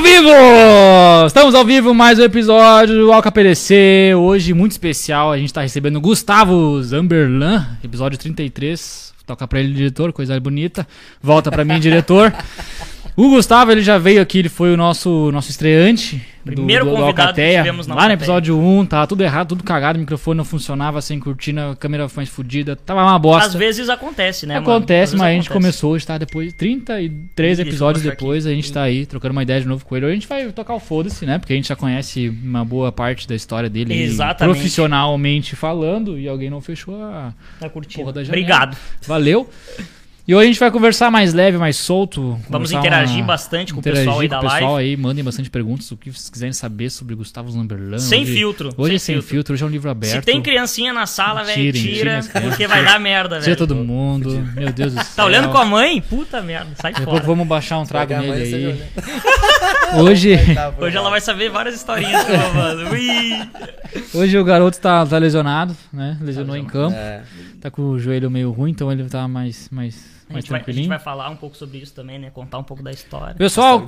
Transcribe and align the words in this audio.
Ao 0.00 0.04
vivo! 0.04 1.26
Estamos 1.26 1.54
ao 1.54 1.62
vivo, 1.62 1.92
mais 1.92 2.18
um 2.18 2.22
episódio 2.22 2.94
do 2.94 3.12
Alca 3.12 3.30
PDC. 3.30 4.14
Hoje, 4.16 4.54
muito 4.54 4.72
especial, 4.72 5.30
a 5.30 5.36
gente 5.36 5.52
tá 5.52 5.60
recebendo 5.60 6.00
Gustavo 6.00 6.82
Zamberlan, 6.82 7.66
episódio 7.84 8.18
33. 8.18 9.12
Toca 9.26 9.46
pra 9.46 9.60
ele, 9.60 9.74
diretor, 9.74 10.10
coisa 10.10 10.40
bonita. 10.40 10.88
Volta 11.22 11.50
pra 11.50 11.66
mim, 11.66 11.78
diretor. 11.78 12.32
O 13.16 13.28
Gustavo, 13.28 13.72
ele 13.72 13.82
já 13.82 13.98
veio 13.98 14.22
aqui, 14.22 14.38
ele 14.38 14.48
foi 14.48 14.72
o 14.72 14.76
nosso, 14.76 15.30
nosso 15.32 15.50
estreante. 15.50 16.24
Primeiro 16.44 16.84
do, 16.84 16.90
do, 16.90 16.96
do 16.96 17.02
convidado 17.02 17.14
que 17.14 17.20
Alcateia. 17.22 17.58
tivemos 17.58 17.86
na 17.86 17.94
Lá 17.94 18.06
no 18.06 18.12
episódio 18.14 18.58
1, 18.58 18.86
tava 18.86 19.06
tudo 19.06 19.22
errado, 19.22 19.48
tudo 19.48 19.62
cagado, 19.64 19.96
o 19.98 20.00
microfone 20.00 20.38
não 20.38 20.44
funcionava, 20.44 21.00
sem 21.02 21.20
cortina, 21.20 21.72
a 21.72 21.76
câmera 21.76 22.08
foi 22.08 22.24
fodida, 22.26 22.74
tava 22.74 23.02
uma 23.02 23.18
bosta. 23.18 23.48
Às 23.48 23.54
vezes 23.54 23.88
acontece, 23.88 24.46
né? 24.46 24.56
Acontece, 24.56 25.14
mas 25.16 25.26
a 25.26 25.30
gente 25.32 25.48
acontece. 25.50 25.52
começou, 25.52 25.96
está 25.96 26.16
depois 26.16 26.52
33 26.54 27.56
Deixa 27.58 27.62
episódios 27.68 28.02
depois, 28.02 28.46
aqui. 28.46 28.52
a 28.52 28.56
gente 28.56 28.72
tá 28.72 28.82
aí 28.82 29.04
trocando 29.06 29.32
uma 29.32 29.42
ideia 29.42 29.60
de 29.60 29.66
novo 29.68 29.84
com 29.84 29.96
ele. 29.96 30.06
Hoje 30.06 30.12
a 30.12 30.14
gente 30.16 30.28
vai 30.28 30.50
tocar 30.52 30.74
o 30.74 30.80
foda-se, 30.80 31.26
né? 31.26 31.38
Porque 31.38 31.52
a 31.52 31.56
gente 31.56 31.68
já 31.68 31.76
conhece 31.76 32.28
uma 32.42 32.64
boa 32.64 32.90
parte 32.90 33.28
da 33.28 33.34
história 33.34 33.68
dele 33.68 33.94
Exatamente. 34.02 34.54
profissionalmente 34.56 35.54
falando 35.56 36.18
e 36.18 36.26
alguém 36.28 36.48
não 36.50 36.60
fechou 36.60 37.02
a 37.02 37.34
Tá 37.58 37.68
curtindo. 37.68 38.02
porra 38.02 38.12
da 38.14 38.24
janela. 38.24 38.42
Obrigado. 38.42 38.76
Valeu. 39.06 39.48
E 40.28 40.34
hoje 40.34 40.44
a 40.44 40.46
gente 40.46 40.60
vai 40.60 40.70
conversar 40.70 41.10
mais 41.10 41.34
leve, 41.34 41.58
mais 41.58 41.76
solto. 41.76 42.38
Vamos 42.48 42.70
interagir 42.70 43.16
uma- 43.16 43.26
bastante 43.26 43.72
com 43.72 43.78
o 43.78 43.80
interagir 43.80 44.04
pessoal 44.04 44.20
aí 44.20 44.28
com 44.28 44.30
da 44.34 44.38
o 44.38 44.42
pessoal 44.42 44.72
live. 44.74 44.90
aí, 44.90 44.96
mandem 44.96 45.24
bastante 45.24 45.50
perguntas, 45.50 45.90
o 45.90 45.96
que 45.96 46.08
vocês 46.10 46.30
quiserem 46.30 46.52
saber 46.52 46.88
sobre 46.90 47.16
Gustavo 47.16 47.50
Zamberlan. 47.50 47.98
Sem 47.98 48.22
Hoje- 48.22 48.32
filtro, 48.34 48.68
Hoje 48.76 48.90
sem 48.90 48.94
é 48.94 48.98
sem 48.98 49.14
filtro. 49.16 49.28
filtro. 49.30 49.54
hoje 49.54 49.64
é 49.64 49.66
um 49.66 49.70
livro 49.70 49.90
aberto. 49.90 50.12
Se 50.14 50.20
tem 50.22 50.40
criancinha 50.40 50.92
na 50.92 51.06
sala, 51.06 51.42
velho, 51.42 51.72
tira, 51.72 51.98
crianças. 52.00 52.42
porque 52.44 52.66
vai 52.68 52.84
dar 52.84 53.00
merda, 53.00 53.36
Tira 53.36 53.44
velho. 53.46 53.56
todo 53.56 53.74
mundo. 53.74 54.46
Meu 54.54 54.70
Deus 54.72 54.94
do 54.94 55.02
céu. 55.02 55.10
Tá 55.16 55.24
olhando 55.24 55.48
com 55.48 55.58
a 55.58 55.64
mãe? 55.64 56.00
Puta 56.02 56.40
merda, 56.40 56.70
sai 56.80 56.92
Daqui 56.92 57.02
a 57.02 57.06
pouco 57.06 57.20
fora. 57.20 57.26
vamos 57.26 57.48
baixar 57.48 57.78
um 57.78 57.84
trago 57.84 58.14
nele 58.16 58.32
aí. 58.54 58.80
Hoje, 60.00 60.36
Tá, 60.54 60.72
Hoje 60.78 60.96
ela 60.96 61.10
vai 61.10 61.20
saber 61.20 61.50
várias 61.50 61.74
historinhas, 61.74 62.24
mano. 62.54 62.90
Ui. 62.92 63.32
hoje 64.14 64.38
o 64.38 64.44
garoto 64.44 64.78
tá, 64.78 65.04
tá 65.04 65.18
lesionado, 65.18 65.76
né? 65.92 66.16
Lesionou 66.20 66.56
em 66.56 66.64
campo. 66.64 66.94
É, 66.96 67.22
Tá 67.60 67.70
com 67.70 67.82
o 67.82 67.98
joelho 67.98 68.30
meio 68.30 68.50
ruim, 68.52 68.70
então 68.70 68.90
ele 68.90 69.04
tá 69.04 69.26
mais, 69.28 69.68
mais, 69.70 70.00
A 70.30 70.34
gente, 70.34 70.50
vai, 70.50 70.62
a 70.66 70.72
gente 70.72 70.88
vai 70.88 70.98
falar 70.98 71.28
um 71.30 71.36
pouco 71.36 71.56
sobre 71.56 71.78
isso 71.78 71.92
também, 71.92 72.18
né? 72.18 72.30
Contar 72.30 72.58
um 72.58 72.62
pouco 72.64 72.82
da 72.82 72.90
história. 72.90 73.34
Pessoal, 73.34 73.84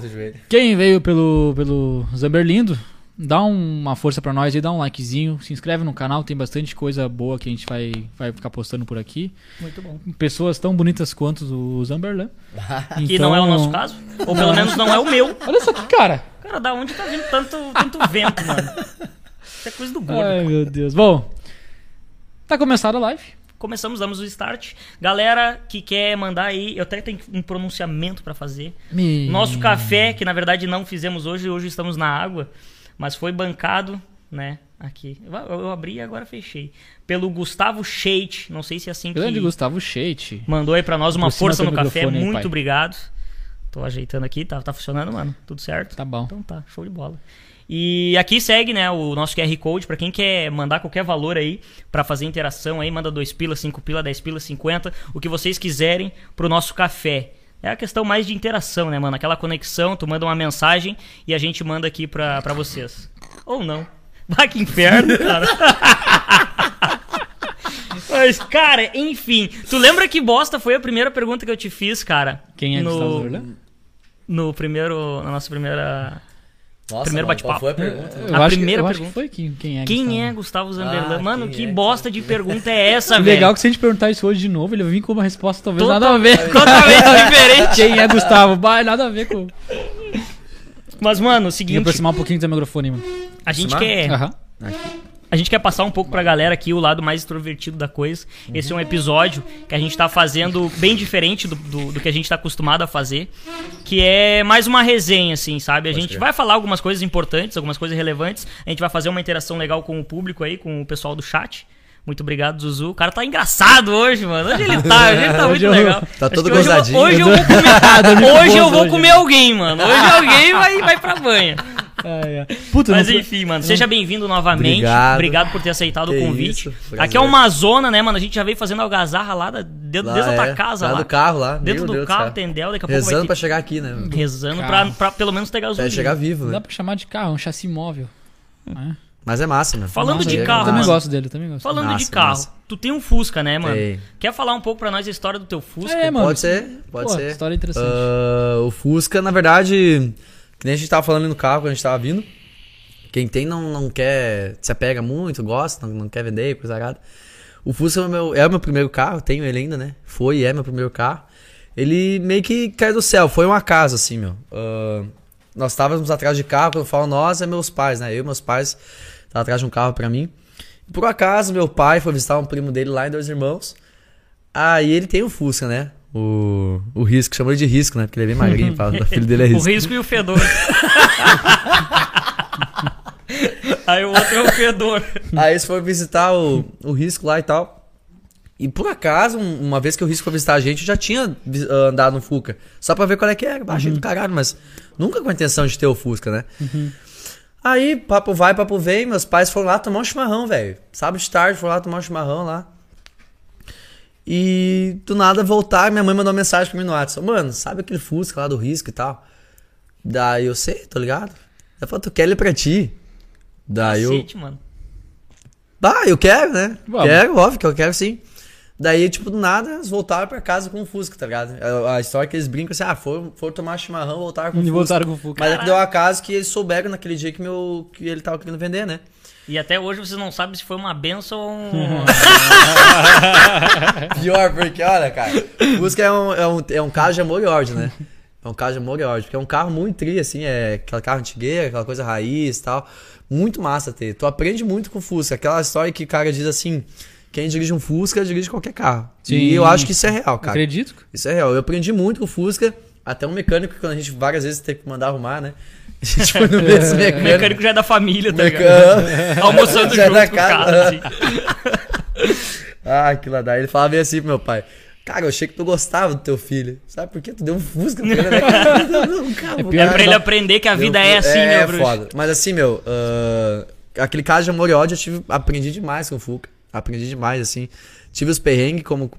quem 0.48 0.74
veio 0.76 1.00
pelo, 1.00 1.52
pelo 1.54 2.04
Zamberlindo, 2.16 2.76
dá 3.16 3.42
um- 3.44 3.80
uma 3.80 3.94
força 3.94 4.20
pra 4.20 4.32
nós 4.32 4.54
e 4.54 4.60
dá 4.60 4.72
um 4.72 4.78
likezinho. 4.78 5.38
Se 5.40 5.52
inscreve 5.52 5.84
no 5.84 5.92
canal, 5.92 6.24
tem 6.24 6.36
bastante 6.36 6.74
coisa 6.74 7.08
boa 7.08 7.38
que 7.38 7.48
a 7.48 7.52
gente 7.52 7.64
vai, 7.66 7.92
vai 8.18 8.32
ficar 8.32 8.50
postando 8.50 8.84
por 8.84 8.98
aqui. 8.98 9.32
Muito 9.60 9.80
bom. 9.80 9.98
Pessoas 10.18 10.58
tão 10.58 10.74
bonitas 10.74 11.14
quanto 11.14 11.44
o 11.44 11.84
Zamberlan. 11.84 12.28
Que 13.06 13.14
Então- 13.14 13.30
não 13.30 13.36
é 13.36 13.40
o 13.40 13.46
nosso 13.46 13.70
caso. 13.70 13.94
Ou 14.26 14.34
pelo 14.34 14.52
menos 14.54 14.76
não 14.76 14.88
é 14.88 14.98
o 14.98 15.04
meu. 15.08 15.36
Olha 15.46 15.58
isso 15.58 15.70
aqui, 15.70 15.86
cara. 15.96 16.24
Cara, 16.42 16.58
da 16.58 16.74
onde 16.74 16.92
tá 16.92 17.04
vindo 17.06 17.22
tanto, 17.30 17.56
tanto 17.72 17.98
vento, 18.10 18.44
mano? 18.44 18.62
Isso 19.44 19.68
é 19.68 19.70
coisa 19.72 19.92
do 19.92 20.00
gordo. 20.00 20.22
Ai, 20.22 20.42
meu 20.44 20.64
Deus. 20.66 20.92
Bom, 20.92 21.32
tá 22.48 22.58
começada 22.58 22.98
a 22.98 23.00
live. 23.00 23.22
Começamos, 23.62 24.00
damos 24.00 24.18
o 24.18 24.24
start. 24.24 24.72
Galera 25.00 25.60
que 25.68 25.80
quer 25.80 26.16
mandar 26.16 26.46
aí, 26.46 26.76
eu 26.76 26.82
até 26.82 27.00
tenho 27.00 27.20
um 27.32 27.40
pronunciamento 27.40 28.22
pra 28.22 28.34
fazer. 28.34 28.74
Me- 28.90 29.28
Nosso 29.30 29.58
café, 29.60 30.12
que 30.12 30.24
na 30.24 30.32
verdade 30.32 30.66
não 30.66 30.84
fizemos 30.84 31.24
hoje, 31.26 31.48
hoje 31.48 31.68
estamos 31.68 31.96
na 31.96 32.06
água, 32.08 32.50
mas 32.98 33.14
foi 33.14 33.30
bancado, 33.30 34.02
né? 34.30 34.58
Aqui. 34.80 35.16
Eu, 35.24 35.32
eu 35.60 35.70
abri 35.70 35.94
e 35.94 36.00
agora 36.00 36.26
fechei. 36.26 36.72
Pelo 37.06 37.30
Gustavo 37.30 37.84
Scheit, 37.84 38.52
não 38.52 38.64
sei 38.64 38.80
se 38.80 38.88
é 38.88 38.90
assim 38.90 39.12
Grande 39.12 39.34
que 39.34 39.40
Gustavo 39.40 39.80
Sheit. 39.80 40.42
mandou 40.44 40.74
aí 40.74 40.82
pra 40.82 40.98
nós 40.98 41.14
uma 41.14 41.30
força 41.30 41.62
no 41.62 41.70
café. 41.70 42.00
aí, 42.00 42.10
Muito 42.10 42.32
pai. 42.32 42.44
obrigado. 42.46 42.96
Tô 43.70 43.84
ajeitando 43.84 44.26
aqui, 44.26 44.44
tá, 44.44 44.60
tá 44.60 44.72
funcionando, 44.72 45.12
mano? 45.12 45.34
Tudo 45.46 45.60
certo? 45.60 45.94
Tá 45.94 46.04
bom. 46.04 46.24
Então 46.24 46.42
tá, 46.42 46.64
show 46.66 46.82
de 46.84 46.90
bola. 46.90 47.18
E 47.74 48.18
aqui 48.18 48.38
segue, 48.38 48.74
né, 48.74 48.90
o 48.90 49.14
nosso 49.14 49.34
QR 49.34 49.56
Code 49.56 49.86
pra 49.86 49.96
quem 49.96 50.10
quer 50.10 50.50
mandar 50.50 50.80
qualquer 50.80 51.02
valor 51.02 51.38
aí 51.38 51.58
pra 51.90 52.04
fazer 52.04 52.26
interação 52.26 52.82
aí, 52.82 52.90
manda 52.90 53.10
2 53.10 53.32
pila, 53.32 53.56
5 53.56 53.80
pila, 53.80 54.02
10 54.02 54.20
pila, 54.20 54.38
50, 54.38 54.92
o 55.14 55.18
que 55.18 55.26
vocês 55.26 55.56
quiserem 55.56 56.12
pro 56.36 56.50
nosso 56.50 56.74
café. 56.74 57.32
É 57.62 57.70
a 57.70 57.76
questão 57.76 58.04
mais 58.04 58.26
de 58.26 58.34
interação, 58.34 58.90
né, 58.90 58.98
mano? 58.98 59.16
Aquela 59.16 59.38
conexão, 59.38 59.96
tu 59.96 60.06
manda 60.06 60.26
uma 60.26 60.34
mensagem 60.34 60.98
e 61.26 61.32
a 61.32 61.38
gente 61.38 61.64
manda 61.64 61.88
aqui 61.88 62.06
pra, 62.06 62.42
pra 62.42 62.52
vocês. 62.52 63.10
Ou 63.46 63.64
não. 63.64 63.86
Vai 64.28 64.46
que 64.48 64.58
inferno, 64.58 65.16
cara. 65.16 65.46
Mas, 68.10 68.38
cara, 68.38 68.90
enfim. 68.94 69.48
Tu 69.70 69.78
lembra 69.78 70.06
que 70.06 70.20
bosta 70.20 70.60
foi 70.60 70.74
a 70.74 70.80
primeira 70.80 71.10
pergunta 71.10 71.46
que 71.46 71.50
eu 71.50 71.56
te 71.56 71.70
fiz, 71.70 72.04
cara? 72.04 72.44
Quem 72.54 72.76
é 72.76 72.82
no, 72.82 72.90
Gustavo 72.90 73.12
Zorlan? 73.12 73.44
No 74.28 74.52
primeiro. 74.52 75.22
Na 75.22 75.30
nossa 75.30 75.48
primeira. 75.48 76.20
Nossa, 76.90 77.04
Primeiro 77.04 77.26
bate-papo. 77.26 77.60
Foi 77.60 77.70
a 77.70 77.74
pergunta? 77.74 78.18
Eu 78.28 78.34
A 78.34 78.44
acho, 78.44 78.56
primeira 78.56 78.82
que, 78.82 78.84
eu 78.86 78.90
acho 78.90 78.98
que 79.00 79.04
pergunta. 79.06 79.14
foi 79.14 79.28
quem, 79.28 79.52
quem 79.58 79.80
é 79.80 79.84
Quem 79.84 80.04
Gustavo. 80.04 80.20
é 80.20 80.32
Gustavo 80.32 80.72
Zamberlan? 80.74 81.16
Ah, 81.16 81.22
Mano, 81.22 81.48
que 81.48 81.64
é? 81.64 81.66
bosta 81.68 82.10
de 82.10 82.20
pergunta 82.20 82.70
é 82.70 82.90
essa, 82.90 83.14
O 83.20 83.22
velho? 83.22 83.34
legal 83.36 83.50
é 83.50 83.54
que 83.54 83.60
se 83.60 83.66
a 83.66 83.70
gente 83.70 83.78
perguntar 83.78 84.10
isso 84.10 84.26
hoje 84.26 84.40
de 84.40 84.48
novo, 84.48 84.74
ele 84.74 84.82
vai 84.82 84.92
vir 84.92 85.00
com 85.00 85.12
uma 85.12 85.22
resposta 85.22 85.62
talvez 85.62 85.82
Total- 85.86 86.00
nada 86.00 86.14
a 86.14 86.18
ver. 86.18 86.36
Totalmente 86.52 87.04
diferente. 87.30 87.76
Quem 87.76 87.98
é 87.98 88.08
Gustavo? 88.08 88.56
Bah, 88.56 88.82
nada 88.84 89.06
a 89.06 89.08
ver 89.08 89.26
com. 89.26 89.46
Mas, 91.00 91.18
mano, 91.18 91.48
o 91.48 91.52
seguinte, 91.52 91.78
aproximar 91.78 92.12
um 92.12 92.16
pouquinho 92.16 92.38
do 92.40 92.48
microfone, 92.48 92.90
mano. 92.90 93.02
a 93.46 93.52
gente 93.52 93.74
Aproximar? 93.74 93.80
quer. 93.96 94.10
Aham. 94.12 94.30
A 95.32 95.36
gente 95.36 95.48
quer 95.48 95.58
passar 95.60 95.84
um 95.84 95.90
pouco 95.90 96.10
pra 96.10 96.22
galera 96.22 96.52
aqui 96.52 96.74
o 96.74 96.78
lado 96.78 97.02
mais 97.02 97.22
extrovertido 97.22 97.78
da 97.78 97.88
coisa. 97.88 98.26
Esse 98.52 98.70
é 98.70 98.76
um 98.76 98.78
episódio 98.78 99.42
que 99.66 99.74
a 99.74 99.78
gente 99.78 99.96
tá 99.96 100.06
fazendo 100.06 100.70
bem 100.76 100.94
diferente 100.94 101.48
do, 101.48 101.54
do, 101.54 101.92
do 101.92 102.00
que 102.00 102.08
a 102.10 102.12
gente 102.12 102.28
tá 102.28 102.34
acostumado 102.34 102.82
a 102.82 102.86
fazer. 102.86 103.30
Que 103.82 104.02
é 104.02 104.44
mais 104.44 104.66
uma 104.66 104.82
resenha, 104.82 105.32
assim, 105.32 105.58
sabe? 105.58 105.88
A 105.88 105.92
gente 105.94 106.08
crer. 106.08 106.20
vai 106.20 106.34
falar 106.34 106.52
algumas 106.52 106.82
coisas 106.82 107.02
importantes, 107.02 107.56
algumas 107.56 107.78
coisas 107.78 107.96
relevantes. 107.96 108.46
A 108.66 108.68
gente 108.68 108.80
vai 108.80 108.90
fazer 108.90 109.08
uma 109.08 109.22
interação 109.22 109.56
legal 109.56 109.82
com 109.82 109.98
o 109.98 110.04
público 110.04 110.44
aí, 110.44 110.58
com 110.58 110.82
o 110.82 110.84
pessoal 110.84 111.16
do 111.16 111.22
chat. 111.22 111.66
Muito 112.04 112.20
obrigado, 112.22 112.60
Zuzu. 112.60 112.90
O 112.90 112.94
cara 112.94 113.12
tá 113.12 113.24
engraçado 113.24 113.92
hoje, 113.92 114.26
mano. 114.26 114.50
Hoje 114.50 114.62
ele 114.64 114.82
tá, 114.82 115.10
hoje 115.10 115.22
ele 115.24 115.32
tá 115.34 115.46
muito 115.48 115.68
legal. 115.68 116.02
Tá 116.18 116.28
todo 116.28 116.50
que 116.50 116.56
hoje 116.58 116.68
eu 116.68 116.74
vou- 116.74 116.74
gozadinho. 116.74 116.98
Hoje 116.98 117.20
eu 117.20 117.26
vou 117.28 117.36
comer, 117.44 118.02
Dormiu 118.02 118.34
hoje 118.34 118.56
eu 118.56 118.70
vou 118.70 118.88
comer 118.88 119.08
né? 119.08 119.14
alguém, 119.14 119.54
mano. 119.54 119.84
Hoje 119.84 120.10
alguém 120.10 120.52
vai, 120.52 120.78
vai 120.80 120.98
pra 120.98 121.14
banha. 121.16 121.56
Ai, 122.04 122.40
ai. 122.40 122.56
Puta, 122.72 122.90
Mas 122.90 123.08
enfim, 123.08 123.44
mano, 123.44 123.62
seja 123.62 123.86
bem-vindo 123.86 124.26
novamente. 124.26 124.78
Obrigado. 124.78 125.14
Obrigado 125.14 125.52
por 125.52 125.62
ter 125.62 125.70
aceitado 125.70 126.10
Que 126.10 126.16
o 126.18 126.20
convite. 126.26 126.68
isso. 126.68 126.74
Aqui 126.98 127.16
é 127.16 127.20
uma 127.20 127.48
zona, 127.48 127.92
né, 127.92 128.02
mano? 128.02 128.16
A 128.16 128.20
gente 128.20 128.34
já 128.34 128.42
veio 128.42 128.56
fazendo 128.56 128.82
algazarra 128.82 129.32
lá 129.34 129.50
da, 129.52 129.62
dentro, 129.62 130.08
Lá, 130.08 130.14
dentro 130.14 130.30
da 130.30 130.36
tua 130.36 130.46
é, 130.48 130.54
casa, 130.54 130.86
lá 130.86 130.92
lá. 130.94 130.98
do 130.98 131.04
carro 131.04 131.38
lá. 131.38 131.58
Dentro 131.58 131.82
Meu 131.84 131.86
do 131.86 131.92
Deus 131.92 132.06
carro, 132.08 132.22
céu. 132.22 132.30
entendeu? 132.30 132.72
Daqui 132.72 132.84
a 132.84 132.88
pouco 132.88 132.92
Rezando 132.92 133.18
vai 133.18 133.26
pra 133.26 133.34
ter... 133.36 133.40
chegar 133.40 133.56
aqui, 133.58 133.80
né? 133.80 133.92
mano? 133.92 134.10
Rezando 134.12 134.64
pra, 134.64 134.86
pra 134.86 135.12
pelo 135.12 135.30
menos 135.30 135.48
ter 135.48 135.60
gasolina. 135.60 135.86
Até 135.86 135.94
chegar 135.94 136.14
vivo, 136.14 136.44
Não 136.46 136.50
dá 136.50 136.56
né? 136.58 136.60
pra 136.66 136.72
chamar 136.72 136.96
de 136.96 137.06
carro, 137.06 137.30
é 137.30 137.34
um 137.34 137.38
chassi 137.38 137.68
móvel. 137.68 138.08
É. 138.68 138.96
Mas 139.24 139.40
é 139.40 139.46
massa, 139.46 139.76
né? 139.76 139.86
Falando 139.86 140.16
Massa, 140.16 140.28
de 140.28 140.36
eu 140.38 140.44
carro, 140.44 140.64
também 140.64 140.80
mano. 140.80 140.92
gosto 140.92 141.08
dele, 141.08 141.26
eu 141.26 141.30
também 141.30 141.48
gosto. 141.48 141.62
Falando 141.62 141.86
de 141.86 141.92
Massa, 141.92 142.10
carro, 142.10 142.28
massa. 142.30 142.48
tu 142.66 142.76
tem 142.76 142.90
um 142.90 143.00
Fusca, 143.00 143.40
né, 143.42 143.56
mano? 143.58 143.74
Tem. 143.74 144.00
Quer 144.18 144.32
falar 144.32 144.52
um 144.54 144.60
pouco 144.60 144.80
pra 144.80 144.90
nós 144.90 145.06
a 145.06 145.10
história 145.10 145.38
do 145.38 145.46
teu 145.46 145.60
Fusca? 145.60 145.92
É, 145.92 146.10
mano. 146.10 146.26
Pode 146.26 146.40
ser, 146.40 146.80
pode 146.90 147.06
Pô, 147.06 147.14
ser. 147.14 147.30
história 147.30 147.54
interessante. 147.54 147.86
Ah, 147.86 148.60
o 148.62 148.70
Fusca, 148.72 149.22
na 149.22 149.30
verdade, 149.30 150.12
que 150.58 150.64
nem 150.66 150.74
a 150.74 150.76
gente 150.76 150.88
tava 150.88 151.04
falando 151.04 151.22
ali 151.22 151.28
no 151.28 151.36
carro 151.36 151.60
quando 151.62 151.68
a 151.70 151.74
gente 151.74 151.82
tava 151.82 151.98
vindo. 151.98 152.24
Quem 153.12 153.28
tem 153.28 153.46
não, 153.46 153.62
não 153.72 153.90
quer, 153.90 154.56
se 154.60 154.72
apega 154.72 155.00
muito, 155.00 155.42
gosta, 155.44 155.86
não, 155.86 155.94
não 155.94 156.08
quer 156.08 156.24
vender, 156.24 156.56
coisa 156.56 156.76
errada. 156.76 156.98
O 157.64 157.72
Fusca 157.72 158.00
é 158.00 158.04
o, 158.06 158.08
meu, 158.08 158.34
é 158.34 158.44
o 158.44 158.50
meu 158.50 158.58
primeiro 158.58 158.88
carro, 158.90 159.20
tenho 159.20 159.44
ele 159.44 159.58
ainda, 159.58 159.76
né? 159.76 159.94
Foi 160.04 160.38
e 160.38 160.44
é 160.44 160.52
meu 160.52 160.64
primeiro 160.64 160.90
carro. 160.90 161.22
Ele 161.76 162.18
meio 162.18 162.42
que 162.42 162.70
caiu 162.70 162.94
do 162.94 163.02
céu, 163.02 163.28
foi 163.28 163.46
um 163.46 163.52
acaso, 163.52 163.94
assim, 163.94 164.18
meu. 164.18 164.36
Ah, 164.50 165.04
nós 165.54 165.72
estávamos 165.72 166.10
atrás 166.10 166.36
de 166.36 166.44
carro, 166.44 166.72
quando 166.72 166.84
eu 166.84 166.86
falo 166.86 167.06
nós, 167.06 167.42
é 167.42 167.46
meus 167.46 167.68
pais, 167.70 168.00
né? 168.00 168.12
Eu 168.14 168.20
e 168.20 168.22
meus 168.22 168.40
pais 168.40 168.76
estavam 169.24 169.42
atrás 169.42 169.60
de 169.60 169.66
um 169.66 169.70
carro 169.70 169.92
pra 169.92 170.08
mim. 170.08 170.28
Por 170.92 171.04
acaso, 171.04 171.52
meu 171.52 171.68
pai 171.68 172.00
foi 172.00 172.12
visitar 172.12 172.38
um 172.38 172.44
primo 172.44 172.70
dele 172.72 172.90
lá 172.90 173.06
em 173.06 173.10
Dois 173.10 173.28
Irmãos. 173.28 173.74
Aí 174.52 174.90
ele 174.90 175.06
tem 175.06 175.22
o 175.22 175.30
Fusca, 175.30 175.66
né? 175.66 175.90
O, 176.14 176.80
o 176.94 177.02
Risco, 177.04 177.34
chamou 177.34 177.52
ele 177.52 177.58
de 177.58 177.66
Risco, 177.66 177.96
né? 177.98 178.06
Porque 178.06 178.18
ele 178.20 178.24
é 178.32 178.34
bem 178.34 178.36
magrinho, 178.36 178.76
fala, 178.76 179.00
o 179.02 179.06
filho 179.06 179.24
dele 179.24 179.44
é 179.44 179.46
O 179.46 179.48
Risco. 179.54 179.68
risco 179.68 179.92
e 179.94 179.98
o 179.98 180.04
fedor. 180.04 180.38
Aí 183.86 184.04
o 184.04 184.08
outro 184.10 184.34
é 184.34 184.42
o 184.42 184.52
fedor. 184.52 185.02
Aí 185.36 185.52
eles 185.52 185.64
foram 185.64 185.82
visitar 185.82 186.32
o, 186.32 186.64
o 186.84 186.92
Risco 186.92 187.26
lá 187.26 187.38
e 187.38 187.42
tal. 187.42 187.81
E 188.62 188.68
por 188.68 188.86
acaso, 188.86 189.38
um- 189.38 189.60
uma 189.60 189.80
vez 189.80 189.96
que 189.96 190.04
o 190.04 190.06
Risco 190.06 190.24
foi 190.24 190.32
visitar 190.34 190.54
a 190.54 190.60
gente, 190.60 190.80
eu 190.80 190.86
já 190.86 190.96
tinha 190.96 191.36
ah, 191.70 191.74
andado 191.88 192.14
no 192.14 192.20
Fusca. 192.22 192.56
Só 192.80 192.94
pra 192.94 193.06
ver 193.06 193.16
qual 193.16 193.30
é 193.30 193.34
que 193.34 193.44
era. 193.44 193.64
Baixei 193.64 193.90
do 193.90 194.00
caralho, 194.00 194.32
mas 194.32 194.56
nunca 194.96 195.20
com 195.20 195.28
a 195.28 195.32
intenção 195.32 195.66
de 195.66 195.78
ter 195.78 195.86
o 195.86 195.94
Fusca, 195.94 196.30
né? 196.30 196.44
Aí, 197.64 197.96
papo 197.96 198.32
vai, 198.34 198.54
papo 198.54 198.78
vem. 198.78 199.04
Meus 199.06 199.24
pais 199.24 199.50
foram 199.50 199.66
lá 199.66 199.78
tomar 199.78 200.00
um 200.00 200.04
chimarrão, 200.04 200.46
velho. 200.46 200.76
Sábado 200.92 201.20
de 201.20 201.30
tarde, 201.30 201.58
foram 201.58 201.74
lá 201.74 201.80
tomar 201.80 201.98
um 201.98 202.02
chimarrão 202.02 202.44
lá. 202.44 202.68
E 204.26 204.98
do 205.04 205.14
nada 205.16 205.42
voltar, 205.42 205.90
minha 205.90 206.04
mãe 206.04 206.14
mandou 206.14 206.32
uma 206.32 206.36
mensagem 206.36 206.70
pra 206.70 206.80
mim 206.80 206.86
no 206.86 206.92
WhatsApp. 206.92 207.26
Mano, 207.26 207.52
sabe 207.52 207.80
aquele 207.80 207.98
Fusca 207.98 208.40
lá 208.42 208.48
do 208.48 208.56
Risco 208.56 208.88
e 208.88 208.92
tal? 208.92 209.26
Daí 210.04 210.46
eu 210.46 210.54
sei, 210.54 210.86
tô 210.86 210.98
ligado? 210.98 211.32
Ela 211.80 211.88
falou, 211.88 212.00
tu 212.00 212.10
quer 212.10 212.22
ele 212.24 212.36
pra 212.36 212.52
ti? 212.52 212.92
Daí 213.66 214.02
eu. 214.04 214.10
Cacete, 214.10 214.36
mano. 214.36 214.58
Ah, 215.82 216.04
eu 216.06 216.16
quero, 216.16 216.52
né? 216.52 216.78
Vamos. 216.86 217.08
Quero, 217.08 217.36
óbvio 217.36 217.58
que 217.58 217.66
eu 217.66 217.74
quero 217.74 217.92
sim. 217.92 218.20
Daí, 218.82 219.08
tipo, 219.08 219.30
do 219.30 219.38
nada, 219.38 219.70
eles 219.74 219.88
voltaram 219.88 220.26
pra 220.26 220.40
casa 220.40 220.68
com 220.68 220.82
o 220.82 220.84
Fusca, 220.84 221.16
tá 221.16 221.24
ligado? 221.24 221.54
A, 221.62 221.94
a 221.96 222.00
história 222.00 222.28
que 222.28 222.34
eles 222.34 222.48
brincam 222.48 222.72
assim, 222.72 222.82
ah, 222.82 222.96
foram, 222.96 223.32
foram 223.36 223.54
tomar 223.54 223.78
chimarrão, 223.78 224.18
voltaram 224.18 224.50
com 224.50 224.58
o 224.58 224.60
E 224.60 224.64
Fusca. 224.64 224.76
voltaram 224.76 225.06
com 225.06 225.12
o 225.12 225.16
Fusca. 225.16 225.36
Mas 225.38 225.52
é 225.52 225.58
que 225.58 225.64
deu 225.64 225.76
acaso 225.76 226.20
que 226.20 226.34
eles 226.34 226.48
souberam 226.48 226.90
naquele 226.90 227.14
dia 227.14 227.30
que, 227.30 227.40
meu, 227.40 227.88
que 227.92 228.08
ele 228.08 228.20
tava 228.20 228.40
querendo 228.40 228.58
vender, 228.58 228.84
né? 228.84 228.98
E 229.46 229.56
até 229.56 229.78
hoje 229.78 230.00
vocês 230.00 230.18
não 230.18 230.32
sabem 230.32 230.56
se 230.56 230.64
foi 230.64 230.76
uma 230.76 230.92
benção 230.92 231.38
ou 231.38 231.50
um... 231.52 232.04
Pior, 234.20 234.52
porque, 234.52 234.82
olha, 234.82 235.10
cara, 235.12 235.30
o 235.60 235.76
Fusca 235.78 236.02
é 236.02 236.10
um, 236.10 236.34
é, 236.34 236.46
um, 236.48 236.60
é 236.70 236.82
um 236.82 236.90
carro 236.90 237.12
de 237.12 237.20
amor 237.20 237.40
e 237.40 237.46
ódio, 237.46 237.76
né? 237.76 237.92
É 238.44 238.48
um 238.48 238.54
carro 238.54 238.72
de 238.72 238.78
amor 238.78 238.98
e 238.98 239.04
ódio, 239.04 239.22
porque 239.24 239.36
é 239.36 239.38
um 239.38 239.46
carro 239.46 239.70
muito 239.70 239.98
tri, 239.98 240.18
assim, 240.18 240.42
é 240.42 240.74
aquela 240.74 241.00
carro 241.00 241.20
antigueira, 241.20 241.68
aquela 241.68 241.84
coisa 241.84 242.02
raiz 242.02 242.58
e 242.58 242.62
tal. 242.64 242.88
Muito 243.30 243.62
massa 243.62 243.92
ter. 243.92 244.14
Tu 244.14 244.26
aprende 244.26 244.64
muito 244.64 244.90
com 244.90 244.98
o 244.98 245.02
Fusca. 245.02 245.36
Aquela 245.36 245.60
história 245.60 245.92
que 245.92 246.04
o 246.04 246.06
cara 246.06 246.32
diz 246.32 246.46
assim, 246.46 246.84
quem 247.32 247.48
dirige 247.48 247.72
um 247.72 247.80
Fusca, 247.80 248.24
dirige 248.24 248.48
qualquer 248.50 248.72
carro. 248.72 249.08
Sim. 249.22 249.36
E 249.36 249.54
eu 249.54 249.64
acho 249.64 249.84
que 249.86 249.92
isso 249.92 250.06
é 250.06 250.10
real, 250.10 250.38
cara. 250.38 250.50
Acredito. 250.52 250.94
Isso 251.12 251.28
é 251.28 251.34
real. 251.34 251.52
Eu 251.52 251.58
aprendi 251.60 251.90
muito 251.92 252.18
com 252.18 252.24
o 252.24 252.28
Fusca, 252.28 252.72
até 253.04 253.26
um 253.26 253.32
mecânico, 253.32 253.74
quando 253.80 253.92
a 253.92 253.96
gente 253.96 254.10
várias 254.12 254.44
vezes 254.44 254.60
teve 254.60 254.80
que 254.80 254.88
mandar 254.88 255.08
arrumar, 255.08 255.40
né? 255.40 255.52
A 256.00 256.04
gente 256.04 256.32
foi 256.32 256.46
no 256.48 256.60
mesmo 256.62 256.94
O 256.94 256.96
mecânico. 256.98 257.22
mecânico 257.24 257.62
já 257.62 257.70
é 257.70 257.72
da 257.72 257.82
família, 257.82 258.32
tá 258.32 258.44
ligado? 258.44 259.02
Mecânico. 259.04 259.46
Almoçando 259.46 259.94
Já 259.96 260.02
é 260.02 260.06
junto 260.06 260.14
da 260.14 260.26
com 260.28 260.32
o 260.34 260.36
casa. 260.36 260.64
cara, 260.64 260.88
assim. 260.88 261.00
Ah, 262.84 263.10
aquilo 263.10 263.34
lá. 263.36 263.42
Daí 263.42 263.60
ele 263.60 263.68
falava 263.68 263.90
bem 263.90 264.00
assim 264.00 264.18
pro 264.18 264.26
meu 264.28 264.38
pai. 264.38 264.64
Cara, 265.04 265.24
eu 265.24 265.28
achei 265.28 265.46
que 265.48 265.54
tu 265.54 265.64
gostava 265.64 266.14
do 266.14 266.20
teu 266.20 266.36
filho. 266.36 266.80
Sabe 266.86 267.12
por 267.12 267.20
quê? 267.22 267.32
Tu 267.32 267.42
deu 267.44 267.54
um 267.54 267.60
Fusca 267.60 268.02
pra 268.02 268.10
ele, 268.12 268.22
né? 268.30 268.40
cara? 268.40 268.84
Não, 269.06 269.32
calma, 269.34 269.60
É 269.60 269.62
pior 269.62 269.74
É 269.74 269.78
cara. 269.84 269.92
pra 269.92 270.02
ele 270.02 270.14
aprender 270.14 270.60
que 270.60 270.68
a 270.68 270.74
vida 270.74 270.98
é 270.98 271.18
assim, 271.18 271.38
é, 271.38 271.46
meu 271.48 271.60
É 271.60 271.66
bruxo. 271.66 271.82
foda. 271.84 272.08
Mas 272.14 272.30
assim, 272.30 272.52
meu, 272.52 272.82
ah, 272.86 273.66
aquele 273.98 274.22
caso 274.22 274.44
de 274.44 274.50
amor 274.50 274.68
e 274.68 274.72
ódio 274.72 274.94
eu 274.94 274.98
tive, 274.98 275.24
aprendi 275.28 275.70
demais 275.70 276.08
com 276.08 276.16
o 276.16 276.18
Fuca. 276.18 276.48
Aprendi 276.72 277.08
demais, 277.08 277.40
assim. 277.40 277.68
Tive 278.12 278.30
os 278.30 278.38
perrengues 278.38 278.82
como. 278.84 279.10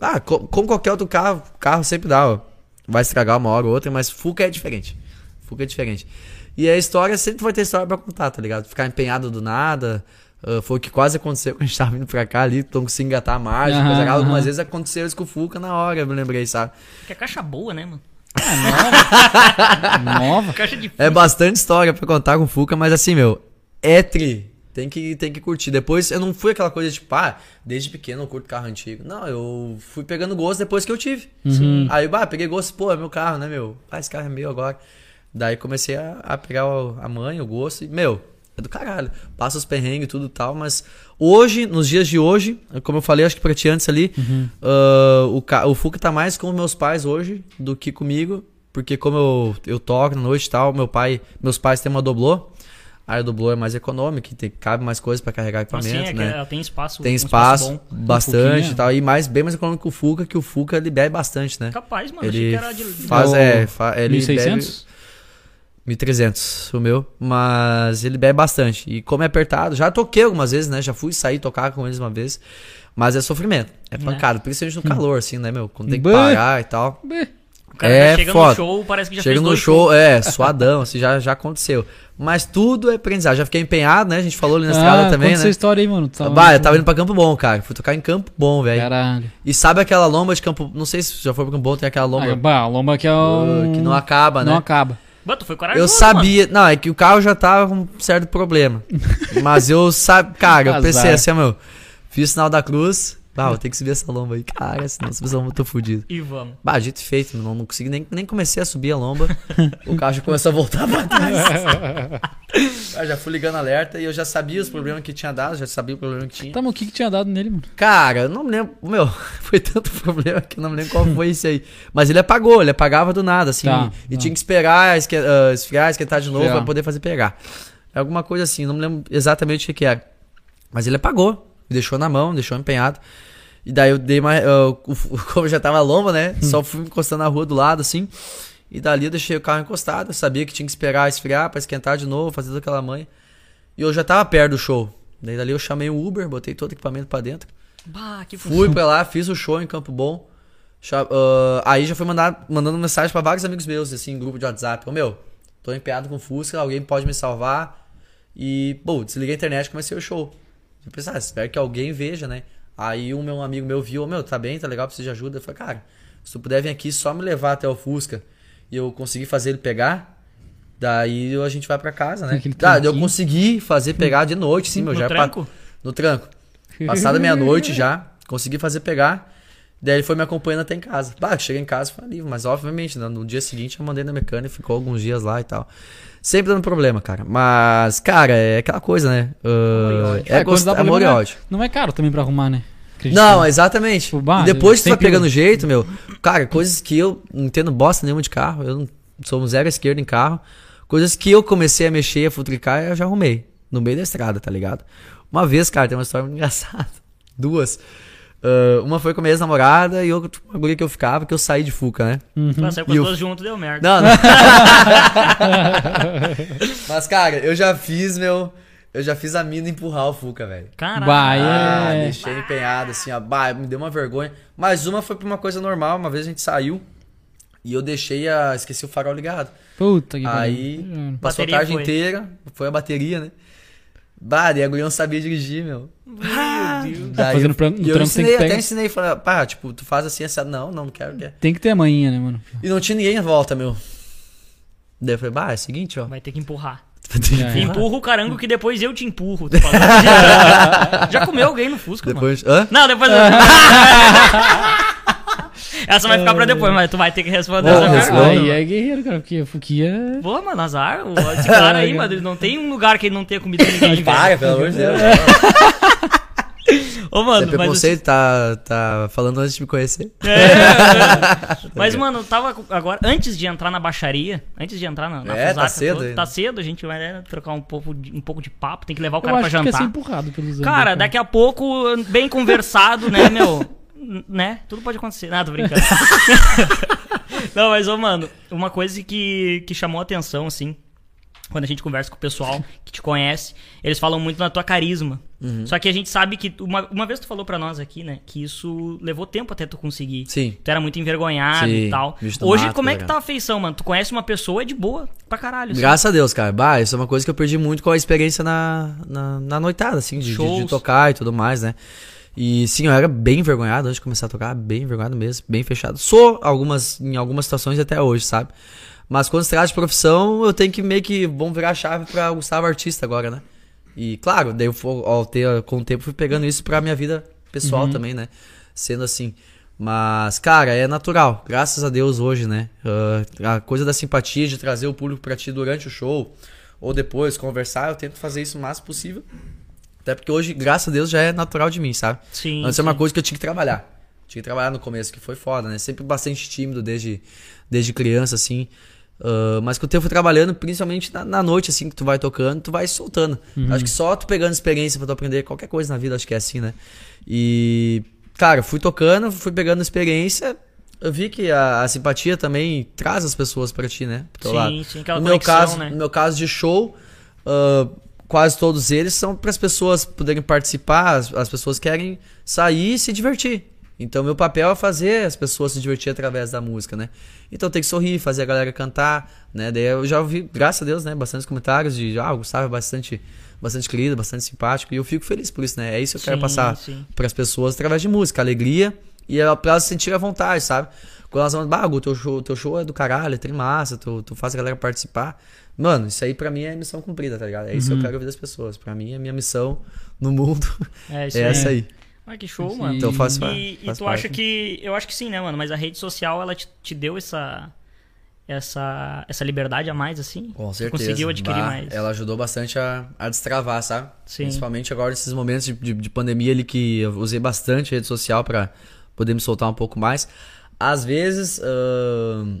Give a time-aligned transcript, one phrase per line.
[0.00, 2.38] Ah, co- como qualquer outro carro, carro sempre dá, ó.
[2.86, 4.96] Vai estragar uma hora ou outra, mas Fuca é diferente.
[5.42, 6.06] Fuca é diferente.
[6.56, 8.68] E a história sempre vai ter história pra contar, tá ligado?
[8.68, 10.04] Ficar empenhado do nada.
[10.44, 12.82] ah, foi o que quase aconteceu quando a gente tava vindo pra cá ali, não
[12.82, 14.18] conseguia engatar a margem, Aham, coisa errada.
[14.18, 16.72] Algumas vezes aconteceu isso com o Fuca na hora, eu me lembrei, sabe?
[17.06, 18.00] Que é caixa boa, né, mano?
[20.04, 20.52] Nova.
[20.52, 23.40] Caixa de É bastante história pra contar com o Fuca, mas assim, meu,
[23.80, 24.51] é tri.
[24.74, 25.70] Tem que, tem que curtir.
[25.70, 29.04] Depois eu não fui aquela coisa tipo, ah, desde pequeno eu curto carro antigo.
[29.06, 31.28] Não, eu fui pegando gosto depois que eu tive.
[31.90, 33.76] Aí, bah, peguei gosto, pô, é meu carro, né, meu?
[33.90, 34.78] Ah, esse carro é meu agora.
[35.34, 37.84] Daí comecei a, a pegar o- a mãe, o gosto.
[37.84, 38.20] E, meu,
[38.56, 39.10] é do caralho.
[39.36, 40.84] Passa os perrengues e tudo e tal, mas
[41.18, 44.12] hoje, nos dias de hoje, como eu falei, acho que pra ti antes ali,
[44.62, 48.96] ah, o, ca- o Fuca tá mais com meus pais hoje do que comigo, porque
[48.96, 52.51] como eu, eu toco na noite e tal, meu pai, meus pais têm uma doblô,
[53.06, 56.10] aí a doblô é mais econômica, tem, cabe mais coisas pra carregar Mas equipamento, sim,
[56.10, 56.36] é que né?
[56.36, 57.02] ela tem espaço.
[57.02, 58.04] Tem um espaço, bom.
[58.06, 58.72] bastante Fuquinha.
[58.72, 61.10] e tal, e mais, bem mais econômico que o Fuca, que o Fuca ele bebe
[61.10, 61.70] bastante, né?
[61.72, 62.28] Capaz, mano.
[62.28, 62.84] achei Ele que era de.
[62.84, 64.84] faz, É é, fa- ele 1.600?
[65.86, 68.88] 1.300 o meu, mas ele bebe bastante.
[68.88, 70.80] E como é apertado, já toquei algumas vezes, né?
[70.80, 72.38] Já fui sair tocar com eles uma vez.
[72.94, 75.66] Mas é sofrimento, é pancada, principalmente no calor, assim, né, meu?
[75.68, 77.00] Quando tem que parar e tal.
[77.02, 77.26] Bê.
[77.72, 78.48] O cara é já chega foda.
[78.50, 81.84] no show, parece que já Chega fez no show, é, suadão, assim, já, já aconteceu.
[82.18, 83.34] Mas tudo é aprendizado.
[83.36, 84.18] Já fiquei empenhado, né?
[84.18, 85.50] A gente falou ali na estrada também, conta essa né?
[85.50, 86.06] história aí, mano.
[86.08, 87.62] Tava- Bah, eu tava indo pra Campo Bom, cara.
[87.62, 88.80] Fui tocar em Campo Bom, velho.
[88.80, 89.24] Caralho.
[89.44, 90.70] E sabe aquela lomba de Campo...
[90.74, 92.98] Não sei se já foi pra Campo Bom, tem aquela lomba Ah, bah, a lomba
[92.98, 93.72] que é o...
[93.74, 94.50] que não acaba, né?
[94.50, 94.98] Não acaba.
[95.24, 96.46] Bah, tu foi corajoso, Eu sabia.
[96.48, 98.82] Não, é que o carro já tava com um certo problema.
[99.42, 101.56] Mas eu sabe, cara, eu pensei assim, meu.
[102.10, 103.16] Fiz o sinal da cruz.
[103.36, 104.44] Ah, vou ter que subir essa lomba aí.
[104.44, 106.04] Cara, senão subir essa lomba eu tô fudido.
[106.08, 106.54] E vamos.
[106.62, 109.28] Bah, dito e feito, não, não consegui nem, nem comecei a subir a lomba.
[109.86, 111.36] o carro já começou a voltar pra trás.
[112.94, 115.66] Ah, já fui ligando alerta e eu já sabia os problemas que tinha dado, já
[115.66, 116.52] sabia o problema que tinha.
[116.52, 117.62] Tá, mas o que que tinha dado nele, mano?
[117.74, 118.74] Cara, eu não me lembro.
[118.82, 119.08] Meu,
[119.40, 121.64] foi tanto problema que eu não me lembro qual foi esse aí.
[121.94, 123.66] Mas ele apagou, ele apagava do nada, assim.
[123.66, 124.20] Tá, e tá.
[124.20, 126.58] tinha que esperar esque, ah, esfriar, esquentar de novo Esfriar.
[126.58, 127.38] pra poder fazer pegar.
[127.94, 130.04] É alguma coisa assim, não me lembro exatamente o que, que era.
[130.70, 133.00] Mas ele apagou, me deixou na mão, deixou empenhado.
[133.64, 134.44] E daí eu dei mais.
[134.46, 134.78] o-
[135.10, 136.34] o- como já tava lomba, né?
[136.42, 136.46] Hum.
[136.46, 138.08] Só fui encostando na rua do lado, assim.
[138.70, 140.10] E dali eu deixei o carro encostado.
[140.10, 143.06] Eu sabia que tinha que esperar esfriar pra esquentar de novo, fazer aquela manha.
[143.76, 144.92] E eu já tava perto do show.
[145.22, 147.48] Daí dali eu chamei o Uber, botei todo o equipamento pra dentro.
[147.86, 150.28] Bah, que Fui pra lá, fiz o show em Campo Bom.
[150.92, 154.44] Ah, aí já fui mandar, mandando mensagem pra vários amigos meus, assim, em grupo de
[154.44, 154.88] WhatsApp.
[154.88, 155.16] Ô meu,
[155.62, 157.88] tô empenhado com Fusca, alguém pode me salvar.
[158.34, 160.34] E, pô, desliguei a internet e comecei o show.
[160.84, 162.42] Eu pensei, ah, espero que alguém veja, né?
[162.76, 165.38] Aí um meu amigo meu viu, ô meu, tá bem, tá legal, precisa de ajuda.
[165.38, 165.84] Eu falei, cara,
[166.24, 168.22] se tu puder vir aqui só me levar até o Fusca
[168.70, 170.22] e eu conseguir fazer ele pegar,
[170.78, 172.40] daí a gente vai pra casa, né?
[172.58, 175.46] Tá, eu consegui fazer pegar de noite, sim, meu, No já é pa- tranco?
[175.82, 176.28] no tranco.
[176.86, 179.30] Passada meia-noite já, consegui fazer pegar.
[179.80, 181.14] Daí ele foi me acompanhando até em casa.
[181.20, 184.12] Bah, cheguei em casa foi alívio, mas obviamente, né, no dia seguinte eu mandei na
[184.12, 185.68] mecânica, ficou alguns dias lá e tal.
[186.22, 187.24] Sempre dando problema, cara.
[187.26, 189.30] Mas, cara, é aquela coisa, né?
[189.42, 190.24] Ódio.
[190.32, 190.68] é É, gost...
[190.68, 191.36] amor e ódio.
[191.50, 192.62] Não é caro também pra arrumar, né?
[192.96, 193.18] Acredito.
[193.18, 194.04] Não, exatamente.
[194.06, 195.84] Tipo, bah, e depois que tu vai pegando jeito, meu,
[196.22, 198.88] cara, coisas que eu não entendo bosta nenhuma de carro, eu não
[199.24, 200.38] sou zero à esquerda em carro.
[200.86, 203.48] Coisas que eu comecei a mexer, a futricar, eu já arrumei.
[203.68, 204.84] No meio da estrada, tá ligado?
[205.30, 206.86] Uma vez, cara, tem uma história muito engraçada.
[207.36, 207.80] Duas.
[208.42, 211.32] Ah, uma foi com a minha ex-namorada e outra uma guria que eu ficava, que
[211.32, 212.18] eu saí de Fuca, né?
[212.56, 213.88] Mas saiu com as duas juntas, deu merda.
[213.88, 214.10] Não, não.
[216.88, 218.52] Mas, cara, eu já fiz, meu.
[218.94, 220.68] Eu já fiz a mina empurrar o Fuca, velho.
[220.76, 221.06] Caralho.
[221.06, 222.04] Bah, Ah, é.
[222.04, 223.18] deixei empenhado, assim, ó.
[223.18, 224.32] Bah, me deu uma vergonha.
[224.56, 225.96] Mas uma foi pra uma coisa normal.
[225.96, 226.80] Uma vez a gente saiu
[227.64, 228.54] e eu deixei a.
[228.54, 229.50] Esqueci o farol ligado.
[229.78, 231.18] Puta que Aí pariu.
[231.20, 231.82] passou a Bateria tarde foi.
[231.82, 233.30] inteira, foi a bateria, né?
[234.24, 235.90] Bah, e a guria não sabia dirigir, meu.
[236.06, 236.18] Meu
[236.84, 237.10] Deus.
[237.10, 240.44] Daí fazendo eu, e eu ensinei, até ensinei, falei, pá, tipo, tu faz assim, assim,
[240.44, 241.32] não, não, não quero, quero.
[241.40, 242.40] Tem que ter a manhinha, né, mano?
[242.62, 243.76] E não tinha ninguém em volta, meu.
[245.00, 246.04] Daí eu falei, bah, é o seguinte, ó.
[246.04, 246.84] Vai ter que empurrar.
[247.12, 247.58] É.
[247.58, 249.50] Empurra o carango que depois eu te empurro.
[249.50, 249.74] tu falou.
[250.00, 252.20] já, já comeu alguém no Fusca, mano?
[252.20, 252.44] Depois.
[252.46, 252.68] Hã?
[252.70, 253.10] Não, depois.
[255.86, 258.28] Essa vai ficar pra depois, mas tu vai ter que responder Bom, essa pergunta.
[258.30, 260.18] Aí é guerreiro, cara, porque o Fuquia.
[260.22, 261.00] Pô, mano, azar.
[261.06, 263.64] o- Esse cara aí, mano, ele não tem um lugar que ele não tenha comida
[263.64, 264.38] com ninguém, velho.
[264.38, 265.00] pelo amor de Deus.
[267.14, 267.56] Ô, mano, é mas...
[267.56, 270.10] preconceito, tá, tá falando antes de me conhecer.
[270.24, 275.22] É, mas, mano, eu tava agora, antes de entrar na baixaria, antes de entrar na,
[275.22, 277.92] na É, tá fusaca cedo toda, tá cedo, a gente vai né, trocar um pouco,
[277.94, 279.72] de, um pouco de papo, tem que levar o Eu cara pra acho que quer
[279.72, 279.88] ser jantar.
[279.88, 280.64] empurrado pelos anos.
[280.64, 283.62] Cara, daqui a pouco, bem conversado, né, meu?
[284.28, 284.60] Né?
[284.68, 285.28] Tudo pode acontecer.
[285.28, 285.80] Nada, tô brincando.
[287.54, 290.76] Não, mas, ô, mano, uma coisa que, que chamou a atenção, assim,
[291.52, 293.54] quando a gente conversa com o pessoal que te conhece,
[293.84, 295.20] eles falam muito na tua carisma.
[295.40, 295.66] Uhum.
[295.66, 298.20] Só que a gente sabe que, uma, uma vez tu falou pra nós aqui, né,
[298.24, 300.24] que isso levou tempo até tu conseguir.
[300.28, 300.56] Sim.
[300.64, 302.16] Tu era muito envergonhado Sim, e tal.
[302.40, 303.74] Hoje, mato, como é tá que tá a feição, mano?
[303.74, 305.72] Tu conhece uma pessoa, é de boa pra caralho.
[305.72, 305.80] assim.
[305.80, 306.52] Graças a Deus, cara.
[306.52, 309.60] Bah, isso é uma coisa que eu perdi muito com a experiência na, na, na
[309.60, 311.74] noitada, assim, de, de, de tocar e tudo mais, né?
[312.36, 315.62] E sim, eu era bem envergonhado antes de começar a tocar, bem envergonhado mesmo, bem
[315.62, 315.98] fechado.
[315.98, 318.50] Sou algumas, em algumas situações até hoje, sabe?
[319.08, 322.06] Mas quando se trata de profissão, eu tenho que meio que, vamos virar a chave
[322.10, 323.42] pra Gustavo Artista agora, né?
[323.94, 326.96] E claro, daí eu, fo- ao ter, com o tempo fui pegando isso pra minha
[326.96, 328.28] vida pessoal também, né?
[328.74, 329.34] Sendo assim.
[329.78, 331.44] Mas, cara, é natural.
[331.46, 332.70] Graças a Deus hoje, né?
[333.42, 336.34] Ah, a coisa da simpatia, de trazer o público pra ti durante o show.
[336.80, 339.22] ou depois, conversar, eu tento fazer isso o máximo possível.
[340.02, 342.18] Até porque hoje, graças a Deus, já é natural de mim, sabe?
[342.32, 342.64] Sim.
[342.64, 342.98] Antes é uma sim.
[342.98, 343.88] coisa que eu tinha que trabalhar.
[344.28, 345.78] Tinha que trabalhar no começo, que foi foda, né?
[345.78, 347.20] Sempre bastante tímido desde,
[347.70, 348.68] desde criança, assim.
[349.22, 352.04] Ah, mas com o tempo eu fui trabalhando, principalmente na, na noite, assim, que tu
[352.04, 353.38] vai tocando, tu vai soltando.
[353.70, 356.34] Acho que só tu pegando experiência pra tu aprender qualquer coisa na vida, acho que
[356.34, 356.74] é assim, né?
[357.26, 358.02] E,
[358.36, 360.56] cara, fui tocando, fui pegando experiência.
[361.00, 364.26] Eu vi que a, a simpatia também traz as pessoas pra ti, né?
[364.32, 364.84] Pro Sim, lado.
[364.84, 365.90] sim, aquela no meu conexão, caso, né?
[365.90, 366.96] No meu caso de show,
[367.46, 367.88] ah,
[368.32, 372.98] quase todos eles são para as pessoas poderem participar, as, as pessoas querem sair e
[372.98, 373.66] se divertir.
[374.00, 377.10] Então, meu papel é fazer as pessoas se divertir através da música, né?
[377.52, 379.70] Então, tem que sorrir, fazer a galera cantar, né?
[379.70, 381.14] Daí eu já ouvi, graças a Deus, né?
[381.14, 383.20] Bastantes comentários de, ah, o Gustavo é bastante,
[383.60, 384.94] bastante querido, bastante simpático.
[384.94, 385.94] E eu fico feliz por isso, né?
[385.94, 387.06] É isso que eu quero Sim, passar sim.
[387.14, 388.98] para as pessoas através de música, alegria
[389.28, 390.88] e pra elas se sentirem à vontade, sabe?
[391.30, 394.22] Quando elas vão, bah, Gu, teu show, teu show é do caralho, é massa, tu,
[394.22, 395.38] tu faz a galera participar.
[395.76, 397.68] Mano, isso aí pra mim é missão cumprida, tá ligado?
[397.68, 398.76] É isso que eu quero ouvir das pessoas.
[398.76, 399.80] Pra mim, a minha missão
[400.20, 400.66] no mundo
[401.10, 401.86] É, isso é essa aí.
[402.26, 402.94] Ah, que show, mano.
[402.94, 404.04] Então eu faço, E, e tu parte.
[404.20, 404.78] acha que.
[404.82, 405.56] Eu acho que sim, né, mano?
[405.58, 407.70] Mas a rede social, ela te, te deu essa.
[408.46, 410.50] Essa, essa liberdade a mais, assim?
[410.50, 410.90] Com Tu certeza.
[411.04, 411.92] conseguiu adquirir Bah, mais.
[411.94, 414.10] Ela ajudou bastante a, a destravar, sabe?
[414.26, 414.42] Sim.
[414.42, 418.06] Principalmente agora nesses momentos de, de, de pandemia ali que eu usei bastante a rede
[418.06, 418.70] social pra
[419.14, 420.28] poder me soltar um pouco mais.
[420.78, 422.58] Às vezes, ahn,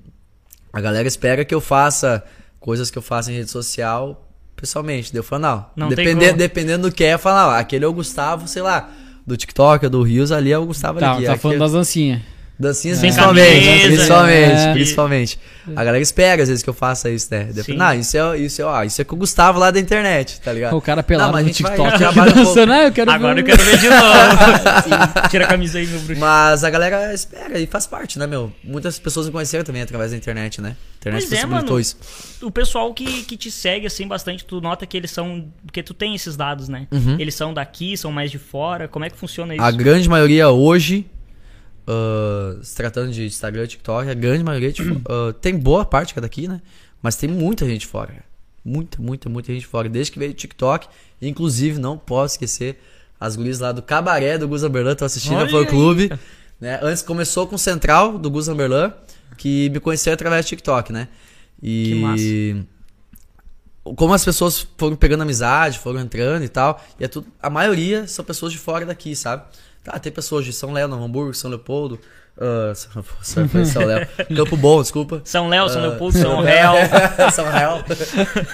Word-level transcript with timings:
a 0.72 0.80
galera 0.80 1.06
espera 1.08 1.44
que 1.44 1.54
eu 1.54 1.60
faça 1.60 2.24
coisas 2.62 2.90
que 2.90 2.96
eu 2.96 3.02
faço 3.02 3.30
em 3.30 3.34
rede 3.34 3.50
social 3.50 4.26
pessoalmente. 4.56 5.12
Daí 5.12 5.18
eu 5.18 5.24
falo, 5.24 5.42
não. 5.42 5.88
Tem 5.88 5.96
dependendo, 6.36 6.88
do 6.88 6.94
que 6.94 7.04
é, 7.04 7.18
fala, 7.18 7.48
ó, 7.48 7.58
aquele 7.58 7.84
é 7.84 7.88
o 7.88 7.92
Gustavo, 7.92 8.46
sei 8.48 8.62
lá, 8.62 8.88
do 9.26 9.36
TikTok, 9.36 9.88
do 9.88 10.02
Rios, 10.02 10.30
ali 10.32 10.52
é 10.52 10.56
o 10.58 10.64
Gustavo 10.64 11.00
Tá, 11.00 11.14
ali. 11.14 11.26
tá 11.26 11.32
aqui 11.32 11.42
falando 11.42 11.56
é- 11.56 11.60
das 11.60 11.72
dancinhas. 11.72 12.22
Dancinhas 12.62 12.98
Sem 12.98 13.10
principalmente, 13.10 13.66
camisa. 13.66 13.86
principalmente, 13.88 14.60
É. 14.60 14.72
principalmente. 14.72 15.38
A 15.76 15.84
galera 15.84 16.02
espera 16.02 16.42
às 16.42 16.48
vezes 16.48 16.64
que 16.64 16.70
eu 16.70 16.74
faça 16.74 17.08
isso, 17.10 17.28
né? 17.30 17.48
Falo, 17.64 17.78
Não, 17.78 17.94
isso 17.94 18.16
é, 18.16 18.38
isso 18.38 18.62
é, 18.62 18.64
ó, 18.64 18.82
isso 18.82 19.00
é 19.00 19.04
com 19.04 19.14
o 19.14 19.18
Gustavo 19.18 19.58
lá 19.60 19.70
da 19.70 19.78
internet, 19.78 20.40
tá 20.40 20.52
ligado? 20.52 20.76
O 20.76 20.80
cara 20.80 21.02
pelado 21.02 21.32
Não, 21.36 21.42
no 21.44 21.50
TikTok 21.50 21.80
um 21.80 22.34
dançando. 22.34 22.72
Ah, 22.72 22.84
eu 22.84 22.92
quero 22.92 23.10
Agora 23.10 23.34
ver. 23.34 23.40
eu 23.42 23.44
quero 23.44 23.62
ver 23.62 23.78
de 23.78 23.88
novo. 23.88 24.02
Sim, 24.82 25.28
Tira 25.30 25.44
a 25.44 25.48
camisa 25.48 25.78
aí, 25.78 25.86
meu 25.86 26.00
bruxo. 26.00 26.20
Mas 26.20 26.64
a 26.64 26.70
galera 26.70 27.12
espera 27.14 27.58
e 27.58 27.66
faz 27.66 27.86
parte, 27.86 28.18
né, 28.18 28.26
meu? 28.26 28.52
Muitas 28.64 28.98
pessoas 28.98 29.26
me 29.26 29.32
conheceram 29.32 29.64
também 29.64 29.82
através 29.82 30.10
da 30.10 30.16
internet, 30.16 30.60
né? 30.60 30.70
A 30.78 30.96
internet 31.02 31.22
Pois 31.22 31.32
é, 31.32 31.36
possibilitou 31.36 31.68
mano. 31.70 31.80
isso. 31.80 31.96
O 32.42 32.50
pessoal 32.50 32.92
que, 32.94 33.22
que 33.24 33.36
te 33.36 33.50
segue, 33.50 33.86
assim, 33.86 34.06
bastante, 34.08 34.44
tu 34.44 34.60
nota 34.60 34.84
que 34.86 34.96
eles 34.96 35.10
são. 35.10 35.46
Porque 35.64 35.82
tu 35.82 35.94
tem 35.94 36.14
esses 36.14 36.36
dados, 36.36 36.68
né? 36.68 36.86
Eles 37.18 37.34
são 37.34 37.52
daqui, 37.54 37.96
são 37.96 38.10
mais 38.12 38.30
de 38.30 38.38
fora. 38.38 38.88
Como 38.88 39.04
é 39.04 39.10
que 39.10 39.16
funciona 39.16 39.54
isso? 39.54 39.62
Uhum. 39.62 39.68
A 39.68 39.70
grande 39.72 40.08
maioria 40.08 40.48
hoje, 40.50 41.06
ah, 41.86 42.58
se 42.62 42.74
tratando 42.74 43.12
de 43.12 43.24
Instagram 43.24 43.64
e 43.64 43.68
TikTok, 43.68 44.08
a 44.08 44.14
grande 44.14 44.44
maioria 44.44 44.72
ah, 45.08 45.34
tem 45.40 45.56
boa 45.56 45.84
parte 45.84 46.12
que 46.12 46.18
é 46.18 46.22
daqui, 46.22 46.48
né? 46.48 46.60
Mas 47.00 47.16
tem 47.16 47.28
muita 47.28 47.66
gente 47.66 47.86
fora. 47.86 48.24
Muita, 48.64 49.00
muita, 49.00 49.28
muita 49.28 49.52
gente 49.52 49.66
fora. 49.66 49.88
Desde 49.88 50.12
que 50.12 50.18
veio 50.18 50.30
o 50.30 50.34
TikTok, 50.34 50.86
inclusive, 51.20 51.80
não 51.80 51.98
posso 51.98 52.34
esquecer 52.34 52.80
as 53.18 53.36
gurias 53.36 53.58
lá 53.58 53.72
do 53.72 53.82
Cabaré 53.82 54.38
do 54.38 54.46
Gus 54.46 54.62
Amberlan, 54.62 54.94
tô 54.94 55.04
assistindo 55.04 55.36
Olha 55.36 55.46
a 55.46 55.48
fã 55.48 55.60
aí, 55.60 55.66
clube. 55.66 56.12
Né? 56.60 56.78
Antes 56.80 57.02
começou 57.02 57.46
com 57.46 57.56
o 57.56 57.58
Central 57.58 58.18
do 58.18 58.30
Gus 58.30 58.48
Amberlan, 58.48 58.92
que 59.36 59.68
me 59.70 59.80
conheceu 59.80 60.12
através 60.12 60.44
do 60.44 60.48
TikTok, 60.48 60.92
né? 60.92 61.08
E 61.60 62.64
como 63.96 64.14
as 64.14 64.24
pessoas 64.24 64.66
foram 64.76 64.94
pegando 64.94 65.22
amizade, 65.22 65.78
foram 65.78 66.00
entrando 66.00 66.44
e 66.44 66.48
tal, 66.48 66.80
e 67.00 67.04
é 67.04 67.08
tudo, 67.08 67.26
a 67.42 67.50
maioria 67.50 68.06
são 68.06 68.24
pessoas 68.24 68.52
de 68.52 68.58
fora 68.58 68.86
daqui, 68.86 69.16
sabe? 69.16 69.44
Tá, 69.84 69.98
tem 69.98 70.12
pessoas 70.12 70.44
de 70.44 70.52
São 70.52 70.72
Léo, 70.72 70.86
Novo 70.86 71.04
Hamburgo, 71.04 71.34
São 71.34 71.50
Leopoldo, 71.50 71.98
ah, 72.38 72.72
São, 72.74 73.04
São, 73.20 73.64
São 73.64 73.84
Léo, 73.84 74.06
Campo 74.36 74.56
Bom, 74.56 74.80
desculpa. 74.80 75.20
São 75.24 75.48
Léo, 75.48 75.68
São 75.68 75.82
Ah. 75.82 75.86
Leopoldo, 75.88 76.18
São 76.18 76.40
Réu. 76.40 76.72
São 77.32 77.44
Léo. 77.44 77.84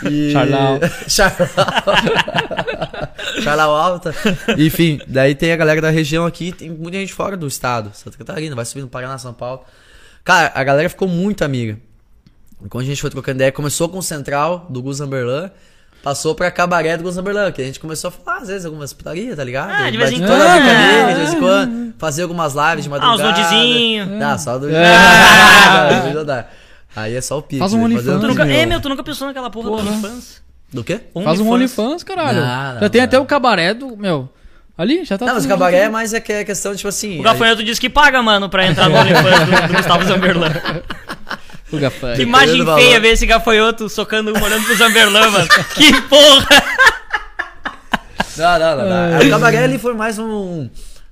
E... 0.11 0.33
Charlau. 0.33 0.79
Charlau. 1.07 1.43
Charlau 3.43 3.75
Alta. 3.77 4.15
Enfim, 4.57 5.01
daí 5.07 5.35
tem 5.35 5.53
a 5.53 5.57
galera 5.57 5.81
da 5.81 5.91
região 5.91 6.25
aqui, 6.27 6.53
tem 6.53 6.71
muita 6.71 6.99
gente 6.99 7.13
fora 7.13 7.37
do 7.37 7.47
estado, 7.47 7.91
Santa 7.95 8.17
Catarina, 8.17 8.55
vai 8.57 8.65
subindo 8.65 8.89
Paraná, 8.89 9.19
São 9.19 9.33
Paulo. 9.35 9.63
Cara, 10.25 10.53
a 10.55 10.65
galera 10.65 10.89
ficou 10.89 11.09
muito 11.09 11.45
amiga. 11.45 11.79
Quando 12.69 12.85
a 12.85 12.87
gente 12.87 13.01
foi 13.01 13.11
trocando 13.11 13.37
ideia, 13.37 13.53
começou 13.53 13.89
com 13.89 13.99
o 13.99 14.03
Central 14.03 14.67
do 14.69 14.83
Gus 14.83 15.01
Amberlan, 15.01 15.51
passou 16.03 16.35
pra 16.35 16.51
Cabaré 16.51 16.97
do 16.97 17.09
Amberlan, 17.09 17.51
que 17.53 17.61
a 17.61 17.65
gente 17.65 17.79
começou 17.81 18.09
a 18.09 18.11
falar, 18.11 18.39
às 18.39 18.49
vezes, 18.49 18.65
algumas 18.65 18.93
putarias, 18.93 19.37
tá 19.37 19.45
ligado? 19.45 19.71
Ah, 19.71 19.91
de 19.91 19.97
vez 19.97 20.13
em 20.13 20.19
quando, 20.21 20.39
né? 20.39 21.09
de 21.15 21.21
vez 21.21 21.35
em 21.35 21.39
quando, 21.41 21.95
fazer 21.99 22.23
algumas 22.23 22.55
lives 22.55 22.85
de 22.85 22.91
Ah, 22.93 22.97
uns 22.97 23.03
madrugada. 23.21 23.29
nudezinhos. 23.43 24.19
Dá, 24.19 24.39
só 24.39 24.59
do 24.59 24.69
É. 24.71 26.13
Não 26.15 26.25
dá. 26.27 26.47
Aí 26.97 27.15
é 27.15 27.21
só 27.21 27.39
o 27.39 27.43
pique. 27.43 27.59
Faz 27.61 27.73
um 27.75 27.79
né? 27.79 27.85
OnlyFans, 27.85 28.09
um- 28.25 28.27
nunca, 28.29 28.45
meu. 28.45 28.57
é, 28.57 28.67
meu, 28.67 28.81
tu 28.81 28.89
nunca 28.89 29.03
pensou 29.05 29.27
naquela 29.29 29.51
porra, 29.51 29.69
Porra. 29.71 29.83
do 29.83 29.89
OnlyFans? 29.91 30.43
Do 30.73 30.83
quê? 30.85 31.01
Faz 31.25 31.41
um 31.41 31.49
OnlyFans, 31.51 32.03
caralho. 32.03 32.41
Não, 32.41 32.75
não, 32.75 32.81
já 32.81 32.89
tem 32.89 33.01
não. 33.01 33.07
até 33.07 33.19
o 33.19 33.25
cabaré 33.25 33.73
do. 33.75 33.97
Meu. 33.97 34.29
Ali, 34.77 35.05
já 35.05 35.19
tá. 35.19 35.27
Não, 35.27 35.35
mas 35.35 35.45
o 35.45 35.49
cabaré, 35.49 35.89
mas 35.89 36.15
é 36.15 36.21
que 36.21 36.33
é 36.33 36.45
questão, 36.45 36.75
tipo 36.75 36.89
assim. 36.89 37.19
O 37.19 37.23
Gafanhoto 37.23 37.65
disse 37.65 37.81
que 37.81 37.91
paga, 37.91 38.23
mano, 38.23 38.49
pra 38.49 38.67
entrar 38.67 38.89
no 38.89 38.97
OnlyFans 38.97 39.41
do, 39.41 39.69
do 39.69 39.75
Gustavo 39.77 40.05
Zamberlan. 40.05 40.51
O 41.73 41.79
gafanhoto. 41.79 42.17
Que 42.17 42.23
imagem 42.23 42.55
feia 42.57 42.65
valor. 42.65 43.01
ver 43.01 43.09
esse 43.09 43.27
gafanhoto 43.27 43.89
socando 43.89 44.31
um 44.33 44.43
olhando 44.43 44.65
pro 44.65 44.77
Zamberlan, 44.77 45.29
mano. 45.31 45.49
Que 45.75 46.01
porra! 46.03 46.49
Não, 48.37 48.59
não, 48.59 48.77
não. 48.77 48.85
não. 49.19 49.27
O 49.27 49.31
cabaré 49.31 49.65
ali 49.65 49.79
foi 49.79 49.95
mais 49.95 50.19
um. 50.19 50.69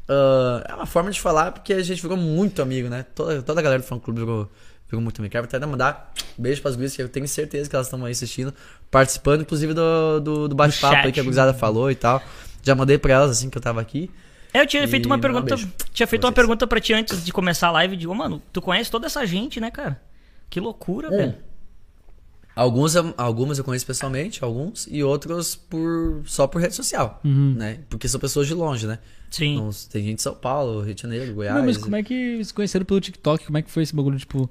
ah, 0.09 0.65
é 0.69 0.75
uma 0.75 0.87
forma 0.87 1.11
de 1.11 1.21
falar, 1.21 1.53
porque 1.53 1.73
a 1.73 1.83
gente 1.83 2.01
ficou 2.01 2.17
muito 2.17 2.63
amigo, 2.63 2.89
né? 2.89 3.05
Toda, 3.15 3.43
toda 3.43 3.61
a 3.61 3.63
galera 3.63 3.83
do 3.83 3.87
fã 3.87 3.99
clube 3.99 4.21
virou, 4.21 4.51
virou 4.89 5.03
muito 5.03 5.21
amigo. 5.21 5.33
Quero 5.33 5.45
até 5.45 5.59
mandar 5.67 6.13
um 6.39 6.43
beijo 6.43 6.63
pras 6.63 6.75
gurias, 6.77 6.95
que 6.95 7.03
eu 7.03 7.09
tenho 7.09 7.27
certeza 7.27 7.69
que 7.69 7.75
elas 7.75 7.89
estão 7.89 8.05
aí 8.05 8.13
assistindo, 8.13 8.55
participando, 8.91 9.41
inclusive, 9.43 9.75
do, 9.75 10.21
do, 10.21 10.49
do 10.49 10.55
bate-papo 10.55 11.07
aí 11.07 11.13
que 11.13 11.19
a 11.21 11.23
gurizada 11.23 11.53
falou 11.53 11.91
e 11.91 11.95
tal. 11.95 12.23
Já 12.63 12.75
mandei 12.75 12.97
pra 12.99 13.13
elas 13.13 13.31
assim 13.33 13.51
que 13.51 13.59
eu 13.59 13.63
tava 13.63 13.81
aqui. 13.81 14.11
É, 14.55 14.61
Eu 14.63 14.67
tinha 14.67 14.85
E 14.85 14.89
feito 14.89 15.07
uma 15.07 15.17
um 15.17 15.21
pergunta. 15.21 15.55
beijo 15.57 15.69
tinha 15.93 16.07
feito 16.07 16.25
uma 16.25 16.33
pergunta 16.33 16.67
pra 16.67 16.81
ti 16.81 16.93
antes 16.95 17.25
de 17.25 17.33
começar 17.33 17.69
a 17.69 17.73
live. 17.73 17.97
Digo, 17.97 18.15
mano, 18.15 18.41
tu 18.53 18.63
conhece 18.63 18.91
toda 18.91 19.07
essa 19.07 19.27
gente, 19.27 19.61
né, 19.61 19.71
cara? 19.71 20.01
Que 20.51 20.61
loucura, 20.61 21.11
velho. 21.11 21.35
Alguns, 22.55 22.95
algumas 23.19 23.59
eu 23.59 23.65
conheço 23.65 23.85
pessoalmente, 23.87 24.43
alguns, 24.43 24.89
e 24.91 25.05
outros 25.05 25.55
por 25.55 26.23
só 26.25 26.47
por 26.47 26.61
rede 26.63 26.75
social, 26.75 27.21
né? 27.23 27.81
Porque 27.91 28.09
são 28.09 28.19
pessoas 28.19 28.47
de 28.47 28.55
longe, 28.55 28.87
né? 28.87 28.99
Sim. 29.31 29.57
Não, 29.57 29.69
tem 29.91 30.03
gente 30.05 30.17
de 30.17 30.23
São 30.23 30.35
Paulo, 30.35 30.81
Rio 30.81 30.95
de 30.95 31.03
Janeiro, 31.03 31.35
Goiás. 31.35 31.55
Não, 31.57 31.65
mas 31.67 31.77
como 31.77 31.95
é 31.97 32.03
que 32.03 32.43
se 32.43 32.55
conheceram 32.55 32.87
pelo 32.87 32.99
TikTok? 33.01 33.45
Como 33.45 33.59
é 33.59 33.63
que 33.63 33.71
foi 33.71 33.83
esse 33.83 33.95
bagulho? 33.95 34.19
Tipo. 34.19 34.51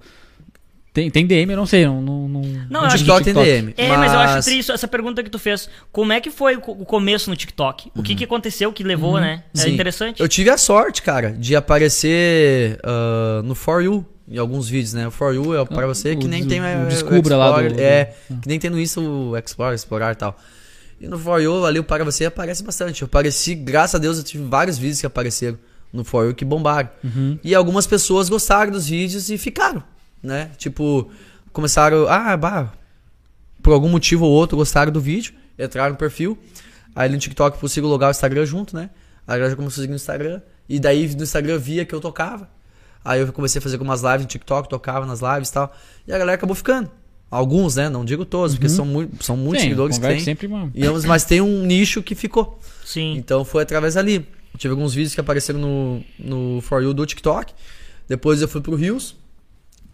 Tem, 0.93 1.09
tem 1.09 1.25
DM, 1.25 1.51
eu 1.51 1.57
não 1.57 1.65
sei. 1.65 1.83
Não, 1.85 1.99
não, 1.99 2.27
não, 2.29 2.41
Não, 2.69 2.81
eu 2.81 2.85
acho 2.85 2.97
TikTok 2.99 3.23
que- 3.23 3.33
tem 3.33 3.43
DM. 3.43 3.73
É, 3.75 3.89
mas... 3.97 4.13
eu 4.13 4.19
acho 4.19 4.45
triste 4.47 4.71
essa 4.71 4.87
pergunta 4.87 5.23
que 5.23 5.29
tu 5.29 5.39
fez. 5.39 5.67
Como 5.91 6.13
é 6.13 6.21
que 6.21 6.29
foi 6.29 6.57
o 6.57 6.61
co- 6.61 6.73
o 6.73 6.85
começo 6.85 7.29
no 7.29 7.35
TikTok? 7.35 7.91
O 7.95 8.03
que, 8.03 8.13
que 8.15 8.23
aconteceu 8.23 8.71
que 8.71 8.83
levou, 8.83 9.19
né? 9.19 9.43
É 9.53 9.57
Uhum. 9.57 9.63
Sim. 9.65 9.73
interessante. 9.73 10.21
Eu 10.21 10.27
tive 10.29 10.51
a 10.51 10.57
sorte, 10.57 11.01
cara, 11.01 11.31
de 11.31 11.55
aparecer 11.55 12.79
ah, 12.83 13.41
no 13.43 13.55
For 13.55 13.81
You 13.83 14.05
em 14.27 14.37
alguns 14.37 14.67
vídeos, 14.67 14.93
né? 14.93 15.07
O 15.07 15.11
For 15.11 15.33
You 15.35 15.55
é 15.55 15.65
pra 15.65 15.85
você 15.87 16.15
que 16.15 16.25
o 16.25 16.29
nem 16.29 16.45
tem 16.47 16.59
o 16.59 16.63
o 16.85 16.87
Descubra 16.87 17.37
lá 17.37 17.45
do- 17.69 17.79
É, 17.81 18.13
que 18.41 18.47
nem 18.47 18.59
tem 18.59 18.69
no 18.69 18.79
isso 18.79 19.01
o 19.01 19.37
Explorer, 19.37 19.75
Explorar 19.75 20.11
e 20.13 20.15
tal. 20.15 20.37
E 20.99 21.07
no 21.07 21.19
For 21.19 21.41
You, 21.41 21.65
ali 21.65 21.77
o 21.79 21.83
Para 21.83 22.03
Você 22.05 22.25
aparece 22.25 22.63
bastante. 22.63 23.01
Eu 23.01 23.05
apareci, 23.07 23.53
graças 23.53 23.95
a 23.95 23.97
Deus, 23.97 24.17
eu 24.17 24.23
tive 24.23 24.45
vários 24.45 24.77
vídeos 24.77 24.99
que 25.01 25.05
apareceram 25.05 25.57
no 25.93 26.03
For 26.03 26.25
You 26.27 26.33
que 26.35 26.43
bombaram. 26.45 26.89
E 27.43 27.53
algumas 27.53 27.85
pessoas 27.85 28.29
gostaram 28.29 28.71
dos 28.71 28.87
vídeos 28.87 29.29
e 29.29 29.37
ficaram, 29.37 29.83
né? 30.23 30.51
Tipo, 30.57 31.09
começaram, 31.51 32.07
ah, 32.07 32.35
bah, 32.37 32.73
por 33.61 33.73
algum 33.73 33.89
motivo 33.89 34.25
ou 34.25 34.31
outro 34.31 34.57
gostaram 34.57 34.91
do 34.91 35.01
vídeo, 35.01 35.33
entraram 35.59 35.91
no 35.91 35.97
perfil. 35.97 36.37
Aí 36.95 37.09
no 37.09 37.17
TikTok 37.17 37.55
eu 37.57 37.61
consigo 37.61 37.87
logar 37.87 38.07
o 38.09 38.11
Instagram 38.11 38.45
junto, 38.45 38.75
né? 38.75 38.89
Aí 39.27 39.39
eu 39.41 39.49
já 39.49 39.55
começou 39.55 39.81
a 39.81 39.83
seguir 39.83 39.89
no 39.89 39.95
Instagram. 39.97 40.41
E 40.67 40.79
daí 40.79 41.07
no 41.15 41.23
Instagram 41.23 41.57
via 41.59 41.83
que 41.85 41.93
eu 41.93 41.99
tocava. 41.99 42.49
Aí 43.05 43.21
eu 43.21 43.31
comecei 43.31 43.59
a 43.59 43.61
fazer 43.61 43.75
algumas 43.75 44.01
lives 44.01 44.21
no 44.21 44.25
TikTok, 44.27 44.67
tocava 44.67 45.05
nas 45.05 45.21
lives 45.21 45.49
e 45.49 45.53
tal. 45.53 45.71
E 46.07 46.11
a 46.11 46.17
galera 46.17 46.35
acabou 46.35 46.55
ficando. 46.55 46.89
Alguns, 47.29 47.75
né? 47.75 47.87
Não 47.89 48.03
digo 48.03 48.25
todos, 48.25 48.55
porque 48.55 48.67
são, 48.69 48.85
muito, 48.85 49.23
são 49.23 49.37
muitos 49.37 49.61
Sim, 49.61 49.69
seguidores 49.69 49.97
que 49.97 50.05
tem. 50.07 50.19
sempre 50.19 50.47
uma... 50.47 50.71
E, 50.73 50.87
mas 51.07 51.23
tem 51.23 51.39
um 51.41 51.63
nicho 51.65 52.01
que 52.01 52.15
ficou. 52.15 52.59
Sim. 52.83 53.13
Então 53.17 53.45
foi 53.45 53.63
através 53.63 53.93
dali. 53.93 54.27
Eu 54.53 54.59
tive 54.59 54.71
alguns 54.71 54.93
vídeos 54.93 55.13
que 55.13 55.19
apareceram 55.19 55.59
no, 55.59 56.03
no 56.17 56.61
For 56.61 56.81
You 56.81 56.93
do 56.93 57.05
TikTok. 57.05 57.53
Depois 58.07 58.41
eu 58.41 58.47
fui 58.47 58.61
pro 58.61 58.75
Rios, 58.75 59.15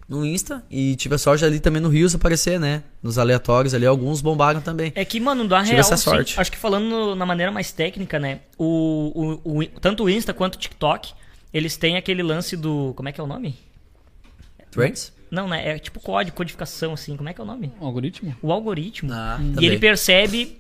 no 0.08 0.26
Insta. 0.26 0.64
E 0.70 0.96
tive 0.98 1.16
a 1.16 1.18
sorte 1.18 1.44
ali 1.44 1.60
também 1.60 1.82
no 1.82 1.90
Rios 1.90 2.14
aparecer, 2.14 2.60
né? 2.60 2.84
Nos 3.02 3.18
aleatórios 3.18 3.74
ali, 3.74 3.86
alguns 3.86 4.22
bombaram 4.22 4.62
também. 4.62 4.92
É 4.94 5.04
que, 5.04 5.20
mano, 5.20 5.48
da 5.48 5.60
Tive 5.60 5.72
real, 5.72 5.80
essa 5.80 5.98
sim, 5.98 6.04
sorte. 6.04 6.40
acho 6.40 6.52
que 6.52 6.58
falando 6.58 7.16
na 7.16 7.26
maneira 7.26 7.52
mais 7.52 7.72
técnica, 7.72 8.20
né? 8.20 8.42
O, 8.58 9.40
o, 9.44 9.60
o- 9.60 9.66
tanto 9.80 10.04
o 10.04 10.10
Insta 10.10 10.34
quanto 10.34 10.56
o 10.56 10.58
TikTok, 10.60 11.14
eles 11.54 11.78
têm 11.78 11.98
aquele 11.98 12.24
lance 12.24 12.56
do. 12.58 12.94
Como 12.96 13.10
é 13.10 13.12
que 13.12 13.20
é 13.20 13.24
o 13.24 13.28
nome? 13.28 13.56
Trends? 14.72 15.14
Não, 15.30 15.48
né? 15.48 15.70
É 15.70 15.80
tipo 15.80 16.00
código, 16.00 16.36
codificação, 16.36 16.94
assim. 16.94 17.16
Como 17.18 17.28
é 17.30 17.34
que 17.34 17.40
é 17.42 17.44
o 17.44 17.48
nome? 17.48 17.72
Um 17.80 17.86
algoritmo? 17.86 18.36
O 18.42 18.52
algoritmo. 18.52 19.12
Ah, 19.14 19.38
e 19.42 19.54
também. 19.54 19.66
ele 19.70 19.80
percebe. 19.80 20.58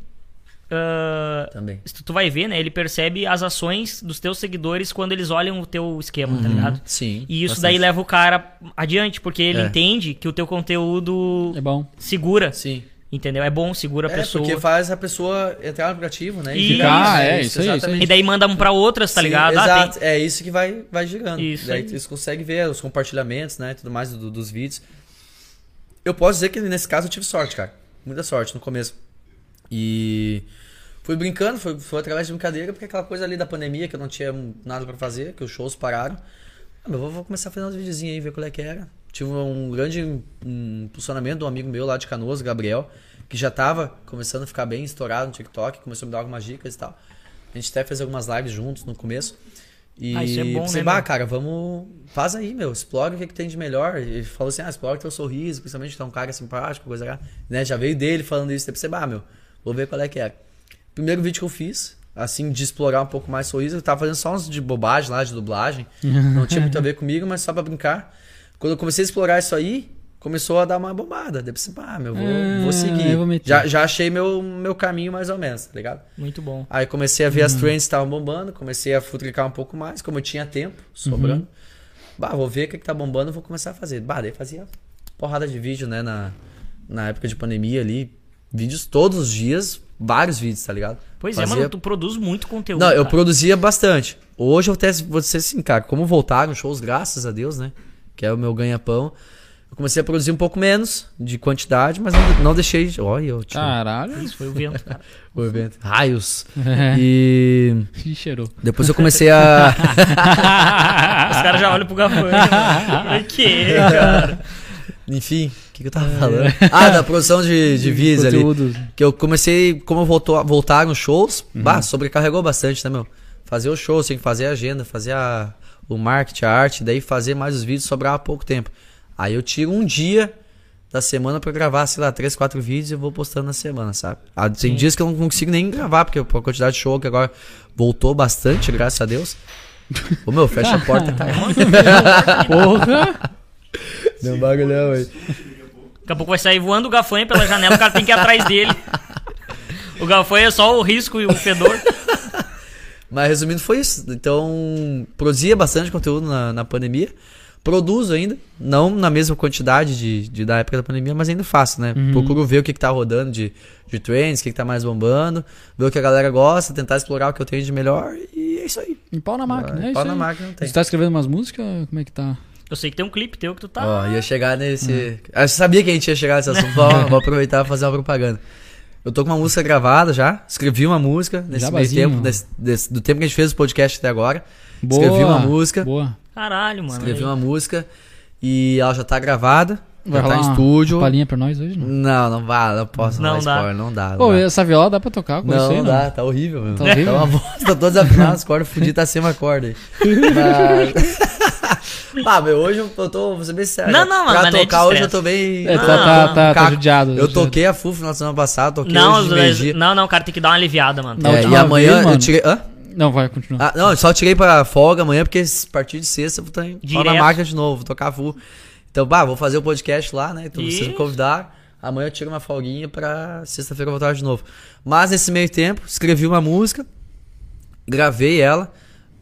ah, 0.69 1.49
Também. 1.51 1.80
tu- 1.93 2.04
tu 2.04 2.13
vai 2.13 2.30
ver, 2.30 2.47
né? 2.47 2.58
Ele 2.60 2.69
percebe 2.71 3.25
as 3.27 3.43
ações 3.43 4.01
dos 4.01 4.19
teus 4.19 4.38
seguidores 4.38 4.93
quando 4.93 5.12
eles 5.12 5.30
olham 5.30 5.60
o 5.60 5.65
teu 5.65 5.97
esquema, 5.99 6.41
tá 6.41 6.47
ligado? 6.47 6.82
Sim. 6.86 7.25
E 7.27 7.43
isso 7.43 7.56
bastante. 7.56 7.62
daí 7.71 7.77
leva 7.77 7.99
o 7.99 8.06
cara 8.06 8.58
adiante, 8.75 9.19
porque 9.19 9.41
ele 9.43 9.60
É. 9.62 9.65
entende 9.67 10.13
que 10.13 10.27
o 10.27 10.34
teu 10.34 10.47
conteúdo 10.47 11.51
É 11.56 11.62
bom. 11.62 11.86
segura, 11.97 12.51
Sim. 12.54 12.84
Entendeu? 13.12 13.43
É 13.43 13.50
bom, 13.50 13.74
segura 13.74 14.08
a 14.08 14.12
É, 14.12 14.15
pessoa. 14.15 14.43
porque 14.43 14.60
faz 14.60 14.89
a 14.89 14.95
pessoa 14.97 15.58
entrar 15.62 15.86
no 15.88 15.91
aplicativo, 15.91 16.41
né? 16.41 16.54
Ah, 16.84 17.17
né? 17.19 17.38
é, 17.38 17.41
isso 17.41 17.60
aí, 17.62 17.78
isso 17.78 17.86
aí. 17.88 18.02
E 18.04 18.06
daí 18.06 18.24
manda 18.24 18.47
um 18.47 18.56
pra 18.56 18.71
outras, 18.71 19.13
tá 19.13 19.21
Sim, 19.21 19.28
ligado? 19.28 19.58
Ah, 19.58 19.63
Exato, 19.63 20.00
tem- 20.00 20.08
é 20.08 20.19
isso 20.19 20.43
que 20.43 20.50
vai, 20.52 20.84
vai 20.91 21.06
girando. 21.06 21.41
Isso 21.41 21.67
Daí 21.67 21.82
aí. 21.82 21.89
vocês 21.89 22.08
conseguem 22.08 22.45
ver 22.45 22.69
os 22.69 22.80
compartilhamentos, 22.80 23.58
né? 23.58 23.74
Tudo 23.74 23.91
mais 23.91 24.12
do- 24.13 24.32
dos 24.32 24.50
vídeos. 24.50 24.82
Eu 26.06 26.13
posso 26.13 26.34
dizer 26.38 26.50
que 26.50 26.60
nesse 26.62 26.88
caso 26.88 27.08
eu 27.08 27.12
tive 27.12 27.26
sorte, 27.26 27.56
cara. 27.56 27.74
Muita 28.06 28.24
sorte 28.24 28.54
no 28.56 28.60
começo. 28.60 28.95
E 29.69 30.43
fui 31.04 31.15
brincando, 31.15 31.60
foi, 31.60 31.80
foi 31.80 32.00
através 32.00 32.28
de 32.28 32.34
brincadeira, 32.34 32.74
porque 32.74 32.86
aquela 32.86 33.04
coisa 33.04 33.24
ali 33.24 33.38
da 33.38 33.45
pandemia 33.45 33.88
que 33.88 33.95
eu 33.95 34.00
não 34.00 34.08
tinha 34.08 34.34
nada 34.65 34.86
pra 34.86 34.95
fazer, 34.97 35.34
que 35.34 35.43
os 35.43 35.52
shows 35.52 35.76
pararam. 35.76 36.17
Ah, 36.84 36.89
meu, 36.89 37.00
vou, 37.00 37.10
vou 37.12 37.24
começar 37.26 37.50
a 37.50 37.52
fazer 37.52 37.65
uns 37.67 37.76
videozinhos 37.76 38.15
aí, 38.15 38.19
ver 38.19 38.32
qual 38.32 38.45
é 38.45 38.50
que 38.50 38.62
era. 38.62 38.88
Tive 39.12 39.30
um 39.30 39.71
grande 39.71 40.21
impulsionamento 40.45 41.39
de 41.39 41.43
um 41.43 41.47
amigo 41.47 41.69
meu 41.69 41.86
lá 41.86 41.97
de 41.97 42.08
Canoas, 42.08 42.41
Gabriel, 42.41 42.89
que 43.28 43.38
já 43.38 43.52
tava 43.52 43.93
começando 44.06 44.43
a 44.43 44.47
ficar 44.47 44.65
bem 44.65 44.84
estourado 44.84 45.28
no 45.28 45.34
TikTok, 45.34 45.80
começou 45.82 46.06
a 46.06 46.08
me 46.08 46.12
dar 46.12 46.19
algumas 46.19 46.43
dicas 46.43 46.76
e 46.76 46.78
tal. 46.78 46.97
A 47.54 47.58
gente 47.58 47.69
até 47.71 47.84
fez 47.84 48.00
algumas 48.00 48.28
lives 48.28 48.52
juntos 48.52 48.86
no 48.86 48.95
começo. 48.95 49.38
E 49.97 50.15
Ah, 50.15 50.24
é 50.24 50.43
bom, 50.54 50.62
pensei, 50.62 50.82
né, 50.82 50.86
bah, 50.86 51.02
cara, 51.02 51.26
vamos. 51.26 51.88
Faz 52.08 52.34
aí, 52.34 52.54
meu. 52.54 52.71
Explora 52.71 53.13
o 53.13 53.17
que, 53.17 53.28
que 53.28 53.34
tem 53.34 53.47
de 53.47 53.58
melhor. 53.58 53.97
Ele 53.97 54.24
falou 54.24 54.50
assim: 54.50 54.62
ah, 54.62 54.69
explora 54.69 54.97
teu 54.97 55.12
sorriso, 55.12 55.62
principalmente 55.62 56.02
é 56.02 56.06
um 56.06 56.10
cara 56.10 56.32
simpático, 56.32 56.88
coisa 56.88 57.06
lá. 57.06 57.19
Né? 57.50 57.65
Já 57.65 57.76
veio 57.76 57.95
dele 57.95 58.24
falando 58.24 58.52
isso. 58.54 58.65
Pensei, 58.65 58.89
bah, 58.89 59.06
meu, 59.06 59.21
vou 59.63 59.74
ver 59.74 59.88
qual 59.88 60.00
é 60.00 60.08
que 60.08 60.19
é. 60.19 60.34
Primeiro 60.95 61.21
vídeo 61.21 61.39
que 61.39 61.45
eu 61.45 61.50
fiz, 61.50 61.97
assim, 62.15 62.52
de 62.52 62.63
explorar 62.63 63.02
um 63.02 63.06
pouco 63.06 63.30
mais 63.30 63.47
sorriso, 63.47 63.78
eu 63.78 63.82
tava 63.82 64.00
fazendo 64.00 64.15
só 64.15 64.34
uns 64.34 64.50
de 64.50 64.60
bobagem 64.62 65.12
lá, 65.12 65.24
de 65.24 65.34
dublagem. 65.34 65.86
Não 66.04 66.47
tinha 66.47 66.62
muito 66.62 66.78
a 66.78 66.82
ver 66.82 66.95
comigo, 66.95 67.28
mas 67.28 67.41
só 67.41 67.54
pra 67.54 67.62
brincar. 67.62 68.17
Quando 68.62 68.74
eu 68.74 68.78
comecei 68.78 69.02
a 69.04 69.06
explorar 69.06 69.39
isso 69.39 69.56
aí, 69.56 69.89
começou 70.19 70.60
a 70.60 70.65
dar 70.65 70.78
uma 70.78 70.93
bombada. 70.93 71.41
Pensei, 71.41 71.74
ah, 71.78 71.97
meu, 71.97 72.13
vou, 72.13 72.24
Ah, 72.24 72.62
vou 72.62 72.71
seguir. 72.71 73.10
eu 73.12 73.26
vou 73.26 73.39
já, 73.43 73.65
já 73.65 73.84
achei 73.84 74.08
meu, 74.12 74.39
meu 74.43 74.76
caminho 74.76 75.12
mais 75.12 75.32
ou 75.32 75.38
menos, 75.39 75.65
tá 75.65 75.71
ligado? 75.74 76.02
Muito 76.15 76.43
bom. 76.43 76.63
Aí 76.69 76.86
comecei 76.86 77.26
a 77.26 77.30
ver 77.30 77.41
as 77.41 77.56
trends 77.56 77.82
que 77.84 77.88
estavam 77.88 78.08
bombando, 78.08 78.54
comecei 78.54 78.93
a 78.93 79.02
futricar 79.02 79.47
um 79.47 79.52
pouco 79.52 79.76
mais, 79.76 80.00
como 80.00 80.19
eu 80.19 80.21
tinha 80.21 80.45
tempo 80.45 80.80
sobrando. 80.93 81.47
Bah, 82.19 82.36
vou 82.36 82.47
ver 82.47 82.67
o 82.67 82.69
que, 82.69 82.78
que 82.78 82.86
tá 82.86 82.93
bombando, 82.93 83.34
vou 83.34 83.41
começar 83.41 83.71
a 83.71 83.74
fazer. 83.74 84.00
Bah, 84.00 84.21
daí 84.21 84.32
fazia 84.32 84.65
porrada 85.17 85.47
de 85.47 85.58
vídeo, 85.58 85.88
né, 85.88 86.04
na, 86.04 86.32
na 86.88 87.08
época 87.10 87.28
de 87.28 87.36
pandemia 87.36 87.82
ali. 87.82 88.13
Vídeos 88.54 88.86
todos 88.86 89.17
os 89.17 89.32
dias, 89.34 89.82
vários 90.00 90.38
vídeos, 90.38 90.63
tá 90.63 90.71
ligado? 90.71 91.00
Pois 91.17 91.36
é, 91.36 91.41
Fazia- 91.41 91.56
mano, 91.56 91.67
tu 91.69 91.80
produz 91.80 92.15
muito 92.15 92.47
conteúdo. 92.47 92.80
Não, 92.82 92.89
eu 92.91 92.97
cara. 92.97 93.10
produzia 93.10 93.58
bastante. 93.58 94.19
Hoje 94.38 94.69
eu 94.69 94.74
até 94.76 94.91
vou 94.91 95.19
dizer 95.19 95.38
assim, 95.39 95.62
cara, 95.63 95.82
como 95.82 96.06
voltaram 96.06 96.54
shows, 96.54 96.80
graças 96.80 97.26
a 97.26 97.32
Deus, 97.32 97.58
né? 97.58 97.71
Que 98.21 98.25
é 98.27 98.31
o 98.31 98.38
meu 98.38 98.53
ganha-pão. 98.53 99.12
Eu 99.71 99.75
comecei 99.75 99.99
a 99.99 100.03
produzir 100.03 100.31
um 100.31 100.36
pouco 100.36 100.60
menos 100.60 101.07
de 101.19 101.39
quantidade, 101.39 101.99
mas 101.99 102.13
não, 102.13 102.43
não 102.43 102.53
deixei. 102.53 102.86
de- 102.86 103.01
Olha, 103.01 103.25
eu 103.25 103.43
tinha 103.43 103.63
Caralho. 103.63 104.21
Isso 104.23 104.38
foi 104.38 104.47
o 104.47 104.51
vento, 104.53 104.84
cara. 104.84 104.99
o 105.34 105.43
evento. 105.43 105.79
Raios. 105.81 106.45
E 106.99 107.84
Ih, 108.05 108.13
cheirou. 108.13 108.47
depois 108.62 108.88
eu 108.88 108.93
comecei 108.93 109.31
a. 109.31 109.73
Os 111.31 111.41
caras 111.41 111.60
já 111.62 111.73
olham 111.73 111.88
pro 111.88 111.95
gafanhoto. 111.95 112.29
Por 112.29 113.23
quê, 113.27 113.73
cara? 113.75 114.39
Enfim, 115.07 115.47
o 115.47 115.73
que, 115.73 115.81
que 115.81 115.88
eu 115.88 115.91
tava 115.91 116.10
falando? 116.19 116.53
Ah, 116.71 116.89
da 116.91 117.01
produção 117.01 117.41
de, 117.41 117.79
de 117.79 117.91
vídeos 117.91 118.23
ali. 118.23 118.43
Que 118.95 119.03
eu 119.03 119.12
comecei, 119.12 119.79
como 119.79 120.05
voltou, 120.05 120.45
voltaram 120.45 120.91
os 120.91 120.97
shows, 120.99 121.43
bah, 121.55 121.81
sobrecarregou 121.81 122.43
bastante, 122.43 122.84
né, 122.86 122.91
meu? 122.91 123.07
Fazer 123.45 123.69
os 123.69 123.79
shows, 123.79 124.05
tinha 124.05 124.15
que 124.17 124.23
fazer 124.23 124.45
a 124.45 124.51
agenda, 124.51 124.86
fazer 124.86 125.13
a, 125.13 125.51
o 125.87 125.97
marketing, 125.97 126.45
a 126.45 126.51
arte, 126.51 126.83
daí 126.83 127.01
fazer 127.01 127.35
mais 127.35 127.55
os 127.55 127.63
vídeos, 127.63 127.85
sobrava 127.85 128.17
pouco 128.19 128.45
tempo. 128.45 128.69
Aí 129.17 129.33
eu 129.33 129.41
tiro 129.41 129.71
um 129.71 129.85
dia 129.85 130.33
da 130.91 131.01
semana 131.01 131.39
pra 131.39 131.51
gravar, 131.51 131.87
sei 131.87 132.03
lá, 132.03 132.11
três, 132.11 132.35
quatro 132.35 132.61
vídeos 132.61 132.91
e 132.91 132.93
eu 132.93 132.99
vou 132.99 133.11
postando 133.11 133.47
na 133.47 133.53
semana, 133.53 133.93
sabe? 133.93 134.17
Ah, 134.35 134.49
tem 134.49 134.75
dias 134.75 134.95
que 134.95 135.01
eu 135.01 135.07
não 135.07 135.15
consigo 135.15 135.51
nem 135.51 135.69
gravar, 135.69 136.05
porque 136.05 136.19
a 136.19 136.25
quantidade 136.25 136.75
de 136.75 136.81
show 136.81 136.99
que 136.99 137.07
agora 137.07 137.31
voltou 137.75 138.13
bastante, 138.13 138.71
graças 138.71 138.99
a 138.99 139.05
Deus. 139.05 139.37
Ô 140.25 140.31
meu, 140.31 140.47
fecha 140.47 140.75
a 140.75 140.79
porta, 140.79 141.11
cara. 141.13 141.33
Porra! 142.45 143.31
Deu 144.21 144.35
um 144.35 144.39
bagulhão 144.39 144.91
aí. 144.91 145.05
Daqui 145.05 146.11
a 146.11 146.15
pouco 146.15 146.31
vai 146.31 146.39
sair 146.39 146.59
voando 146.59 146.87
o 146.87 146.91
gafanho 146.91 147.27
pela 147.27 147.47
janela, 147.47 147.75
o 147.75 147.79
cara 147.79 147.91
tem 147.91 148.03
que 148.03 148.11
ir 148.11 148.13
atrás 148.13 148.43
dele. 148.45 148.75
O 149.99 150.05
gafanho 150.05 150.47
é 150.47 150.51
só 150.51 150.77
o 150.77 150.81
risco 150.81 151.21
e 151.21 151.25
o 151.25 151.33
fedor. 151.33 151.79
Mas 153.12 153.28
resumindo, 153.28 153.60
foi 153.60 153.80
isso. 153.80 154.06
Então, 154.10 155.06
produzia 155.17 155.56
bastante 155.56 155.91
conteúdo 155.91 156.28
na, 156.28 156.54
na 156.54 156.65
pandemia. 156.65 157.10
Produzo 157.63 158.13
ainda, 158.13 158.36
não 158.60 158.89
na 158.89 159.10
mesma 159.12 159.36
quantidade 159.36 159.95
de, 159.95 160.28
de 160.30 160.45
da 160.45 160.58
época 160.58 160.78
da 160.78 160.84
pandemia, 160.84 161.13
mas 161.13 161.30
ainda 161.30 161.43
faço, 161.43 161.80
né? 161.80 161.93
Procuro 162.12 162.43
ver 162.43 162.58
o 162.58 162.63
que, 162.63 162.74
que 162.74 162.80
tá 162.80 162.89
rodando 162.89 163.30
de, 163.30 163.54
de 163.88 164.00
trends, 164.00 164.39
o 164.39 164.43
que, 164.43 164.50
que 164.50 164.56
tá 164.56 164.65
mais 164.65 164.84
bombando, 164.84 165.45
ver 165.78 165.86
o 165.86 165.91
que 165.91 166.00
a 166.00 166.02
galera 166.02 166.28
gosta, 166.32 166.74
tentar 166.74 166.97
explorar 166.97 167.30
o 167.30 167.34
que 167.34 167.41
eu 167.41 167.45
tenho 167.45 167.63
de 167.63 167.71
melhor 167.71 168.15
e 168.36 168.58
é 168.58 168.65
isso 168.65 168.80
aí. 168.80 168.97
Em 169.13 169.19
pau 169.19 169.38
na 169.38 169.45
máquina, 169.45 169.78
é 169.78 169.82
Vai, 169.82 169.86
isso 169.91 169.93
pau 169.93 170.06
na 170.06 170.13
aí. 170.13 170.17
máquina 170.17 170.47
não 170.47 170.56
tem. 170.56 170.67
Você 170.67 170.74
tá 170.74 170.82
escrevendo 170.82 171.10
umas 171.10 171.28
músicas? 171.28 171.65
Como 171.88 172.02
é 172.02 172.04
que 172.04 172.12
tá? 172.12 172.36
Eu 172.67 172.76
sei 172.76 172.89
que 172.89 172.97
tem 172.97 173.06
um 173.06 173.10
clipe 173.12 173.38
teu 173.38 173.54
que 173.54 173.62
tu 173.62 173.67
tá. 173.67 173.86
Ó, 173.86 174.08
ia 174.08 174.24
chegar 174.24 174.58
nesse. 174.58 175.19
Eu 175.32 175.47
sabia 175.47 175.84
que 175.84 175.89
a 175.91 175.93
gente 175.93 176.08
ia 176.08 176.15
chegar 176.15 176.38
nesse 176.38 176.50
assunto, 176.50 176.74
vou, 176.74 176.89
vou 177.10 177.19
aproveitar 177.19 177.63
e 177.63 177.67
fazer 177.67 177.86
uma 177.86 177.91
propaganda. 177.91 178.39
Eu 179.03 179.11
tô 179.11 179.23
com 179.23 179.31
uma 179.31 179.37
música 179.37 179.61
gravada 179.63 180.13
já, 180.13 180.43
escrevi 180.47 180.85
uma 180.85 180.99
música 180.99 181.43
nesse 181.49 181.71
meio 181.71 181.89
tempo, 181.89 182.21
desse- 182.21 182.45
desse- 182.57 182.93
do 182.93 183.01
tempo 183.01 183.17
que 183.19 183.25
a 183.25 183.27
gente 183.27 183.35
fez 183.35 183.51
o 183.51 183.55
podcast 183.55 183.97
até 183.97 184.07
agora. 184.07 184.43
Boa. 184.81 185.01
Escrevi 185.01 185.23
uma 185.23 185.39
música. 185.39 185.83
Boa. 185.83 186.15
Caralho, 186.35 186.83
mano. 186.83 186.93
Escrevi 186.93 187.19
aí. 187.19 187.25
uma 187.25 187.35
música 187.35 187.85
e 188.41 188.77
ela 188.79 188.93
já 188.93 189.03
tá 189.03 189.17
gravada, 189.19 189.79
Vai 190.05 190.21
já 190.21 190.27
tá 190.27 190.33
rolar 190.35 190.35
em 190.35 190.47
uma 190.47 190.51
estúdio. 190.53 190.99
palhinha 190.99 191.25
pra 191.25 191.35
nós 191.37 191.59
hoje, 191.59 191.77
não? 191.77 191.87
Não, 191.87 192.29
não 192.29 192.45
vai, 192.45 192.75
não 192.75 192.85
posso 192.87 193.21
Não 193.21 193.35
não 193.35 193.43
dá. 193.43 193.53
spoiler, 193.55 193.75
não 193.75 193.93
dá. 193.93 194.09
Não, 194.11 194.17
Pô, 194.17 194.31
dá. 194.33 194.39
essa 194.39 194.63
viola 194.63 194.89
dá 194.89 194.99
pra 194.99 195.11
tocar 195.11 195.41
com 195.41 195.47
não, 195.47 195.67
você, 195.67 195.77
não 195.77 195.83
dá, 195.83 196.09
tá 196.11 196.23
horrível, 196.23 196.61
meu. 196.63 196.75
Tá 196.75 196.83
horrível? 196.83 197.13
uma 197.17 197.27
bosta, 197.27 197.49
tô 197.59 197.65
todo 197.75 197.79
desafinado, 197.93 198.33
as 198.33 198.43
cordas 198.43 198.67
fudidas, 198.67 198.95
tá 198.95 199.05
sem 199.07 199.19
uma 199.19 199.33
corda 199.33 199.67
aí. 199.67 199.75
Mas... 200.93 201.27
ah, 202.25 202.41
meu, 202.41 202.57
hoje 202.57 202.79
eu 202.79 202.89
tô, 203.10 203.36
vou 203.36 203.43
ser 203.43 203.53
bem 203.53 203.65
sério. 203.65 203.91
Não, 203.91 204.05
não, 204.05 204.25
Pra 204.25 204.34
mas 204.34 204.41
não 204.41 204.47
é 204.47 204.51
de 204.51 204.57
tocar 204.60 204.86
hoje 204.86 205.01
eu 205.01 205.10
tô 205.10 205.21
bem... 205.21 205.67
É, 205.67 205.77
tá, 205.77 205.84
Ah, 205.84 206.27
tá, 206.27 206.34
tá, 206.34 206.53
tá 206.53 206.69
judiado. 206.69 207.17
Eu 207.17 207.27
toquei 207.27 207.65
a 207.65 207.73
FUF 207.73 208.01
na 208.01 208.13
semana 208.13 208.36
passada, 208.36 208.75
toquei 208.75 208.93
Não, 208.93 209.13
hoje 209.13 209.55
de 209.55 209.73
não, 209.73 209.95
não, 209.95 210.07
cara, 210.07 210.23
tem 210.23 210.34
que 210.34 210.41
dar 210.41 210.49
uma 210.49 210.55
aliviada, 210.55 211.01
mano. 211.01 211.19
É, 211.27 211.43
e 211.47 211.55
amanhã 211.55 211.93
vez, 211.93 211.99
eu 211.99 212.07
mano. 212.07 212.17
tirei... 212.17 212.41
Hã? 212.43 212.62
Não, 212.95 213.12
vai, 213.12 213.29
continua. 213.29 213.67
Ah, 213.67 213.73
não, 213.75 213.89
eu 213.91 213.97
só 213.97 214.13
tirei 214.13 214.36
pra 214.36 214.65
folga 214.65 215.01
amanhã, 215.03 215.23
porque 215.23 215.39
a 215.39 215.71
partir 215.71 215.99
de 215.99 216.05
sexta 216.05 216.41
eu 216.41 216.45
vou 216.45 216.49
estar 216.49 217.03
na 217.03 217.13
máquina 217.13 217.45
de 217.45 217.55
novo, 217.55 217.77
vou 217.77 217.86
tocar 217.86 218.12
full. 218.12 218.36
Então, 218.91 219.05
bah, 219.05 219.23
vou 219.23 219.38
fazer 219.38 219.57
o 219.57 219.62
podcast 219.62 220.13
lá, 220.13 220.34
né? 220.34 220.43
Então 220.47 220.62
vocês 220.63 220.81
me 220.81 220.88
Isso. 220.88 220.97
convidaram. 220.97 221.47
Amanhã 221.81 222.07
eu 222.07 222.12
tiro 222.12 222.29
uma 222.29 222.39
folguinha 222.39 222.88
pra 222.88 223.41
sexta-feira 223.45 223.89
eu 223.89 223.93
voltar 223.93 224.13
de 224.13 224.23
novo. 224.23 224.43
Mas 224.86 225.12
nesse 225.12 225.31
meio 225.31 225.49
tempo, 225.49 225.81
escrevi 225.88 226.27
uma 226.27 226.39
música, 226.39 226.86
gravei 227.88 228.39
ela, 228.39 228.71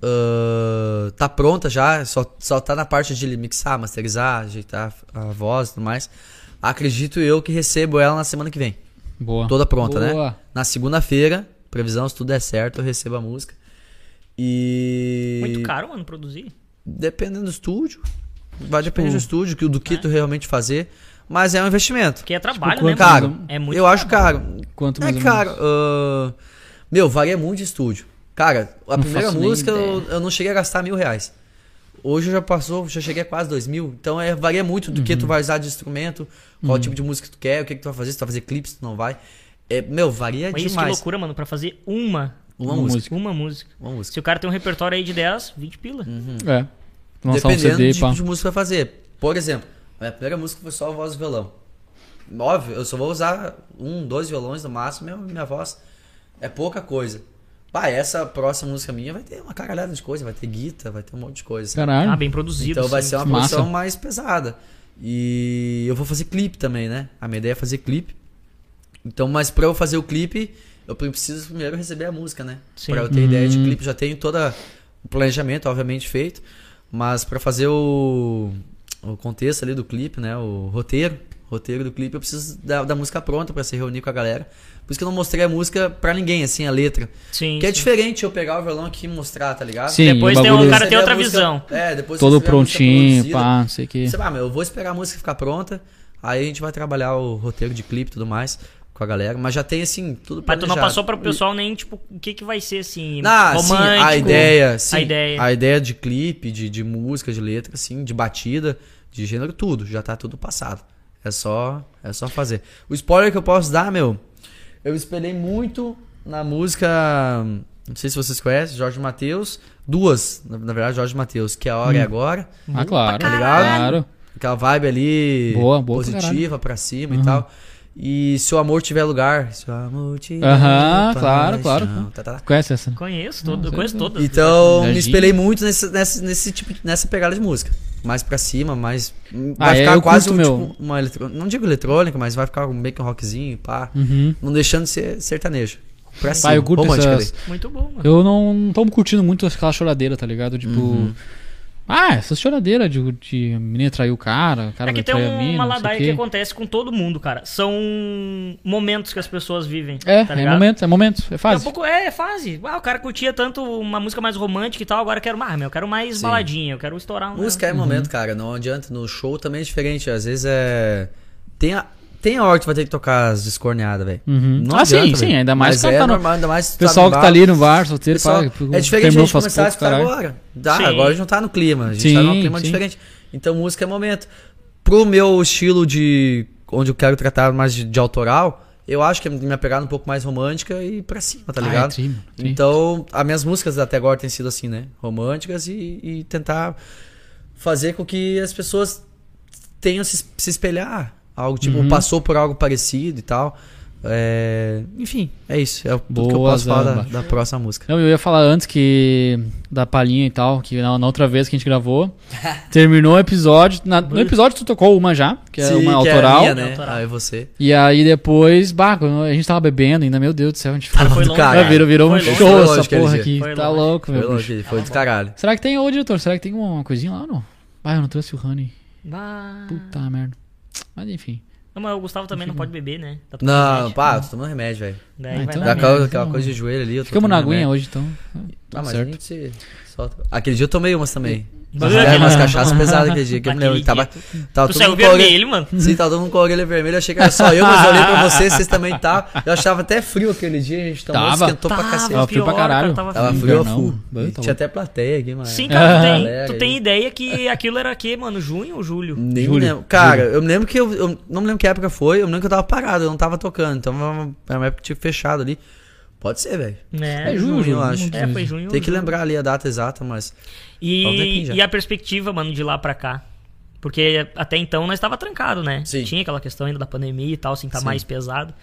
ah, 0.01 1.11
tá 1.15 1.27
pronta 1.29 1.69
já, 1.69 2.03
só, 2.05 2.25
só 2.39 2.59
tá 2.59 2.75
na 2.75 2.85
parte 2.85 3.15
de 3.15 3.37
mixar, 3.37 3.77
masterizar, 3.79 4.43
ajeitar 4.43 4.93
a 5.13 5.25
voz 5.25 5.69
e 5.69 5.73
tudo 5.75 5.83
mais. 5.83 6.09
Acredito 6.61 7.19
eu 7.19 7.41
que 7.41 7.51
recebo 7.51 7.99
ela 7.99 8.15
na 8.15 8.23
semana 8.23 8.49
que 8.49 8.59
vem. 8.59 8.75
Boa. 9.19 9.47
Toda 9.47 9.65
pronta, 9.65 9.99
né? 9.99 10.13
Boa. 10.13 10.37
Na 10.53 10.63
segunda-feira, 10.63 11.47
previsão, 11.71 12.07
se 12.07 12.15
tudo 12.15 12.27
der 12.29 12.39
certo, 12.41 12.79
eu 12.79 12.83
recebo 12.85 13.15
a 13.15 13.21
música. 13.21 13.53
E. 14.37 15.39
Muito 15.41 15.61
caro, 15.63 15.89
mano, 15.89 16.03
produzir. 16.05 16.51
Dependendo 16.85 17.43
do 17.45 17.51
estúdio. 17.51 18.01
Vai 18.59 18.83
depender 18.83 19.09
Tipo, 19.09 19.17
do 19.17 19.21
estúdio, 19.21 19.55
que- 19.55 19.67
do 19.67 19.79
que 19.79 19.97
tu 19.97 20.07
realmente 20.07 20.47
fazer. 20.47 20.89
Mas 21.27 21.53
é 21.53 21.63
um 21.63 21.67
investimento. 21.67 22.21
Porque 22.21 22.33
é 22.33 22.39
trabalho, 22.39 22.79
quanto 22.79 22.85
né, 22.85 22.95
Caro. 22.95 23.37
É 23.47 23.59
muito 23.59 23.77
eu 23.77 23.85
acho 23.85 24.07
caro. 24.07 24.41
Quanto 24.75 24.99
É 25.01 25.03
mais 25.05 25.15
ou 25.17 25.21
caro. 25.21 25.55
ah, 25.59 26.33
meu, 26.91 27.07
varia 27.07 27.37
muito 27.37 27.57
de 27.59 27.63
estúdio. 27.65 28.05
Cara, 28.39 28.73
a 28.87 28.95
Não 28.95 29.03
primeira 29.03 29.31
música 29.33 29.69
eu, 29.69 30.01
eu 30.03 30.19
não 30.21 30.31
cheguei 30.31 30.49
a 30.51 30.55
gastar 30.55 30.81
mil 30.81 30.95
reais. 30.95 31.33
Hoje 32.01 32.31
já 32.31 32.41
passou, 32.41 32.87
já 32.87 33.01
cheguei 33.01 33.21
a 33.23 33.25
quase 33.25 33.49
2 33.49 33.67
mil. 33.67 33.93
Então 33.99 34.19
é, 34.21 34.33
varia 34.33 34.63
muito 34.63 34.89
do 34.91 35.03
que 35.03 35.11
Uhum. 35.11 35.19
tu 35.19 35.27
vai 35.27 35.41
usar 35.41 35.57
de 35.57 35.67
instrumento, 35.67 36.25
qual 36.65 36.79
tipo 36.79 36.95
de 36.95 37.03
música 37.03 37.27
tu 37.29 37.37
quer, 37.37 37.61
o 37.61 37.65
que, 37.65 37.75
que 37.75 37.81
tu 37.81 37.89
vai 37.89 37.93
fazer, 37.93 38.13
se 38.13 38.17
tu 38.17 38.21
vai 38.21 38.27
fazer 38.29 38.39
clipe, 38.41 38.69
se 38.69 38.77
tu 38.77 38.85
não 38.85 38.95
vai. 38.95 39.17
É, 39.69 39.81
meu, 39.81 40.09
varia 40.09 40.51
Mas 40.53 40.61
isso 40.61 40.69
que 40.69 40.79
demais. 40.79 40.95
loucura, 40.95 41.17
mano, 41.17 41.35
pra 41.35 41.45
fazer 41.45 41.83
uma, 41.85 42.33
Uma, 42.57 42.73
Uma 42.73 42.81
música. 42.83 42.95
música. 42.95 43.15
uma 43.17 43.33
música. 43.33 43.71
Uma 43.77 43.91
música. 43.91 44.13
Se 44.13 44.19
o 44.21 44.23
cara 44.23 44.39
tem 44.39 44.49
um 44.49 44.53
repertório 44.53 44.97
aí 44.97 45.03
de 45.03 45.11
10, 45.11 45.53
20 45.57 45.77
pila. 45.77 46.05
É. 46.47 46.65
Lançar 47.27 47.49
um 47.49 47.51
Dependendo 47.51 47.59
CD, 47.75 47.87
do 47.89 47.93
tipo 47.93 48.05
pá. 48.07 48.13
de 48.13 48.23
música 48.23 48.49
que 48.49 48.53
vai 48.55 48.63
fazer. 48.63 49.03
Por 49.19 49.35
exemplo, 49.35 49.67
a 49.99 50.03
minha 50.05 50.11
primeira 50.13 50.37
música 50.37 50.61
foi 50.61 50.71
só 50.71 50.93
voz 50.93 51.13
e 51.13 51.17
violão. 51.17 51.51
Óbvio, 52.39 52.75
eu 52.75 52.85
só 52.85 52.95
vou 52.95 53.11
usar 53.11 53.57
um, 53.77 54.07
dois 54.07 54.29
violões 54.29 54.63
no 54.63 54.69
máximo, 54.69 55.05
minha, 55.07 55.17
minha 55.17 55.43
voz 55.45 55.77
é 56.39 56.47
pouca 56.47 56.79
coisa. 56.79 57.21
Bah, 57.71 57.87
essa 57.87 58.25
próxima 58.25 58.71
música 58.71 58.91
minha 58.91 59.13
vai 59.13 59.21
ter 59.21 59.41
uma 59.41 59.53
caralhada 59.53 59.93
de 59.93 60.01
coisa, 60.01 60.23
vai 60.23 60.33
ter 60.33 60.47
guitarra, 60.47 60.91
vai 60.91 61.03
ter 61.03 61.15
um 61.15 61.19
monte 61.19 61.37
de 61.37 61.43
coisa. 61.43 61.75
Caralho. 61.75 62.09
Ah, 62.11 62.15
bem 62.15 62.31
produzido. 62.31 62.71
Então 62.79 62.87
vai 62.87 63.01
ser 63.01 63.15
uma 63.17 63.25
Massa. 63.25 63.49
produção 63.55 63.71
mais 63.71 63.95
pesada. 63.95 64.55
E 65.01 65.85
eu 65.87 65.95
vou 65.95 66.05
fazer 66.05 66.25
clipe 66.25 66.57
também, 66.57 66.89
né? 66.89 67.09
A 67.21 67.27
minha 67.27 67.37
ideia 67.37 67.51
é 67.51 67.55
fazer 67.55 67.77
clipe. 67.79 68.15
Então, 69.05 69.27
mas 69.27 69.49
pra 69.51 69.65
eu 69.65 69.73
fazer 69.73 69.97
o 69.97 70.03
clipe, 70.03 70.53
eu 70.87 70.95
preciso 70.95 71.47
primeiro 71.47 71.77
receber 71.77 72.05
a 72.05 72.11
música, 72.11 72.43
né? 72.43 72.57
Sim. 72.75 72.91
Pra 72.91 73.01
eu 73.03 73.09
ter 73.09 73.23
ideia 73.23 73.47
de 73.47 73.57
Hum. 73.59 73.63
clipe, 73.63 73.83
já 73.83 73.93
tenho 73.93 74.17
todo 74.17 74.37
o 75.03 75.07
planejamento, 75.07 75.69
obviamente, 75.69 76.07
feito. 76.09 76.41
Mas 76.91 77.23
pra 77.23 77.39
fazer 77.39 77.67
o, 77.67 78.51
o 79.03 79.15
contexto 79.15 79.63
ali 79.63 79.73
do 79.75 79.83
clipe, 79.85 80.19
né? 80.19 80.35
O 80.35 80.67
roteiro, 80.73 81.17
roteiro 81.45 81.83
do 81.83 81.91
clipe, 81.91 82.15
eu 82.15 82.19
preciso 82.19 82.57
da, 82.63 82.83
da 82.83 82.95
música 82.95 83.21
pronta 83.21 83.53
pra 83.53 83.63
se 83.63 83.75
reunir 83.77 84.01
com 84.01 84.09
a 84.09 84.13
galera. 84.13 84.49
Por 84.89 84.93
isso 84.93 84.97
que 84.97 85.03
eu 85.03 85.07
não 85.09 85.13
mostrei 85.15 85.43
a 85.45 85.47
música 85.47 85.87
pra 85.87 86.15
ninguém, 86.15 86.43
assim, 86.43 86.65
a 86.65 86.71
letra. 86.71 87.07
Sim. 87.31 87.59
Que 87.59 87.67
é 87.67 87.69
sim. 87.69 87.75
diferente 87.75 88.23
eu 88.23 88.31
pegar 88.31 88.57
o 88.59 88.63
violão 88.63 88.85
aqui 88.85 89.05
e 89.05 89.07
mostrar, 89.07 89.53
tá 89.53 89.63
ligado? 89.63 89.89
Sim, 89.89 90.15
Depois 90.15 90.35
o 90.35 90.41
tem 90.41 90.49
um 90.49 90.55
bagulho 90.55 90.71
cara 90.71 90.87
tem 90.87 90.97
Receber 90.97 90.97
a 90.97 90.99
outra 90.99 91.15
música- 91.15 91.37
visão. 91.37 91.63
É, 91.69 91.95
depois 91.95 92.19
todo 92.19 92.41
prontinho, 92.41 93.29
pá, 93.31 93.61
não 93.61 93.67
sei 93.69 93.85
o 93.85 93.87
que. 93.87 94.09
Sei 94.09 94.17
lá, 94.17 94.31
meu, 94.31 94.45
eu 94.45 94.49
vou 94.49 94.63
esperar 94.63 94.89
a 94.89 94.93
música 94.95 95.19
ficar 95.19 95.35
pronta, 95.35 95.79
aí 96.23 96.41
a 96.41 96.43
gente 96.43 96.59
vai 96.59 96.71
trabalhar 96.71 97.15
o 97.17 97.35
roteiro 97.35 97.71
de 97.71 97.83
clipe 97.83 98.09
e 98.09 98.13
tudo 98.13 98.25
mais 98.25 98.57
com 98.91 99.03
a 99.03 99.05
galera, 99.07 99.37
mas 99.37 99.53
já 99.53 99.63
tem 99.63 99.83
assim, 99.83 100.15
tudo 100.15 100.43
Mas 100.43 100.57
tu 100.57 100.61
não 100.61 100.69
planejado. 100.69 100.87
passou 100.87 101.03
para 101.03 101.15
o 101.15 101.19
pessoal 101.19 101.53
nem, 101.53 101.75
tipo, 101.75 102.01
o 102.09 102.19
que 102.19 102.33
que 102.33 102.43
vai 102.43 102.59
ser, 102.59 102.79
assim, 102.79 103.21
sim, 103.21 103.21
romântico. 103.23 104.03
a 104.07 104.17
ideia, 104.17 104.79
sim, 104.79 104.95
a 104.97 105.01
ideia. 105.01 105.41
a 105.43 105.53
ideia 105.53 105.79
de 105.79 105.93
clipe, 105.93 106.51
de, 106.51 106.67
de 106.67 106.83
música, 106.83 107.31
de 107.31 107.39
letra, 107.39 107.75
assim, 107.75 108.03
de 108.03 108.11
batida, 108.13 108.75
de 109.11 109.23
gênero, 109.27 109.53
tudo, 109.53 109.85
já 109.85 110.01
tá 110.01 110.15
tudo 110.17 110.35
passado. 110.35 110.81
É 111.23 111.31
só, 111.31 111.85
é 112.03 112.11
só 112.13 112.27
fazer. 112.29 112.61
O 112.89 112.93
spoiler 112.93 113.29
que 113.31 113.37
eu 113.37 113.41
posso 113.43 113.69
dar, 113.71 113.91
meu, 113.91 114.17
eu 114.83 114.95
espelhei 114.95 115.33
muito 115.33 115.97
na 116.25 116.43
música, 116.43 116.87
não 117.87 117.95
sei 117.95 118.09
se 118.09 118.15
vocês 118.15 118.39
conhecem, 118.39 118.77
Jorge 118.77 118.99
Mateus, 118.99 119.59
duas, 119.87 120.43
na, 120.47 120.57
na 120.57 120.73
verdade, 120.73 120.95
Jorge 120.95 121.15
Mateus, 121.15 121.55
que 121.55 121.67
é 121.69 121.71
a 121.71 121.77
hora 121.77 121.97
Hum. 121.97 121.99
é 122.01 122.03
agora, 122.03 122.49
Ah, 122.73 122.85
claro. 122.85 123.17
Tá 123.19 123.29
ligado? 123.29 123.63
Claro. 123.77 124.05
Aquela 124.35 124.55
vibe 124.55 124.87
ali 124.87 125.53
Boa, 125.55 125.81
boa 125.81 126.03
pra 126.03 126.11
positiva 126.13 126.59
pra 126.59 126.77
cima 126.77 127.15
Uhum. 127.15 127.21
e 127.21 127.25
tal. 127.25 127.51
E 128.01 128.39
se 128.39 128.55
o 128.55 128.57
amor 128.57 128.81
tiver 128.81 129.03
lugar, 129.03 129.51
se 129.51 129.69
o 129.69 129.73
amor 129.73 130.17
tiver 130.19 130.45
Aham, 130.47 131.13
claro, 131.19 131.59
paixão, 131.59 131.61
claro. 131.87 132.11
tá, 132.13 132.23
tá, 132.23 132.33
tá. 132.35 132.39
Conhece 132.41 132.71
essa? 132.71 132.91
Conheço, 132.91 133.43
todo, 133.43 133.71
conheço 133.73 133.97
todas. 133.97 134.23
Então, 134.23 134.83
me 134.85 134.97
espelhei 134.97 135.33
muito 135.33 135.65
nesse, 135.65 135.89
nesse, 135.89 136.23
nesse 136.23 136.51
tipo, 136.53 136.73
nessa 136.83 137.07
pegada 137.07 137.35
de 137.35 137.41
música. 137.41 137.71
Mais 138.03 138.23
pra 138.23 138.37
cima, 138.37 138.75
mais. 138.75 139.13
Ah, 139.33 139.37
Vai 139.57 139.77
é, 139.77 139.79
ficar 139.81 139.93
eu 139.93 140.01
quase 140.01 140.29
um, 140.29 140.33
meu. 140.33 140.69
tipo, 140.69 140.83
uma 140.83 140.99
eletrônica. 140.99 141.37
Não 141.37 141.47
digo 141.47 141.65
eletrônica, 141.65 142.17
mas 142.17 142.35
vai 142.35 142.45
ficar 142.45 142.67
meio 142.67 142.93
que 142.93 143.01
um 143.01 143.05
rockzinho, 143.05 143.57
pá. 143.57 143.89
Uhum. 143.95 144.33
Não 144.41 144.53
deixando 144.53 144.83
de 144.83 144.89
ser 144.89 145.21
sertanejo. 145.21 145.77
Pra 146.19 146.33
cima. 146.33 146.49
Pá, 146.49 146.55
eu 146.55 146.63
curto 146.63 146.93
essas... 146.95 147.33
Muito 147.47 147.69
bom, 147.69 147.91
mano. 147.95 148.01
Eu 148.03 148.23
não, 148.23 148.53
não 148.53 148.73
tô 148.73 148.85
curtindo 148.87 149.23
muito 149.23 149.45
aquela 149.45 149.71
choradeira, 149.71 150.17
tá 150.17 150.25
ligado? 150.25 150.57
Tipo... 150.57 150.79
Uhum. 150.79 151.13
Ah, 151.91 152.13
essas 152.13 152.39
choradeiras 152.39 152.89
de, 152.89 153.11
de 153.13 153.53
a 153.55 153.59
menina 153.59 153.89
traiu 153.89 154.13
o 154.13 154.17
cara, 154.17 154.67
o 154.67 154.73
cara 154.73 154.91
É 154.91 154.93
que 154.93 155.01
tem 155.01 155.15
trair 155.15 155.27
a 155.27 155.31
um- 155.31 155.37
mina, 155.39 155.53
uma 155.55 155.65
ladaia 155.65 155.97
que 155.97 156.11
acontece 156.11 156.53
com 156.53 156.65
todo 156.67 156.91
mundo, 156.91 157.19
cara. 157.19 157.41
São 157.45 157.73
momentos 158.63 159.11
que 159.11 159.19
as 159.19 159.27
pessoas 159.27 159.65
vivem. 159.65 159.97
É, 160.05 160.23
tá 160.23 160.39
é 160.39 160.49
momento, 160.49 160.83
é 160.83 160.87
momento, 160.87 161.23
é 161.31 161.37
fase. 161.37 161.63
pouco 161.63 161.83
é, 161.83 162.05
é 162.05 162.11
fase. 162.11 162.59
Ah, 162.63 162.77
o 162.77 162.81
cara 162.81 162.99
curtia 162.99 163.33
tanto 163.33 163.63
uma 163.63 163.99
música 163.99 164.21
mais 164.21 164.35
romântica 164.35 164.83
e 164.83 164.85
tal, 164.85 164.99
agora 164.99 165.17
eu 165.17 165.23
quero 165.23 165.37
mais, 165.37 165.57
meu, 165.57 165.65
eu 165.67 165.71
quero 165.71 165.87
mais 165.87 166.17
Sim. 166.17 166.21
baladinha, 166.23 166.73
eu 166.73 166.77
quero 166.77 166.95
estourar 166.95 167.33
um. 167.33 167.37
Música 167.37 167.65
Uhum. 167.65 167.71
é 167.71 167.75
momento, 167.75 168.09
cara. 168.09 168.35
Não 168.35 168.53
adianta. 168.53 168.93
No 168.93 169.07
show 169.07 169.37
também 169.39 169.61
é 169.61 169.63
diferente. 169.63 170.09
Às 170.09 170.25
vezes 170.25 170.45
é. 170.47 171.09
Tem 171.57 171.73
a, 171.73 171.85
tem 172.21 172.37
a 172.37 172.43
hora 172.43 172.59
que 172.59 172.65
vai 172.65 172.75
ter 172.75 172.83
que 172.83 172.89
tocar 172.89 173.29
as 173.31 173.43
descorneadas, 173.43 174.05
velho. 174.05 174.21
Uhum. 174.27 174.63
Não 174.67 174.75
ah, 174.77 174.81
adianta, 174.81 175.07
sim, 175.07 175.15
sim, 175.15 175.25
velho. 175.27 175.37
ainda 175.39 175.55
mais 175.55 175.75
Mas 175.75 175.81
que 175.81 175.87
tá 175.87 175.93
é 175.93 175.99
no- 176.01 176.07
normal, 176.07 176.31
ainda 176.33 176.47
mais 176.47 176.71
tá 176.71 176.77
pessoal 176.77 177.09
no 177.09 177.15
que 177.15 177.21
tá 177.21 177.27
ali 177.27 177.47
no 177.47 177.55
bar, 177.55 177.85
solteiro, 177.87 178.19
pessoal- 178.19 178.43
pá, 178.43 178.77
é 178.77 178.79
diferente 178.81 179.07
a 179.17 179.21
gente 179.21 179.31
começar 179.31 179.65
a 179.65 179.69
escutar 179.69 179.93
agora. 179.93 180.35
Dá, 180.53 180.77
Sim. 180.77 180.83
agora 180.85 181.07
a 181.07 181.11
gente 181.11 181.19
não 181.19 181.25
tá 181.25 181.39
no 181.41 181.49
clima. 181.49 181.87
A 181.87 181.93
gente 181.93 182.01
Sim, 182.09 182.13
tá 182.15 182.23
num 182.23 182.39
clima 182.39 182.59
sim. 182.59 182.65
diferente. 182.65 182.97
Então 183.31 183.55
música 183.55 183.83
é 183.85 183.87
momento. 183.87 184.27
Pro 184.83 185.05
meu 185.05 185.41
estilo 185.41 185.85
de. 185.85 186.45
onde 186.71 186.91
eu 186.91 186.95
quero 186.95 187.15
tratar 187.15 187.51
mais 187.53 187.73
de, 187.73 187.83
de 187.83 187.99
autoral, 187.99 188.65
eu 188.87 189.01
acho 189.03 189.21
que 189.21 189.27
é 189.27 189.31
minha 189.31 189.57
pegada 189.57 189.85
um 189.85 189.87
pouco 189.87 190.07
mais 190.07 190.23
romântica 190.23 190.81
e 190.83 191.01
pra 191.01 191.21
cima, 191.21 191.53
tá 191.53 191.61
Ah, 191.61 191.63
é 191.63 191.67
ligado? 191.67 191.93
tri, 191.93 192.15
tri. 192.35 192.49
Então, 192.49 193.05
as 193.11 193.23
minhas 193.25 193.43
músicas 193.43 193.77
até 193.77 193.97
agora 193.97 194.17
têm 194.19 194.29
sido 194.29 194.47
assim, 194.49 194.67
né? 194.67 194.85
Românticas 194.97 195.67
e, 195.67 195.99
e 196.01 196.23
tentar 196.23 196.75
fazer 197.55 197.93
com 197.93 198.03
que 198.05 198.39
as 198.39 198.51
pessoas 198.53 199.03
tenham 199.79 200.03
se, 200.03 200.25
se 200.37 200.49
espelhar. 200.49 201.13
Algo 201.39 201.57
tipo, 201.57 201.77
Uhum. 201.77 201.87
passou 201.87 202.19
por 202.21 202.35
algo 202.35 202.53
parecido 202.55 203.19
e 203.19 203.21
tal. 203.23 203.57
É, 204.01 204.81
Enfim, 204.97 205.29
é 205.49 205.59
isso. 205.59 205.85
É 205.85 205.91
tudo 205.91 206.29
que 206.29 206.33
eu 206.33 206.37
Boa, 206.39 206.51
posso 206.51 206.65
falar 206.65 206.83
da, 206.83 206.91
Zamba. 206.95 207.09
da 207.09 207.21
próxima 207.23 207.59
música. 207.59 207.85
Não, 207.89 207.99
eu 207.99 208.07
ia 208.07 208.17
falar 208.17 208.39
antes 208.39 208.65
que 208.65 209.37
da 209.69 209.85
palhinha 209.85 210.25
e 210.25 210.29
tal, 210.29 210.61
que 210.61 210.81
na, 210.81 210.97
na 210.97 211.05
outra 211.05 211.27
vez 211.27 211.49
que 211.49 211.55
a 211.55 211.59
gente 211.59 211.65
gravou, 211.65 212.09
terminou 212.71 213.15
o 213.15 213.19
episódio. 213.19 213.81
na- 213.83 213.99
no 213.99 214.17
episódio 214.21 214.57
tu 214.57 214.63
tocou 214.63 214.97
uma 214.97 215.13
já, 215.13 215.37
que 215.51 215.59
é 215.59 215.65
Sim, 215.65 215.81
uma 215.81 216.01
que 216.01 216.09
autoral. 216.09 216.37
É 216.37 216.41
minha, 216.41 216.55
né? 216.55 216.69
Autoral. 216.71 216.95
Aí 216.95 217.05
você. 217.05 217.49
E 217.59 217.73
aí 217.73 218.05
depois, 218.05 218.71
bah, 218.71 218.97
a 219.27 219.33
gente 219.33 219.45
tava 219.45 219.59
bebendo 219.59 220.05
ainda, 220.05 220.17
meu 220.17 220.31
Deus 220.31 220.53
do 220.53 220.57
céu, 220.57 220.71
a 220.71 220.75
gente 220.75 220.89
falou 220.89 221.11
foi 221.13 221.23
do 221.25 221.29
longe. 221.31 221.41
cara. 221.41 221.59
Ah, 221.59 221.63
virou, 221.69 221.85
virou 221.85 222.07
um 222.07 222.11
Foi 222.17 222.25
longe. 222.25 222.37
show 222.37 222.47
Foi 222.47 222.61
essa 222.63 222.75
longe 222.77 222.89
porra 222.89 223.15
aqui. 223.17 223.39
Foi 223.39 223.53
Tá 223.53 223.67
longe. 223.67 223.79
louco, 223.81 224.05
Foi, 224.05 224.15
meu 224.17 224.31
longe, 224.31 224.55
bicho. 224.55 224.69
foi 224.69 224.81
do 224.81 224.91
caralho. 224.91 225.33
Será 225.35 225.55
que 225.57 225.61
tem, 225.61 225.77
ô 225.77 225.91
diretor, 225.91 226.17
será 226.21 226.35
que 226.37 226.41
tem 226.41 226.53
uma 226.53 226.83
coisinha 226.85 227.11
lá 227.11 227.21
ou 227.23 227.27
não? 227.27 227.43
Ah, 227.83 227.95
eu 227.95 228.01
não 228.01 228.07
trouxe 228.07 228.33
o 228.33 228.39
honey. 228.41 228.71
Bah. 229.03 229.65
Puta 229.67 229.99
merda. 230.09 230.37
Mas 230.95 231.09
enfim. 231.09 231.41
Não, 231.75 231.81
mas 231.83 231.95
o 231.95 231.99
Gustavo 231.99 232.27
também 232.27 232.47
não 232.47 232.55
pode 232.55 232.71
beber, 232.71 232.99
né? 232.99 233.19
Tá 233.29 233.37
Não, 233.41 233.75
remédio. 233.77 233.95
pá, 233.95 234.15
eu 234.17 234.21
tô 234.21 234.27
tomando 234.29 234.49
remédio, 234.49 234.79
velho. 234.79 234.95
Daí 235.17 235.31
Ah, 235.31 235.35
vai 235.35 235.43
então 235.45 235.59
dar 235.59 235.65
Dá 235.65 235.71
é 235.71 235.75
merda. 235.75 235.87
aquela, 235.93 236.05
aquela 236.07 236.25
coisa 236.27 236.47
de 236.47 236.53
joelho 236.53 236.81
ali. 236.81 237.05
Ficamos 237.05 237.29
na 237.29 237.37
aguinha 237.37 237.59
remédio. 237.59 237.69
hoje, 237.71 237.87
então. 237.89 238.07
Ah, 238.35 238.39
mas 238.73 238.87
a 238.87 238.91
certo. 238.91 239.11
gente 239.11 239.23
se 239.23 239.51
solta. 239.95 240.23
Aquele 240.31 240.55
dia 240.55 240.63
eu 240.63 240.67
tomei 240.67 240.95
umas 240.95 241.13
também. 241.13 241.47
Bah. 241.71 241.87
É, 241.91 242.17
umas 242.17 242.35
cachaças 242.35 242.75
pesadas 242.75 243.09
aquele 243.11 243.25
dia 243.25 243.39
que 243.41 243.47
eu 243.47 243.53
me 243.53 243.59
lembro. 243.59 243.83
Tava, 243.83 244.05
tava 244.51 244.67
Tu 244.69 244.73
todo 244.73 244.73
saiu 244.73 244.89
a 244.89 244.93
orelha- 244.93 245.09
vermelho, 245.17 245.47
mano. 245.49 245.67
Sim, 245.77 245.95
tava 245.95 246.09
todo 246.09 246.19
mundo 246.21 246.31
com 246.31 246.39
a 246.39 246.41
orelha 246.41 246.65
vermelha. 246.65 246.95
Eu 246.95 246.97
achei 246.97 247.13
que 247.13 247.21
era 247.21 247.29
só 247.29 247.53
eu, 247.53 247.63
mas 247.63 247.83
eu 247.85 247.91
olhei 247.91 248.03
pra 248.03 248.27
vocês, 248.29 248.53
vocês 248.53 248.67
também 248.67 248.97
tá. 248.97 249.27
Eu 249.45 249.53
achava 249.53 249.81
até 249.81 250.01
frio 250.01 250.31
aquele 250.31 250.59
dia, 250.59 250.79
a 250.81 250.85
gente 250.87 251.05
tomou, 251.05 251.21
Tava. 251.21 251.45
esquentou 251.45 251.69
pra 251.69 251.77
Tava. 251.77 251.89
cacete. 251.91 252.13
Tava 252.13 252.27
frio 252.27 252.43
pra 252.43 252.53
caralho. 252.53 252.81
cara, 252.81 252.95
tava 252.95 253.13
Tava 253.13 253.33
frio. 253.39 253.63
frio. 253.63 253.99
Bah, 254.11 254.21
E 254.21 254.25
tá 254.25 254.31
Tinha 254.31 254.35
louco. 254.37 254.51
até 254.51 254.67
plateia 254.67 255.19
aqui, 255.19 255.35
mas. 255.35 255.49
Sim, 255.49 255.67
cara, 255.67 255.99
tu, 255.99 256.01
tem, 256.01 256.23
Galera 256.23 256.45
tu 256.47 256.51
aí. 256.53 256.57
tem 256.59 256.77
ideia 256.77 257.11
que 257.11 257.47
aquilo 257.49 257.77
era 257.77 257.95
que, 257.95 258.17
mano? 258.17 258.41
Junho 258.41 258.75
ou 258.77 258.83
julho? 258.83 259.15
Nem 259.15 259.45
Julho, 259.45 259.59
lembro. 259.65 259.85
Cara, 259.87 260.21
eu 260.23 260.41
me 260.41 260.47
lembro 260.47 260.67
que 260.67 260.79
eu, 260.79 260.91
eu 260.93 261.19
não 261.29 261.41
me 261.41 261.47
lembro 261.47 261.59
que 261.59 261.67
época 261.67 261.89
foi, 261.89 262.17
eu 262.21 262.25
me 262.25 262.33
lembro 262.33 262.41
que 262.41 262.45
eu 262.47 262.57
tava 262.57 262.63
parado, 262.63 263.03
eu 263.03 263.09
não 263.11 263.17
tava 263.17 263.37
tocando. 263.37 263.77
Então 263.77 264.33
era 264.49 264.57
uma 264.57 264.65
época 264.65 264.81
que 264.81 264.87
tive 264.87 264.99
fechado 264.99 265.43
ali. 265.43 265.59
Pode 266.19 266.41
ser, 266.41 266.57
velho. 266.57 266.75
É, 266.99 267.33
É 267.33 267.37
junho, 267.37 267.63
eu 267.65 267.81
acho. 267.81 268.09
É, 268.11 268.27
foi 268.27 268.45
junho. 268.45 268.69
Tem 268.69 268.81
que 268.81 268.87
julho. 268.87 268.97
lembrar 268.99 269.21
ali 269.21 269.37
a 269.37 269.41
data 269.41 269.67
exata, 269.67 270.03
mas. 270.03 270.33
E, 270.81 271.45
e 271.53 271.61
a 271.61 271.67
perspectiva, 271.67 272.31
mano, 272.31 272.53
de 272.53 272.63
lá 272.63 272.77
pra 272.77 272.93
cá? 272.93 273.23
Porque 273.81 274.27
até 274.35 274.57
então 274.57 274.85
nós 274.85 274.95
estava 274.95 275.17
trancado, 275.17 275.63
né? 275.63 275.83
Sim. 275.85 276.03
Tinha 276.03 276.21
aquela 276.21 276.39
questão 276.41 276.67
ainda 276.67 276.79
da 276.79 276.85
pandemia 276.85 277.33
e 277.33 277.37
tal, 277.37 277.53
assim, 277.53 277.69
tá 277.69 277.79
Sim. 277.79 277.85
mais 277.85 278.03
pesado. 278.03 278.53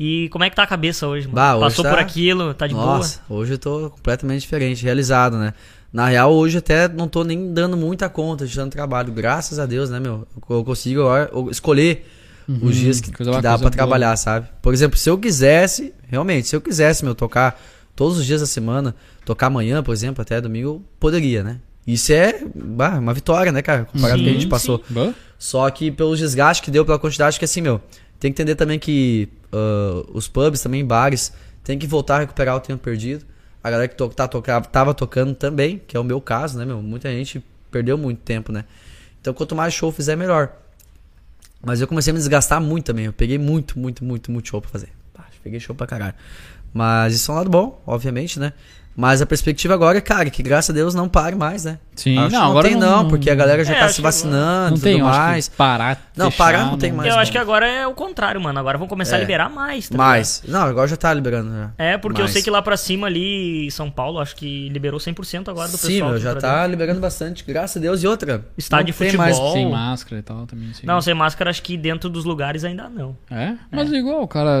E 0.00 0.28
como 0.30 0.44
é 0.44 0.50
que 0.50 0.56
tá 0.56 0.62
a 0.62 0.66
cabeça 0.66 1.06
hoje, 1.06 1.26
mano? 1.26 1.34
Bah, 1.36 1.54
hoje 1.56 1.64
Passou 1.64 1.84
tá- 1.84 1.90
por 1.90 1.98
aquilo, 1.98 2.54
tá 2.54 2.66
de 2.66 2.74
Nossa, 2.74 3.20
hoje 3.28 3.54
eu 3.54 3.58
tô 3.58 3.90
completamente 3.90 4.40
diferente, 4.42 4.82
realizado, 4.84 5.36
né? 5.36 5.54
Na 5.92 6.06
real, 6.08 6.32
hoje 6.32 6.58
até 6.58 6.86
não 6.88 7.08
tô 7.08 7.24
nem 7.24 7.52
dando 7.52 7.76
muita 7.76 8.08
conta 8.08 8.46
de 8.46 8.54
tanto 8.54 8.72
trabalho. 8.72 9.12
Graças 9.12 9.58
a 9.58 9.66
Deus, 9.66 9.90
né, 9.90 9.98
meu? 9.98 10.26
Eu 10.50 10.62
consigo 10.64 11.00
agora 11.02 11.30
escolher 11.50 12.06
os 12.48 12.76
dias 12.76 13.00
que, 13.00 13.08
Uhum. 13.08 13.14
coisa- 13.16 13.32
que 13.32 13.40
dá 13.40 13.56
boa. 13.56 13.70
trabalhar, 13.70 14.16
sabe? 14.16 14.48
Por 14.62 14.72
exemplo, 14.74 14.96
se 14.98 15.08
eu 15.10 15.16
quisesse, 15.18 15.92
realmente, 16.08 16.46
se 16.48 16.54
eu 16.54 16.60
quisesse, 16.60 17.04
meu, 17.04 17.14
tocar 17.14 17.60
todos 17.98 18.16
os 18.16 18.24
dias 18.24 18.40
da 18.40 18.46
semana, 18.46 18.94
tocar 19.24 19.48
amanhã, 19.48 19.82
por 19.82 19.92
exemplo, 19.92 20.22
até 20.22 20.40
domingo, 20.40 20.84
poderia, 21.00 21.42
né? 21.42 21.58
Isso 21.84 22.12
é 22.12 22.44
bah, 22.54 22.96
uma 22.96 23.12
vitória, 23.12 23.50
né, 23.50 23.60
cara? 23.60 23.86
Comparado 23.86 24.20
com 24.20 24.22
o 24.22 24.24
que 24.24 24.30
a 24.30 24.34
Sim, 24.34 24.40
gente 24.40 24.48
passou. 24.48 24.80
Bah. 24.88 25.12
Só 25.36 25.68
que 25.68 25.90
pelos 25.90 26.20
desgastes 26.20 26.64
que 26.64 26.70
deu, 26.70 26.84
pela 26.84 26.96
quantidade, 26.96 27.36
que 27.36 27.44
assim, 27.44 27.60
meu, 27.60 27.80
tem 28.20 28.32
que 28.32 28.40
entender 28.40 28.54
também 28.54 28.78
que 28.78 29.28
ah, 29.52 30.04
os 30.14 30.28
pubs, 30.28 30.60
também 30.62 30.84
bares, 30.84 31.32
tem 31.64 31.76
que 31.76 31.88
voltar 31.88 32.18
a 32.18 32.20
recuperar 32.20 32.54
o 32.54 32.60
tempo 32.60 32.80
perdido. 32.80 33.24
A 33.64 33.68
galera 33.68 33.88
que 33.88 33.96
to 33.96 34.08
tá, 34.10 34.28
toca 34.28 34.60
tava 34.60 34.94
tocando 34.94 35.34
também, 35.34 35.82
que 35.84 35.96
é 35.96 36.00
o 36.00 36.04
meu 36.04 36.20
caso, 36.20 36.56
né, 36.56 36.64
meu? 36.64 36.80
Muita 36.80 37.10
gente 37.10 37.44
perdeu 37.68 37.98
muito 37.98 38.20
tempo, 38.20 38.52
né? 38.52 38.64
Então 39.20 39.34
quanto 39.34 39.56
mais 39.56 39.74
show 39.74 39.90
fizer, 39.90 40.14
melhor. 40.14 40.52
Mas 41.60 41.80
eu 41.80 41.88
comecei 41.88 42.12
a 42.12 42.14
me 42.14 42.20
desgastar 42.20 42.60
muito 42.60 42.84
também. 42.84 43.06
Eu 43.06 43.12
peguei 43.12 43.38
muito, 43.38 43.76
muito, 43.76 44.04
muito, 44.04 44.30
muito 44.30 44.48
show 44.48 44.60
pra 44.60 44.70
fazer. 44.70 44.90
Peguei 45.42 45.60
show 45.60 45.74
pra 45.74 45.86
caralho. 45.86 46.14
Mas 46.72 47.14
isso 47.14 47.30
é 47.30 47.34
um 47.34 47.38
lado 47.38 47.50
bom, 47.50 47.80
obviamente, 47.86 48.38
né? 48.38 48.52
Mas 49.00 49.22
a 49.22 49.26
perspectiva 49.26 49.74
agora 49.74 49.98
é, 49.98 50.00
cara, 50.00 50.28
que 50.28 50.42
graças 50.42 50.70
a 50.70 50.72
Deus 50.72 50.92
não 50.92 51.08
pare 51.08 51.36
mais, 51.36 51.64
né? 51.64 51.78
Sim, 51.94 52.18
Acho 52.18 52.26
que 52.30 52.32
não, 52.32 52.40
não 52.42 52.50
agora 52.50 52.66
tem 52.68 52.76
não- 52.76 53.02
não, 53.04 53.08
porque 53.08 53.30
a 53.30 53.34
galera 53.36 53.64
já 53.64 53.72
É, 53.76 53.78
tá 53.78 53.88
se 53.90 54.00
vacinando 54.02 54.70
Não 54.70 54.76
e 54.76 54.80
tem, 54.80 54.94
tudo 54.94 55.04
eu 55.04 55.08
acho 55.08 55.18
que 55.20 55.24
mais. 55.26 55.48
parar. 55.48 56.10
Não, 56.16 56.30
fechar, 56.32 56.44
parar 56.44 56.64
não 56.66 56.76
tem 56.76 56.90
mais. 56.90 57.08
eu 57.08 57.14
não. 57.14 57.22
acho 57.22 57.30
que 57.30 57.38
agora 57.38 57.64
é 57.64 57.86
o 57.86 57.94
contrário, 57.94 58.40
mano. 58.40 58.58
Agora 58.58 58.76
vão 58.76 58.88
começar 58.88 59.14
a 59.14 59.18
É. 59.18 59.20
liberar 59.20 59.48
mais. 59.48 59.88
tá 59.88 59.96
Mais. 59.96 60.42
Não, 60.48 60.62
agora 60.62 60.88
já 60.88 60.96
tá 60.96 61.14
liberando 61.14 61.48
já. 61.48 61.70
É, 61.78 61.96
porque 61.96 62.20
eu 62.20 62.24
Mais. 62.24 62.32
sei 62.32 62.42
que 62.42 62.50
lá 62.50 62.60
pra 62.60 62.76
cima 62.76 63.06
ali, 63.06 63.66
em 63.68 63.70
São 63.70 63.88
Paulo, 63.88 64.18
acho 64.18 64.34
que 64.34 64.68
liberou 64.70 64.98
100% 64.98 65.48
agora 65.48 65.68
do 65.68 65.76
Sim, 65.76 65.86
pessoal. 65.92 66.10
aqui 66.14 66.20
já 66.20 66.34
tá 66.34 66.56
dentro. 66.56 66.70
liberando 66.72 67.00
bastante, 67.00 67.44
graças 67.46 67.76
a 67.76 67.80
Deus. 67.80 68.02
E 68.02 68.06
outra. 68.08 68.44
Estádio 68.56 68.86
de 68.86 68.92
futebol. 68.94 69.52
Sem 69.52 69.70
máscara 69.70 70.18
e 70.18 70.22
tal 70.24 70.44
também. 70.44 70.74
Sim. 70.74 70.84
Não, 70.88 71.00
sem 71.00 71.14
máscara, 71.14 71.50
acho 71.50 71.62
que 71.62 71.76
dentro 71.76 72.10
dos 72.10 72.24
lugares 72.24 72.64
ainda 72.64 72.88
não. 72.88 73.16
É? 73.30 73.54
Mas 73.70 73.92
igual, 73.92 74.26
cara. 74.26 74.60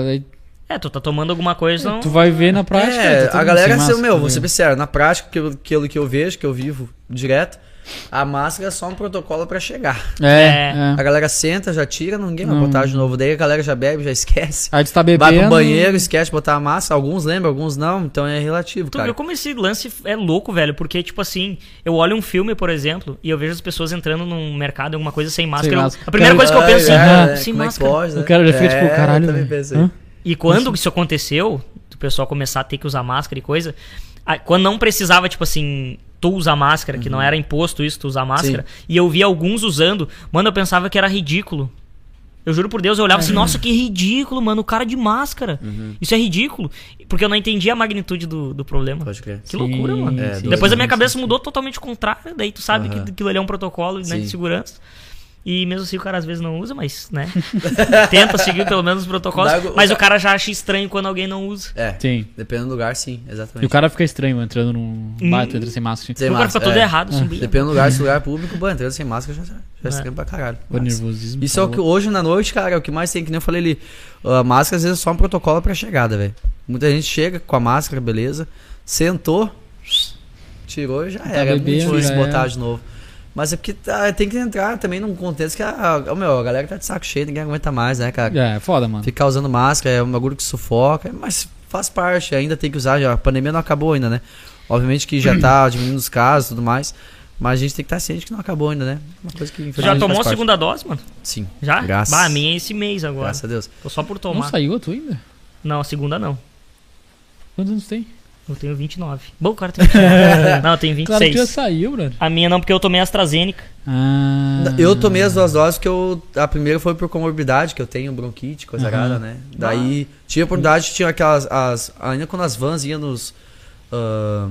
É, 0.68 0.78
tu 0.78 0.90
tá 0.90 1.00
tomando 1.00 1.30
alguma 1.30 1.54
coisa, 1.54 1.88
não... 1.90 2.00
Tu 2.00 2.10
vai 2.10 2.30
ver 2.30 2.52
na 2.52 2.62
prática. 2.62 2.94
É, 3.02 3.26
tá 3.26 3.40
a 3.40 3.44
galera, 3.44 3.68
sem 3.68 3.76
seu, 3.78 3.86
máscara, 3.96 4.02
meu, 4.02 4.18
vou 4.18 4.28
ser 4.28 4.34
ligado? 4.36 4.48
sincero, 4.50 4.76
na 4.76 4.86
prática, 4.86 5.28
que 5.32 5.38
eu- 5.38 5.48
aquilo 5.48 5.88
que 5.88 5.98
eu 5.98 6.06
vejo, 6.06 6.38
que 6.38 6.44
eu 6.44 6.52
vivo 6.52 6.90
direto, 7.08 7.58
a 8.12 8.22
máscara 8.22 8.68
é 8.68 8.70
só 8.70 8.86
um 8.86 8.94
protocolo 8.94 9.46
pra 9.46 9.58
chegar. 9.58 10.12
É, 10.20 10.74
é. 10.76 10.94
A 10.98 11.02
galera 11.02 11.26
senta, 11.26 11.72
já 11.72 11.86
tira, 11.86 12.18
ninguém 12.18 12.44
vai 12.44 12.54
Não. 12.54 12.66
botar 12.66 12.84
de 12.84 12.94
novo. 12.94 13.16
Daí 13.16 13.32
a 13.32 13.36
galera 13.36 13.62
já 13.62 13.74
bebe, 13.74 14.04
já 14.04 14.10
esquece. 14.10 14.68
Aí 14.70 14.84
tu 14.84 14.92
tá 14.92 15.00
Vai 15.02 15.16
bebendo. 15.16 15.40
pro 15.40 15.48
banheiro, 15.48 15.96
esquece 15.96 16.26
de 16.26 16.32
botar 16.32 16.56
a 16.56 16.60
máscara. 16.60 16.98
Alguns 17.00 17.24
lembram, 17.24 17.48
alguns 17.48 17.78
não, 17.78 18.04
então 18.04 18.26
é 18.26 18.38
relativo, 18.38 18.90
Tu 18.90 18.98
cara. 18.98 19.04
viu 19.04 19.14
como 19.14 19.32
esse 19.32 19.54
lance 19.54 19.90
é 20.04 20.14
louco, 20.14 20.52
velho? 20.52 20.74
Porque, 20.74 21.02
tipo 21.02 21.22
assim, 21.22 21.56
eu 21.82 21.94
olho 21.94 22.14
um 22.14 22.20
filme, 22.20 22.54
por 22.54 22.68
exemplo, 22.68 23.18
e 23.24 23.30
eu 23.30 23.38
vejo 23.38 23.54
as 23.54 23.60
pessoas 23.62 23.90
entrando 23.90 24.26
num 24.26 24.54
mercado, 24.54 24.92
alguma 24.96 25.10
coisa 25.12 25.30
sem 25.30 25.46
máscara. 25.46 25.74
Eu- 25.76 25.80
máscara. 25.80 26.04
A 26.06 26.10
primeira 26.10 26.36
Cara, 26.36 26.46
coisa 26.46 26.52
que 26.66 26.70
eu 26.70 26.76
penso 26.76 26.92
é, 26.92 26.94
é, 26.94 26.98
ah, 27.32 27.36
sem 27.38 27.54
como 27.54 27.64
máscara. 27.64 27.88
É 27.88 27.90
que 27.90 27.96
pode, 27.98 28.14
né? 28.16 28.20
O 28.20 28.24
cara 28.26 28.46
já 28.46 28.52
fica 28.52 28.68
tipo, 28.68 28.84
É, 28.84 28.88
caralho, 28.90 29.24
eu 29.24 29.28
também 29.32 29.46
pensei. 29.46 29.78
Hã? 29.78 29.90
E 30.28 30.36
quando 30.36 30.74
isso 30.74 30.86
aconteceu, 30.90 31.58
o 31.94 31.96
pessoal 31.96 32.28
começar 32.28 32.60
a 32.60 32.64
ter 32.64 32.76
que 32.76 32.86
usar 32.86 33.02
máscara 33.02 33.38
e 33.38 33.42
coisa, 33.42 33.74
quando 34.44 34.62
não 34.62 34.78
precisava, 34.78 35.26
tipo 35.26 35.42
assim, 35.42 35.96
tu 36.20 36.34
usar 36.34 36.54
máscara, 36.54 36.98
que 36.98 37.08
não 37.08 37.20
era 37.20 37.34
imposto 37.34 37.82
isso, 37.82 37.98
tu 37.98 38.06
usar 38.06 38.26
máscara, 38.26 38.66
e 38.86 38.94
eu 38.94 39.08
via 39.08 39.24
alguns 39.24 39.62
usando, 39.62 40.06
mano, 40.30 40.50
eu 40.50 40.52
pensava 40.52 40.90
que 40.90 40.98
era 40.98 41.08
ridículo. 41.08 41.72
Eu 42.44 42.52
juro 42.52 42.68
por 42.68 42.82
Deus, 42.82 42.98
eu 42.98 43.04
olhava 43.04 43.20
assim, 43.20 43.32
nossa, 43.32 43.58
que 43.58 43.72
ridículo, 43.72 44.42
mano, 44.42 44.60
o 44.60 44.64
cara 44.64 44.84
de 44.84 44.96
máscara. 44.96 45.58
Isso 45.98 46.14
é 46.14 46.18
ridículo. 46.18 46.70
Porque 47.08 47.24
eu 47.24 47.28
não 47.28 47.36
entendi 47.36 47.70
a 47.70 47.74
magnitude 47.74 48.26
do, 48.26 48.52
do 48.52 48.66
problema. 48.66 49.04
Pode 49.04 49.22
crer. 49.22 49.40
Que 49.40 49.50
Sim, 49.50 49.56
loucura, 49.56 49.96
mano. 49.96 50.20
É, 50.20 50.34
sim. 50.34 50.48
Depois 50.48 50.70
a 50.72 50.76
minha 50.76 50.88
cabeça 50.88 51.14
sim. 51.14 51.20
mudou 51.20 51.38
totalmente 51.38 51.80
contrária, 51.80 52.34
daí 52.36 52.52
tu 52.52 52.60
sabe 52.60 52.90
que 52.90 52.98
aquilo 52.98 53.30
ali 53.30 53.38
é 53.38 53.40
um 53.40 53.46
protocolo 53.46 53.98
né, 53.98 54.02
de 54.02 54.22
Sim. 54.22 54.28
segurança. 54.28 54.74
E 55.46 55.64
mesmo 55.64 55.84
assim 55.84 55.96
o 55.96 56.00
cara 56.00 56.18
às 56.18 56.26
vezes 56.26 56.42
não 56.42 56.58
usa, 56.60 56.74
mas, 56.74 57.08
né? 57.10 57.26
Tenta 58.10 58.36
seguir 58.36 58.66
pelo 58.66 58.82
menos 58.82 59.02
os 59.04 59.08
protocolos. 59.08 59.50
Dá- 59.50 59.70
o 59.70 59.74
Mas 59.76 59.90
o 59.90 59.94
ca- 59.94 60.00
cara 60.00 60.18
já 60.18 60.32
acha 60.32 60.50
estranho 60.50 60.88
quando 60.90 61.06
alguém 61.06 61.26
não 61.26 61.46
usa. 61.48 61.70
É, 61.74 61.94
Sim. 61.98 62.26
dependendo 62.36 62.68
do 62.68 62.72
lugar, 62.72 62.94
sim, 62.94 63.22
E 63.26 63.32
exatamente. 63.32 63.64
o 63.66 63.68
cara 63.70 63.88
fica 63.88 64.04
estranho 64.04 64.42
entrando 64.42 64.74
num 64.74 65.14
Hum. 65.22 65.30
bar, 65.30 65.46
tu 65.46 65.56
entra 65.56 65.70
sem 65.70 65.82
máscara. 65.82 66.12
Sem 66.18 66.28
o 66.28 66.32
cara 66.32 66.44
máscara, 66.44 66.50
fica 66.64 66.72
todo 66.72 66.78
é. 66.78 66.82
errado, 66.82 67.08
assim, 67.14 67.24
Dependendo 67.26 67.64
do 67.66 67.68
lugar, 67.70 67.90
se 67.90 67.98
o 67.98 68.00
lugar 68.00 68.16
é 68.18 68.20
público, 68.20 68.56
bom, 68.58 68.68
entrando 68.68 68.90
sem 68.90 69.06
máscara 69.06 69.38
já, 69.38 69.44
já 69.54 69.54
É. 69.84 69.88
estranho 69.88 70.12
pra 70.12 70.24
caralho. 70.26 70.58
O 70.68 70.78
nervosismo. 70.78 71.42
Isso 71.42 71.58
é 71.58 71.62
o 71.62 71.68
que 71.68 71.80
hoje 71.80 72.10
na 72.10 72.22
noite, 72.22 72.52
cara, 72.52 72.74
é 72.74 72.76
o 72.76 72.82
que 72.82 72.90
mais 72.90 73.10
tem, 73.10 73.24
que 73.24 73.30
nem 73.30 73.36
eu 73.38 73.42
falei 73.42 73.60
ali. 73.62 73.78
A 74.22 74.44
máscara 74.44 74.76
às 74.76 74.82
vezes 74.82 74.98
é 74.98 75.02
só 75.02 75.12
um 75.12 75.16
protocolo 75.16 75.62
pra 75.62 75.72
chegada, 75.74 76.18
velho. 76.18 76.34
Muita 76.66 76.90
gente 76.90 77.06
chega 77.06 77.40
com 77.40 77.56
a 77.56 77.60
máscara, 77.60 78.00
beleza. 78.02 78.46
Sentou, 78.84 79.50
tirou 80.66 81.06
e 81.06 81.10
já 81.12 81.20
Tá 81.20 81.30
era. 81.30 81.50
É 81.50 81.52
muito 81.54 81.64
difícil 81.64 82.14
botar 82.16 82.46
de 82.48 82.58
novo. 82.58 82.80
Mas 83.38 83.52
é 83.52 83.56
porque 83.56 83.72
tá- 83.72 84.12
tem 84.12 84.28
que 84.28 84.36
entrar 84.36 84.76
também 84.78 84.98
num 84.98 85.14
contexto 85.14 85.56
que 85.56 85.62
a, 85.62 85.94
a, 85.94 86.14
meu, 86.16 86.40
a 86.40 86.42
galera 86.42 86.66
tá 86.66 86.76
de 86.76 86.84
saco 86.84 87.06
cheio, 87.06 87.24
ninguém 87.24 87.44
aguenta 87.44 87.70
mais, 87.70 88.00
né, 88.00 88.10
cara? 88.10 88.36
É, 88.36 88.58
foda, 88.58 88.88
mano. 88.88 89.04
Ficar 89.04 89.26
usando 89.26 89.48
máscara 89.48 89.94
é 89.94 90.02
um 90.02 90.10
bagulho 90.10 90.34
que 90.34 90.42
sufoca, 90.42 91.12
mas 91.12 91.46
faz 91.68 91.88
parte, 91.88 92.34
ainda 92.34 92.56
tem 92.56 92.68
que 92.68 92.76
usar, 92.76 92.98
já, 93.00 93.12
a 93.12 93.16
pandemia 93.16 93.52
não 93.52 93.60
acabou 93.60 93.92
ainda, 93.92 94.10
né? 94.10 94.20
Obviamente 94.68 95.06
que 95.06 95.20
já 95.20 95.38
tá 95.38 95.68
diminuindo 95.70 95.98
os 95.98 96.08
casos 96.08 96.46
e 96.46 96.48
tudo 96.50 96.62
mais, 96.62 96.92
mas 97.38 97.60
a 97.60 97.62
gente 97.62 97.76
tem 97.76 97.84
que 97.84 97.86
estar 97.86 98.00
ciente 98.00 98.26
que 98.26 98.32
não 98.32 98.40
acabou 98.40 98.70
ainda, 98.70 98.84
né? 98.84 98.98
Uma 99.22 99.30
coisa 99.32 99.52
que 99.52 99.70
já 99.82 99.94
tomou 99.94 100.20
a 100.20 100.24
segunda 100.24 100.56
dose, 100.56 100.84
mano? 100.84 101.00
Sim. 101.22 101.46
Já? 101.62 101.80
Graças, 101.80 102.10
Bah, 102.12 102.24
a 102.24 102.28
minha 102.28 102.54
é 102.54 102.56
esse 102.56 102.74
mês 102.74 103.04
agora. 103.04 103.26
graças 103.26 103.44
a 103.44 103.46
Deus. 103.46 103.70
Tô 103.80 103.88
só 103.88 104.02
por 104.02 104.14
Não 104.14 104.20
tomar. 104.20 104.50
saiu 104.50 104.74
a 104.74 104.80
tua 104.80 104.94
ainda? 104.94 105.20
Não, 105.62 105.78
a 105.78 105.84
segunda 105.84 106.18
não. 106.18 106.36
Quantos 107.54 107.70
anos 107.70 107.86
tem? 107.86 108.04
Eu 108.48 108.56
tenho 108.56 108.74
29. 108.74 109.20
Bom, 109.38 109.50
o 109.50 109.54
cara 109.54 109.72
tem 109.72 109.84
29. 109.84 110.60
não, 110.62 110.70
eu 110.70 110.78
tenho 110.78 111.04
Claro 111.04 111.24
que 111.24 111.32
já 111.32 111.40
26. 111.40 111.48
saiu, 111.50 111.90
brother. 111.92 112.12
A 112.18 112.30
minha 112.30 112.48
não, 112.48 112.60
porque 112.60 112.72
eu 112.72 112.80
tomei 112.80 113.00
AstraZeneca. 113.00 113.62
Ah. 113.86 114.64
Eu 114.78 114.96
tomei 114.96 115.22
as 115.22 115.34
duas 115.34 115.52
doses 115.52 115.76
porque 115.78 115.88
eu, 115.88 116.22
a 116.36 116.48
primeira 116.48 116.78
foi 116.80 116.94
por 116.94 117.08
comorbidade, 117.08 117.74
que 117.74 117.82
eu 117.82 117.86
tenho 117.86 118.12
bronquite, 118.12 118.66
coisa 118.66 118.88
Aham. 118.88 118.96
rara, 118.96 119.18
né? 119.18 119.36
Daí 119.56 120.08
tinha 120.26 120.44
a 120.44 120.46
oportunidade, 120.46 120.92
tinha 120.94 121.08
aquelas. 121.08 121.46
As, 121.50 121.92
ainda 122.00 122.26
quando 122.26 122.42
as 122.42 122.56
vans 122.56 122.84
iam 122.84 123.00
nos. 123.00 123.34
ah, 123.92 124.48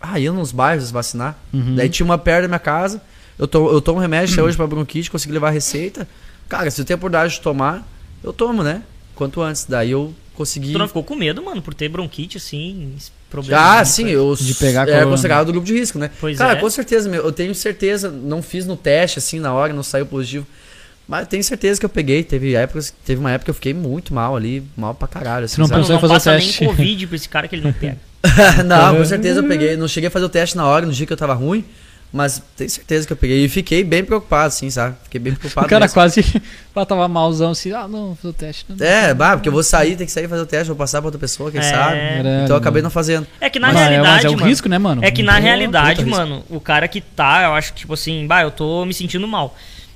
ah, 0.00 0.20
iam 0.20 0.34
nos 0.34 0.52
bairros 0.52 0.90
vacinar. 0.90 1.36
Uhum. 1.52 1.74
Daí 1.74 1.88
tinha 1.88 2.04
uma 2.04 2.18
perto 2.18 2.42
da 2.42 2.48
minha 2.48 2.58
casa. 2.58 3.00
Eu, 3.38 3.46
to, 3.46 3.68
eu 3.70 3.80
tomo 3.80 3.98
remédio 3.98 4.32
até 4.32 4.42
hoje 4.42 4.56
pra 4.56 4.66
bronquite, 4.66 5.10
consegui 5.10 5.32
levar 5.32 5.48
a 5.48 5.52
receita. 5.52 6.08
Cara, 6.48 6.70
se 6.70 6.80
eu 6.80 6.84
tenho 6.84 6.96
a 6.96 6.98
oportunidade 6.98 7.34
de 7.34 7.40
tomar, 7.40 7.86
eu 8.22 8.32
tomo, 8.32 8.62
né? 8.62 8.82
Quanto 9.14 9.42
antes. 9.42 9.64
Daí 9.68 9.90
eu 9.90 10.14
consegui. 10.36 10.72
Tu 10.72 10.78
não 10.78 10.86
ficou 10.86 11.02
com 11.02 11.14
medo, 11.16 11.42
mano, 11.42 11.60
por 11.62 11.74
ter 11.74 11.88
bronquite, 11.88 12.36
assim, 12.36 12.94
problema. 13.30 13.78
Ah, 13.80 13.84
sim, 13.84 14.08
eu 14.08 14.34
De 14.36 14.54
pegar 14.54 14.82
é 14.82 14.92
corona. 14.92 15.06
considerado 15.10 15.46
do 15.46 15.52
grupo 15.52 15.66
de 15.66 15.74
risco, 15.74 15.98
né? 15.98 16.10
Pois 16.20 16.38
Cara, 16.38 16.52
é. 16.52 16.56
com 16.60 16.70
certeza, 16.70 17.08
meu, 17.08 17.24
eu 17.24 17.32
tenho 17.32 17.54
certeza, 17.54 18.10
não 18.10 18.42
fiz 18.42 18.66
no 18.66 18.76
teste 18.76 19.18
assim 19.18 19.40
na 19.40 19.52
hora, 19.52 19.72
não 19.72 19.82
saiu 19.82 20.06
positivo. 20.06 20.46
Mas 21.08 21.20
eu 21.20 21.26
tenho 21.26 21.44
certeza 21.44 21.78
que 21.78 21.86
eu 21.86 21.90
peguei. 21.90 22.24
Teve 22.24 22.54
épocas, 22.54 22.92
teve 23.04 23.20
uma 23.20 23.30
época 23.30 23.44
que 23.44 23.50
eu 23.50 23.54
fiquei 23.54 23.72
muito 23.72 24.12
mal 24.12 24.34
ali, 24.34 24.62
mal 24.76 24.92
pra 24.94 25.06
caralho. 25.06 25.44
Assim, 25.44 25.54
Você 25.54 25.60
não 25.60 25.68
sabe? 25.68 25.78
Não, 25.80 25.84
pensou 25.86 26.00
não 26.00 26.16
em 26.16 26.20
fazer 26.20 26.30
teste? 26.38 26.60
nem 26.60 26.70
Covid 26.70 27.06
pra 27.06 27.16
esse 27.16 27.28
cara 27.28 27.46
que 27.48 27.54
ele 27.54 27.62
não 27.62 27.72
pega. 27.72 27.98
não, 28.66 28.96
com 28.96 29.04
certeza 29.04 29.38
eu 29.40 29.44
peguei. 29.46 29.76
Não 29.76 29.86
cheguei 29.86 30.08
a 30.08 30.10
fazer 30.10 30.24
o 30.24 30.28
teste 30.28 30.56
na 30.56 30.66
hora, 30.66 30.84
no 30.84 30.92
dia 30.92 31.06
que 31.06 31.12
eu 31.12 31.16
tava 31.16 31.32
ruim. 31.34 31.64
Mas 32.12 32.42
tenho 32.56 32.70
certeza 32.70 33.06
que 33.06 33.12
eu 33.12 33.16
peguei. 33.16 33.44
E 33.44 33.48
fiquei 33.48 33.84
bem 33.84 34.02
preocupado, 34.04 34.46
assim, 34.48 34.70
sabe? 34.70 34.96
Fiquei 35.04 35.20
bem 35.20 35.34
preocupado. 35.34 35.66
O 35.66 35.70
cara 35.70 35.84
mesmo. 35.84 35.94
quase 35.94 36.22
tava 36.88 37.06
malzão 37.08 37.50
assim, 37.50 37.72
ah, 37.72 37.86
não, 37.88 38.06
vou 38.06 38.14
fazer 38.16 38.28
o 38.28 38.32
teste. 38.32 38.64
Não. 38.68 38.86
É, 38.86 39.12
bah, 39.12 39.32
porque 39.36 39.48
eu 39.48 39.52
vou 39.52 39.62
sair, 39.62 39.96
tem 39.96 40.06
que 40.06 40.12
sair 40.12 40.24
e 40.24 40.28
fazer 40.28 40.42
o 40.42 40.46
teste, 40.46 40.68
vou 40.68 40.76
passar 40.76 41.00
pra 41.00 41.08
outra 41.08 41.18
pessoa, 41.18 41.50
quem 41.50 41.60
É. 41.60 41.64
sabe. 41.64 41.98
Então 42.44 42.56
eu 42.56 42.56
acabei 42.56 42.80
não 42.80 42.90
fazendo. 42.90 43.26
É 43.40 43.50
que 43.50 43.58
na 43.58 43.68
Mas 43.68 43.76
é- 43.76 43.80
realidade, 43.80 44.14
mas 44.14 44.24
é 44.24 44.28
um 44.28 44.32
mano, 44.32 44.46
risco, 44.46 44.68
né, 44.68 44.78
mano? 44.78 45.04
É 45.04 45.10
que 45.10 45.22
na 45.22 45.34
Pô, 45.34 45.40
realidade, 45.42 46.04
mano, 46.06 46.42
o 46.48 46.60
cara 46.60 46.88
que 46.88 47.00
tá, 47.00 47.42
eu 47.44 47.54
acho 47.54 47.72
que, 47.74 47.80
tipo 47.80 47.92
assim, 47.94 48.26
bah, 48.26 48.42
eu 48.42 48.50
tô 48.50 48.84
me 48.86 48.94
sentindo 48.94 49.26
mal. 49.28 49.54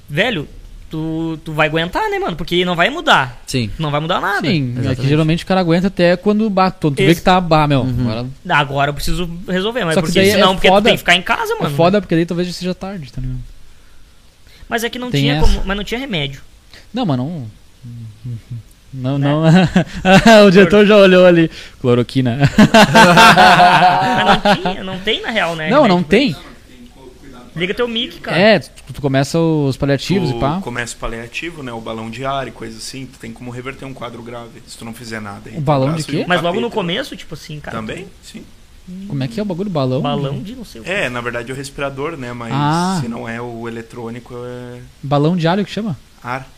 Velho, 0.09 0.47
tu, 0.91 1.39
tu 1.45 1.53
vai 1.53 1.69
aguentar, 1.69 2.11
né, 2.11 2.19
mano? 2.19 2.37
Porque 2.37 2.65
não 2.65 2.75
vai 2.77 2.91
mudar. 2.91 3.41
Sim. 3.47 3.71
Não 3.79 3.91
vai 3.91 4.01
mudar 4.01 4.21
nada. 4.21 4.47
Sim, 4.47 4.75
é 4.85 4.95
que 4.95 5.07
geralmente 5.09 5.45
o 5.45 5.47
cara 5.47 5.61
aguenta 5.61 5.87
até 5.87 6.17
quando 6.17 6.49
bate. 6.51 6.79
Tu 6.81 6.91
vê 6.91 7.05
Esse- 7.05 7.21
que 7.21 7.25
tá, 7.25 7.41
bah, 7.41 7.67
meu. 7.67 7.83
Uhum. 7.83 8.11
Agora 8.11 8.27
Agora 8.49 8.91
eu 8.91 8.95
preciso 8.95 9.31
resolver, 9.49 9.85
mas 9.85 9.95
Só 9.95 10.01
que 10.03 10.09
porque 10.09 10.21
daí 10.21 10.29
é 10.31 10.33
senão, 10.35 10.55
porque 10.55 10.69
tu 10.69 10.73
foda- 10.73 10.85
tem 10.85 10.93
que 10.95 10.99
ficar 10.99 11.15
em 11.17 11.23
casa, 11.23 11.53
é 11.55 11.63
mano. 11.63 11.77
foda 11.77 12.01
porque 12.01 12.15
daí 12.15 12.27
talvez 12.27 12.55
seja 12.55 12.75
tarde, 12.75 13.11
tá 13.13 13.21
ligado? 13.21 13.39
Mas 14.69 14.85
é 14.85 14.91
que 14.91 14.99
não 14.99 15.11
Tem 15.11 15.23
tinha 15.23 15.41
como, 15.41 15.63
mas 15.65 15.77
não 15.77 15.85
tinha 15.85 15.99
remédio. 15.99 16.43
Não, 16.93 17.07
mas 17.07 17.17
não. 17.17 17.47
Não, 18.93 19.19
Né? 19.19 19.29
não. 19.29 19.43
o 20.47 20.51
diretor 20.51 20.85
já 20.85 20.97
olhou 20.97 21.25
ali. 21.25 21.49
Cloroquina. 21.81 22.39
mas 24.17 24.27
não 24.45 24.55
tinha, 24.57 24.85
não 24.85 24.99
tem 24.99 25.23
na 25.23 25.31
real, 25.31 25.55
né? 25.57 25.69
não, 25.71 25.83
remédio 25.83 25.97
não 25.97 26.03
tem. 26.03 26.31
isso. 26.31 26.50
Liga 27.57 27.75
teu 27.75 27.89
mic, 27.89 28.21
cara. 28.21 28.39
É, 28.39 28.59
tu, 28.61 28.71
tu 28.95 29.01
começa 29.03 29.39
os 29.39 29.77
paliativos 29.77 30.31
tu 30.31 30.37
e 30.37 30.41
pá. 30.41 30.61
começa 30.63 30.95
o 30.95 30.99
paliativo, 30.99 31.63
né? 31.63 31.73
O 31.73 31.81
balão 31.81 32.09
de 32.11 32.25
ar 32.25 32.47
e 32.47 32.51
coisa 32.51 32.79
assim. 32.79 33.07
Tu 33.07 33.19
tem 33.19 33.33
como 33.33 33.51
reverter 33.51 33.85
um 33.85 33.93
quadro 33.95 34.23
grave 34.23 34.63
se 34.67 34.79
tu 34.79 34.85
não 34.85 34.95
fizer 34.95 35.21
nada. 35.21 35.43
Aí 35.51 35.59
O 35.59 35.61
balão 35.61 35.89
braço 35.89 36.07
de 36.07 36.13
quê? 36.19 36.23
um 36.25 36.29
Mas 36.29 36.41
logo 36.43 36.61
no 36.61 36.71
começo, 36.71 37.17
tipo 37.17 37.35
assim, 37.35 37.59
cara. 37.61 37.77
Também, 37.77 38.07
sim. 38.23 38.45
Como 39.09 39.23
é 39.23 39.29
que 39.29 39.39
é 39.39 39.43
o 39.43 39.47
bagulho? 39.47 39.71
Balão? 39.71 40.01
Balão 40.01 40.41
de 40.43 40.55
não 40.57 40.65
sei 40.65 40.81
o 40.81 40.85
que. 40.85 40.91
É, 40.91 41.09
na 41.09 41.21
verdade 41.21 41.51
é 41.51 41.55
o 41.55 41.57
respirador, 41.57 42.17
né? 42.17 42.33
Mas 42.33 42.53
Ah. 42.55 42.99
se 43.01 43.09
não 43.09 43.29
é 43.29 43.41
o 43.41 43.69
eletrônico, 43.69 44.35
é 44.35 44.79
Balão 45.03 45.37
de 45.37 45.47
alho 45.47 45.65
que 45.65 45.71
chama? 45.71 45.97
ar. 46.23 46.49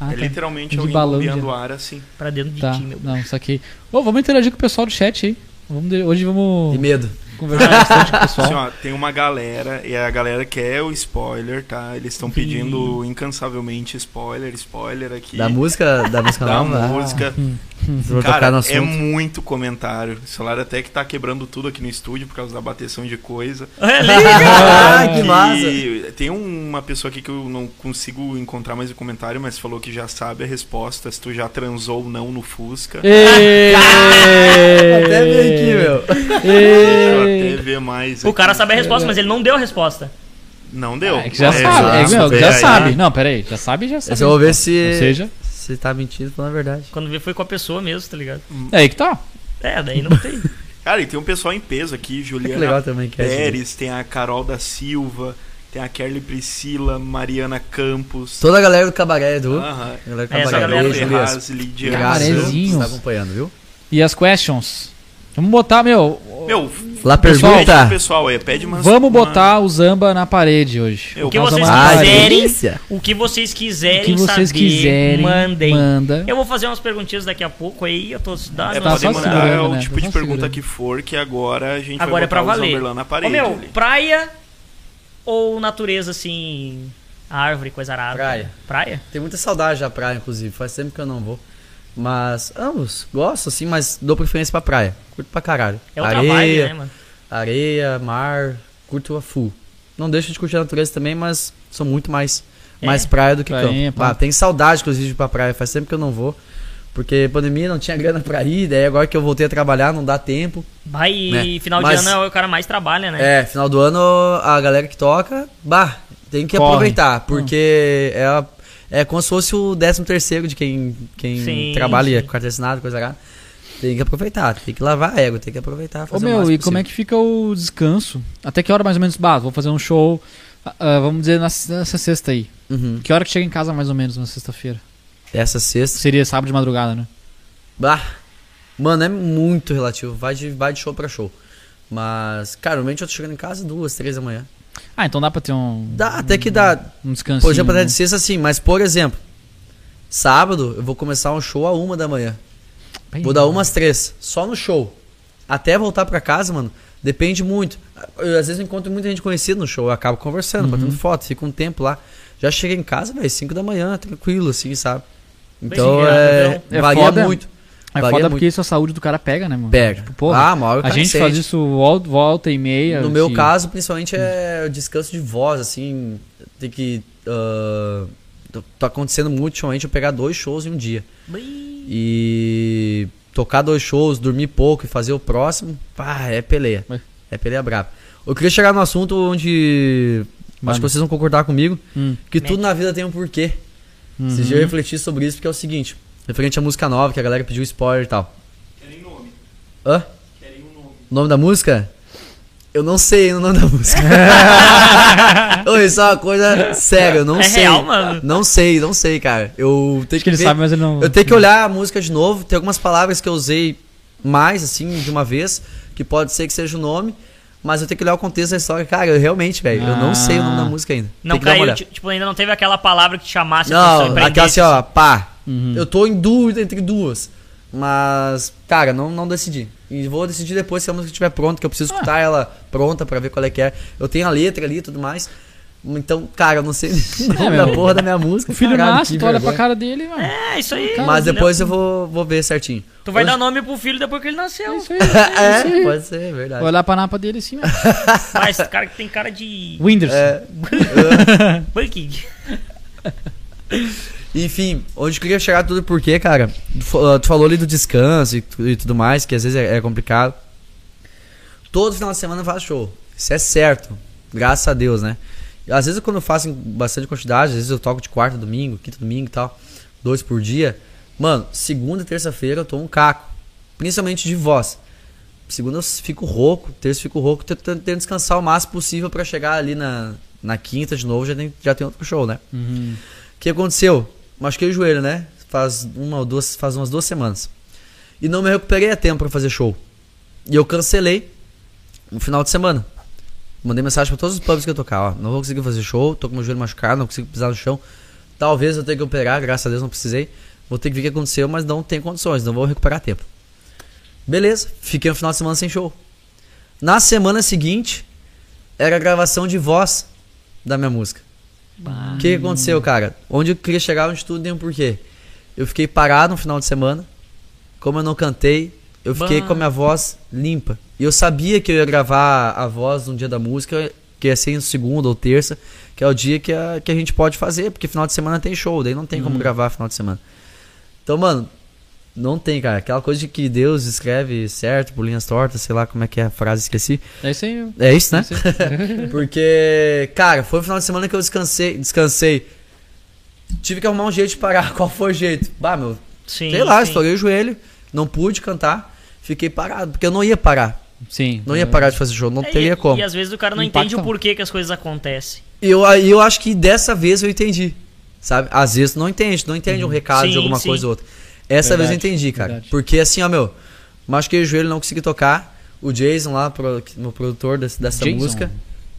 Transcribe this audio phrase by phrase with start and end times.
[0.00, 0.20] Ah, é tá.
[0.20, 2.02] literalmente De alguém balão de ar assim.
[2.18, 2.98] Pra dentro de Tá, ti, meu.
[3.02, 3.60] não, saquei.
[3.90, 5.36] Ô, vamos interagir com o pessoal do chat aí.
[5.70, 7.08] Vamos de- Hoje vamos De medo.
[7.36, 8.46] Conversar bastante com o pessoal.
[8.46, 11.96] Assim, ó, tem uma galera, e a galera quer o spoiler, tá?
[11.96, 15.36] Eles estão pedindo incansavelmente spoiler, spoiler aqui.
[15.36, 16.88] Da música, da música da nova.
[16.88, 17.34] música.
[17.36, 17.56] Vou tocar
[18.22, 20.18] Cara, no é muito comentário.
[20.24, 23.16] O celular até que tá quebrando tudo aqui no estúdio por causa da bateção de
[23.16, 23.68] coisa.
[23.80, 26.12] É, Ah, que massa.
[26.16, 29.92] Tem uma pessoa aqui que eu não consigo encontrar mais o comentário, mas falou que
[29.92, 33.00] já sabe a resposta, se tu já transou ou não no Fusca.
[35.04, 36.04] Até veio aqui, meu.
[36.42, 37.52] Deixa eu Ê!
[37.54, 38.24] até ver mais.
[38.24, 40.10] O cara sabe a resposta, mas ele não deu a resposta.
[40.72, 41.16] Não deu.
[41.18, 42.94] É que já É, sabe, é, meu, que já sabe.
[42.96, 44.20] Não, pera aí, já sabe, já sabe.
[44.20, 44.88] Eu vou ver se.
[44.92, 45.30] Ou seja,
[45.66, 46.84] Se tá mentindo, falando a verdade.
[46.92, 48.40] Quando vê foi com a pessoa mesmo, tá ligado?
[48.70, 49.18] é aí que tá.
[49.60, 50.40] É, daí não tem.
[50.84, 53.36] Cara, e tem um pessoal em peso aqui, Juliana Que legal também que é esse
[53.36, 55.34] Pérez, tem a Carol da Silva,
[55.72, 58.38] tem a Kelly Priscila, Mariana Campos.
[58.38, 59.56] Toda a galera do cabaré, do.
[59.56, 59.96] Aham.
[60.06, 60.60] A galera do Essa cabaré.
[60.60, 61.08] galera do Elias.
[61.08, 62.78] Ferraz, Lidiane Graças Cabarezinhos.
[62.78, 63.50] Tá acompanhando, viu?
[63.90, 64.92] E as questions?
[65.34, 66.22] Vamos botar, meu.
[66.46, 66.70] Meu,
[67.06, 67.86] Lá Pessoal, pergunta.
[67.86, 71.12] pessoal aí, pede umas, Vamos uma- botar o Zamba na parede hoje.
[71.14, 72.46] Eu- O que vocês Ah, quiserem,
[72.90, 75.72] o que vocês quiserem O que vocês saber, quiserem, mandem.
[75.72, 76.24] manda.
[76.26, 79.12] Eu vou fazer umas perguntinhas daqui a pouco aí, eu tô dando É, Tá podem
[79.12, 79.78] mandar segurando, o né?
[79.78, 80.50] tipo Tá de pergunta segurando.
[80.52, 82.70] que for, que agora a gente Agora é vai pra botar o valer.
[82.72, 83.30] Zamberlan na Ô, parede.
[83.32, 83.68] meu, ali.
[83.68, 84.28] praia
[85.24, 86.90] ou natureza, assim,
[87.30, 88.16] árvore, coisa arada?
[88.16, 88.50] Praia.
[88.66, 89.00] Praia?
[89.12, 90.50] Tem muita saudade da praia, inclusive.
[90.50, 91.38] Faz tempo que eu não vou.
[91.96, 94.94] Mas ambos, gosto assim, mas dou preferência pra praia.
[95.14, 95.80] Curto pra caralho.
[95.94, 96.90] É outra areia, vibe, né, mano?
[97.30, 99.52] areia, mar, curto a full.
[99.96, 102.44] Não deixo de curtir a natureza também, mas sou muito mais,
[102.82, 102.86] É?
[102.86, 104.02] mais praia do que Prainha, campo.
[104.02, 105.54] Ah, tem saudade, inclusive, de ir pra praia.
[105.54, 106.36] Faz tempo que eu não vou.
[106.92, 110.02] Porque pandemia não tinha grana pra ir, daí agora que eu voltei a trabalhar não
[110.04, 110.64] dá tempo.
[110.84, 111.58] Vai, Né?
[111.60, 113.40] final Mas- de ano é o cara mais trabalha, né?
[113.40, 113.98] É, final do ano
[114.42, 115.96] a galera que toca, bah,
[116.30, 116.68] tem que Corre.
[116.68, 118.44] aproveitar, porque é, a-
[118.90, 122.26] é como se fosse o 13 terceiro de quem, quem Sim, trabalha sim.
[122.26, 123.16] com artesanato, coisa lá.
[123.80, 126.38] Tem que aproveitar, tem que lavar a ego, tem que aproveitar, Ô fazer o meu,
[126.38, 128.22] máximo e como é que fica o descanso?
[128.42, 129.16] Até que hora mais ou menos?
[129.18, 130.22] Bah, vou fazer um show,
[130.64, 132.48] ah, vamos dizer, na- nessa sexta aí.
[132.70, 133.00] Uhum.
[133.04, 134.80] Que hora que chega em casa mais ou menos na sexta-feira?
[135.34, 137.06] Essa sexta, Seria sábado de madrugada, né?
[137.78, 138.02] bah,
[138.78, 141.30] mano, é muito relativo, vai de, vai de show pra show.
[141.90, 144.46] Mas, cara, normalmente eu tô chegando em casa duas, três da manhã.
[144.96, 147.40] Ah, então dá pra ter um, Dá, até que dá, um descanso.
[147.46, 149.18] por exemplo, até de sexta sim, mas por exemplo,
[150.08, 152.36] sábado eu vou começar um show a uma da manhã.
[153.22, 154.94] Vou dar umas três, só no show.
[155.48, 156.70] Até voltar pra casa, mano,
[157.02, 157.78] depende muito.
[158.18, 160.70] Eu, às vezes eu encontro muita gente conhecida no show, eu acabo conversando, Uhum.
[160.70, 161.98] batendo foto, fico um tempo lá.
[162.40, 165.02] Já cheguei em casa, velho, 5 da manhã, tranquilo, assim, sabe?
[165.60, 166.78] Bem Então ligado, é, então.
[166.78, 167.24] É varia foda.
[167.24, 167.48] muito.
[167.98, 168.30] É foda muito.
[168.30, 169.70] porque isso a saúde do cara pega, né, mano?
[169.70, 170.00] Pega.
[170.02, 171.22] Tipo, porra, ah, o a gente sente.
[171.22, 171.58] faz isso
[172.04, 173.00] volta, e meia.
[173.00, 176.18] No meu que- caso, principalmente, é o descanso de voz, assim.
[176.58, 177.02] Tem que.
[177.26, 178.04] ah,
[178.78, 181.04] tá acontecendo muito, ultimamente, eu pegar dois shows em um dia.
[181.88, 186.84] E tocar dois shows, dormir pouco e fazer o próximo, pá, é peleia.
[187.30, 187.88] É peleia brava.
[188.26, 190.24] Eu queria chegar no assunto onde.
[190.60, 190.72] Manda.
[190.72, 191.78] Acho que vocês vão concordar comigo.
[191.96, 193.52] Hum, Que tudo na vida tem um porquê.
[194.18, 194.26] uhum.
[194.28, 195.96] Esses dias eu refleti sobre isso, porque é o seguinte:
[196.26, 198.34] referente à música nova, que a galera pediu spoiler e tal.
[198.80, 199.32] Querem nome.
[199.84, 200.02] Hã?
[200.40, 200.94] Querem um nome.
[201.10, 201.90] O nome da música?
[202.74, 204.02] Eu não sei o nome da música.
[205.66, 207.62] Oi, isso é uma coisa séria, eu não É sei.
[207.62, 208.20] real, mano?
[208.22, 209.52] Não sei, não sei, cara.
[209.56, 211.00] Eu tenho Acho que ele ver- sabe, mas ele não.
[211.02, 212.44] Eu tenho que olhar a música de novo.
[212.44, 213.78] Tem algumas palavras que eu usei
[214.22, 215.62] mais, assim, de uma vez,
[215.94, 217.14] que pode ser que seja o nome.
[217.64, 218.84] Mas eu tenho que olhar o contexto da história.
[218.84, 220.66] Cara, eu realmente, velho, eu não sei o nome da Ah.
[220.66, 221.08] música ainda.
[221.24, 224.46] não caiu, tipo, ainda não teve aquela palavra que te chamasse a atenção Não, aquela
[224.46, 225.28] assim, ó, pá.
[225.46, 225.74] Uhum.
[225.76, 227.30] Eu tô em dúvida entre duas.
[227.72, 229.68] Mas, cara, não, não decidi.
[229.90, 231.96] E vou decidir depois se a música estiver pronta, que eu preciso Ah.
[231.96, 233.72] escutar ela pronta pra ver qual é que é.
[233.98, 235.28] Eu tenho a letra ali e tudo mais.
[235.84, 236.90] Então, cara, eu não sei
[237.28, 237.66] o nome meu.
[237.66, 238.50] da porra da minha música.
[238.50, 240.20] O filho caralho, nasce, tu olha pra cara dele, mano.
[240.22, 240.96] É, isso aí.
[241.06, 242.82] Mas depois eu vou, vou ver certinho.
[243.04, 244.72] Tu vai Hoje- dar nome pro filho depois que ele nasceu.
[244.72, 244.98] É isso aí.
[245.00, 246.60] é, pode ser, é verdade.
[246.60, 247.72] Vou olhar pra napa dele assim, mano.
[248.34, 249.76] Mas cara que tem cara de.
[249.80, 250.16] Whindersson.
[250.16, 250.42] É,
[251.74, 252.10] Bunking.
[254.44, 258.36] Enfim, onde eu queria chegar tudo porque, cara, tu fa- tu falou ali do descanso
[258.36, 260.34] e, tu- e tudo mais, que às vezes é, é complicado.
[261.72, 262.92] Todo final de semana eu faço show.
[263.16, 263.96] Isso é certo.
[264.32, 265.16] Graças a Deus, né?
[265.70, 268.78] Às vezes quando eu faço em bastante quantidade, às vezes eu toco de quarta, domingo,
[268.78, 269.58] quinta, domingo e tal,
[270.02, 270.78] dois por dia.
[271.18, 273.28] Mano, segunda e terça-feira eu tô um caco.
[273.78, 274.78] Principalmente de voz.
[275.48, 279.52] Segunda eu fico rouco, terça eu fico rouco, tento descansar o máximo possível pra chegar
[279.54, 282.38] ali na, na quinta de novo, já tem, já tem outro show, né?
[282.52, 282.94] Uhum.
[283.36, 284.08] O que aconteceu?
[284.38, 285.26] Machuquei o joelho, né?
[285.48, 287.48] Faz uma ou duas, faz umas duas semanas.
[288.20, 289.76] E não me recuperei a tempo pra fazer show.
[290.48, 291.30] E eu cancelei
[292.10, 292.86] no final de semana.
[293.64, 295.10] Mandei mensagem pra todos os pubs que eu tocar, ó.
[295.14, 297.80] Não vou conseguir fazer show, tô com meu joelho machucado, não consigo pisar no chão.
[298.38, 300.30] Talvez eu tenha que operar, graças a Deus não precisei.
[300.68, 303.24] Vou ter que ver o que aconteceu, mas não tem condições, não vou recuperar tempo.
[304.26, 305.92] Beleza, fiquei no final de semana sem show.
[306.80, 308.04] Na semana seguinte,
[308.78, 310.06] era a gravação de voz
[310.64, 311.25] da minha música.
[312.14, 313.16] O que, aconteceu, cara?
[313.28, 314.98] Onde eu queria chegar, onde tudo tem um porquê.
[315.56, 317.04] Eu fiquei parado no final de semana.
[317.78, 318.72] Como eu não cantei,
[319.04, 319.46] eu fiquei Bah.
[319.46, 320.78] com a minha voz limpa.
[320.98, 324.36] E eu sabia que eu ia gravar a voz no dia da música, que ia
[324.36, 325.58] ser em segunda ou terça,
[325.94, 328.40] que é o dia que a, que a gente pode fazer, porque final de semana
[328.40, 330.18] tem show, daí não tem como gravar final de semana.
[331.04, 331.48] Então, mano,
[332.16, 332.78] não tem, cara.
[332.78, 336.20] Aquela coisa de que Deus escreve certo, por linhas tortas, sei lá como é que
[336.20, 336.98] é a frase, esqueci.
[337.22, 337.54] É isso aí.
[337.54, 337.74] meu.
[337.78, 338.24] É isso, É né?
[338.28, 339.08] isso aí.
[339.12, 342.46] Porque, cara, foi o final de semana que eu descansei, descansei.
[343.62, 344.72] Tive que arrumar um jeito de parar.
[344.74, 345.50] Qual foi o jeito?
[345.60, 345.96] Bah, meu,
[346.26, 346.50] Sim.
[346.50, 346.88] sei lá, sim.
[346.88, 347.56] estourei o joelho,
[347.92, 348.96] não pude cantar.
[349.22, 350.84] fiquei parado, porque eu não ia parar.
[351.10, 351.42] Sim.
[351.44, 352.98] Não ia parar de fazer show, não É, teria e, como.
[352.98, 355.42] E às vezes o cara não entende o porquê que as coisas acontecem.
[355.60, 357.74] E eu, aí eu acho que dessa vez eu entendi.
[358.20, 358.48] Sabe?
[358.50, 360.68] Às vezes tu não entende, tu não entende um recado de Sim, alguma sim.
[360.68, 361.04] coisa ou outra.
[361.48, 362.48] Essa vez eu Verdade, entendi, cara.
[362.54, 362.70] verdade.
[362.70, 363.54] Porque assim, ó, meu,
[364.06, 365.54] machuquei o joelho, não consegui tocar.
[365.80, 368.16] O Jason lá, pro, meu produtor desse- dessa Jason.
[368.16, 368.50] música.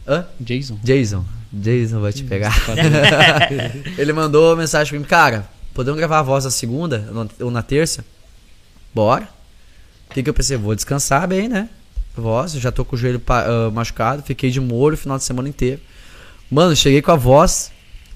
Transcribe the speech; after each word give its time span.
Hã? 0.06 0.24
Jason. 0.40 0.78
Jason. 0.82 1.24
Jason 1.52 2.00
vai 2.00 2.12
te 2.12 2.24
pegar. 2.24 2.54
Ele 3.98 4.12
mandou 4.12 4.56
mensagem 4.56 4.90
pra 4.90 4.98
mim, 4.98 5.04
cara, 5.04 5.48
podemos 5.74 5.98
gravar 5.98 6.20
a 6.20 6.22
voz 6.22 6.44
na 6.44 6.50
segunda 6.50 7.10
ou 7.40 7.50
na 7.50 7.62
terça? 7.62 8.04
Bora. 8.94 9.28
O 10.10 10.14
que, 10.14 10.22
que 10.22 10.30
eu 10.30 10.34
pensei? 10.34 10.56
Vou 10.56 10.74
descansar 10.74 11.26
bem, 11.28 11.48
né? 11.48 11.68
Voz, 12.16 12.52
já 12.52 12.72
tô 12.72 12.84
com 12.84 12.96
o 12.96 12.98
joelho 12.98 13.20
ah, 13.28 13.70
machucado, 13.72 14.22
fiquei 14.22 14.50
de 14.50 14.60
molho 14.60 14.94
o 14.94 14.98
final 14.98 15.18
de 15.18 15.24
semana 15.24 15.48
inteiro. 15.48 15.80
Mano, 16.50 16.74
cheguei 16.74 17.02
com 17.02 17.12
a 17.12 17.16
voz 17.16 17.70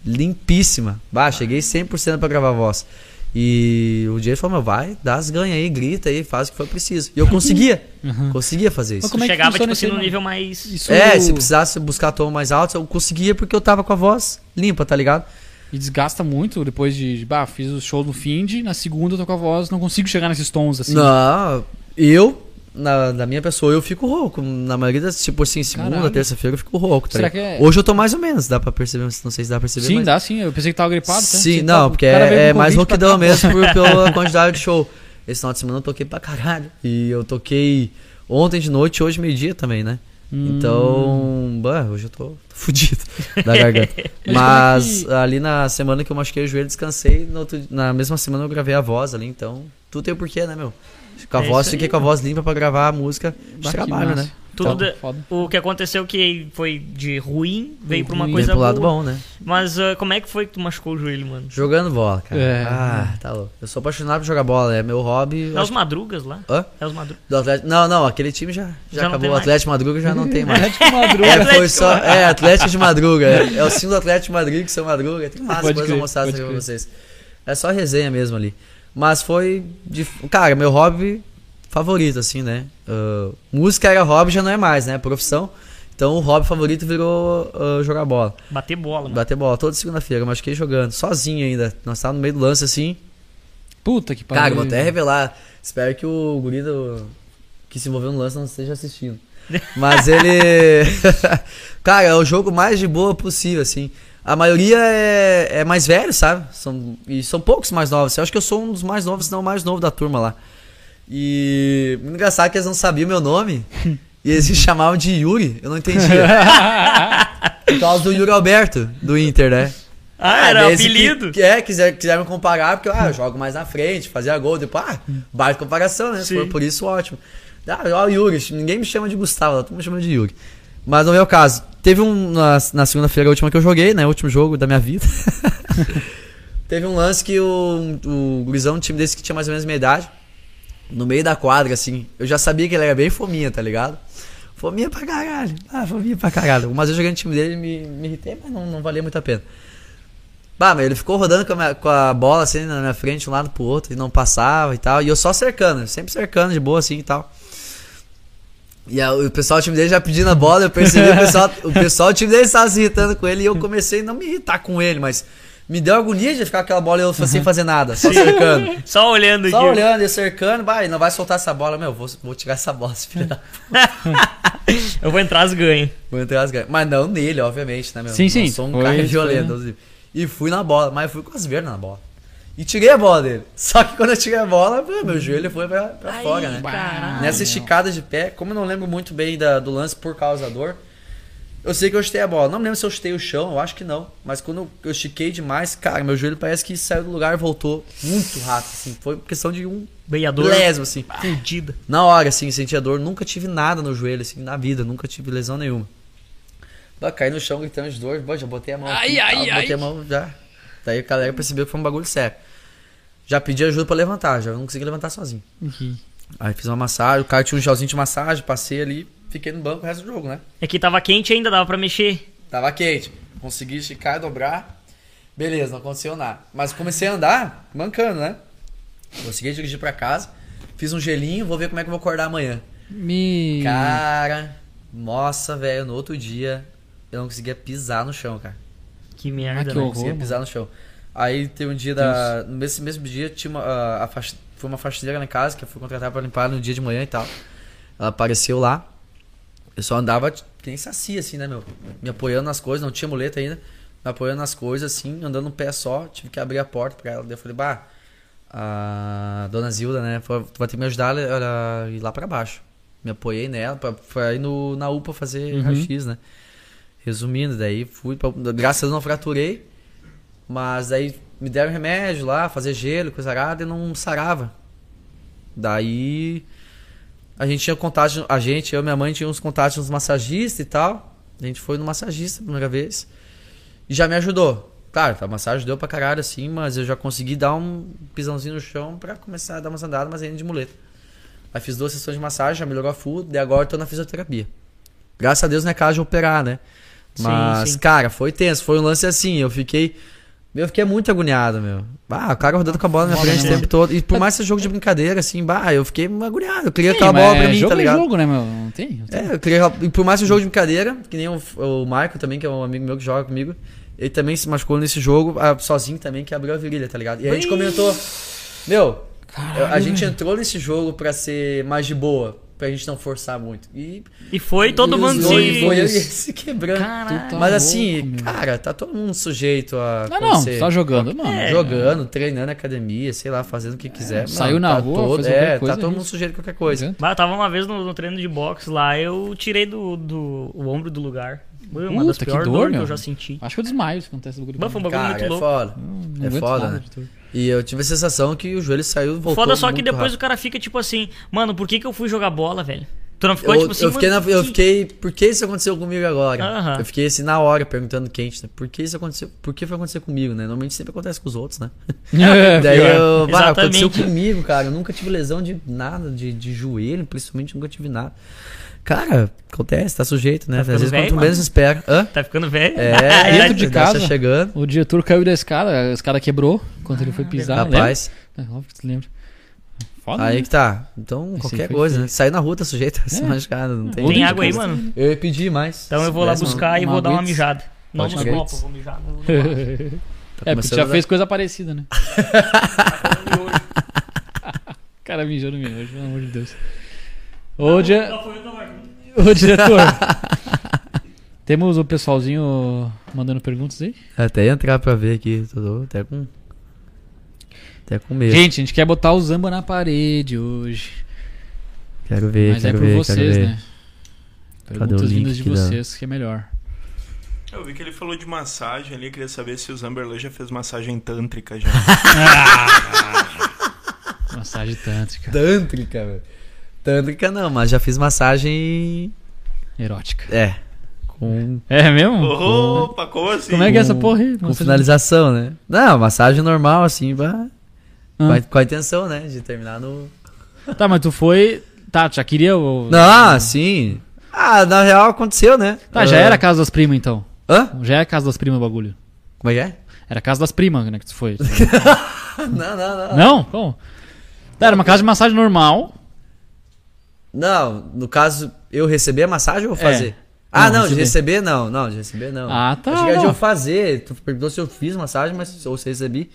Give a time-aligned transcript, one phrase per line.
[0.05, 1.01] limpíssima.
[1.11, 2.87] Bah, cheguei 100% pra gravar a voz.
[3.35, 6.57] E o Jason falou, meu, vai, dá as ganhas aí, grita aí, faz o que
[6.59, 7.11] for preciso.
[7.17, 7.83] E eu conseguia,
[8.33, 9.07] conseguia fazer isso.
[9.07, 10.01] Mas como é que Chegava, tipo assim, mano?
[10.03, 10.65] nível mais.
[10.67, 13.97] Isso- É, se precisasse buscar tom mais alto, eu conseguia porque eu tava com a
[13.97, 15.25] voz limpa, tá ligado?
[15.73, 17.25] E desgasta muito depois de.
[17.25, 19.81] Bah, fiz o show no fim de, na segunda eu tô com a voz, não
[19.81, 20.93] consigo chegar nesses tons assim.
[20.93, 21.65] Não,
[21.97, 24.41] eu, na, na minha pessoa, eu fico rouco.
[24.43, 27.09] Na maioria das, tipo assim, segunda, terça-feira eu fico rouco.
[27.09, 29.45] Tá Será que é- Hoje eu tô mais ou menos, dá pra perceber, não sei
[29.45, 29.87] se dá pra perceber.
[29.87, 30.07] Sim, mas...
[30.07, 30.41] dá sim.
[30.41, 31.21] Eu pensei que tava gripado.
[31.21, 31.27] tá?
[31.27, 34.91] Sim, Você não, tá- porque é, é mais rouquidão mesmo por, pela quantidade de show.
[35.29, 36.71] Esse final de semana eu toquei pra caralho.
[36.83, 37.91] E eu toquei
[38.29, 39.99] ontem de noite hoje meio-dia também, né?
[40.33, 40.57] Hum.
[40.57, 43.03] Então, bah, hoje eu tô, tô fudido
[43.45, 43.93] da garganta.
[44.27, 47.29] Mas é ali na semana que eu machuquei o joelho, descansei.
[47.35, 50.57] outro- na mesma semana eu gravei a voz ali, então tudo tem o porquê, né,
[50.57, 50.73] meu?
[51.31, 53.71] Com a É voz, fiquei com a voz limpa pra gravar a música de que
[53.73, 54.23] trabalho, massa.
[54.25, 54.31] né?
[54.55, 55.25] Tudo Então, de-.
[55.31, 58.35] O que aconteceu que foi de ruim, veio pra uma ruim.
[58.35, 58.93] Coisa pro lado boa.
[58.97, 59.19] bom, né?
[59.43, 61.47] Mas ah, como é que foi que tu machucou o joelho, mano?
[61.49, 62.39] Jogando bola, cara.
[62.39, 62.63] É.
[62.69, 63.51] Ah, tá louco.
[63.63, 65.45] Eu sou apaixonado por jogar bola, é meu hobby.
[65.45, 66.41] É os acho- Madrugas lá?
[66.51, 66.67] Hã?
[66.79, 67.23] É os Madrugas.
[67.31, 67.67] Do Atlético...
[67.67, 69.29] Não, não, aquele time já, já, Já acabou.
[69.29, 69.41] O mais.
[69.41, 70.59] Atlético Madruga já não tem mais.
[70.63, 71.27] Atlético Madruga.
[71.27, 71.97] É, foi Atlético só.
[71.97, 73.27] É, Atlético de Madruga.
[73.27, 75.31] É, é o símbolo do Atlético de Madruga, seu Madruga.
[75.31, 76.87] Tem mais Pode coisas pra mostrar pra vocês.
[77.47, 78.55] É só resenha mesmo ali.
[78.95, 79.63] Mas foi.
[79.85, 80.05] De...
[80.31, 81.23] Cara, meu hobby
[81.71, 82.67] favorito, assim, né?
[82.87, 84.99] Ah, música era hobby, já não é mais, né?
[84.99, 85.51] Profissão.
[85.95, 88.35] Então o hobby favorito virou ah, jogar bola.
[88.51, 89.15] Bater bola, mano.
[89.15, 90.25] Bater bola toda segunda-feira.
[90.27, 91.73] Mas fiquei jogando, sozinho ainda.
[91.85, 92.97] Nós tava no meio do lance assim.
[93.85, 94.43] Puta que pariu.
[94.43, 95.37] Cara, vou até revelar.
[95.63, 97.07] Espero que o guri do-
[97.69, 99.19] que se envolveu no lance não esteja assistindo.
[99.77, 100.85] Mas ele.
[101.83, 103.91] Cara, é o jogo mais de boa possível, assim.
[104.25, 106.47] A maioria é, é mais velho, sabe?
[106.53, 108.17] São, e são poucos mais novos.
[108.17, 109.91] Eu acho que eu sou um dos mais novos, se não o mais novo da
[109.91, 110.35] turma lá.
[111.11, 111.99] E.
[112.01, 113.67] Muito engraçado que eles não sabiam meu nome.
[114.25, 115.59] e eles me chamavam de Yuri.
[115.63, 116.27] Eu não entendia.
[117.67, 119.73] Por causa do Yuri Alberto, do Inter, né?
[120.19, 121.33] Ah, era apelido.
[121.33, 124.85] Que, é, quiser, quiseram comparar, porque ah, eu jogo mais na frente, fazia gol, depois,
[124.87, 125.01] ah,
[125.33, 126.25] baita comparação, né?
[126.25, 127.19] For por isso, ótimo.
[127.67, 130.33] Ah, ó, o Yuri, ninguém me chama de Gustavo, todo mundo me chama de Yuri.
[130.87, 134.05] Mas no meu caso, teve um, na, na segunda-feira, a última que eu joguei, né?
[134.05, 135.07] O último jogo da minha vida.
[136.69, 139.65] teve um lance que o, o gurizão, um time desse que tinha mais ou menos
[139.65, 140.09] minha idade,
[140.91, 143.97] no meio da quadra, assim, eu já sabia que ele era bem fominha, tá ligado?
[144.57, 145.55] Fominha pra caralho.
[145.73, 146.71] Ah, fominha pra caralho.
[146.71, 149.23] Umas vezes joguei no time dele me, me irritei, mas não, não valia muito a
[149.23, 149.43] pena.
[150.59, 153.23] Bah, mas ele ficou rodando com a, minha- com a bola assim na minha frente,
[153.23, 155.03] de um lado pro outro, e não passava e tal.
[155.03, 157.33] E eu só cercando, sempre cercando de boa assim e tal.
[158.89, 161.51] E a- o pessoal do time dele já pedindo a bola, eu percebi o pessoal,
[161.65, 164.15] o pessoal do time dele estava se irritando com ele e eu comecei a não
[164.15, 165.25] me irritar com ele, mas
[165.69, 168.83] me deu agonia de ficar com aquela bola e eu sem fazer nada, só cercando.
[168.85, 169.67] Só olhando Só aqui.
[169.69, 172.93] olhando e cercando, vai, não vai soltar essa bola, meu, vou, vou tirar essa bola,
[172.93, 173.39] esse filho da
[175.01, 175.91] Eu vou entrar as ganhas.
[176.11, 176.69] Vou entrar as ganhas.
[176.69, 178.13] Mas não nele, obviamente, né, meu?
[178.13, 178.47] Sim, sim.
[178.47, 179.55] Não sou um Foi- cara foi, violento.
[179.55, 179.75] assim.
[180.15, 182.01] E fui na bola, mas fui com as vernas na bola.
[182.57, 183.43] E tirei a bola dele.
[183.57, 186.61] Só que quando eu tirei a bola, meu joelho foi pra, pra Ai, fora, né?
[186.63, 187.23] caralho.
[187.23, 190.45] Nessa esticada de pé, como eu não lembro muito bem da- do lance por causa
[190.45, 190.77] da dor,
[191.65, 192.49] eu sei que eu chutei a bola.
[192.51, 194.09] Não me lembro se eu chutei o chão, eu acho que não.
[194.25, 197.37] Mas quando eu, eu estiquei demais, cara, meu joelho parece que saiu do lugar e
[197.39, 198.97] voltou muito rápido, assim.
[199.01, 200.45] Foi questão de um Beiador.
[200.45, 201.05] milésimo, assim.
[201.23, 201.75] Fudida.
[201.89, 202.99] Na hora, assim, senti a dor.
[203.01, 204.85] Nunca tive nada no joelho, assim, na vida.
[204.85, 205.89] Nunca tive lesão nenhuma.
[207.01, 208.21] Bah, caí no chão gritando de dor.
[208.21, 209.61] Bah, já botei a mão Ai, aqui, ai, tal, ai.
[209.63, 210.31] Botei a mão já.
[210.85, 212.37] Daí a galera percebeu que foi um bagulho sério.
[213.27, 215.43] Já pedi ajuda pra levantar, já não consegui levantar sozinho.
[215.63, 215.97] Ih,
[216.41, 219.61] Aí fiz uma massagem, o cara tinha um gelzinho de massagem, passei ali, fiquei no
[219.61, 220.41] banco o resto do jogo, né?
[220.61, 222.33] É que tava quente ainda, dava pra mexer.
[222.51, 223.13] Tava quente.
[223.41, 224.83] Consegui esticar, dobrar.
[225.37, 226.41] Beleza, não aconteceu nada.
[226.53, 228.37] Mas comecei a andar, mancando, né?
[229.25, 230.31] Consegui dirigir pra casa.
[230.77, 232.61] Fiz um gelinho, vou ver como é que eu vou acordar amanhã.
[232.91, 233.61] Me.
[233.63, 234.57] Cara,
[234.93, 236.65] nossa, velho, no outro dia
[237.11, 238.57] eu não conseguia pisar no chão, cara.
[239.23, 239.83] Que Ah, merda, que né?
[239.85, 240.67] Horror, pisar no chão.
[241.15, 242.43] Aí tem um dia da.
[242.49, 243.61] Nesse mesmo dia tinha uma.
[243.61, 246.61] a- a faxi- foi uma faxineira em casa que eu fui contratar pra limpar no
[246.61, 247.27] dia de manhã e tal.
[247.99, 248.87] Ela apareceu lá.
[249.77, 251.63] Eu só andava que nem sacia, assim, né, meu?
[252.03, 253.57] Me apoiando nas coisas, não tinha muleta ainda.
[254.05, 256.07] Me apoiando nas coisas, assim, andando um pé só.
[256.09, 257.23] Tive que abrir a porta pra ela.
[257.23, 257.87] Daí eu falei, bah,
[258.51, 260.21] a dona Zilda, né?
[260.21, 262.61] Tu vai ter que me ajudar a, a ir lá pra baixo.
[263.05, 265.63] Me apoiei nela pra, pra ir no, na UPA fazer Uhum.
[265.63, 266.19] raio-x, né?
[267.05, 269.67] Resumindo, daí fui pra, Graças a Deus não fraturei.
[270.49, 274.53] Mas daí me deram remédio lá, fazer gelo, coisa arada, e não sarava.
[275.57, 276.45] Daí
[277.39, 280.61] a gente tinha contato, a gente, eu e minha mãe tinha uns contatos nos massagistas
[280.61, 281.17] e tal.
[281.41, 283.07] A gente foi no massagista a primeira vez.
[283.89, 284.73] E já me ajudou.
[284.93, 288.61] Claro, a massagem deu pra caralho assim, mas eu já consegui dar um pisãozinho no
[288.61, 290.73] chão pra começar a dar umas andadas, mas ainda de muleta.
[291.53, 293.87] Aí fiz duas sessões de massagem, já melhorou a full, e agora eu tô na
[293.87, 294.47] fisioterapia.
[295.19, 296.59] Graças a Deus não é caso de operar, né?
[297.15, 297.79] Sim, Mas, sim.
[297.79, 298.65] cara, foi tenso.
[298.65, 299.95] Foi um lance assim, eu fiquei.
[300.55, 301.83] Eu fiquei muito agoniado, meu.
[302.11, 303.57] Ah, o cara rodando com a bola na minha frente o né?
[303.57, 303.91] tempo todo.
[303.95, 306.69] E por mais ser jogo de brincadeira, assim, bah, eu fiquei agoniado.
[306.69, 307.99] Eu queria Sim, aquela bola pra é mim, jogo tá é ligado?
[307.99, 308.45] jogo, né, meu?
[308.45, 308.91] Não tem?
[308.99, 309.21] Não tem.
[309.31, 309.73] É, eu queria.
[309.81, 312.45] E por mais que o jogo de brincadeira, que nem o, o Marco também, que
[312.45, 313.55] é um amigo meu que joga comigo,
[313.99, 317.23] ele também se machucou nesse jogo, ah, sozinho também, que abriu a virilha, tá ligado?
[317.23, 317.97] E a gente comentou,
[318.67, 319.05] meu,
[319.57, 323.41] eu- a gente entrou nesse jogo pra ser mais de boa, pra gente não forçar
[323.41, 323.69] muito.
[323.75, 325.61] E, E foi todo e mundo se.
[325.61, 326.79] foi se quebrando.
[326.79, 330.07] Tá Mas assim, louco, cara, tá todo mundo sujeito a.
[330.09, 330.53] Não, não, acontecer.
[330.55, 331.29] você tá jogando, mano.
[331.29, 331.51] É.
[331.51, 334.29] Jogando, treinando na academia, sei lá, fazendo o que quiser.
[334.29, 336.95] saiu na tá rua, todo, É, coisa, tá todo é mundo sujeito a qualquer coisa.
[337.01, 340.53] Bah, eu tava uma vez no, no treino de boxe lá, eu tirei do, do
[340.55, 341.43] o ombro do lugar.
[341.73, 343.39] Foi uma das Puta, que piores dor, dores que eu já senti.
[343.41, 344.71] Acho que eu desmaio se acontece o bagulho.
[344.71, 345.45] Foi um bagulho Cara, muito é louco.
[345.45, 345.75] foda.
[346.17, 347.05] Não é foda, nada né?
[347.35, 349.35] E eu tive a sensação que o joelho saiu e voltou.
[349.35, 350.15] Foda só que depois rápido.
[350.17, 352.87] o cara fica tipo assim, mano, por que que eu fui jogar bola, velho?
[353.19, 354.85] Tu não ficou Eu, tipo assim, eu fiquei, na- eu que- fiquei.
[354.85, 356.77] Por que isso aconteceu comigo agora?
[356.81, 358.51] Eu fiquei assim na hora perguntando quente, né?
[358.57, 359.31] Por que isso aconteceu?
[359.41, 360.43] Por que foi acontecer comigo, né?
[360.43, 361.71] Normalmente sempre acontece com os outros, né?
[362.13, 363.29] É, Daí eu.
[363.29, 364.67] Bah, aconteceu comigo, cara.
[364.67, 368.13] Eu nunca tive lesão de nada, de, de joelho, principalmente nunca tive nada.
[368.85, 370.57] Cara, acontece, tá sujeito, né?
[370.57, 371.21] Tá Às vezes velho, mano?
[371.23, 371.85] menos espera.
[371.87, 372.05] Hã?
[372.05, 372.75] Tá ficando velho?
[372.79, 374.01] É, Dentro de tá casa?
[374.01, 374.51] chegando.
[374.57, 377.59] O diretor caiu da escada, a escada quebrou quando ele foi pisar.
[377.59, 378.53] Rapaz, lembra?
[378.53, 379.09] É, óbvio que tu lembra.
[380.05, 380.43] Foda, aí né?
[380.43, 380.89] que tá.
[380.99, 382.07] Então, Esse qualquer coisa, né?
[382.09, 383.27] Sair na rua tá sujeito a se É.
[383.27, 384.05] machucar, não tem.
[384.05, 384.93] Tem água aí, mano?
[384.97, 385.85] Eu ia pedir mais.
[385.87, 387.63] Então Se eu vou lá buscar e uma vou dar uma mijada.
[387.95, 388.35] Não nos crer.
[388.35, 389.01] copos, vou mijar.
[390.45, 391.85] Tá É, porque tu já fez coisa parecida, né?
[393.31, 393.45] O
[395.05, 396.51] cara mijou no miojo, pelo amor de Deus.
[397.57, 398.11] Ô, dia...
[399.17, 399.79] Ô diretor.
[401.45, 403.95] Temos o pessoalzinho mandando perguntas aí?
[404.17, 406.27] Até entrar pra ver aqui, tô até com.
[407.85, 408.33] Até com medo.
[408.33, 411.05] Gente, a gente quer botar o Zamba na parede hoje.
[412.07, 413.63] quero ver, Mas é quero por ver, vocês, né?
[414.67, 416.49] Cadê Perguntas vindas de vocês, que é melhor.
[417.53, 420.51] Eu vi que ele falou de massagem ali, queria saber se o Zamberlan já fez
[420.51, 421.69] massagem tântrica já.
[424.35, 425.31] Massagem tântrica.
[425.31, 426.23] Tântrica, velho.
[426.83, 429.13] Tântrica não, mas já fiz massagem.
[429.79, 430.25] Erótica.
[430.35, 430.55] É.
[431.07, 432.23] Com, É mesmo?
[432.25, 433.53] Opa, como assim?
[433.53, 434.33] Como é que é essa com- porra aí?
[434.39, 435.53] com Massagem- finalização, né?
[435.69, 437.47] Não, massagem normal, assim, pra, Ah.
[438.19, 439.21] com, a, com a intenção, né?
[439.21, 440.09] De terminar no.
[440.77, 441.63] Tá, mas tu foi.
[441.91, 442.89] Tá, tu já queria o.
[442.91, 444.01] Não, sim.
[444.33, 445.79] Ah, na real aconteceu, né?
[445.93, 447.25] Tá, já Ah, era a casa das primas então.
[447.49, 447.71] Hã?
[447.83, 448.95] Já é a casa das primas o bagulho.
[449.39, 449.77] Como é que é?
[450.09, 451.37] Era a casa das primas, né, que tu foi.
[452.39, 453.17] Não, não, não.
[453.17, 453.45] Não?
[453.45, 453.79] Como?
[454.59, 455.95] Tá, era uma casa de massagem normal.
[457.33, 459.77] Não, no caso, eu receber a massagem ou É.
[459.77, 460.15] fazer?
[460.51, 461.39] Ah, Não, não, de receber.
[461.39, 461.71] receber não.
[461.71, 462.51] Não, de receber não.
[462.53, 464.01] Ah, tá, Achei que era de eu fazer.
[464.05, 466.31] Tu perguntou se eu fiz massagem, mas ou se recebi.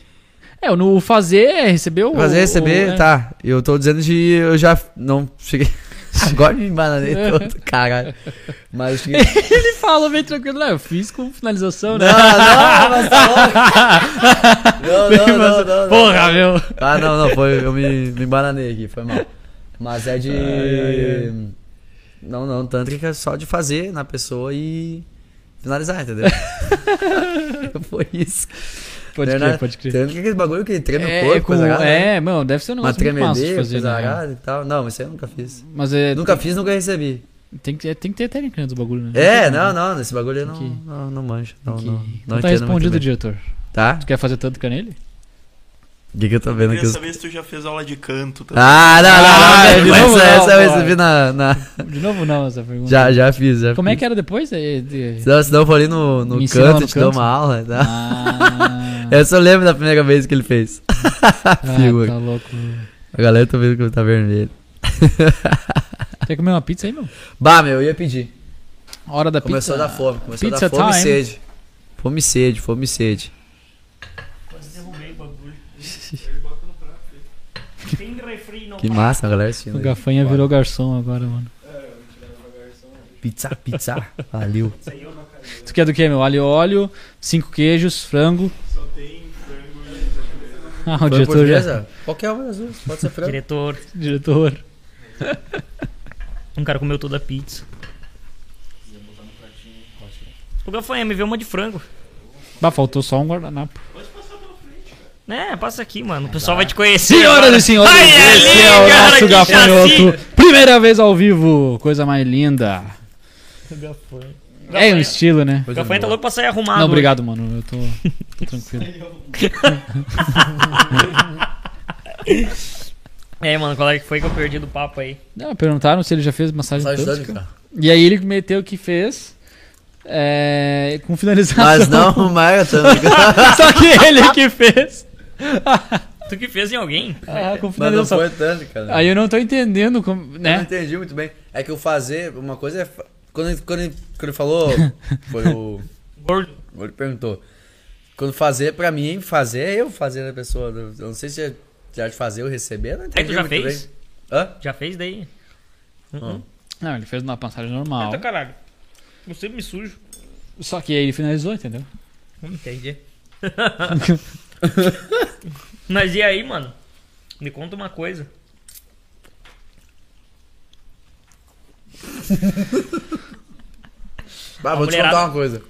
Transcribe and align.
É, 0.59 0.75
no 0.75 0.99
fazer, 0.99 1.45
é, 1.45 1.67
recebeu. 1.67 2.11
o- 2.13 2.15
Fazer, 2.15 2.39
receber, 2.39 2.89
o- 2.89 2.91
é. 2.93 2.95
tá. 2.95 3.31
Eu 3.43 3.61
tô 3.61 3.77
dizendo 3.77 4.01
de. 4.01 4.13
Eu 4.41 4.57
já 4.57 4.75
não 4.95 5.29
cheguei. 5.37 5.69
Agora 6.31 6.51
me 6.55 6.65
embananei 6.67 7.13
todo, 7.29 7.55
caralho. 7.63 8.11
Mas 8.73 9.01
cheguei. 9.01 9.21
Ele 9.51 9.73
falou 9.73 10.09
bem 10.09 10.23
tranquilo, 10.23 10.57
não, 10.57 10.69
eu 10.69 10.79
fiz 10.79 11.11
com 11.11 11.31
finalização, 11.31 11.99
né? 11.99 12.07
Não, 12.11 12.17
não, 12.17 12.89
mas 12.89 13.09
tá 13.09 13.27
louco. 13.27 14.87
Não, 14.87 15.09
não, 15.11 15.37
não, 15.37 15.63
não, 15.63 15.81
não. 15.83 15.89
Porra, 15.89 16.31
meu. 16.31 16.61
Ah, 16.81 16.97
não, 16.97 17.17
não, 17.19 17.29
foi. 17.35 17.63
Eu 17.63 17.71
me, 17.71 18.09
me 18.11 18.23
embananei 18.23 18.71
aqui, 18.71 18.87
foi 18.87 19.03
mal. 19.03 19.23
Mas 19.79 20.07
é 20.07 20.17
de. 20.17 20.31
Não, 22.21 22.45
não, 22.45 22.65
tântrica 22.65 23.07
é 23.07 23.13
só 23.13 23.35
de 23.35 23.45
fazer 23.45 23.91
na 23.93 24.03
pessoa 24.03 24.53
e 24.53 25.03
finalizar, 25.61 26.01
entendeu? 26.01 26.25
foi 27.89 28.07
isso. 28.13 28.47
Pode 29.15 29.31
Não, 29.31 29.39
crer, 29.39 29.51
né? 29.51 29.57
pode 29.57 29.77
crer. 29.77 29.91
Tântrica 29.93 30.17
é 30.17 30.21
aquele 30.21 30.35
bagulho 30.35 30.63
que 30.65 30.79
treme 30.79 31.05
É, 31.05 31.21
o 31.21 31.25
corpo, 31.25 31.39
com- 31.41 31.45
coisa 31.47 31.77
né? 31.79 32.15
é, 32.15 32.19
mano, 32.19 32.45
deve 32.45 32.63
ser 32.63 32.73
um 32.73 32.75
negócio 32.75 33.03
muito 33.03 33.19
massa 33.19 33.41
de 33.45 33.55
fazer, 33.55 33.81
né? 33.81 34.29
e 34.31 34.35
tal. 34.43 34.65
Não, 34.65 34.83
mas 34.83 34.93
isso 34.93 35.01
aí 35.01 35.07
eu 35.07 35.11
nunca 35.11 35.27
fiz. 35.27 35.65
Mas 35.73 35.93
é. 35.93 36.13
Nunca 36.15 36.37
fiz, 36.37 36.55
nunca 36.55 36.71
recebi. 36.71 37.23
Tem 37.63 37.75
que, 37.75 37.95
tem 37.95 38.11
que 38.11 38.17
ter 38.17 38.27
técnica 38.27 38.61
né, 38.61 38.67
do 38.67 38.75
bagulho, 38.75 39.03
né? 39.03 39.11
É, 39.15 39.49
não, 39.49 39.73
não, 39.73 39.95
nesse 39.95 40.13
bagulho 40.13 40.39
eu 40.41 40.45
não, 40.47 40.55
que- 40.55 40.71
não, 40.85 41.09
não 41.11 41.23
manjo. 41.23 41.55
Não, 41.65 41.77
Que- 41.77 41.85
não, 41.85 41.93
não 41.93 42.03
Então 42.25 42.41
tá 42.41 42.49
respondido, 42.49 42.99
diretor. 42.99 43.35
Tá? 43.71 43.95
Tu 43.95 44.05
quer 44.05 44.17
fazer 44.17 44.37
tanto 44.37 44.59
nele? 44.69 44.95
O 46.13 46.19
que, 46.19 46.29
que 46.29 46.35
eu 46.35 46.39
tô 46.39 46.49
Eu 46.51 46.55
vendo 46.55 46.69
queria 46.69 46.79
aqui? 46.79 46.87
Os... 46.87 46.93
saber 46.93 47.13
se 47.13 47.19
tu 47.19 47.29
já 47.29 47.43
fez 47.43 47.65
aula 47.65 47.83
de 47.85 47.95
canto 47.95 48.43
também. 48.45 48.63
Ah, 48.63 48.99
não, 49.03 49.09
não, 49.09 49.17
Ah, 49.17 49.63
não, 49.77 49.83
de 49.83 49.89
não, 49.91 49.99
novo 50.07 50.17
essa, 50.17 50.25
não, 50.37 50.43
essa 50.43 50.51
eu 50.53 50.71
recebi 50.71 50.95
na. 50.95 51.33
na- 51.33 51.53
De 51.85 51.99
novo 51.99 52.25
não, 52.25 52.47
essa 52.47 52.63
pergunta. 52.63 52.89
Já, 52.89 53.11
já 53.11 53.31
fiz, 53.33 53.59
já 53.59 53.75
Como 53.75 53.89
é 53.89 53.95
que 53.95 54.03
era 54.03 54.15
depois? 54.15 54.51
É, 54.51 54.79
de- 54.81 55.21
Senão, 55.21 55.43
senão 55.43 55.59
eu 55.59 55.65
vou 55.65 55.75
ali 55.75 55.87
no, 55.87 56.25
no 56.25 56.47
canto, 56.49 56.81
no 56.81 56.87
te 56.87 56.97
dou 56.99 57.11
uma 57.11 57.25
aula. 57.25 57.63
Tá? 57.63 57.81
Ah, 57.85 59.07
eu 59.35 59.39
lembro 59.39 59.65
da 59.65 59.73
primeira 59.75 60.03
vez 60.03 60.25
que 60.25 60.33
ele 60.33 60.43
fez. 60.43 60.81
ah, 61.43 61.55
tá 61.55 62.17
louco. 62.17 62.45
A 63.13 63.21
galera 63.21 63.45
tá 63.45 63.57
vendo 63.57 63.77
que 63.77 63.89
tá 63.91 64.01
vermelho. 64.01 64.49
Quer 66.25 66.35
comer 66.35 66.51
uma 66.51 66.61
pizza 66.61 66.87
aí, 66.87 66.93
meu? 66.93 67.07
Bah, 67.39 67.61
meu, 67.61 67.75
eu 67.75 67.83
ia 67.83 67.93
pedir. 67.93 68.33
Hora 69.07 69.31
da 69.31 69.39
Começou 69.39 69.75
a 69.75 69.77
pizza. 69.77 69.87
dar 69.89 69.95
fome. 69.95 70.19
Começou 70.19 70.49
Pizza 70.49 70.65
a 70.65 70.69
dar 70.69 70.75
fome 70.75 70.91
time. 70.91 70.99
e 70.99 71.03
sede. 71.03 71.41
Fome 71.97 72.19
e 72.19 72.21
sede, 72.21 72.61
fome 72.61 72.83
e 72.83 72.87
sede. 72.87 73.31
Quase 74.49 74.69
derrubei 74.69 75.11
o 75.11 75.15
bagulho. 75.15 75.53
Tem 77.97 78.13
refri, 78.15 78.66
não 78.66 78.66
Que 78.79 78.89
massa, 78.89 79.25
a 79.27 79.29
galera 79.29 79.49
assistindo. 79.49 79.75
O 79.75 79.77
aí. 79.77 79.83
Gafanha 79.83 80.23
Bora. 80.23 80.33
virou 80.35 80.47
garçom 80.47 80.97
agora, 80.97 81.25
mano. 81.25 81.47
Pizza, 83.21 83.49
pizza. 83.55 84.05
Valeu. 84.31 84.71
Tu 85.65 85.73
quer 85.73 85.85
do 85.85 85.93
que, 85.93 86.07
meu? 86.07 86.21
Alho 86.21 86.43
óleo, 86.45 86.91
cinco 87.19 87.49
queijos, 87.51 88.03
frango. 88.03 88.51
Só 88.73 88.81
tem 88.95 89.23
frango 89.45 89.79
e 90.85 90.89
Ah, 90.89 91.05
o 91.05 91.09
diretor 91.09 91.25
portuguesa? 91.33 91.73
já. 91.89 92.03
Qualquer 92.05 92.31
uma 92.31 92.43
das 92.45 92.57
duas. 92.57 92.77
Pode 92.79 93.01
ser 93.01 93.09
frango. 93.09 93.31
Diretor. 93.31 93.77
Diretor. 93.95 94.57
Um 96.55 96.63
cara 96.63 96.79
comeu 96.79 96.97
toda 96.99 97.17
a 97.17 97.19
pizza. 97.19 97.63
O 100.65 100.71
gafanha 100.71 101.05
me 101.05 101.13
vê 101.13 101.23
uma 101.23 101.37
de 101.37 101.45
frango. 101.45 101.81
Bah, 102.59 102.71
faltou 102.71 103.01
só 103.01 103.19
um 103.21 103.27
guardanapo. 103.27 103.79
É, 105.27 105.55
passa 105.57 105.81
aqui, 105.81 106.01
mano. 106.03 106.27
O 106.27 106.29
pessoal 106.31 106.55
vai 106.55 106.65
te 106.65 106.73
conhecer. 106.73 107.15
Senhoras 107.15 107.39
agora. 107.39 107.57
e 107.57 107.61
senhores, 107.61 107.91
Ai, 107.93 108.09
esse 108.09 108.47
ali, 108.47 108.61
é 108.61 108.79
o 108.79 108.87
cara, 108.87 109.11
nosso 109.11 109.27
gafanhoto. 109.27 110.19
Primeira 110.35 110.79
vez 110.79 110.99
ao 110.99 111.13
vivo, 111.15 111.77
coisa 111.81 112.05
mais 112.05 112.25
linda. 112.25 112.81
É 114.71 114.93
um 114.93 114.97
estilo, 114.99 115.43
né? 115.43 115.65
O 115.67 115.73
gafanha 115.73 115.99
tá 115.99 116.07
louco 116.07 116.21
pra 116.21 116.29
sair 116.31 116.45
arrumado. 116.45 116.79
Não, 116.79 116.85
obrigado, 116.85 117.21
mano. 117.23 117.57
Eu 117.57 117.63
tô, 117.63 117.77
tô 118.37 118.45
tranquilo. 118.57 118.85
É, 123.39 123.55
mano, 123.57 123.75
qual 123.75 123.87
é 123.89 123.99
que 123.99 124.05
foi 124.05 124.19
que 124.19 124.25
eu 124.25 124.31
perdi 124.31 124.57
do 124.57 124.65
papo 124.65 124.99
aí? 124.99 125.15
Não, 125.35 125.55
perguntaram 125.55 126.01
se 126.01 126.11
ele 126.13 126.23
já 126.23 126.31
fez 126.31 126.51
massagem 126.51 126.83
Massagem 126.83 127.05
tântrica. 127.05 127.33
tântrica. 127.33 127.55
E 127.79 127.91
aí 127.91 128.03
ele 128.03 128.17
meteu 128.25 128.63
que 128.63 128.75
fez 128.77 129.35
é, 130.03 130.99
com 131.05 131.15
finalização. 131.15 131.63
Mas 131.63 131.87
não, 131.87 132.13
tântrica. 132.65 133.09
Só 133.55 133.73
que 133.73 133.85
ele 134.05 134.31
que 134.31 134.49
fez. 134.49 135.06
Tu 136.29 136.37
que 136.37 136.47
fez 136.47 136.71
em 136.71 136.75
alguém? 136.75 137.15
Ah, 137.25 137.57
com 137.57 137.71
Mas 137.77 137.93
não 137.93 138.05
foi 138.05 138.29
tântrica, 138.29 138.83
né? 138.85 138.93
Aí 138.93 139.07
eu 139.07 139.15
não 139.15 139.29
tô 139.29 139.37
entendendo 139.37 140.03
como, 140.03 140.21
Eu 140.23 140.27
não 140.33 140.39
né? 140.39 140.61
entendi 140.61 140.97
muito 140.97 141.13
bem. 141.15 141.31
É 141.53 141.63
que 141.63 141.71
o 141.71 141.77
fazer, 141.77 142.35
uma 142.35 142.57
coisa 142.57 142.81
é. 142.81 142.89
Quando, 143.31 143.49
ele- 143.51 143.61
quando, 143.61 143.79
ele, 143.81 143.93
quando 144.17 144.23
ele 144.23 144.33
falou, 144.33 144.69
foi 145.31 145.47
o. 145.47 145.81
Gordo. 146.17 146.51
Ele 146.77 146.91
perguntou. 146.91 147.41
Quando 148.17 148.33
fazer, 148.33 148.73
pra 148.73 148.91
mim, 148.91 149.21
fazer 149.21 149.59
é 149.61 149.75
eu 149.81 149.89
fazer 149.89 150.27
a 150.29 150.33
pessoa. 150.33 150.69
Eu 150.69 151.07
não 151.07 151.13
sei 151.13 151.29
se 151.29 151.41
é 151.41 151.53
já 151.95 152.07
de 152.09 152.15
fazer 152.15 152.43
ou 152.43 152.49
receber, 152.49 152.97
não 152.97 153.05
entendi 153.05 153.19
Aí 153.21 153.25
tu 153.25 153.33
já 153.33 153.39
muito 153.41 153.49
fez? 153.63 153.85
bem. 153.85 154.39
Hã? 154.39 154.49
Já 154.61 154.73
fez 154.73 154.97
daí? 154.97 155.27
Uhum. 156.11 156.41
Não, 156.81 156.95
ele 156.95 157.05
fez 157.05 157.23
uma 157.23 157.37
passagem 157.37 157.71
normal. 157.71 158.05
Eita 158.05 158.17
caralho. 158.17 158.53
Eu 159.27 159.33
sempre 159.35 159.55
me 159.57 159.63
sujo. 159.63 159.97
Só 160.59 160.81
que 160.81 160.91
aí 160.93 161.03
ele 161.03 161.13
finalizou, 161.13 161.53
entendeu? 161.53 161.83
Entendi. 162.43 162.97
Mas 165.87 166.15
e 166.15 166.21
aí, 166.21 166.43
mano? 166.43 166.73
Me 167.39 167.51
conta 167.51 167.75
uma 167.75 167.89
coisa. 167.89 168.27
Ah, 174.63 174.75
vou 174.75 174.85
te 174.87 174.91
mulherada- 174.91 175.15
contar 175.15 175.25
uma 175.25 175.33
coisa. 175.33 175.61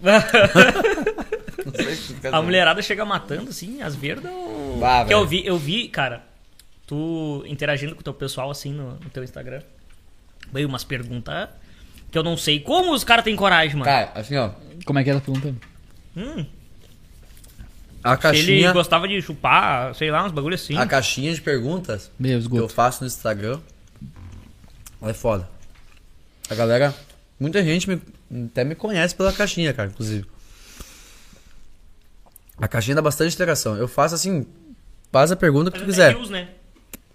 A 2.32 2.40
mulherada 2.40 2.80
chega 2.80 3.04
matando, 3.04 3.50
assim, 3.50 3.82
as 3.82 3.94
verdas 3.94 4.32
ou... 4.32 4.78
Bah, 4.78 5.04
que 5.04 5.12
eu 5.12 5.26
vi, 5.26 5.44
eu 5.44 5.58
vi, 5.58 5.88
cara, 5.88 6.24
tu 6.86 7.42
interagindo 7.46 7.94
com 7.94 8.00
o 8.00 8.04
teu 8.04 8.14
pessoal, 8.14 8.50
assim, 8.50 8.72
no, 8.72 8.92
no 8.92 9.10
teu 9.10 9.22
Instagram. 9.24 9.60
Veio 10.52 10.66
umas 10.68 10.84
perguntas 10.84 11.48
que 12.10 12.16
eu 12.16 12.22
não 12.22 12.36
sei 12.38 12.60
como 12.60 12.92
os 12.94 13.04
caras 13.04 13.24
têm 13.24 13.36
coragem, 13.36 13.74
mano. 13.76 13.84
Cara, 13.84 14.12
assim, 14.14 14.36
ó. 14.36 14.50
Como 14.86 14.98
é 14.98 15.04
que 15.04 15.10
ela 15.10 15.20
pergunta? 15.20 15.54
Hum, 16.16 16.46
A 18.02 18.14
se 18.16 18.22
caixinha. 18.22 18.64
ele 18.66 18.72
gostava 18.72 19.08
de 19.08 19.20
chupar, 19.20 19.94
sei 19.94 20.10
lá, 20.10 20.24
uns 20.24 20.32
bagulho 20.32 20.54
assim. 20.54 20.76
A 20.76 20.86
caixinha 20.86 21.34
de 21.34 21.40
perguntas 21.40 22.10
Meu, 22.18 22.40
que 22.40 22.56
eu 22.56 22.68
faço 22.68 23.02
no 23.02 23.06
Instagram 23.06 23.58
é 25.02 25.12
foda. 25.12 25.48
A 26.50 26.54
galera. 26.54 26.94
Muita 27.38 27.62
gente 27.62 27.88
me- 27.88 28.00
até 28.46 28.64
me 28.64 28.74
conhece 28.74 29.14
pela 29.14 29.32
caixinha, 29.32 29.72
cara, 29.72 29.88
inclusive. 29.90 30.26
A 32.60 32.66
caixinha 32.66 32.96
dá 32.96 33.02
bastante 33.02 33.34
interação. 33.34 33.76
Eu 33.76 33.86
faço 33.86 34.14
assim. 34.14 34.46
Faz 35.12 35.30
a 35.32 35.36
pergunta 35.36 35.70
que 35.70 35.78
tu 35.78 35.84
quiser. 35.84 36.10
é 36.10 36.14
reels, 36.14 36.28
né? 36.30 36.48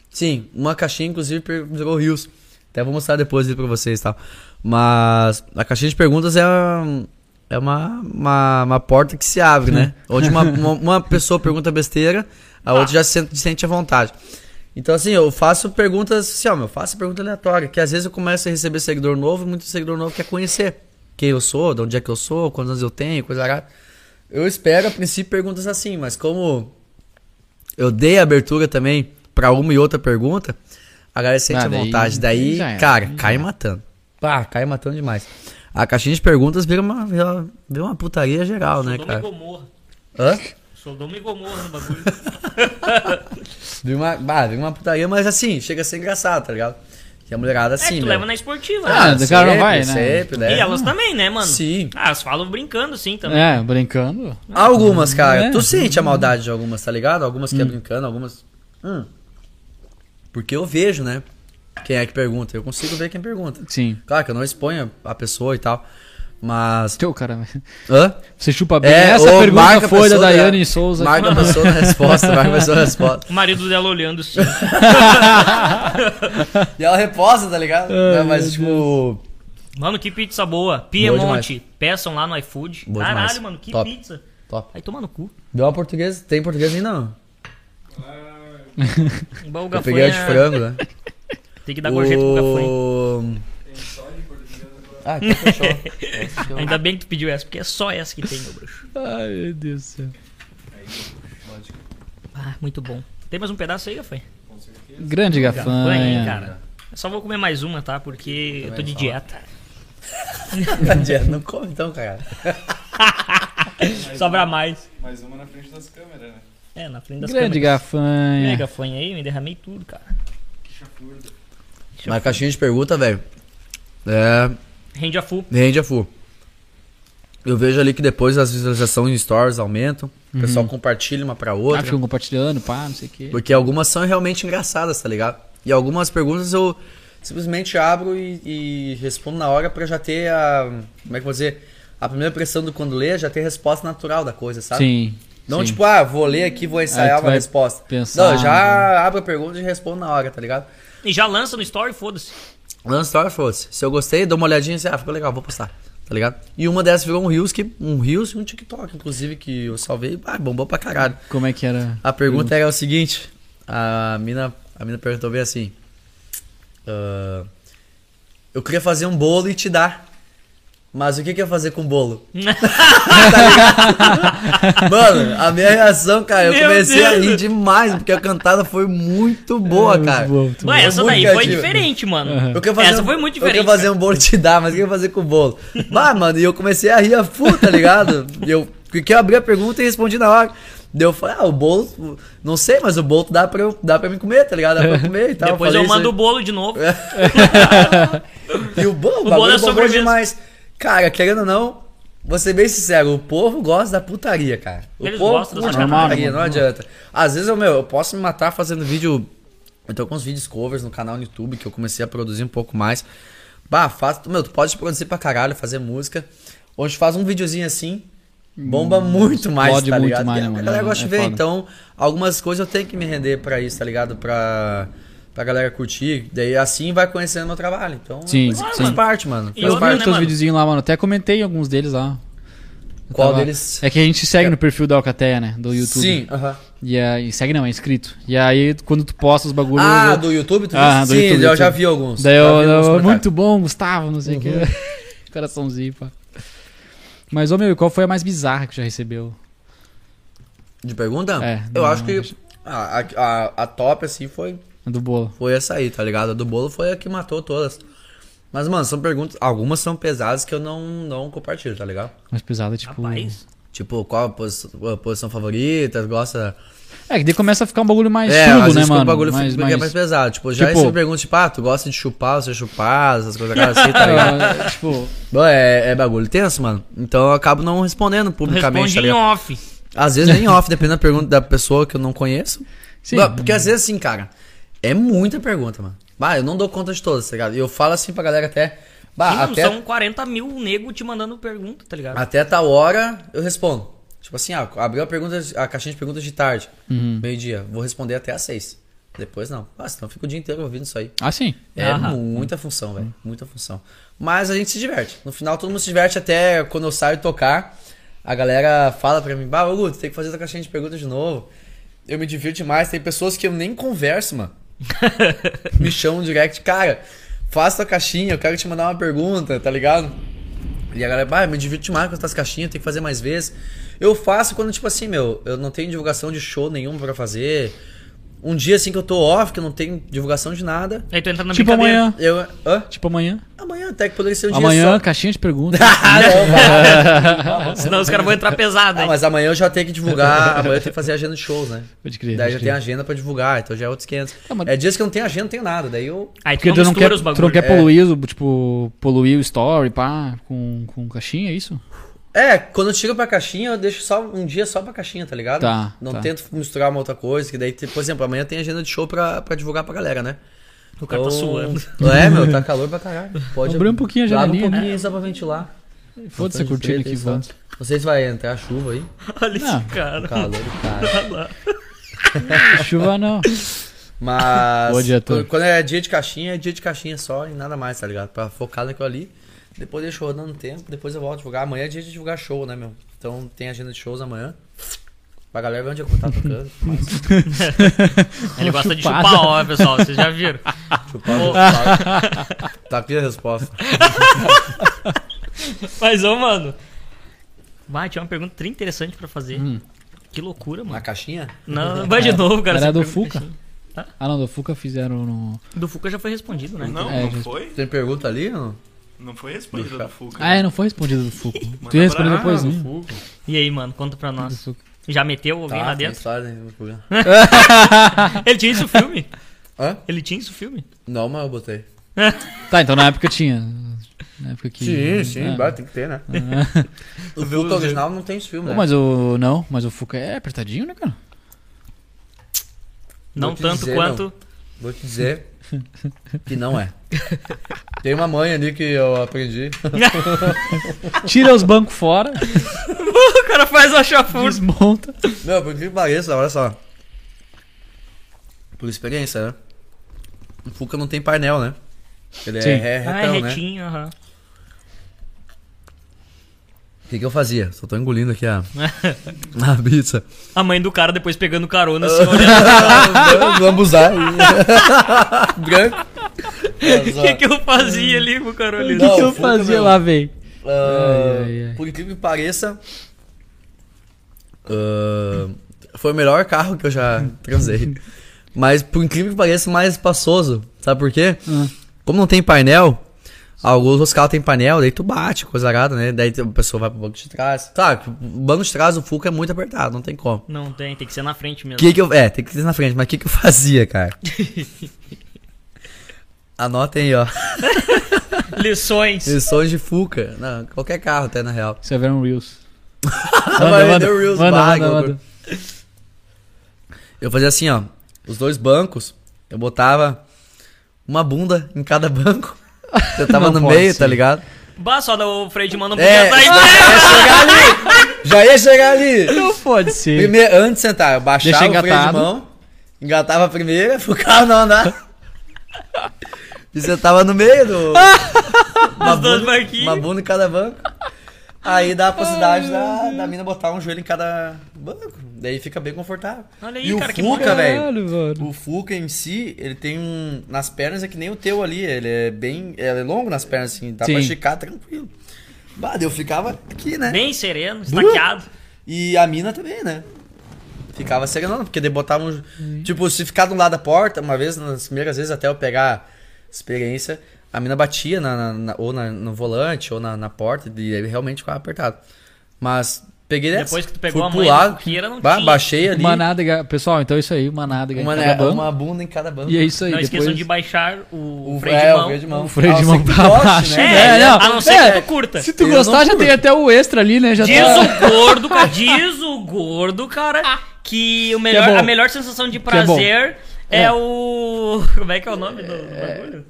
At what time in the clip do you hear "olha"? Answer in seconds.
369.42-369.60, 446.36-446.50, 536.62-536.80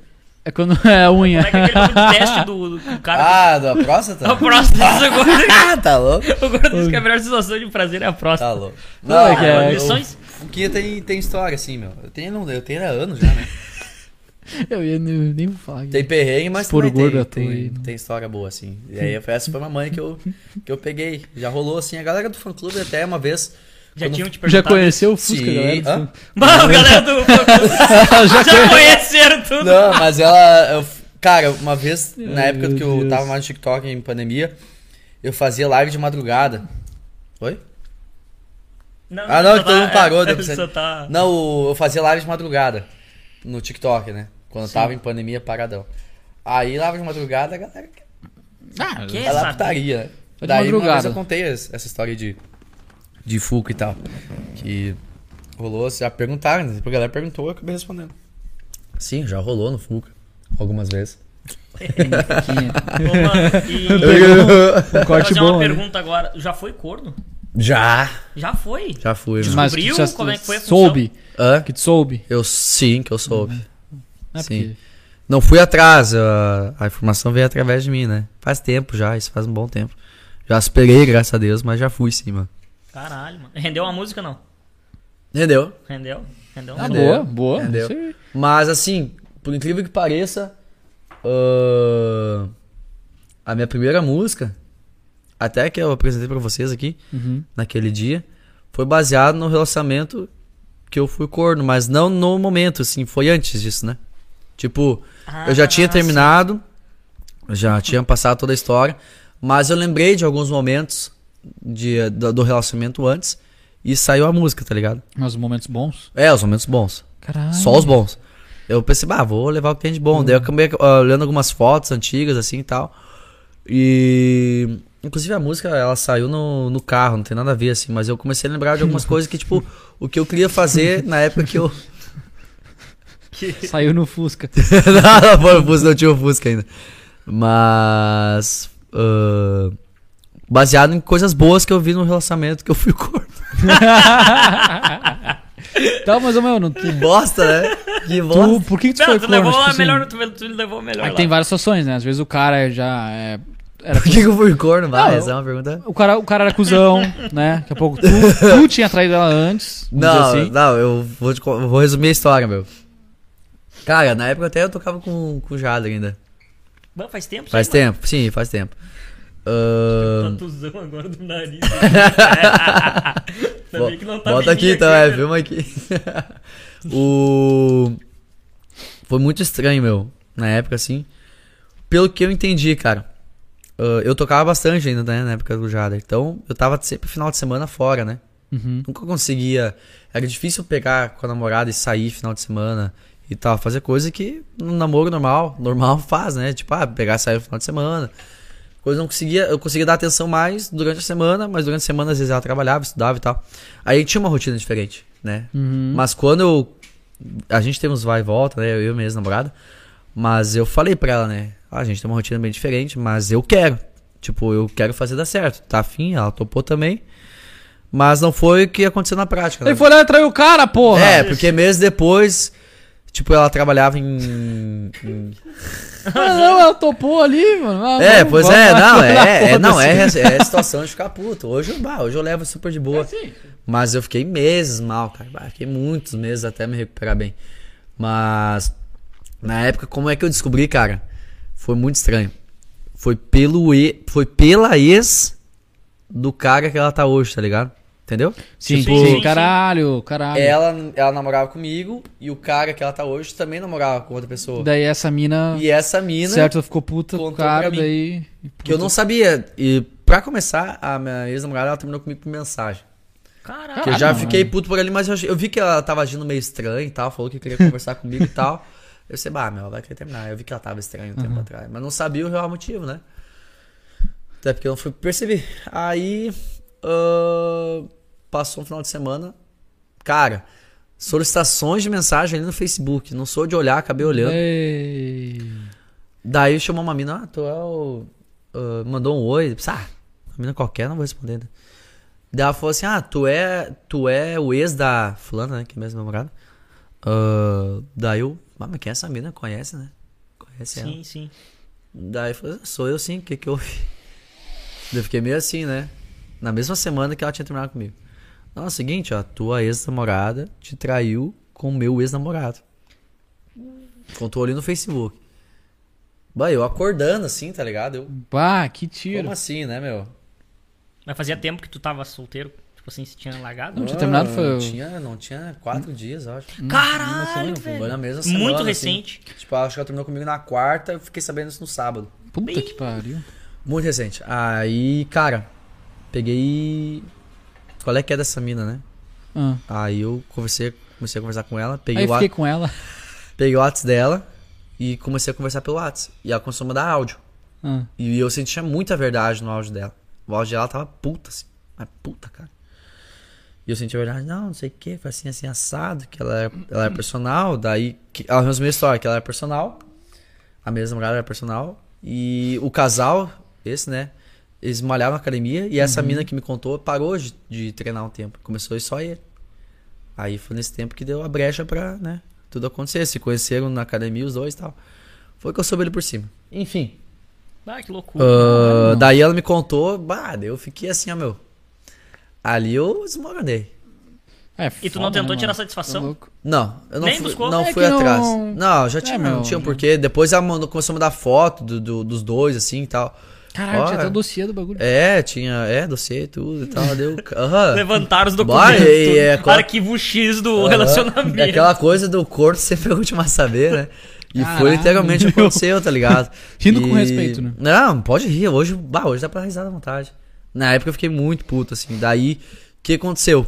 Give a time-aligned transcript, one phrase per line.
[0.46, 1.44] É quando é a unha.
[1.44, 3.54] Como é que é aquele teste do, do cara?
[3.54, 4.28] Ah, da próstata?
[4.32, 4.84] A próstata.
[5.50, 6.26] Ah, tá louco?
[6.46, 8.54] O gordo diz que a melhor sensação de prazer é a próstata.
[8.54, 8.78] Tá louco.
[9.02, 11.92] Não, é que é- o- lições- O Fuquinha tem, tem história, assim, meu.
[12.04, 13.48] Eu tenho, eu tenho há anos já, né?
[14.70, 15.86] Eu ia nem, nem falar.
[15.88, 17.72] Tem perrengue, mas também o gordo tem, tem, né?
[17.82, 18.78] tem história boa, assim.
[18.90, 20.20] E aí essa foi uma mãe que eu,
[20.66, 21.24] que eu peguei.
[21.38, 23.56] Já rolou, assim, a galera do fã-clube até uma vez...
[23.96, 24.76] Já tinham te Já perguntado.
[24.76, 25.90] conheceu o Fusca, Sim, galera?
[25.96, 26.10] hã?
[26.36, 27.20] Mano, galera do.
[28.28, 29.66] já Já conheceram tudo.
[29.66, 30.72] Não, mas ela...
[30.74, 30.86] eu-
[31.22, 33.10] cara, uma vez, na Ai, época que eu Deus.
[33.10, 34.56] tava mais no TikTok, em pandemia,
[35.22, 36.64] eu fazia live de madrugada.
[37.40, 37.60] Oi?
[39.16, 41.06] Ah, não, que todo mundo parou, Só você- tá...
[41.10, 42.86] Não, eu fazia live de madrugada
[43.46, 44.28] no TikTok, né?
[44.50, 45.86] Quando eu tava em pandemia, paradão.
[46.44, 47.90] Aí, live de madrugada, a galera
[48.80, 49.18] Ah, Que?
[49.20, 49.52] Ela saber.
[49.54, 50.10] putaria, né?
[50.38, 50.94] Foi de Daí uma madrugada.
[50.94, 52.36] vez eu contei es- essa história de,
[53.26, 53.96] de Fuca e tal.
[54.56, 54.96] Que
[55.58, 56.82] rolou, já perguntaram, né?
[56.86, 58.12] a galera perguntou, eu acabei respondendo.
[58.98, 60.10] Sim, já rolou no Fuca.
[60.60, 61.18] Algumas vezes.
[61.80, 63.88] Ô, mano, e...
[64.94, 65.68] Um Vou corte fazer uma né?
[65.68, 66.32] pergunta agora.
[66.36, 67.14] Já foi corno?
[67.56, 68.10] Já!
[68.36, 68.96] Já foi.
[69.00, 69.50] Já fui, né?
[69.56, 70.78] Mas Descobriu como é que foi a função?
[70.78, 71.12] soube.
[71.38, 71.62] Hã?
[71.62, 72.24] Que tu soube.
[72.30, 73.56] Eu sim, que eu soube.
[74.34, 74.60] Não é Sim.
[74.70, 74.76] porque-
[75.30, 78.26] Não fui atrás, a, a informação veio através de mim, né?
[78.40, 79.96] Faz tempo já, isso faz um bom tempo.
[80.48, 82.50] Já esperei, graças a Deus, mas já fui sim, mano.
[82.94, 83.52] Caralho, mano.
[83.56, 84.38] Rendeu uma música, não?
[85.34, 85.74] Rendeu?
[85.88, 86.24] Rendeu
[86.76, 87.24] Ah, uma Entendeu?
[87.24, 87.62] boa, boa.
[87.64, 88.16] Aí.
[88.34, 90.54] Mas assim, por incrível que pareça,
[91.26, 92.50] ahn,
[93.46, 94.56] a minha primeira música,
[95.40, 97.44] até que eu apresentei pra vocês aqui, Uhum.
[97.56, 98.24] naquele dia,
[98.72, 100.30] foi baseado no relacionamento
[100.90, 103.98] que eu fui corno, mas não no momento, assim, foi antes disso, né?
[104.56, 105.02] Tipo,
[105.48, 106.62] eu já tinha Ah, terminado,
[107.50, 108.96] já tinha passado toda a história,
[109.42, 111.12] mas eu lembrei de alguns momentos
[111.62, 113.38] de, do, do relacionamento antes
[113.84, 115.02] e saiu a música, tá ligado?
[115.16, 116.12] Nos momentos bons.
[116.16, 117.04] É, os momentos bons.
[117.20, 117.54] Caralho.
[117.54, 118.18] Só os bons.
[118.68, 120.24] Eu pensei, bah, vou levar o que tem de bom.
[120.24, 122.96] Daí eu acabei ah, olhando algumas fotos antigas, assim e tal.
[123.68, 124.80] E.
[125.04, 128.08] Inclusive a música, ela saiu no, no carro, não tem nada a ver, assim, mas
[128.08, 129.62] eu comecei a lembrar de algumas coisas que, tipo,
[130.00, 131.70] o que eu queria fazer na época que eu.
[133.68, 134.50] Saiu no Fusca.
[134.86, 136.66] não, não, foi Fusca, não tinha o Fusca ainda.
[137.26, 138.70] Mas.
[138.94, 139.70] ah,
[140.54, 143.26] baseado em coisas boas que eu vi no relacionamento que eu fui corno.
[146.06, 146.92] Tá, mas, meu, não tem...
[146.92, 147.76] Bosta, né?
[148.06, 148.44] Que bosta.
[148.60, 149.36] Tu, por que, que tu Não, foi tu corno?
[149.36, 151.16] levou Tipo a assim, melhor, tu, tu levou a melhor Aí lá.
[151.16, 151.96] tem várias situações, né?
[151.96, 153.40] Às vezes o cara já é...
[153.84, 154.90] Era Por que, que eu fui corno?
[154.90, 155.82] Vai, Não, essa é uma pergunta.
[155.86, 157.02] O cara, o cara era cuzão,
[157.34, 157.58] né?
[157.62, 159.88] Daqui a pouco tu, tu tinha traído ela antes.
[159.92, 160.52] Não, assim.
[160.52, 162.66] não, eu vou, te eu vou resumir a história, meu.
[163.86, 166.16] Cara, na época até eu tocava com, com o Jader ainda.
[166.96, 168.76] Bom, faz tempo Faz tempo, sim, faz tempo.
[169.46, 171.60] Ahn, Tatuzão agora do nariz.
[173.72, 175.66] bo- Também que não tá bota aqui então, é, filma aqui.
[176.92, 177.94] o...
[179.08, 181.06] Foi muito estranho, meu, na época, assim.
[181.90, 183.06] Pelo que eu entendi, cara.
[183.78, 186.02] ah, eu tocava bastante ainda, né, na época do Jader.
[186.04, 188.20] Então, eu tava sempre final de semana fora, né?
[188.52, 188.84] Uhum.
[188.88, 189.76] Nunca conseguia.
[190.14, 192.94] Era difícil pegar com a namorada e sair final de semana
[193.30, 193.58] e tal.
[193.58, 196.54] Fazer coisa que no namoro normal, normal faz, né?
[196.54, 198.12] Tipo, ah, pegar e sair no final de semana.
[198.84, 199.44] Coisa eu não conseguia.
[199.46, 202.42] Eu conseguia dar atenção mais durante a semana, mas durante a semana às vezes ela
[202.42, 203.44] trabalhava, estudava e tal.
[203.86, 205.46] Aí tinha uma rotina diferente, né?
[205.54, 205.94] Uhum.
[205.96, 206.78] Mas quando eu.
[207.48, 208.76] A gente tem uns vai e volta, né?
[208.76, 209.54] Eu e minha ex-namorada.
[210.14, 211.54] Mas eu falei pra ela, né?
[211.72, 213.80] Ah, a gente tem uma rotina bem diferente, mas eu quero.
[214.20, 215.62] Tipo, eu quero fazer dar certo.
[215.64, 217.02] Tá afim, ela topou também.
[217.92, 219.64] Mas não foi o que aconteceu na prática.
[219.64, 219.72] né?
[219.72, 221.04] Ele foi lá e traiu o cara, porra!
[221.04, 222.52] É, porque meses depois,
[223.14, 224.18] tipo, ela trabalhava em.
[225.04, 225.32] em-
[226.06, 227.86] Ah, não, ela topou ali, mano.
[227.86, 231.48] Ah, É, pois é, lá, não, é, é, não, é, é situação de ficar puto.
[231.48, 233.06] Hoje, eu- bah, hoje eu levo super de boa.
[233.06, 233.32] Sim.
[233.66, 235.30] Mas eu fiquei meses mal, cara.
[235.32, 237.34] Bah, fiquei muitos meses até me recuperar bem.
[237.98, 238.76] Mas
[239.42, 241.02] na época, como é que eu descobri, cara?
[241.56, 242.30] Foi muito estranho.
[242.96, 245.38] Foi pelo e, foi pela ex
[246.10, 247.72] do cara que ela tá hoje, tá ligado?
[248.04, 248.34] Entendeu?
[248.60, 250.42] Sim, Tipo, sim, caralho, caralho.
[250.42, 254.28] Ela, ela namorava comigo e o cara que ela tá hoje também namorava com outra
[254.28, 254.62] pessoa.
[254.62, 258.26] Daí essa mina, E essa mina, certo, ela ficou puta com o cara, daí...
[258.62, 259.46] que eu não sabia.
[259.58, 262.84] E pra começar, a minha ex-namorada ela terminou comigo por mensagem.
[263.42, 263.84] Caralho.
[263.84, 266.26] Que eu já fiquei puto por ali, mas eu, eu vi que ela tava agindo
[266.26, 268.66] meio estranho e tal, falou que queria conversar comigo e tal.
[269.10, 270.30] Eu sei, bah, meu, ela vai querer terminar.
[270.30, 272.86] Eu vi que ela tava estranha um tempo atrás, mas não sabia o real motivo,
[272.86, 273.00] né?
[274.40, 275.46] Até porque eu não fui perceber.
[275.72, 276.34] Aí,
[276.84, 277.84] ah,
[278.30, 279.34] passou um final de semana.
[280.04, 280.46] Cara,
[280.98, 283.14] solicitações de mensagem ali no Facebook.
[283.14, 284.34] Não sou de olhar, acabei olhando.
[284.34, 285.42] Ei.
[286.24, 288.06] Daí chamou uma mina, ah, tu é o.
[288.54, 289.56] ah, mandou um oi.
[289.68, 289.88] Ah,
[290.28, 291.40] uma mina qualquer, não vou responder.
[291.40, 291.48] né?
[292.32, 295.66] Daí ela falou assim: ah, tu é, tu é o ex da fulana, né?
[295.66, 296.32] Que é mesmo namorada.
[297.06, 299.32] Ah, daí eu, ah, mas quem é essa mina?
[299.32, 299.90] Conhece, né?
[300.40, 300.92] Conhece ela.
[300.92, 301.32] Sim, sim.
[301.94, 303.66] Daí eu falei, sou eu sim, o que que houve?
[304.92, 305.90] Daí eu fiquei meio assim, né?
[306.44, 307.94] Na mesma semana que ela tinha terminado comigo.
[308.54, 312.60] Não, é o seguinte, ó, tua ex-namorada te traiu com o meu ex-namorado.
[314.18, 315.18] Contou ali no Facebook.
[316.36, 317.96] Bah, eu acordando assim, tá ligado?
[317.96, 319.20] Eu, Bah, que tiro.
[319.20, 320.06] como assim, né, meu?
[321.06, 322.52] Mas fazia tempo que tu tava solteiro?
[322.76, 323.80] Tipo assim, se tinha largado?
[323.80, 326.48] Não tinha terminado, Ah, foi Não tinha, não tinha quatro dias, eu acho.
[326.68, 327.88] Caralho, Foi velho.
[327.88, 328.40] na mesma semana.
[328.44, 328.66] Muito assim.
[328.66, 329.22] recente.
[329.38, 332.12] Tipo, acho que ela terminou comigo na quarta, eu fiquei sabendo isso no sábado.
[332.34, 333.20] Puta que pariu.
[333.66, 334.22] Muito recente.
[334.26, 335.48] Aí, cara,
[336.14, 337.04] peguei.
[337.84, 338.80] Qual é que é dessa mina, né?
[339.36, 339.58] Ah.
[339.68, 342.72] Aí eu conversei, comecei a conversar com ela, peguei Aí o, fiquei com ela.
[343.36, 344.28] peguei o WhatsApp dela
[344.80, 346.16] e comecei a conversar pelo WhatsApp.
[346.24, 347.18] E ela começou a mandar áudio.
[347.64, 347.84] Ah.
[347.98, 349.94] E eu sentia muita verdade no áudio dela.
[350.28, 351.46] O áudio dela tava puta, assim.
[351.76, 352.50] Mas puta, cara.
[353.66, 356.36] E eu sentia verdade, não, não sei o que, foi assim, assim, assado, que ela
[356.36, 357.98] era, ela era personal, daí.
[358.12, 359.80] Que, ela resumiu a história, que ela era personal,
[360.64, 363.32] a mesma namorada era personal, e o casal,
[363.66, 364.12] esse, né?
[364.64, 368.10] Eles malhavam na academia e essa mina que me contou parou de, de treinar um
[368.10, 368.40] tempo.
[368.42, 369.20] Começou só ele.
[370.16, 372.22] Aí foi nesse tempo que deu a brecha pra, né?
[372.50, 373.06] Tudo acontecer.
[373.06, 374.74] Se conheceram na academia os dois e tal.
[375.38, 376.30] Foi que eu soube ele por cima.
[376.50, 376.94] Enfim.
[377.68, 378.24] Ah, que loucura.
[378.24, 381.36] Ah, daí ela me contou, bah, eu fiquei assim, ó, meu.
[382.44, 383.70] Ali eu desmoronei.
[384.58, 385.58] É, E tu não tentou né, tirar mano?
[385.58, 386.16] satisfação?
[386.44, 387.50] Não, eu não Nem fui, buscou?
[387.52, 388.26] não É fui que não- atrás.
[388.56, 389.98] Não, já tinha, É, meu, não tinha um porquê.
[389.98, 393.18] Depois ela mandou, começou a mandar foto do, do- dos dois, assim e tal.
[393.54, 394.78] Caralho, tinha até o dossiê do bagulho.
[394.82, 396.96] É, tinha, é, dossiê e tudo e tal.
[396.96, 397.16] Deu.
[397.76, 398.86] Levantaram os Bah, documentos.
[398.88, 401.40] e é, claro- Arquivo X do relacionamento.
[401.40, 403.88] É aquela coisa do corpo sempre é o último a saber, né?
[404.34, 405.46] E Caralho, foi literalmente o que meu.
[405.46, 406.32] aconteceu, tá ligado?
[406.60, 407.54] Rindo com E- respeito, né?
[407.60, 408.48] Não, pode rir.
[408.48, 410.12] Hoje, bah, hoje dá pra risar à vontade.
[410.52, 412.00] Na época eu fiquei muito puto, assim.
[412.00, 412.38] Daí, o
[412.82, 413.46] que aconteceu?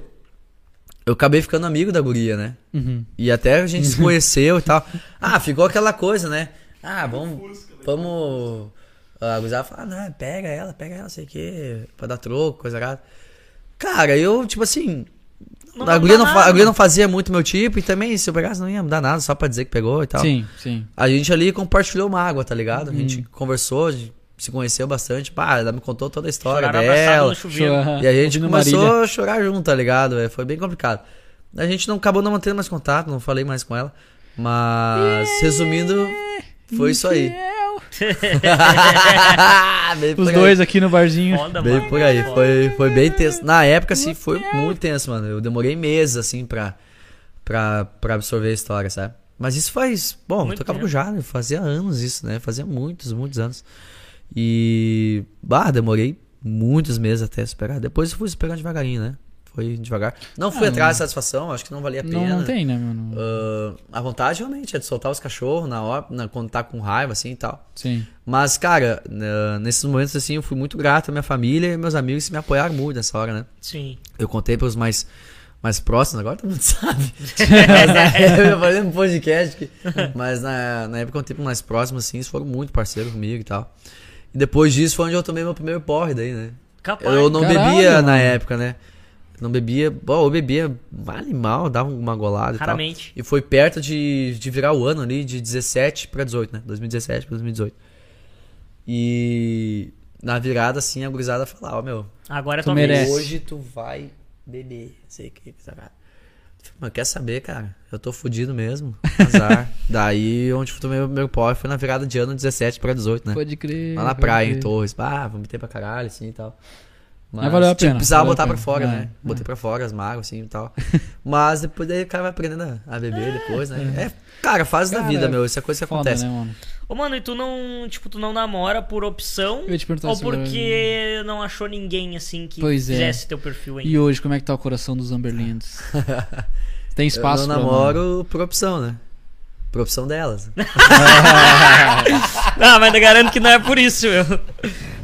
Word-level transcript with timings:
Eu 1.03 1.13
acabei 1.13 1.41
ficando 1.41 1.65
amigo 1.65 1.91
da 1.91 2.01
guria, 2.01 2.37
né? 2.37 2.53
Uhum. 2.71 3.03
E 3.17 3.31
até 3.31 3.61
a 3.61 3.65
gente 3.67 3.87
se 3.87 3.97
conheceu 4.01 4.59
e 4.59 4.61
tal. 4.61 4.87
Ah, 5.19 5.39
ficou 5.39 5.65
aquela 5.65 5.91
coisa, 5.93 6.29
né? 6.29 6.49
Ah, 6.83 7.07
vamos. 7.07 7.65
Vamos. 7.83 8.67
A 9.25 9.37
gurizada 9.39 9.63
fala, 9.63 9.81
ah, 9.83 9.85
não, 9.85 10.11
pega 10.13 10.47
ela, 10.47 10.73
pega 10.73 10.95
ela, 10.95 11.09
sei 11.09 11.23
o 11.23 11.27
quê, 11.27 11.81
pra 11.97 12.07
dar 12.07 12.17
troco, 12.17 12.59
coisa 12.61 12.77
errada. 12.77 13.01
Cara, 13.77 14.17
eu, 14.17 14.45
tipo 14.45 14.63
assim. 14.63 15.05
Não 15.75 15.87
a, 15.89 15.97
guria 15.97 16.17
não, 16.17 16.25
a 16.25 16.49
guria 16.51 16.63
não 16.65 16.73
fazia 16.73 17.05
muito 17.07 17.31
meu 17.33 17.43
tipo 17.43 17.77
e 17.77 17.81
também, 17.81 18.17
se 18.17 18.29
eu 18.29 18.33
pegasse, 18.33 18.61
não 18.61 18.69
ia 18.69 18.81
mudar 18.81 19.01
nada, 19.01 19.19
só 19.19 19.35
pra 19.35 19.47
dizer 19.49 19.65
que 19.65 19.71
pegou 19.71 20.01
e 20.03 20.07
tal. 20.07 20.21
Sim, 20.21 20.45
sim. 20.57 20.87
A 20.95 21.09
gente 21.09 21.33
ali 21.33 21.51
compartilhou 21.51 22.07
uma 22.07 22.21
água, 22.21 22.45
tá 22.45 22.55
ligado? 22.55 22.87
A 22.87 22.91
Uhum. 22.91 22.99
gente 22.99 23.23
conversou, 23.23 23.87
a 23.87 23.91
gente 23.91 24.13
se 24.37 24.51
conheceu 24.51 24.87
bastante. 24.87 25.33
Pá, 25.33 25.59
ela 25.59 25.73
me 25.73 25.81
contou 25.81 26.09
toda 26.09 26.27
a 26.27 26.29
história 26.29 26.67
Choraram 26.67 26.87
dela. 26.87 27.33
E 28.01 28.07
a 28.07 28.13
gente 28.13 28.39
começou 28.39 28.79
Marília. 28.79 29.03
a 29.03 29.07
chorar 29.07 29.43
junto, 29.43 29.61
tá 29.63 29.75
ligado? 29.75 30.17
É, 30.17 30.29
foi 30.29 30.45
bem 30.45 30.57
complicado. 30.57 31.01
A 31.57 31.65
gente 31.65 31.87
não 31.89 31.97
acabou 31.97 32.21
não 32.21 32.31
mantendo 32.31 32.55
mais 32.55 32.69
contato, 32.69 33.09
não 33.09 33.19
falei 33.19 33.43
mais 33.43 33.61
com 33.63 33.75
ela. 33.75 33.93
Mas, 34.37 35.29
resumindo, 35.41 36.07
foi 36.75 36.91
isso 36.91 37.07
aí. 37.07 37.31
Os 40.17 40.27
aí. 40.27 40.33
dois 40.33 40.59
aqui 40.59 40.79
no 40.81 40.89
barzinho. 40.89 41.37
Foda, 41.37 41.61
Bem 41.61 41.73
mano. 41.75 41.89
por 41.89 42.01
aí. 42.01 42.23
Foda. 42.23 42.35
Foi, 42.35 42.69
foi 42.75 42.89
bem 42.89 43.11
tenso. 43.11 43.45
Na 43.45 43.63
época, 43.63 43.93
assim, 43.93 44.13
foi 44.13 44.39
muito 44.53 44.79
tenso, 44.79 45.11
mano. 45.11 45.27
Eu 45.27 45.41
demorei 45.41 45.75
meses, 45.75 46.17
assim, 46.17 46.45
pra, 46.45 46.75
pra, 47.43 47.85
pra 47.85 48.15
absorver 48.15 48.49
a 48.49 48.53
história, 48.53 48.89
sabe? 48.89 49.13
Mas 49.37 49.55
isso 49.55 49.71
faz. 49.71 50.17
Bom, 50.27 50.41
eu 50.41 50.45
Muito 50.47 50.57
tocava 50.59 50.79
tempo. 50.79 50.85
com 50.85 50.87
o 50.87 50.91
Jado, 50.91 51.21
fazia 51.21 51.59
anos 51.59 52.01
isso, 52.01 52.25
né? 52.25 52.39
Fazia 52.39 52.65
muitos, 52.65 53.11
muitos 53.13 53.37
anos. 53.39 53.63
E. 54.35 55.23
Bah, 55.43 55.71
demorei 55.71 56.17
muitos 56.43 56.97
meses 56.97 57.21
até 57.21 57.45
superar. 57.45 57.79
Depois 57.79 58.11
eu 58.11 58.17
fui 58.17 58.29
superando 58.29 58.57
devagarinho, 58.57 59.01
né? 59.01 59.15
Foi 59.55 59.77
devagar. 59.77 60.13
Não 60.37 60.51
fui 60.51 60.67
Ah, 60.67 60.69
atrás 60.69 60.91
de 60.95 60.97
satisfação, 60.99 61.51
acho 61.51 61.63
que 61.65 61.71
não 61.71 61.81
valia 61.81 62.01
a 62.01 62.03
pena. 62.03 62.19
Não, 62.27 62.37
não 62.39 62.43
tem, 62.45 62.65
né, 62.65 62.77
mano? 62.77 63.15
Ah, 63.17 63.73
a 63.99 64.01
vontade 64.01 64.39
realmente 64.39 64.75
é 64.75 64.79
de 64.79 64.85
soltar 64.85 65.11
os 65.11 65.19
cachorros 65.19 65.67
na 65.69 65.81
hora, 65.81 66.05
na- 66.09 66.27
quando 66.27 66.49
tá 66.49 66.61
com 66.61 66.79
raiva, 66.81 67.13
assim 67.13 67.31
e 67.31 67.35
tal. 67.35 67.65
Sim. 67.73 68.05
Mas, 68.25 68.57
cara, 68.57 69.01
na- 69.09 69.57
nesses 69.59 69.83
momentos 69.85 70.15
assim, 70.15 70.35
eu 70.35 70.43
fui 70.43 70.57
muito 70.57 70.77
grato 70.77 71.09
à 71.09 71.11
minha 71.11 71.23
família 71.23 71.73
e 71.73 71.77
meus 71.77 71.95
amigos 71.95 72.25
que 72.25 72.31
me 72.33 72.37
apoiaram 72.37 72.75
muito 72.75 72.97
nessa 72.97 73.17
hora, 73.17 73.33
né? 73.33 73.45
Sim. 73.61 73.97
Eu 74.19 74.27
contei 74.27 74.57
pros 74.57 74.75
mais, 74.75 75.07
mais 75.63 75.79
próximos, 75.79 76.19
agora 76.19 76.35
todo 76.35 76.49
mundo 76.49 76.59
sabe. 76.61 77.13
na 77.39 78.03
época, 78.17 78.41
eu 78.43 78.59
falei 78.59 78.81
no 78.81 78.91
podcast, 78.91 79.55
que- 79.57 79.69
mas 80.13 80.41
na, 80.41 80.87
na 80.89 80.97
época 80.99 81.17
eu 81.17 81.21
contei 81.21 81.33
pros 81.33 81.45
mais 81.45 81.61
próximos, 81.61 82.05
assim, 82.05 82.17
eles 82.17 82.27
foram 82.27 82.45
muito 82.45 82.73
parceiros 82.73 83.11
comigo 83.13 83.41
e 83.41 83.43
tal. 83.43 83.73
E 84.33 84.37
depois 84.37 84.73
disso 84.73 84.97
foi 84.97 85.05
onde 85.05 85.15
eu 85.15 85.23
tomei 85.23 85.43
meu 85.43 85.53
primeiro 85.53 85.79
porre 85.79 86.13
daí, 86.13 86.33
né? 86.33 86.49
Capaz. 86.83 87.15
Eu 87.15 87.29
não 87.31 87.41
Caralho, 87.41 87.69
bebia 87.77 87.93
na 88.01 88.11
mano. 88.11 88.17
época, 88.17 88.57
né? 88.57 88.75
Não 89.41 89.51
bebia. 89.51 89.91
Bom, 89.91 90.25
eu 90.25 90.29
bebia 90.29 90.75
animal, 91.07 91.69
dava 91.69 91.89
uma 91.89 92.15
golada 92.15 92.55
e 92.55 92.59
tal. 92.59 92.67
Raramente. 92.67 93.11
E 93.15 93.23
foi 93.23 93.41
perto 93.41 93.81
de, 93.81 94.37
de 94.39 94.49
virar 94.49 94.73
o 94.73 94.85
ano 94.85 95.01
ali, 95.01 95.23
de 95.25 95.41
17 95.41 96.07
pra 96.07 96.23
18, 96.23 96.53
né? 96.53 96.63
2017 96.65 97.25
pra 97.27 97.35
2018. 97.35 97.75
E 98.87 99.91
na 100.21 100.39
virada, 100.39 100.79
assim, 100.79 101.03
a 101.03 101.09
gurizada 101.09 101.45
falava, 101.45 101.77
ó, 101.77 101.81
meu, 101.81 102.05
Agora 102.29 102.61
é 102.61 102.63
Tu 102.63 102.73
merece. 102.73 103.11
hoje 103.11 103.39
tu 103.39 103.57
vai 103.57 104.09
beber. 104.45 104.97
Sei 105.07 105.29
que, 105.29 105.53
cara. 105.65 105.91
Mas 106.79 106.91
quer 106.91 107.05
saber, 107.05 107.41
cara? 107.41 107.75
Eu 107.91 107.99
tô 107.99 108.11
fudido 108.11 108.53
mesmo. 108.53 108.97
Azar. 109.19 109.71
Daí, 109.87 110.51
onde 110.53 110.71
eu 110.73 110.79
tomei 110.79 110.97
meu 110.97 111.07
primeiro 111.07 111.29
porre 111.29 111.53
foi 111.55 111.69
na 111.69 111.77
virada 111.77 112.07
de 112.07 112.17
ano 112.17 112.33
17 112.33 112.79
pra 112.79 112.93
18, 112.93 113.27
né? 113.27 113.33
Pode 113.35 113.55
crer. 113.55 113.95
Lá 113.95 114.03
na 114.03 114.15
praia, 114.15 114.51
em. 114.51 114.59
Torres. 114.59 114.95
Ah, 114.97 115.27
vomitei 115.27 115.59
pra 115.59 115.67
caralho, 115.67 116.07
assim 116.07 116.29
e 116.29 116.33
tal. 116.33 116.57
Mas 117.43 117.51
valeu 117.51 117.69
a 117.69 117.75
tipo, 117.75 117.81
pena, 117.87 117.95
precisava 117.95 118.19
valeu 118.23 118.31
a 118.31 118.35
botar 118.35 118.47
pra 118.47 118.57
fora, 118.57 118.83
É, 118.85 118.87
né? 118.87 119.09
Botei 119.23 119.43
pra 119.43 119.55
fora 119.55 119.85
as 119.85 119.91
mágoas, 119.93 120.27
assim 120.27 120.41
e 120.41 120.47
tal. 120.47 120.73
Mas 121.23 121.61
depois 121.61 121.87
daí 121.89 122.03
o 122.03 122.07
cara 122.07 122.23
vai 122.23 122.29
aprendendo 122.31 122.79
a- 122.87 122.99
beber 122.99 123.33
depois, 123.33 123.69
né? 123.69 123.77
É, 123.97 124.11
cara, 124.41 124.65
fase 124.65 124.91
da 124.91 124.99
Cara, 124.99 125.09
vida, 125.09 125.27
meu. 125.27 125.45
Isso 125.45 125.57
é 125.59 125.61
coisa 125.61 125.79
que 125.79 125.85
Foda, 125.87 126.01
acontece. 126.01 126.23
né, 126.25 126.29
mano? 126.31 126.55
Ô, 126.87 126.93
mano, 126.93 127.15
e 127.15 127.21
tu 127.21 127.33
não, 127.33 127.87
tipo, 127.89 128.07
tu 128.09 128.19
não 128.19 128.31
namora 128.31 128.79
por 128.79 129.03
opção 129.03 129.63
Eu 129.65 129.71
ia 129.71 129.77
te 129.79 129.87
perguntar 129.87 130.07
ou 130.09 130.19
porque 130.19 131.23
não 131.25 131.41
achou 131.41 131.67
ninguém, 131.67 132.15
assim, 132.15 132.45
que 132.47 132.61
Pois 132.61 132.87
é. 132.89 132.93
fizesse 132.93 133.27
teu 133.27 133.39
perfil 133.39 133.79
aí? 133.79 133.87
E 133.87 133.97
hoje, 133.97 134.21
como 134.21 134.33
é 134.35 134.39
que 134.39 134.45
tá 134.45 134.53
o 134.53 134.57
coração 134.57 134.95
dos 134.95 135.11
Amberlindos? 135.11 135.79
Tem 136.95 137.05
Eu 137.05 137.07
espaço 137.07 137.47
não 137.47 137.55
pra 137.55 137.63
namoro 137.63 138.25
por 138.29 138.39
opção, 138.39 138.79
né? 138.79 138.95
Por 139.71 139.81
opção 139.81 140.05
delas. 140.07 140.49
Ah, 142.57 142.79
mas 142.79 142.93
eu 142.93 143.01
garanto 143.01 143.31
que 143.31 143.39
não 143.39 143.49
é 143.49 143.59
por 143.59 143.77
isso, 143.77 144.07
meu. 144.07 144.39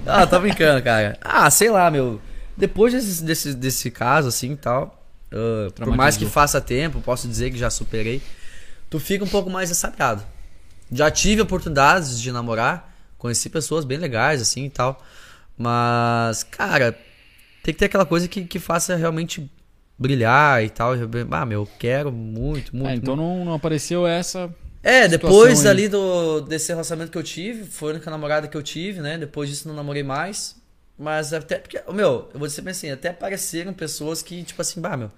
Ah, 0.06 0.26
tá 0.26 0.40
brincando, 0.40 0.82
cara. 0.84 1.18
Ah, 1.22 1.50
sei 1.50 1.70
lá, 1.70 1.90
meu. 1.90 2.22
Depois 2.58 2.94
desse, 2.94 3.24
desse, 3.24 3.54
desse 3.54 3.92
caso, 3.92 4.28
assim 4.28 4.54
e 4.54 4.58
tal, 4.58 5.04
ah, 5.32 5.72
por 5.76 5.96
mais 5.96 6.18
que 6.18 6.26
faça 6.26 6.60
tempo, 6.60 7.02
posso 7.02 7.28
dizer 7.28 7.52
que 7.52 7.58
já 7.58 7.70
superei, 7.70 8.22
tu 8.90 9.00
fica 9.00 9.24
um 9.24 9.28
pouco 9.28 9.50
mais 9.50 9.70
ressabiado. 9.70 10.24
Já 10.92 11.10
tive 11.10 11.42
oportunidades 11.42 12.20
de 12.20 12.32
namorar, 12.32 12.94
conheci 13.18 13.50
pessoas 13.50 13.86
bem 13.86 13.98
legais, 13.98 14.42
assim 14.42 14.66
e 14.66 14.70
tal. 14.70 15.02
Mas, 15.58 16.44
cara, 16.44 16.98
tem 17.64 17.74
que 17.74 17.80
ter 17.80 17.86
aquela 17.86 18.06
coisa 18.06 18.28
que, 18.28 18.44
que 18.44 18.60
faça 18.60 18.96
realmente 18.96 19.50
brilhar 19.98 20.64
e 20.64 20.70
tal. 20.70 20.94
Ah, 21.32 21.46
meu, 21.46 21.62
eu 21.62 21.70
quero 21.80 22.12
muito, 22.12 22.76
muito. 22.76 22.90
Ah, 22.90 22.96
então 22.96 23.16
não, 23.16 23.46
não 23.46 23.54
apareceu 23.54 24.06
essa. 24.06 24.54
É, 24.84 25.08
depois 25.08 25.66
ali 25.66 25.88
do, 25.88 26.42
desse 26.42 26.72
relacionamento 26.72 27.12
que 27.12 27.18
eu 27.18 27.24
tive, 27.24 27.66
foi 27.66 27.92
a 27.92 27.94
única 27.96 28.10
namorada 28.10 28.48
que 28.48 28.58
eu 28.58 28.64
tive, 28.64 29.00
né? 29.00 29.18
Depois 29.18 29.50
disso 29.50 29.68
não 29.68 29.76
namorei 29.76 30.04
mais. 30.04 30.56
Mas 30.98 31.34
até 31.34 31.58
porque, 31.58 31.82
meu, 31.92 32.30
eu 32.34 32.40
vou 32.40 32.48
dizer 32.48 32.62
bem 32.62 32.72
assim, 32.72 32.90
até 32.92 33.10
apareceram 33.10 33.74
pessoas 33.74 34.22
que, 34.22 34.44
tipo 34.44 34.62
assim, 34.62 34.80
bah, 34.82 34.98
meu, 34.98 35.12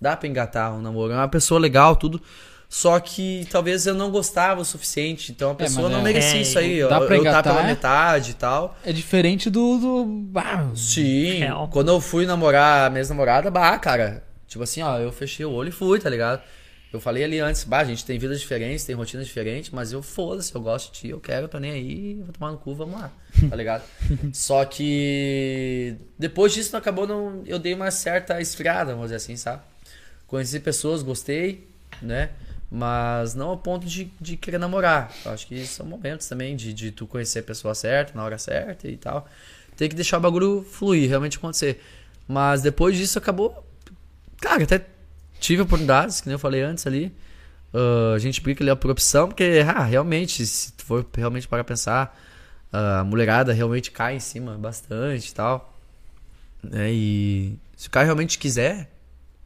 dá 0.00 0.16
pra 0.16 0.28
engatar 0.28 0.74
um 0.74 0.80
namoro. 0.80 1.12
É 1.12 1.16
uma 1.16 1.28
pessoa 1.28 1.60
legal, 1.60 1.96
tudo. 1.96 2.20
Só 2.68 2.98
que 2.98 3.46
talvez 3.50 3.86
eu 3.86 3.94
não 3.94 4.10
gostava 4.10 4.60
o 4.60 4.64
suficiente. 4.64 5.30
Então 5.30 5.52
a 5.52 5.54
pessoa 5.54 5.84
mas 5.88 5.92
não 5.92 6.00
é- 6.00 6.04
merecia 6.04 6.38
é, 6.38 6.42
isso 6.42 6.58
aí. 6.58 6.80
dá 6.88 6.96
eu 6.98 7.06
pra 7.06 7.16
eu 7.16 7.24
tá 7.24 7.42
pela 7.42 7.62
é? 7.62 7.66
metade 7.66 8.32
e 8.32 8.34
tal. 8.34 8.76
É 8.84 8.92
diferente 8.92 9.48
do. 9.48 9.78
do... 9.78 10.30
Ah, 10.38 10.68
Sim. 10.74 11.38
Real. 11.38 11.68
Quando 11.68 11.88
eu 11.88 12.00
fui 12.00 12.26
namorar 12.26 12.86
a 12.86 12.90
minha 12.90 13.04
namorada, 13.04 13.50
bah, 13.50 13.78
cara. 13.78 14.24
Tipo 14.48 14.64
assim, 14.64 14.82
ó, 14.82 14.98
eu 14.98 15.12
fechei 15.12 15.44
o 15.44 15.52
olho 15.52 15.68
e 15.68 15.72
fui, 15.72 15.98
tá 15.98 16.08
ligado? 16.10 16.40
Eu 16.92 17.00
falei 17.00 17.24
ali 17.24 17.40
antes, 17.40 17.64
bah, 17.64 17.80
a 17.80 17.84
gente 17.84 18.04
tem 18.04 18.18
vidas 18.18 18.40
diferentes, 18.40 18.84
tem 18.84 18.94
rotinas 18.94 19.26
diferentes, 19.26 19.70
mas 19.70 19.92
eu 19.92 20.02
foda-se, 20.02 20.54
eu 20.54 20.60
gosto 20.60 20.92
de 20.92 21.00
ti, 21.00 21.08
eu 21.08 21.20
quero, 21.20 21.44
eu 21.44 21.48
tô 21.48 21.58
nem 21.58 21.72
aí, 21.72 22.14
vou 22.22 22.32
tomar 22.32 22.52
no 22.52 22.58
cu, 22.58 22.74
vamos 22.74 23.00
lá, 23.00 23.10
tá 23.50 23.56
ligado? 23.56 23.82
Só 24.32 24.64
que 24.64 25.96
depois 26.18 26.54
disso 26.54 26.72
não 26.72 26.78
acabou, 26.78 27.06
não, 27.06 27.42
eu 27.44 27.58
dei 27.58 27.74
uma 27.74 27.90
certa 27.90 28.40
esfriada, 28.40 28.92
vamos 28.92 29.06
dizer 29.06 29.16
assim, 29.16 29.36
sabe? 29.36 29.62
Conheci 30.26 30.60
pessoas, 30.60 31.02
gostei, 31.02 31.66
né? 32.00 32.30
Mas 32.70 33.34
não 33.34 33.50
ao 33.50 33.58
ponto 33.58 33.86
de, 33.86 34.10
de 34.20 34.36
querer 34.36 34.58
namorar. 34.58 35.12
Eu 35.24 35.32
acho 35.32 35.46
que 35.46 35.64
são 35.66 35.86
momentos 35.86 36.26
também 36.26 36.56
de, 36.56 36.72
de 36.72 36.90
tu 36.90 37.06
conhecer 37.06 37.40
a 37.40 37.42
pessoa 37.42 37.74
certa, 37.74 38.12
na 38.14 38.24
hora 38.24 38.38
certa 38.38 38.88
e 38.88 38.96
tal. 38.96 39.28
Tem 39.76 39.88
que 39.88 39.94
deixar 39.94 40.18
o 40.18 40.20
bagulho 40.20 40.66
fluir, 40.68 41.08
realmente 41.08 41.38
acontecer. 41.38 41.80
Mas 42.26 42.62
depois 42.62 42.96
disso 42.96 43.18
acabou. 43.18 43.64
Cara, 44.40 44.64
até 44.64 44.84
tive 45.46 45.62
oportunidades, 45.62 46.20
que 46.20 46.26
nem 46.26 46.34
eu 46.34 46.38
falei 46.38 46.62
antes 46.62 46.86
ali. 46.86 47.12
Ah, 47.72 48.14
a 48.14 48.18
gente 48.18 48.40
brinca 48.40 48.64
ali 48.64 48.74
por 48.76 48.90
opção, 48.90 49.28
porque 49.28 49.62
ah, 49.66 49.84
realmente, 49.84 50.44
se 50.44 50.72
tu 50.72 50.84
for 50.84 51.06
realmente 51.16 51.46
para 51.46 51.62
pensar, 51.62 52.18
a 52.72 53.04
mulherada 53.04 53.52
realmente 53.52 53.90
cai 53.90 54.16
em 54.16 54.20
cima 54.20 54.56
bastante 54.58 55.28
e 55.30 55.34
tal. 55.34 55.72
Né? 56.62 56.92
E 56.92 57.58
se 57.76 57.86
o 57.86 57.90
cara 57.90 58.04
realmente 58.04 58.38
quiser, 58.38 58.90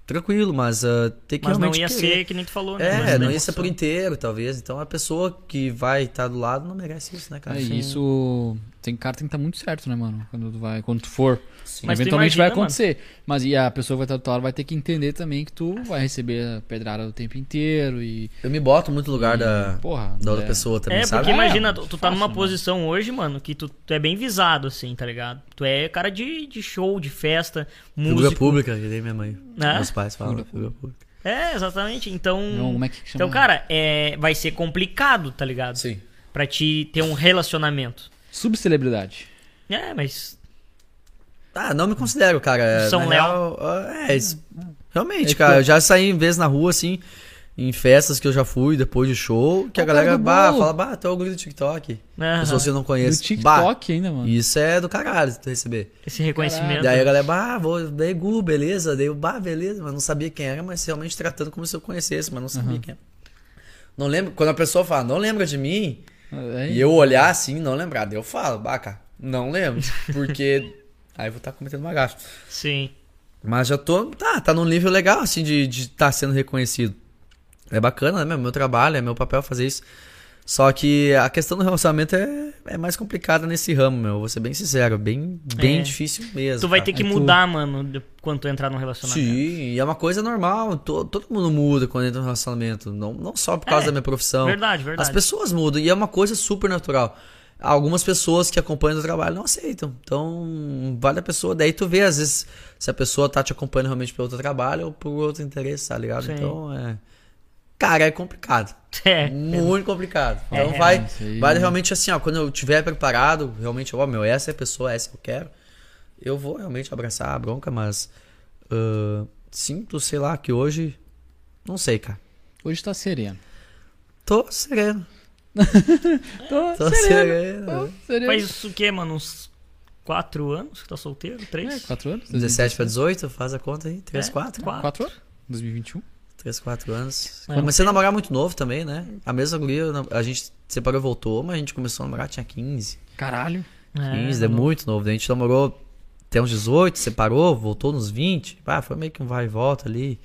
tranquilo, 0.07 0.55
mas 0.55 0.85
ah, 0.85 1.13
tem 1.29 1.39
que 1.39 1.47
Mas 1.47 1.59
não 1.59 1.71
realmente 1.71 1.81
ia 1.81 1.89
querer. 1.89 2.17
ser 2.17 2.25
que 2.25 2.35
nem 2.35 2.45
tu 2.45 2.51
falou, 2.51 2.79
né? 2.79 3.15
É, 3.15 3.19
não 3.19 3.31
ia 3.31 3.39
ser 3.39 3.53
por 3.53 3.67
inteiro, 3.67 4.17
talvez. 4.17 4.59
Então 4.59 4.81
a 4.81 4.87
pessoa 4.87 5.39
que 5.47 5.71
vai 5.71 6.05
estar 6.05 6.29
do 6.29 6.39
lado 6.39 6.67
não 6.67 6.75
merece 6.75 7.15
isso, 7.15 7.31
né, 7.31 7.41
cara? 7.41 7.59
É, 7.59 7.63
isso. 7.63 8.57
Tem 8.81 8.97
cara 8.97 9.15
tem 9.15 9.27
que 9.27 9.29
estar 9.29 9.39
muito 9.39 9.59
certo, 9.59 9.87
né, 9.89 9.95
mano? 9.95 10.27
Quando 10.31 10.51
tu 10.51 10.59
vai. 10.59 10.83
Quando 10.83 11.03
tu 11.03 11.09
for. 11.09 11.39
Mas 11.85 11.99
tu 11.99 12.03
Eventualmente 12.03 12.35
imagina, 12.35 12.45
vai 12.45 12.49
acontecer. 12.53 12.99
Mas 13.27 13.45
e 13.45 13.55
a 13.57 13.71
pessoa 13.71 13.97
que 13.97 13.99
vai 13.99 14.05
estar 14.07 14.17
do 14.17 14.23
teu 14.23 14.33
lado 14.33 14.43
vai 14.43 14.53
ter 14.53 14.65
que 14.65 14.75
entender 14.75 15.13
também 15.13 15.45
que 15.45 15.53
tu 15.53 15.75
vai 15.85 16.01
receber 16.01 16.59
a 16.59 16.61
pedrada 16.61 17.07
o 17.07 17.13
tempo 17.13 17.39
inteiro 17.39 18.03
e. 18.03 18.31
Eu 18.43 18.51
me 18.51 18.59
boto 18.61 18.91
muito 18.91 19.07
no 19.07 19.13
lugar 19.13 19.37
e, 19.37 19.39
da, 19.41 19.79
Porra. 19.81 20.17
da 20.21 20.31
outra 20.33 20.45
é. 20.45 20.49
pessoa 20.49 20.81
também, 20.81 20.99
É, 21.01 21.07
sabe? 21.07 21.23
porque 21.25 21.33
Ah, 21.33 21.35
imagina, 21.45 21.73
tu, 21.73 21.83
tu 21.83 21.97
tá 21.97 22.09
fácil, 22.09 22.15
numa 22.17 22.27
mano. 22.29 22.35
posição 22.35 22.87
hoje, 22.89 23.11
mano, 23.13 23.41
que 23.41 23.55
tu, 23.55 23.69
tu 23.69 23.95
é 23.95 23.99
bem 23.99 24.17
visado, 24.17 24.67
assim, 24.69 24.95
tá 24.95 25.07
ligado? 25.07 25.41
Tu 25.55 25.65
é 25.65 25.89
cara 25.89 26.11
de, 26.11 26.47
de 26.47 26.63
show, 26.63 26.99
de 26.99 27.09
festa, 27.11 27.67
Figura 27.95 28.15
músico. 28.15 28.37
pública, 28.39 28.75
que 28.75 28.81
nem 28.81 29.01
minha 29.01 29.15
mãe. 29.15 29.37
Né? 29.57 29.75
Meus 29.75 29.91
pais 29.91 30.17
falam, 30.17 30.33
Figura 30.37 30.51
figura 30.51 30.71
pública. 30.73 31.07
É, 31.23 31.55
exatamente. 31.55 32.09
Então, 32.11 32.41
Não, 32.41 32.73
como 32.73 32.85
é 32.85 32.89
que 32.89 32.97
chama? 32.97 33.11
então 33.15 33.29
cara, 33.31 33.65
é, 33.69 34.17
vai 34.19 34.35
ser 34.35 34.53
complicado, 34.53 35.31
tá 35.31 35.45
ligado? 35.45 35.77
Sim. 35.77 36.01
Pra 36.33 36.47
te 36.47 36.89
ter 36.95 37.03
um 37.03 37.13
relacionamento. 37.13 38.11
Subcelebridade. 38.33 39.27
É, 39.69 39.93
mas 39.95 40.39
Ah, 41.55 41.75
não 41.75 41.87
me 41.87 41.95
considero, 41.95 42.41
cara. 42.41 42.89
São 42.89 43.09
Léo. 43.09 43.57
é, 44.09 44.17
isso- 44.17 44.43
realmente, 44.91 45.33
É 45.33 45.35
cara. 45.35 45.53
que- 45.55 45.59
Eu 45.61 45.63
já 45.65 45.81
saí 45.81 46.13
vezes 46.13 46.37
na 46.39 46.47
rua, 46.47 46.71
assim, 46.71 47.01
em 47.59 47.73
festas 47.73 48.19
que 48.21 48.27
eu 48.27 48.33
já 48.33 48.45
fui 48.45 48.77
depois 48.77 49.09
do 49.09 49.15
show, 49.15 49.69
que 49.73 49.81
a 49.81 49.85
cara 49.85 49.99
galera 49.99 50.17
do 50.19 50.25
bah, 50.25 50.53
fala, 50.53 50.73
bah, 50.73 50.97
tu 50.97 51.07
é 51.09 51.11
o 51.11 51.17
guri 51.17 51.31
do 51.31 51.37
TikTok. 51.37 51.99
Aham. 52.19 52.41
Pessoas 52.41 52.63
que 52.63 52.69
eu 52.71 52.75
não 52.75 52.83
Do 52.83 52.87
conheço. 52.87 53.23
TikTok 53.23 53.93
ainda, 53.93 54.09
Bah, 54.11 54.17
mano. 54.17 54.29
isso 54.29 54.59
é 54.59 54.81
do 54.81 54.89
caralho, 54.89 55.35
tu 55.43 55.49
receber. 55.51 55.93
esse 56.07 56.23
reconhecimento. 56.23 56.83
Daí 56.85 57.01
a 57.01 57.05
galera, 57.05 57.25
bah, 57.25 57.59
vou, 57.59 57.89
daí 57.91 58.15
Gu, 58.15 58.41
beleza? 58.43 58.97
Daí 58.97 59.07
eu, 59.07 59.15
bah, 59.15 59.39
beleza, 59.41 59.83
mas 59.83 59.93
não 59.93 60.01
sabia 60.01 60.31
quem 60.31 60.47
era, 60.47 60.63
mas 60.63 60.85
realmente 60.85 61.17
tratando 61.17 61.51
como 61.51 61.67
se 61.67 61.75
eu 61.77 61.81
conhecesse, 61.81 62.33
mas 62.33 62.41
não 62.41 62.49
sabia 62.49 62.79
quem 62.79 62.93
era. 62.93 63.01
Não 63.99 64.07
lembro, 64.07 64.33
quando 64.35 64.49
a 64.51 64.55
pessoa 64.55 64.85
fala, 64.85 65.05
não 65.05 65.19
lembra 65.19 65.45
de 65.45 65.59
mim, 65.59 65.99
É, 66.33 66.71
e 66.71 66.81
eu 66.81 66.93
olhar 66.93 67.29
assim, 67.29 67.59
não 67.59 67.75
lembrar, 67.75 68.05
daí 68.07 68.17
eu 68.17 68.23
falo, 68.23 68.59
bah, 68.59 68.79
cara, 68.79 69.01
não 69.19 69.51
lembro, 69.51 69.83
porque 70.15 70.80
aí 71.17 71.29
eu 71.29 71.33
vou 71.33 71.39
estar 71.39 71.53
cometendo 71.53 71.81
uma 71.81 71.93
gafa. 71.93 72.17
Sim. 72.49 72.91
Mas 73.43 73.69
já 73.69 73.79
tô, 73.79 74.07
tá, 74.07 74.41
tá 74.41 74.53
num 74.55 74.65
nível 74.65 74.91
legal, 74.91 75.21
assim, 75.21 75.43
de 75.43 75.63
estar 75.63 75.71
de 75.71 75.89
tá 75.91 76.13
sendo 76.13 76.33
reconhecido. 76.33 76.95
É 77.71 77.81
bacana, 77.81 78.19
né, 78.19 78.25
meu, 78.25 78.39
meu 78.39 78.53
trabalho, 78.53 78.97
é 78.97 79.01
meu 79.01 79.15
papel 79.15 79.43
fazer 79.43 79.67
isso. 79.67 79.83
Só 80.45 80.73
que 80.73 81.15
a 81.15 81.31
questão 81.31 81.57
do 81.57 81.63
relacionamento 81.63 82.17
é, 82.17 82.53
é 82.67 82.77
mais 82.77 82.97
complicada 82.97 83.47
nesse 83.47 83.73
ramo, 83.73 83.97
meu. 83.97 84.19
Vou 84.19 84.29
ser 84.29 84.41
bem 84.41 84.53
sincero, 84.53 84.99
bem, 84.99 85.41
bem 85.55 85.79
É. 85.79 85.83
difícil 85.83 86.25
mesmo. 86.35 86.61
Tu 86.61 86.69
vai 86.69 86.81
cara. 86.81 86.87
ter 86.87 86.93
que 86.95 87.03
Aí 87.05 87.09
tu- 87.09 87.19
mudar, 87.21 87.47
mano, 87.47 87.85
de- 87.85 88.03
quando 88.21 88.41
tu 88.41 88.49
entrar 88.49 88.69
num 88.69 88.77
relacionamento. 88.79 89.25
Sim, 89.25 89.71
e 89.75 89.79
é 89.79 89.85
uma 89.85 89.95
coisa 89.95 90.23
normal. 90.23 90.77
to- 90.79 91.05
todo 91.05 91.27
mundo 91.31 91.51
muda 91.53 91.87
quando 91.87 92.07
entra 92.07 92.19
no 92.19 92.25
relacionamento. 92.25 92.93
Não, 92.93 93.15
não 93.15 93.37
só 93.37 93.57
por 93.57 93.67
causa 93.67 93.85
É, 93.85 93.87
da 93.87 93.93
minha 93.93 94.03
profissão. 94.03 94.47
Verdade, 94.47 94.83
verdade. 94.83 95.09
As 95.09 95.13
pessoas 95.15 95.53
mudam 95.53 95.81
e 95.81 95.89
é 95.89 95.95
uma 95.95 96.09
coisa 96.09 96.35
super 96.35 96.69
natural. 96.69 97.17
Algumas 97.61 98.03
pessoas 98.03 98.51
que 98.51 98.59
acompanham 98.59 98.99
o 98.99 99.03
trabalho 99.03 99.35
não 99.37 99.45
aceitam. 99.45 99.95
Então, 100.03 100.97
vale 101.01 101.19
a 101.19 101.23
pessoa. 101.23 101.55
Daí 101.55 101.73
tu 101.73 101.87
vê, 101.87 102.03
às 102.03 102.19
vezes, 102.19 102.47
se 102.79 102.91
a 102.91 102.95
pessoa 102.95 103.29
tá 103.29 103.43
te 103.43 103.53
acompanhando 103.53 103.89
realmente 103.89 104.15
pelo 104.15 104.25
outro 104.25 104.39
trabalho 104.39 104.87
ou 104.87 104.93
por 104.93 105.11
outro 105.11 105.43
interesse, 105.43 105.89
tá 105.89 105.99
ligado? 105.99 106.25
Sim. 106.25 106.33
Então, 106.33 106.73
é. 106.73 106.99
Cara, 107.79 108.05
é 108.05 108.11
complicado. 108.11 108.75
É. 109.05 109.31
Muito 109.31 109.87
complicado. 109.87 110.43
Então 110.51 110.75
É, 110.75 110.77
vai, 110.77 111.07
vale 111.39 111.59
realmente 111.61 111.93
assim, 111.93 112.11
ó, 112.11 112.19
quando 112.19 112.37
eu 112.37 112.51
tiver 112.51 112.83
preparado, 112.83 113.55
realmente, 113.59 113.95
ó, 113.95 114.05
meu, 114.05 114.25
essa 114.25 114.51
é 114.51 114.53
a 114.53 114.55
pessoa, 114.55 114.93
essa 114.93 115.11
eu 115.15 115.21
quero, 115.23 115.49
eu 116.21 116.37
vou 116.37 116.57
realmente 116.57 116.93
abraçar 116.93 117.29
a 117.29 117.39
bronca, 117.39 117.71
mas 117.71 118.11
ah, 118.71 119.25
sinto, 119.51 119.99
sei 120.01 120.19
lá, 120.19 120.37
que 120.37 120.53
hoje. 120.53 120.99
Não 121.67 121.77
sei, 121.77 121.99
cara. 121.99 122.19
Hoje 122.65 122.83
tá 122.83 122.95
sereno. 122.95 123.39
Tô 124.25 124.47
sereno. 124.51 125.07
Tô, 126.49 126.77
Tô 126.77 126.91
sereno. 126.91 127.01
sereno. 127.01 127.67
Tô 127.67 127.89
sereno. 128.07 128.27
Faz 128.27 128.43
isso 128.45 128.69
o 128.69 128.73
quê, 128.73 128.91
mano? 128.91 129.15
Uns 129.15 129.51
quatro 130.05 130.53
anos 130.53 130.83
que 130.83 130.89
tá 130.89 130.97
solteiro? 130.97 131.45
Três? 131.51 131.85
É, 131.85 131.87
quatro 131.87 132.11
anos? 132.11 132.29
17 132.31 132.77
pra 132.77 132.85
18, 132.85 133.29
faz 133.31 133.55
a 133.55 133.59
conta 133.59 133.89
aí. 133.89 134.01
3, 134.01 134.29
É, 134.29 134.31
4. 134.31 134.63
quatro. 134.63 134.81
Quatro 134.81 135.05
anos? 135.05 135.17
2021? 135.49 136.03
3, 136.37 136.61
4 136.61 136.93
anos. 136.95 137.45
É, 137.49 137.55
Comecei 137.55 137.85
a 137.85 137.87
namorar 137.87 138.11
muito 138.13 138.33
novo 138.33 138.55
também, 138.57 138.85
né? 138.85 139.07
A 139.27 139.33
mesma 139.33 139.59
guria, 139.59 139.85
a 140.11 140.23
gente 140.23 140.51
separou 140.69 140.99
e 140.99 141.03
voltou, 141.03 141.43
mas 141.43 141.57
a 141.57 141.59
gente 141.59 141.75
começou 141.75 142.05
a 142.05 142.07
namorar, 142.07 142.29
tinha 142.29 142.45
15. 142.45 142.99
Caralho. 143.17 143.65
15, 143.95 144.43
É, 144.43 144.45
é, 144.47 144.49
muito 144.49 144.87
novo. 144.87 145.05
Daí 145.05 145.17
a 145.17 145.19
gente 145.19 145.29
namorou 145.29 145.79
até 146.29 146.41
uns 146.41 146.49
18, 146.49 146.99
separou, 146.99 147.55
voltou 147.57 147.93
nos 147.93 148.09
20. 148.11 148.59
Ah, 148.65 148.81
foi 148.81 148.97
meio 148.97 149.13
que 149.13 149.23
um 149.23 149.27
vai 149.27 149.45
e 149.45 149.49
volta 149.49 149.87
ali 149.89 150.19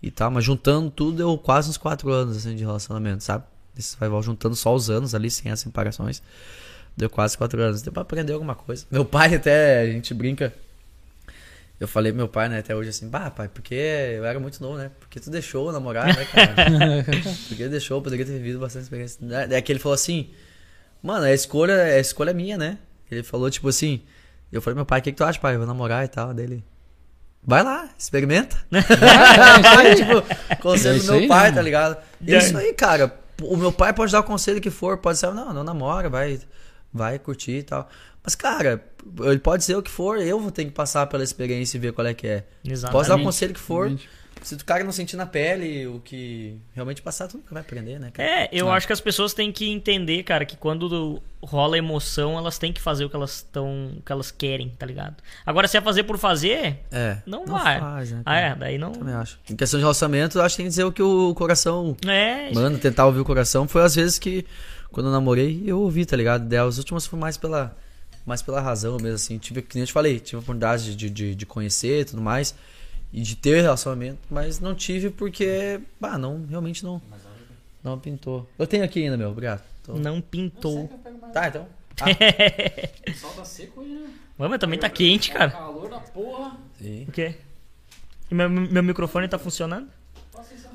e 0.00 0.10
tal. 0.10 0.30
Mas 0.30 0.44
juntando 0.44 0.88
tudo, 0.90 1.16
deu 1.16 1.36
quase 1.38 1.68
uns 1.70 1.76
4 1.78 2.10
anos 2.12 2.36
assim, 2.36 2.54
de 2.54 2.62
relacionamento, 2.62 3.24
sabe? 3.24 3.44
Esse 3.78 3.96
vai 3.96 4.08
juntando 4.22 4.56
só 4.56 4.74
os 4.74 4.88
anos 4.90 5.14
ali, 5.14 5.30
sem 5.30 5.50
as 5.50 5.60
separações. 5.60 6.22
Deu 6.96 7.10
quase 7.10 7.36
4 7.36 7.60
anos. 7.60 7.82
Deu 7.82 7.92
pra 7.92 8.02
aprender 8.02 8.32
alguma 8.32 8.54
coisa. 8.54 8.86
Meu 8.90 9.04
pai 9.04 9.34
até, 9.34 9.80
a 9.80 9.86
gente 9.86 10.14
brinca. 10.14 10.52
Eu 11.78 11.86
falei 11.86 12.10
pro 12.10 12.16
meu 12.16 12.28
pai, 12.28 12.48
né, 12.48 12.60
até 12.60 12.74
hoje 12.74 12.88
assim, 12.88 13.06
bah, 13.06 13.30
pai, 13.30 13.48
porque 13.48 13.74
eu 13.74 14.24
era 14.24 14.40
muito 14.40 14.62
novo, 14.62 14.78
né? 14.78 14.90
Porque 14.98 15.20
tu 15.20 15.28
deixou 15.28 15.70
namorar, 15.70 16.06
né, 16.06 16.24
cara? 16.24 16.54
porque 17.48 17.68
deixou, 17.68 18.00
poderia 18.00 18.24
ter 18.24 18.32
vivido 18.32 18.58
bastante 18.58 18.84
experiência. 18.84 19.18
Daí 19.46 19.60
que 19.60 19.72
ele 19.72 19.78
falou 19.78 19.94
assim, 19.94 20.30
mano, 21.02 21.26
a 21.26 21.32
escolha, 21.34 21.74
a 21.74 21.98
escolha 21.98 22.30
é 22.30 22.34
minha, 22.34 22.56
né? 22.56 22.78
Ele 23.10 23.22
falou, 23.22 23.50
tipo 23.50 23.68
assim, 23.68 24.00
eu 24.50 24.62
falei, 24.62 24.74
meu 24.74 24.86
pai, 24.86 25.00
o 25.00 25.02
que, 25.02 25.12
que 25.12 25.18
tu 25.18 25.24
acha, 25.24 25.38
pai? 25.38 25.54
Eu 25.54 25.58
vou 25.58 25.66
namorar 25.66 26.02
e 26.02 26.08
tal. 26.08 26.32
Dele. 26.32 26.64
Vai 27.44 27.62
lá, 27.62 27.90
experimenta. 27.98 28.56
Vai, 28.70 29.94
tipo, 29.96 30.60
conselho 30.62 30.94
É 30.94 30.98
do 30.98 31.02
isso 31.02 31.12
meu 31.12 31.20
aí, 31.20 31.28
pai, 31.28 31.50
né? 31.50 31.56
tá 31.56 31.62
ligado? 31.62 31.96
É 32.26 32.38
isso 32.38 32.56
aí, 32.56 32.72
cara. 32.72 33.14
O 33.42 33.56
meu 33.56 33.72
pai 33.72 33.92
pode 33.92 34.12
dar 34.12 34.20
o 34.20 34.24
conselho 34.24 34.60
que 34.60 34.70
for, 34.70 34.98
pode 34.98 35.18
ser, 35.18 35.32
não, 35.32 35.52
não 35.52 35.64
namora, 35.64 36.08
vai, 36.08 36.40
vai 36.92 37.18
curtir 37.18 37.58
e 37.58 37.62
tal. 37.62 37.88
Mas, 38.22 38.34
cara, 38.34 38.84
ele 39.20 39.38
pode 39.38 39.62
ser 39.62 39.76
o 39.76 39.82
que 39.82 39.90
for, 39.90 40.18
eu 40.18 40.40
vou 40.40 40.50
ter 40.50 40.64
que 40.64 40.70
passar 40.72 41.06
pela 41.06 41.22
experiência 41.22 41.76
e 41.76 41.80
ver 41.80 41.92
qual 41.92 42.06
é 42.06 42.14
que 42.14 42.26
é. 42.26 42.44
Exatamente. 42.64 42.92
Posso 42.92 43.08
dar 43.10 43.16
o 43.16 43.22
conselho 43.22 43.54
que 43.54 43.60
for. 43.60 43.86
Exatamente. 43.86 44.15
Se 44.42 44.54
o 44.54 44.64
cara 44.64 44.84
não 44.84 44.92
sentir 44.92 45.16
na 45.16 45.26
pele 45.26 45.86
o 45.88 45.98
que 45.98 46.56
realmente 46.72 47.02
passar, 47.02 47.26
tu 47.26 47.36
nunca 47.38 47.52
vai 47.52 47.62
aprender, 47.62 47.98
né, 47.98 48.10
cara? 48.12 48.28
É, 48.44 48.48
eu 48.52 48.70
Ah. 48.70 48.74
acho 48.76 48.86
que 48.86 48.92
as 48.92 49.00
pessoas 49.00 49.34
têm 49.34 49.50
que 49.50 49.68
entender, 49.68 50.22
cara, 50.22 50.44
que 50.44 50.56
quando 50.56 51.20
rola 51.42 51.76
emoção, 51.76 52.38
elas 52.38 52.56
têm 52.56 52.72
que 52.72 52.80
fazer 52.80 53.04
o 53.04 53.10
que 53.10 53.16
elas 53.16 53.36
estão, 53.38 53.92
o 53.98 54.02
que 54.02 54.12
elas 54.12 54.30
querem, 54.30 54.68
tá 54.78 54.86
ligado? 54.86 55.16
Agora, 55.44 55.66
se 55.66 55.76
é 55.76 55.80
fazer 55.80 56.04
por 56.04 56.16
fazer, 56.16 56.78
É. 56.92 57.18
não, 57.26 57.44
vai. 57.44 57.80
faz, 57.80 58.10
né, 58.12 58.22
ah, 58.24 58.38
é, 58.38 58.54
daí 58.54 58.78
não. 58.78 58.92
Também 58.92 59.14
acho. 59.14 59.38
Em 59.50 59.56
questão 59.56 59.78
de 59.80 59.84
relacionamento, 59.84 60.38
eu 60.38 60.42
acho 60.42 60.54
que 60.54 60.58
tem 60.58 60.66
que 60.66 60.70
dizer 60.70 60.84
o 60.84 60.92
que 60.92 61.02
o 61.02 61.34
coração 61.34 61.96
É, 62.06 62.50
isso- 62.50 62.60
manda, 62.60 62.78
tentar 62.78 63.06
ouvir 63.06 63.20
o 63.20 63.24
coração. 63.24 63.66
Foi 63.66 63.82
às 63.82 63.96
vezes 63.96 64.16
que, 64.18 64.46
quando 64.92 65.06
eu 65.06 65.12
namorei, 65.12 65.62
eu 65.66 65.80
ouvi, 65.80 66.06
tá 66.06 66.16
ligado? 66.16 66.46
Daí 66.48 66.58
as 66.60 66.78
últimas 66.78 67.04
foi 67.04 67.18
mais 67.18 67.36
pela, 67.36 67.76
mais 68.24 68.42
pela 68.42 68.60
razão 68.60 68.96
mesmo, 68.98 69.14
assim. 69.16 69.38
Tive, 69.38 69.62
que 69.62 69.74
nem 69.74 69.82
eu 69.82 69.86
te 69.88 69.92
falei, 69.92 70.20
tive 70.20 70.36
a 70.36 70.38
oportunidade 70.38 70.94
de, 70.94 71.10
de, 71.10 71.34
de 71.34 71.46
conhecer 71.46 72.02
e 72.02 72.04
tudo 72.04 72.22
mais. 72.22 72.54
E 73.12 73.22
de 73.22 73.36
ter 73.36 73.62
relacionamento, 73.62 74.18
mas 74.30 74.60
não 74.60 74.74
tive 74.74 75.10
porque, 75.10 75.80
bah, 76.00 76.18
não, 76.18 76.44
realmente 76.46 76.84
não. 76.84 77.00
Não 77.82 77.98
pintou. 77.98 78.48
Eu 78.58 78.66
tenho 78.66 78.84
aqui 78.84 79.04
ainda, 79.04 79.16
meu, 79.16 79.30
obrigado. 79.30 79.62
Tô- 79.84 79.94
não 79.94 80.20
pintou. 80.20 80.88
Tá, 81.32 81.48
então. 81.48 81.66
O 83.08 83.14
sol 83.14 83.30
tá 83.30 83.44
seco 83.44 83.80
hoje, 83.80 83.90
né? 83.90 84.10
Mas 84.36 84.50
mas 84.50 84.58
também 84.58 84.78
tá 84.78 84.90
quente, 84.90 85.30
cara. 85.30 85.50
Calor 85.50 85.88
da 85.88 85.98
porra. 85.98 86.56
Sim. 86.78 87.04
O 87.08 87.12
quê? 87.12 87.36
E 88.30 88.34
meu, 88.34 88.50
meu 88.50 88.82
microfone 88.82 89.28
tá 89.28 89.38
funcionando? 89.38 89.88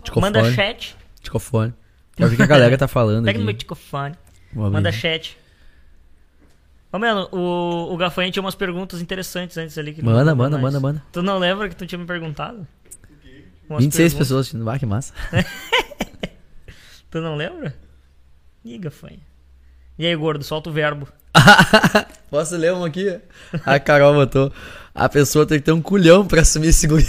Ticofone. 0.04 0.34
Manda 0.34 0.52
chat. 0.52 0.96
Ticofone. 1.22 1.74
Quero 2.16 2.30
ver 2.30 2.34
o 2.34 2.38
que 2.38 2.44
a 2.44 2.48
galera 2.48 2.78
tá 2.78 2.88
falando 2.88 3.26
Pega 3.26 3.38
no 3.38 3.46
meu 3.46 3.52
aqui. 3.54 4.18
Vamos 4.54 4.72
Manda 4.72 4.92
chat. 4.92 5.38
Ô, 6.94 7.00
mano, 7.00 7.28
o, 7.32 7.94
o 7.94 7.98
Gafanha 7.98 8.30
tinha 8.32 8.44
umas 8.44 8.56
perguntas 8.56 9.02
interessantes 9.02 9.58
antes 9.58 9.78
ali. 9.78 9.94
Que 9.94 10.04
Manda, 10.04 10.36
manda, 10.36 10.58
manda, 10.58 10.80
manda. 10.80 11.02
Tu 11.12 11.22
não 11.22 11.38
lembra 11.38 11.70
que 11.70 11.76
tu 11.76 11.86
tinha 11.86 11.98
me 12.00 12.06
perguntado? 12.06 12.68
Umas 13.70 13.84
26 13.84 13.94
perguntas. 13.96 14.14
pessoas 14.18 14.42
assistindo. 14.42 14.70
Ah, 14.70 14.78
que 14.78 14.86
massa. 14.86 15.14
Tu 17.10 17.20
não 17.20 17.36
lembra? 17.36 17.74
Ih, 18.64 18.78
Gafanha. 18.78 19.20
E 20.00 20.06
aí, 20.06 20.16
gordo, 20.16 20.44
solta 20.46 20.70
o 20.70 20.74
verbo. 20.74 21.08
Posso 22.32 22.56
ler 22.56 22.74
uma 22.74 22.88
aqui? 22.88 23.20
A 23.66 23.80
Carol 23.80 24.14
botou. 24.14 24.52
A 24.96 25.10
pessoa 25.10 25.46
tem 25.46 25.60
que 25.60 25.66
ter 25.66 25.72
um 25.74 25.82
culhão 25.82 26.26
pra 26.26 26.42
assumir 26.42 26.68
esse 26.68 26.88
guri. 26.88 27.06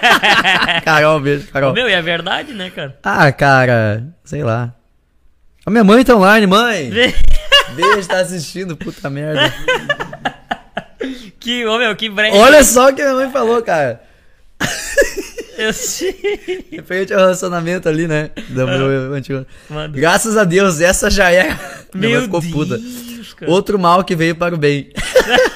Carol, 0.84 1.20
beijo, 1.20 1.48
Ô, 1.48 1.52
Carol. 1.52 1.72
meu, 1.72 1.88
e 1.88 1.92
é 1.92 2.02
verdade, 2.02 2.52
né, 2.52 2.68
cara? 2.70 2.98
Ah, 3.02 3.32
cara, 3.32 4.06
sei 4.24 4.42
lá. 4.42 4.74
A 5.64 5.70
minha 5.70 5.84
mãe 5.84 6.04
tá 6.04 6.14
online, 6.14 6.46
mãe. 6.46 6.90
Beijo, 7.74 8.08
tá 8.08 8.20
assistindo, 8.20 8.76
puta 8.76 9.08
merda. 9.10 9.52
que, 11.40 11.66
ô, 11.66 11.78
meu, 11.78 11.94
que 11.96 12.08
breve. 12.08 12.36
Olha 12.36 12.62
só 12.64 12.88
o 12.90 12.94
que 12.94 13.02
a 13.02 13.06
minha 13.06 13.16
mãe 13.16 13.30
falou, 13.30 13.62
cara. 13.62 14.02
Eu 15.56 15.72
sei. 15.72 16.66
Referente 16.72 17.12
ao 17.12 17.20
relacionamento 17.20 17.88
ali, 17.88 18.08
né? 18.08 18.30
Do 18.48 18.66
meu 18.66 19.14
antigo. 19.14 19.46
Graças 19.92 20.36
a 20.36 20.44
Deus, 20.44 20.80
essa 20.80 21.10
já 21.10 21.30
é. 21.30 21.56
Minha 21.94 22.20
mãe 22.20 22.28
Meu 22.28 22.40
ficou 22.40 22.40
Deus, 22.40 22.52
puta. 22.52 23.36
cara. 23.36 23.50
Outro 23.52 23.78
mal 23.78 24.02
que 24.02 24.16
veio 24.16 24.34
para 24.34 24.54
o 24.54 24.58
bem. 24.58 24.90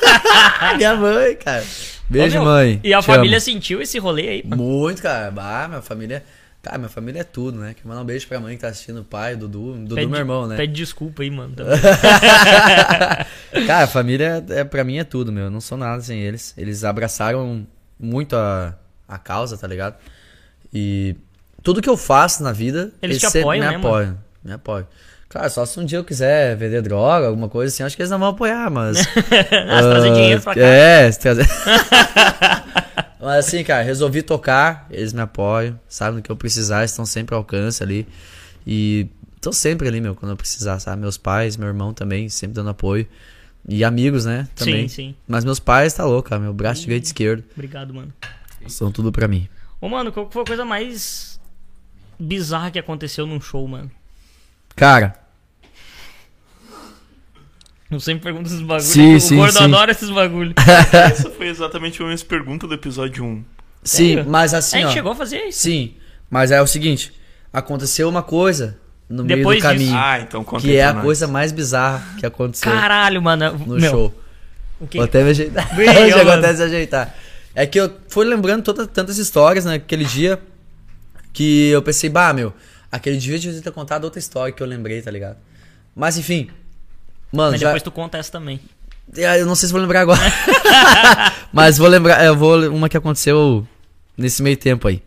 minha 0.77 0.95
mãe, 0.95 1.35
cara. 1.37 1.65
Beijo, 2.09 2.39
Ô, 2.39 2.43
meu, 2.43 2.51
mãe. 2.53 2.81
E 2.85 2.95
a 2.95 3.01
Te 3.01 3.07
família 3.07 3.37
amo. 3.39 3.45
sentiu 3.45 3.83
esse 3.83 3.99
rolê 3.99 4.29
aí, 4.29 4.43
mano. 4.47 4.63
Muito, 4.63 5.03
cara. 5.03 5.33
Ah, 5.37 5.69
minha 5.69 5.83
família. 5.83 6.23
Cara, 6.63 6.77
minha 6.77 6.89
família 6.89 7.21
é 7.21 7.25
tudo, 7.25 7.59
né? 7.59 7.73
Quero 7.75 7.89
mandar 7.89 8.03
um 8.03 8.05
beijo 8.05 8.27
pra 8.27 8.41
mãe 8.41 8.57
que 8.57 8.63
tá 8.63 8.69
assistindo, 8.69 9.01
o 9.01 9.05
pai, 9.05 9.35
o 9.35 9.39
Dudu. 9.39 9.75
Dudu, 9.75 9.95
Pede- 9.95 10.07
meu 10.09 10.19
irmão, 10.19 10.47
né? 10.47 10.57
Pede 10.57 10.73
desculpa 10.73 11.23
aí, 11.23 11.31
mano. 11.31 11.55
cara, 13.67 13.85
a 13.85 13.87
família, 13.87 14.45
é, 14.51 14.65
pra 14.65 14.85
mim, 14.85 14.99
é 14.99 15.05
tudo, 15.05 15.33
meu. 15.33 15.45
Eu 15.45 15.51
não 15.51 15.61
sou 15.61 15.79
nada 15.79 16.03
sem 16.03 16.21
eles. 16.21 16.53
Eles 16.57 16.85
abraçaram 16.85 17.67
muito 17.99 18.37
a, 18.37 18.75
a 19.07 19.19
causa, 19.19 19.57
tá 19.57 19.67
ligado? 19.67 19.95
E 20.75 21.17
tudo 21.63 21.81
que 21.81 21.89
eu 21.89 21.97
faço 21.97 22.43
na 22.43 22.53
vida, 22.53 22.91
Eles 23.01 23.19
te 23.19 23.23
sempre 23.27 23.41
apoiam, 23.41 23.65
me 23.65 23.71
né, 23.71 23.77
mano? 23.79 23.89
apoiam. 23.89 24.19
Me 24.45 24.53
apoiam. 24.53 24.87
Cara, 25.29 25.49
só 25.51 25.65
se 25.67 25.79
um 25.79 25.85
dia 25.85 25.99
eu 25.99 26.05
quiser 26.05 26.57
vender 26.57 26.81
droga, 26.83 27.27
alguma 27.29 27.49
coisa 27.49 27.73
assim, 27.73 27.83
acho 27.83 27.95
que 27.95 28.03
eles 28.03 28.11
não 28.11 28.19
vão 28.19 28.29
apoiar, 28.29 28.71
mas. 28.71 28.99
Ah, 29.07 29.83
se 29.83 29.89
trazer 29.89 30.11
Ah, 30.11 30.15
dinheiro 30.15 30.41
pra 30.41 30.55
cá. 30.55 30.61
É, 30.61 31.13
se 31.13 31.21
trazer. 31.21 31.47
Mas 33.21 33.47
assim, 33.47 33.65
cara, 33.65 33.83
resolvi 33.83 34.23
tocar, 34.23 34.87
eles 34.91 35.13
me 35.13 35.21
apoiam, 35.21 35.79
sabem 35.89 36.21
do 36.21 36.23
que 36.23 36.31
eu 36.31 36.37
precisar, 36.37 36.85
estão 36.85 37.05
sempre 37.05 37.35
ao 37.35 37.41
alcance 37.41 37.83
ali. 37.83 38.07
E 38.67 39.09
estão 39.35 39.53
sempre 39.53 39.89
ali, 39.89 40.01
meu, 40.01 40.15
quando 40.15 40.31
eu 40.31 40.37
precisar, 40.37 40.79
sabe? 40.79 41.01
Meus 41.01 41.17
pais, 41.17 41.57
meu 41.57 41.69
irmão 41.69 41.93
também, 41.93 42.29
sempre 42.29 42.55
dando 42.55 42.71
apoio. 42.71 43.07
E 43.69 43.85
amigos, 43.85 44.25
né? 44.25 44.49
Também. 44.55 44.89
Sim, 44.89 44.95
sim. 44.95 45.15
Mas 45.27 45.45
meus 45.45 45.59
pais, 45.59 45.93
tá 45.93 46.05
louco, 46.05 46.29
cara. 46.31 46.41
Meu 46.41 46.55
braço 46.55 46.83
direito 46.83 47.05
e 47.05 47.07
esquerdo 47.07 47.45
Obrigado, 47.53 47.93
mano. 47.93 48.13
são 48.67 48.91
tudo 48.93 49.11
pra 49.13 49.27
mim. 49.29 49.49
Ô, 49.81 49.89
mano, 49.89 50.13
qual 50.13 50.31
foi 50.31 50.43
a 50.43 50.47
coisa 50.47 50.65
mais 50.65 51.39
bizarra 52.19 52.71
que 52.71 52.79
aconteceu 52.79 53.27
num 53.27 53.41
show, 53.41 53.67
mano? 53.67 53.91
Cara, 54.75 55.18
Eu 57.91 57.99
sempre 58.01 58.23
pergunto 58.25 58.49
esses 58.49 58.61
bagulhos. 58.61 58.85
Sim, 58.85 59.15
o 59.15 59.21
sim, 59.21 59.37
gordo 59.37 59.57
sim. 59.57 59.65
adora 59.65 59.91
esses 59.93 60.11
bagulhos. 60.11 60.53
Essa 60.93 61.31
foi 61.31 61.49
exatamente 61.49 62.03
a 62.03 62.07
mesma 62.07 62.29
pergunta 62.29 62.67
do 62.67 62.75
episódio 62.75 63.25
1. 63.25 63.45
sim, 63.83 64.15
Sério? 64.17 64.31
mas 64.31 64.53
a 64.53 64.59
assim, 64.59 64.77
gente 64.79 64.87
ó. 64.89 64.91
chegou 64.91 65.13
a 65.13 65.15
fazer 65.15 65.39
isso. 65.47 65.61
Sim, 65.61 65.95
mas 66.29 66.51
é 66.51 66.61
o 66.61 66.67
seguinte: 66.67 67.13
aconteceu 67.51 68.07
uma 68.09 68.23
coisa 68.23 68.79
no 69.09 69.25
meio 69.25 69.39
Depois 69.39 69.59
do 69.59 69.63
caminho. 69.63 69.87
disso. 69.87 69.97
Ah, 69.97 70.21
então 70.21 70.45
conta 70.45 70.63
que 70.63 70.71
aí 70.71 70.77
é 70.77 70.85
a 70.85 70.93
nós. 70.93 71.03
coisa 71.03 71.27
mais 71.27 71.51
bizarra 71.51 72.05
que 72.19 72.27
aconteceu 72.27 72.71
Caralho, 72.71 73.23
mano. 73.23 73.53
no 73.67 73.77
meu, 73.81 73.91
show. 73.91 74.15
O? 74.81 74.87
Vou 74.93 75.05
até 75.05 75.25
me 75.25 75.31
ajeitar. 75.31 75.67
Agora 75.73 76.25
mano. 76.25 76.45
até 76.45 76.55
se 76.57 76.63
ajeitar. 76.63 77.15
É 77.55 77.67
que 77.67 77.81
eu 77.81 77.91
fui 78.09 78.27
lembrando 78.27 78.63
toda, 78.65 78.87
tantas 78.87 79.17
histórias 79.17 79.65
naquele 79.65 80.05
dia 80.05 80.39
que 81.33 81.71
eu 81.71 81.81
pensei, 81.83 82.11
bah, 82.11 82.33
meu, 82.35 82.53
aquele 82.93 83.17
dia 83.17 83.37
eu 83.37 83.41
devia 83.41 83.63
ter 83.63 83.73
contado 83.73 84.05
outra 84.05 84.19
história 84.19 84.53
que 84.53 84.63
eu 84.63 84.67
lembrei, 84.67 85.01
tá 85.01 85.11
ligado? 85.11 85.39
Mas 85.97 86.19
enfim. 86.19 86.51
Mano, 87.33 87.53
Mas 87.53 87.61
já, 87.61 87.69
depois 87.69 87.83
tu 87.83 87.91
conta 87.91 88.19
essa 88.19 88.31
também. 88.33 88.61
eu 89.15 89.47
não 89.47 89.55
sei 89.55 89.67
se 89.69 89.73
vou 89.73 89.81
lembrar 89.81 90.01
agora. 90.03 90.21
Mas 91.53 91.79
vou 91.79 91.89
lembrar, 91.89 92.25
eu 92.25 92.37
vou 92.37 92.69
uma 92.71 92.89
que 92.89 92.97
aconteceu 92.97 93.67
nesse 94.17 94.43
meio 94.43 94.57
tempo 94.57 94.89
aí. 94.89 95.03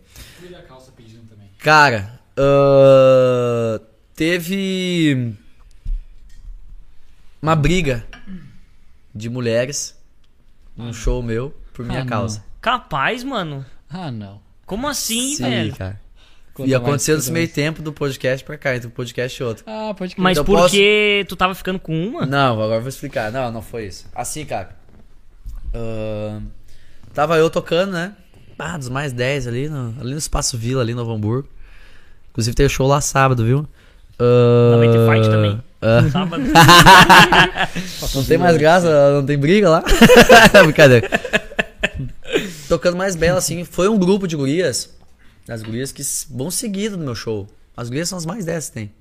Cara, 1.60 2.20
ahn, 2.38 3.80
teve 4.16 5.36
uma 7.42 7.56
briga 7.56 8.04
de 9.14 9.30
mulheres 9.30 9.96
num 10.76 10.92
show 10.92 11.22
meu 11.22 11.56
por 11.74 11.86
minha 11.86 12.02
Ah, 12.02 12.06
causa. 12.06 12.44
Capaz, 12.60 13.24
mano. 13.24 13.64
Ah, 13.88 14.10
não. 14.12 14.42
Como 14.66 14.88
assim, 14.88 15.36
velho? 15.38 15.76
cara. 15.76 16.01
Conta 16.54 16.70
e 16.70 16.76
aconteceu 16.76 17.16
nesse 17.16 17.32
meio 17.32 17.48
tempo 17.48 17.82
do 17.82 17.94
podcast 17.94 18.44
pra 18.44 18.58
cá, 18.58 18.76
entre 18.76 18.88
um 18.88 18.92
podcast 18.92 19.42
e 19.42 19.46
outro. 19.46 19.64
Ah, 19.68 19.94
pode 19.98 20.16
crer. 20.16 20.24
Mas 20.24 20.38
Eu 20.38 20.44
porque 20.46 21.26
tu 21.30 21.36
tava 21.36 21.56
ficando 21.56 21.80
com 21.80 21.94
uma? 22.08 22.26
Não, 22.26 22.54
agora 22.62 22.76
eu 22.76 22.82
vou 22.82 22.90
explicar. 22.90 23.32
Não, 23.32 23.52
não 23.52 23.62
foi 23.62 23.86
isso. 23.86 24.06
Assim, 24.14 24.44
cara. 24.46 24.76
ahn, 25.74 26.42
tava 27.14 27.38
eu 27.38 27.50
tocando, 27.50 27.92
né? 27.94 28.14
pá, 28.58 28.78
dos 28.78 28.90
mais 28.90 29.12
10 29.12 29.48
ali 29.48 29.68
no, 29.70 29.96
ali 30.00 30.12
no 30.12 30.18
Espaço 30.20 30.56
Vila, 30.58 30.82
ali 30.84 30.94
no 30.94 31.00
Novo 31.00 31.14
Hamburgo. 31.14 31.48
Inclusive 32.30 32.56
tem 32.56 32.70
show 32.70 32.86
lá 32.88 33.02
sábado, 33.02 33.44
viu? 33.44 33.68
Na 34.20 34.78
Mente 34.78 34.98
Ah, 34.98 35.12
Fight 35.12 35.30
também. 35.30 35.62
ah, 35.82 36.02
Sábado. 36.12 36.44
não 38.14 38.24
tem 38.24 38.38
mais 38.38 38.58
graça, 38.58 39.14
não 39.14 39.26
tem 39.26 39.36
briga 39.38 39.68
lá. 39.68 39.84
Brincadeira. 40.64 41.10
Tocando 42.70 42.96
mais 42.98 43.16
bela, 43.16 43.40
assim, 43.40 43.64
foi 43.64 43.90
um 43.90 43.98
grupo 43.98 44.28
de 44.28 44.36
gurias. 44.36 44.96
As 45.48 45.62
gurias 45.64 45.92
que 45.92 46.04
vão 46.30 46.50
seguido 46.52 46.98
no 46.98 47.04
meu 47.04 47.16
show. 47.16 47.48
As 47.76 47.90
gurias 47.90 48.10
são 48.10 48.18
as 48.18 48.26
mais 48.26 48.46
10 48.46 48.70
que 48.70 48.74
tem. 48.74 48.92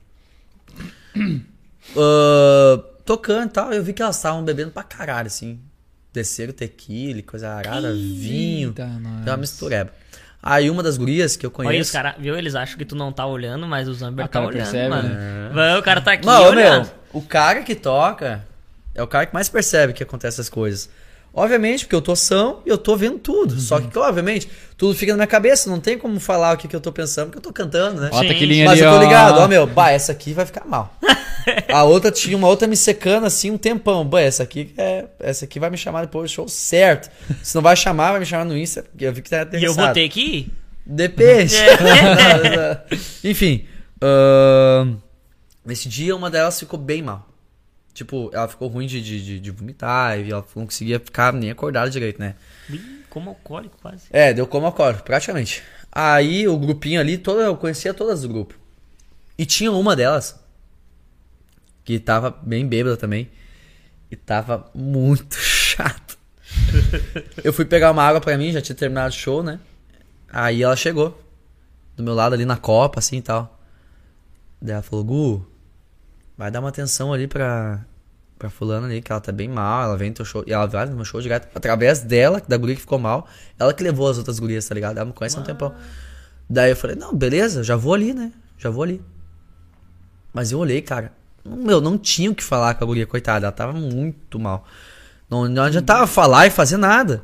Ah, 1.97 2.79
tocando 3.05 3.47
e 3.49 3.53
tal, 3.53 3.73
eu 3.73 3.83
vi 3.83 3.93
que 3.93 4.03
elas 4.03 4.17
estavam 4.17 4.45
bebendo 4.45 4.71
pra 4.71 4.83
caralho, 4.83 5.27
assim. 5.27 5.59
Desceram 6.12 6.53
tequila, 6.53 7.23
coisa 7.23 7.49
arada, 7.51 7.93
vinho. 7.93 8.69
Eita, 8.71 8.87
nós. 8.87 9.25
Deu 9.25 9.33
uma 9.33 9.37
mistureba. 9.39 9.91
Aí 10.43 10.71
uma 10.71 10.83
das 10.83 10.97
gurias 10.97 11.37
que 11.37 11.45
eu 11.45 11.51
Olha, 11.57 11.67
os 11.69 11.73
conheço. 11.73 11.93
caras, 11.93 12.15
viu? 12.19 12.37
Eles 12.37 12.55
acham 12.55 12.79
que 12.79 12.85
tu 12.85 12.95
não 12.97 13.12
tá 13.12 13.27
olhando, 13.27 13.67
mas 13.67 13.89
o 13.89 13.95
Zamber 13.95 14.25
Ah, 14.25 14.29
tá 14.29 14.33
cara 14.35 14.47
olhando, 14.47 14.62
percebe, 14.62 14.89
mano. 14.89 15.09
né? 15.09 15.51
Vai, 15.53 15.79
O 15.79 15.83
cara 15.83 16.01
tá 16.01 16.12
aqui 16.12 16.27
Não, 16.27 16.45
olhando. 16.49 16.85
meu, 16.87 16.95
o 17.12 17.23
cara 17.23 17.62
que 17.62 17.75
toca 17.75 18.45
é 18.95 19.03
o 19.03 19.07
cara 19.07 19.27
que 19.27 19.35
mais 19.35 19.49
percebe 19.49 19.93
que 19.93 20.03
acontece 20.03 20.37
essas 20.37 20.49
coisas. 20.49 20.89
Obviamente, 21.32 21.85
porque 21.85 21.94
eu 21.94 22.02
tô 22.02 22.16
são 22.16 22.61
e 22.66 22.69
eu 22.69 22.77
tô 22.77 22.97
vendo 22.97 23.19
tudo. 23.19 23.61
Só 23.61 23.81
que, 23.81 23.97
obviamente, 23.98 24.48
tudo 24.77 24.94
fica 24.94 25.12
na 25.12 25.19
minha 25.19 25.27
cabeça. 25.27 25.70
Não 25.70 25.78
tem 25.78 25.97
como 25.97 26.19
falar 26.19 26.55
o 26.55 26.57
que, 26.57 26.66
que 26.66 26.74
eu 26.74 26.81
tô 26.81 26.90
pensando, 26.90 27.27
porque 27.27 27.39
eu 27.39 27.43
tô 27.43 27.52
cantando, 27.52 28.01
né? 28.01 28.11
Ó, 28.12 28.19
a 28.19 28.23
Sim. 28.23 28.28
tequilinha 28.28 28.65
Mas 28.65 28.81
ali, 28.81 28.81
eu 28.82 28.90
tô 28.90 28.98
ó. 28.98 29.01
ligado, 29.01 29.39
ó, 29.39 29.47
meu, 29.47 29.66
bah, 29.66 29.90
essa 29.93 30.11
aqui 30.11 30.32
vai 30.32 30.44
ficar 30.44 30.65
mal. 30.66 30.94
A 31.73 31.85
outra 31.85 32.11
tinha 32.11 32.36
uma 32.36 32.47
outra 32.48 32.69
me 32.69 32.77
secando 32.77 33.24
assim 33.27 33.51
um 33.51 33.57
tempão. 33.57 34.05
Bah, 34.05 34.20
essa 34.20 34.43
aqui 34.43 34.74
é. 34.77 35.07
Essa 35.19 35.47
aqui 35.47 35.59
vai 35.59 35.70
me 35.70 35.77
chamar 35.77 36.02
depois 36.02 36.31
do 36.31 36.35
show 36.35 36.48
certo. 36.48 37.11
Se 37.43 37.55
não 37.55 37.62
vai 37.62 37.74
chamar, 37.77 38.11
vai 38.11 38.20
me 38.20 38.27
chamar 38.27 38.44
no 38.44 38.57
Insta, 38.57 38.82
porque 38.82 39.07
eu 39.07 39.12
vi 39.12 39.23
que 39.23 39.31
tá 39.31 39.47
E 39.55 39.65
eu 39.65 39.73
vou 39.73 39.89
ter 39.93 40.09
que 40.09 40.20
ir? 40.20 40.52
Depende. 40.85 41.57
É. 41.57 42.81
Enfim. 43.24 43.65
ahn, 44.02 44.97
nesse 45.65 45.89
dia, 45.89 46.15
uma 46.15 46.28
delas 46.28 46.59
ficou 46.59 46.78
bem 46.78 47.01
mal. 47.02 47.30
Tipo, 48.01 48.31
ela 48.33 48.49
ficou 48.49 48.67
ruim 48.67 48.87
de, 48.87 48.99
de, 49.03 49.39
de- 49.39 49.51
vomitar 49.51 50.19
e 50.19 50.31
ela 50.33 50.43
não 50.57 50.65
conseguia 50.65 50.99
ficar 50.99 51.35
nem 51.35 51.51
acordada 51.51 51.91
direito, 51.91 52.19
né? 52.19 52.35
Como 53.11 53.29
alcoólico, 53.29 53.77
quase. 53.83 54.05
É, 54.09 54.33
deu 54.33 54.47
como 54.47 54.67
acordo, 54.67 55.03
praticamente. 55.03 55.63
Aí 55.93 56.49
o 56.49 56.57
grupinho 56.57 56.99
ali, 56.99 57.19
todo, 57.19 57.43
eu 57.43 57.55
conhecia 57.59 57.93
todas 57.93 58.23
do 58.23 58.29
grupo. 58.29 58.55
E 59.37 59.45
tinha 59.45 59.71
uma 59.71 59.95
delas 59.95 60.41
que 61.85 61.99
tava 61.99 62.31
bem 62.31 62.67
bêbada 62.67 62.97
também. 62.97 63.29
E 64.11 64.17
tava 64.17 64.71
muito 64.75 65.37
chato. 65.37 66.17
eu 67.45 67.53
fui 67.53 67.67
pegar 67.67 67.91
uma 67.91 68.03
água 68.03 68.19
pra 68.23 68.39
mim, 68.39 68.51
já 68.51 68.63
tinha 68.63 68.75
terminado 68.75 69.11
o 69.11 69.19
show, 69.19 69.43
né? 69.43 69.61
Aí 70.33 70.63
ela 70.63 70.75
chegou. 70.75 71.23
Do 71.99 72.03
meu 72.03 72.15
lado 72.15 72.33
ali 72.33 72.47
na 72.47 72.57
copa, 72.57 72.99
assim 72.99 73.19
e 73.19 73.23
tal. 73.23 73.61
Daí 74.59 74.73
ela 74.73 74.83
falou, 74.83 75.05
Gu, 75.05 75.47
vai 76.39 76.51
dar 76.51 76.61
uma 76.61 76.71
atenção 76.71 77.13
ali 77.13 77.27
pra, 77.27 77.85
pra 78.41 78.49
fulana 78.49 78.87
ali, 78.87 79.03
que 79.03 79.12
ela 79.12 79.21
tá 79.21 79.31
bem 79.31 79.49
mal, 79.49 79.85
ela 79.85 79.97
vem 79.99 80.09
no 80.09 80.17
teu 80.17 80.25
show. 80.25 80.43
E 80.47 80.53
ela 80.53 80.67
vai 80.67 80.87
no 80.87 80.97
meu 80.97 81.05
show 81.05 81.21
direto. 81.21 81.47
Através 81.55 82.01
dela, 82.01 82.43
da 82.49 82.57
guria 82.57 82.75
que 82.75 82.81
ficou 82.81 82.99
mal, 82.99 83.29
ela 83.59 83.75
que 83.75 83.83
levou 83.83 84.09
as 84.09 84.17
outras 84.17 84.39
gurias, 84.39 84.67
tá 84.67 84.75
ligado? 84.75 84.97
Ela 84.97 85.05
me 85.05 85.12
conhece 85.12 85.37
há 85.37 85.41
um 85.41 85.45
tempão. 85.45 85.75
Daí 86.49 86.71
eu 86.71 86.77
falei, 86.77 86.97
não, 86.97 87.15
beleza, 87.15 87.62
já 87.62 87.77
vou 87.77 87.93
ali, 87.93 88.15
né? 88.15 88.33
Já 88.57 88.71
vou 88.71 88.83
ali. 88.83 89.03
Mas 90.33 90.53
eu 90.53 90.59
olhei, 90.59 90.81
cara. 90.81 91.12
Meu, 91.45 91.83
não 91.83 91.99
tinha 91.99 92.31
o 92.31 92.35
que 92.35 92.43
falar 92.43 92.75
com 92.75 92.83
a 92.83 92.87
guria, 92.87 93.07
coitada. 93.07 93.45
Ela 93.45 93.53
tava 93.53 93.75
muito 93.75 94.39
mal. 94.39 94.67
Não, 95.29 95.47
não 95.47 95.62
adiantava 95.62 96.07
falar 96.07 96.47
e 96.47 96.51
fazer 96.51 96.79
nada. 96.79 97.23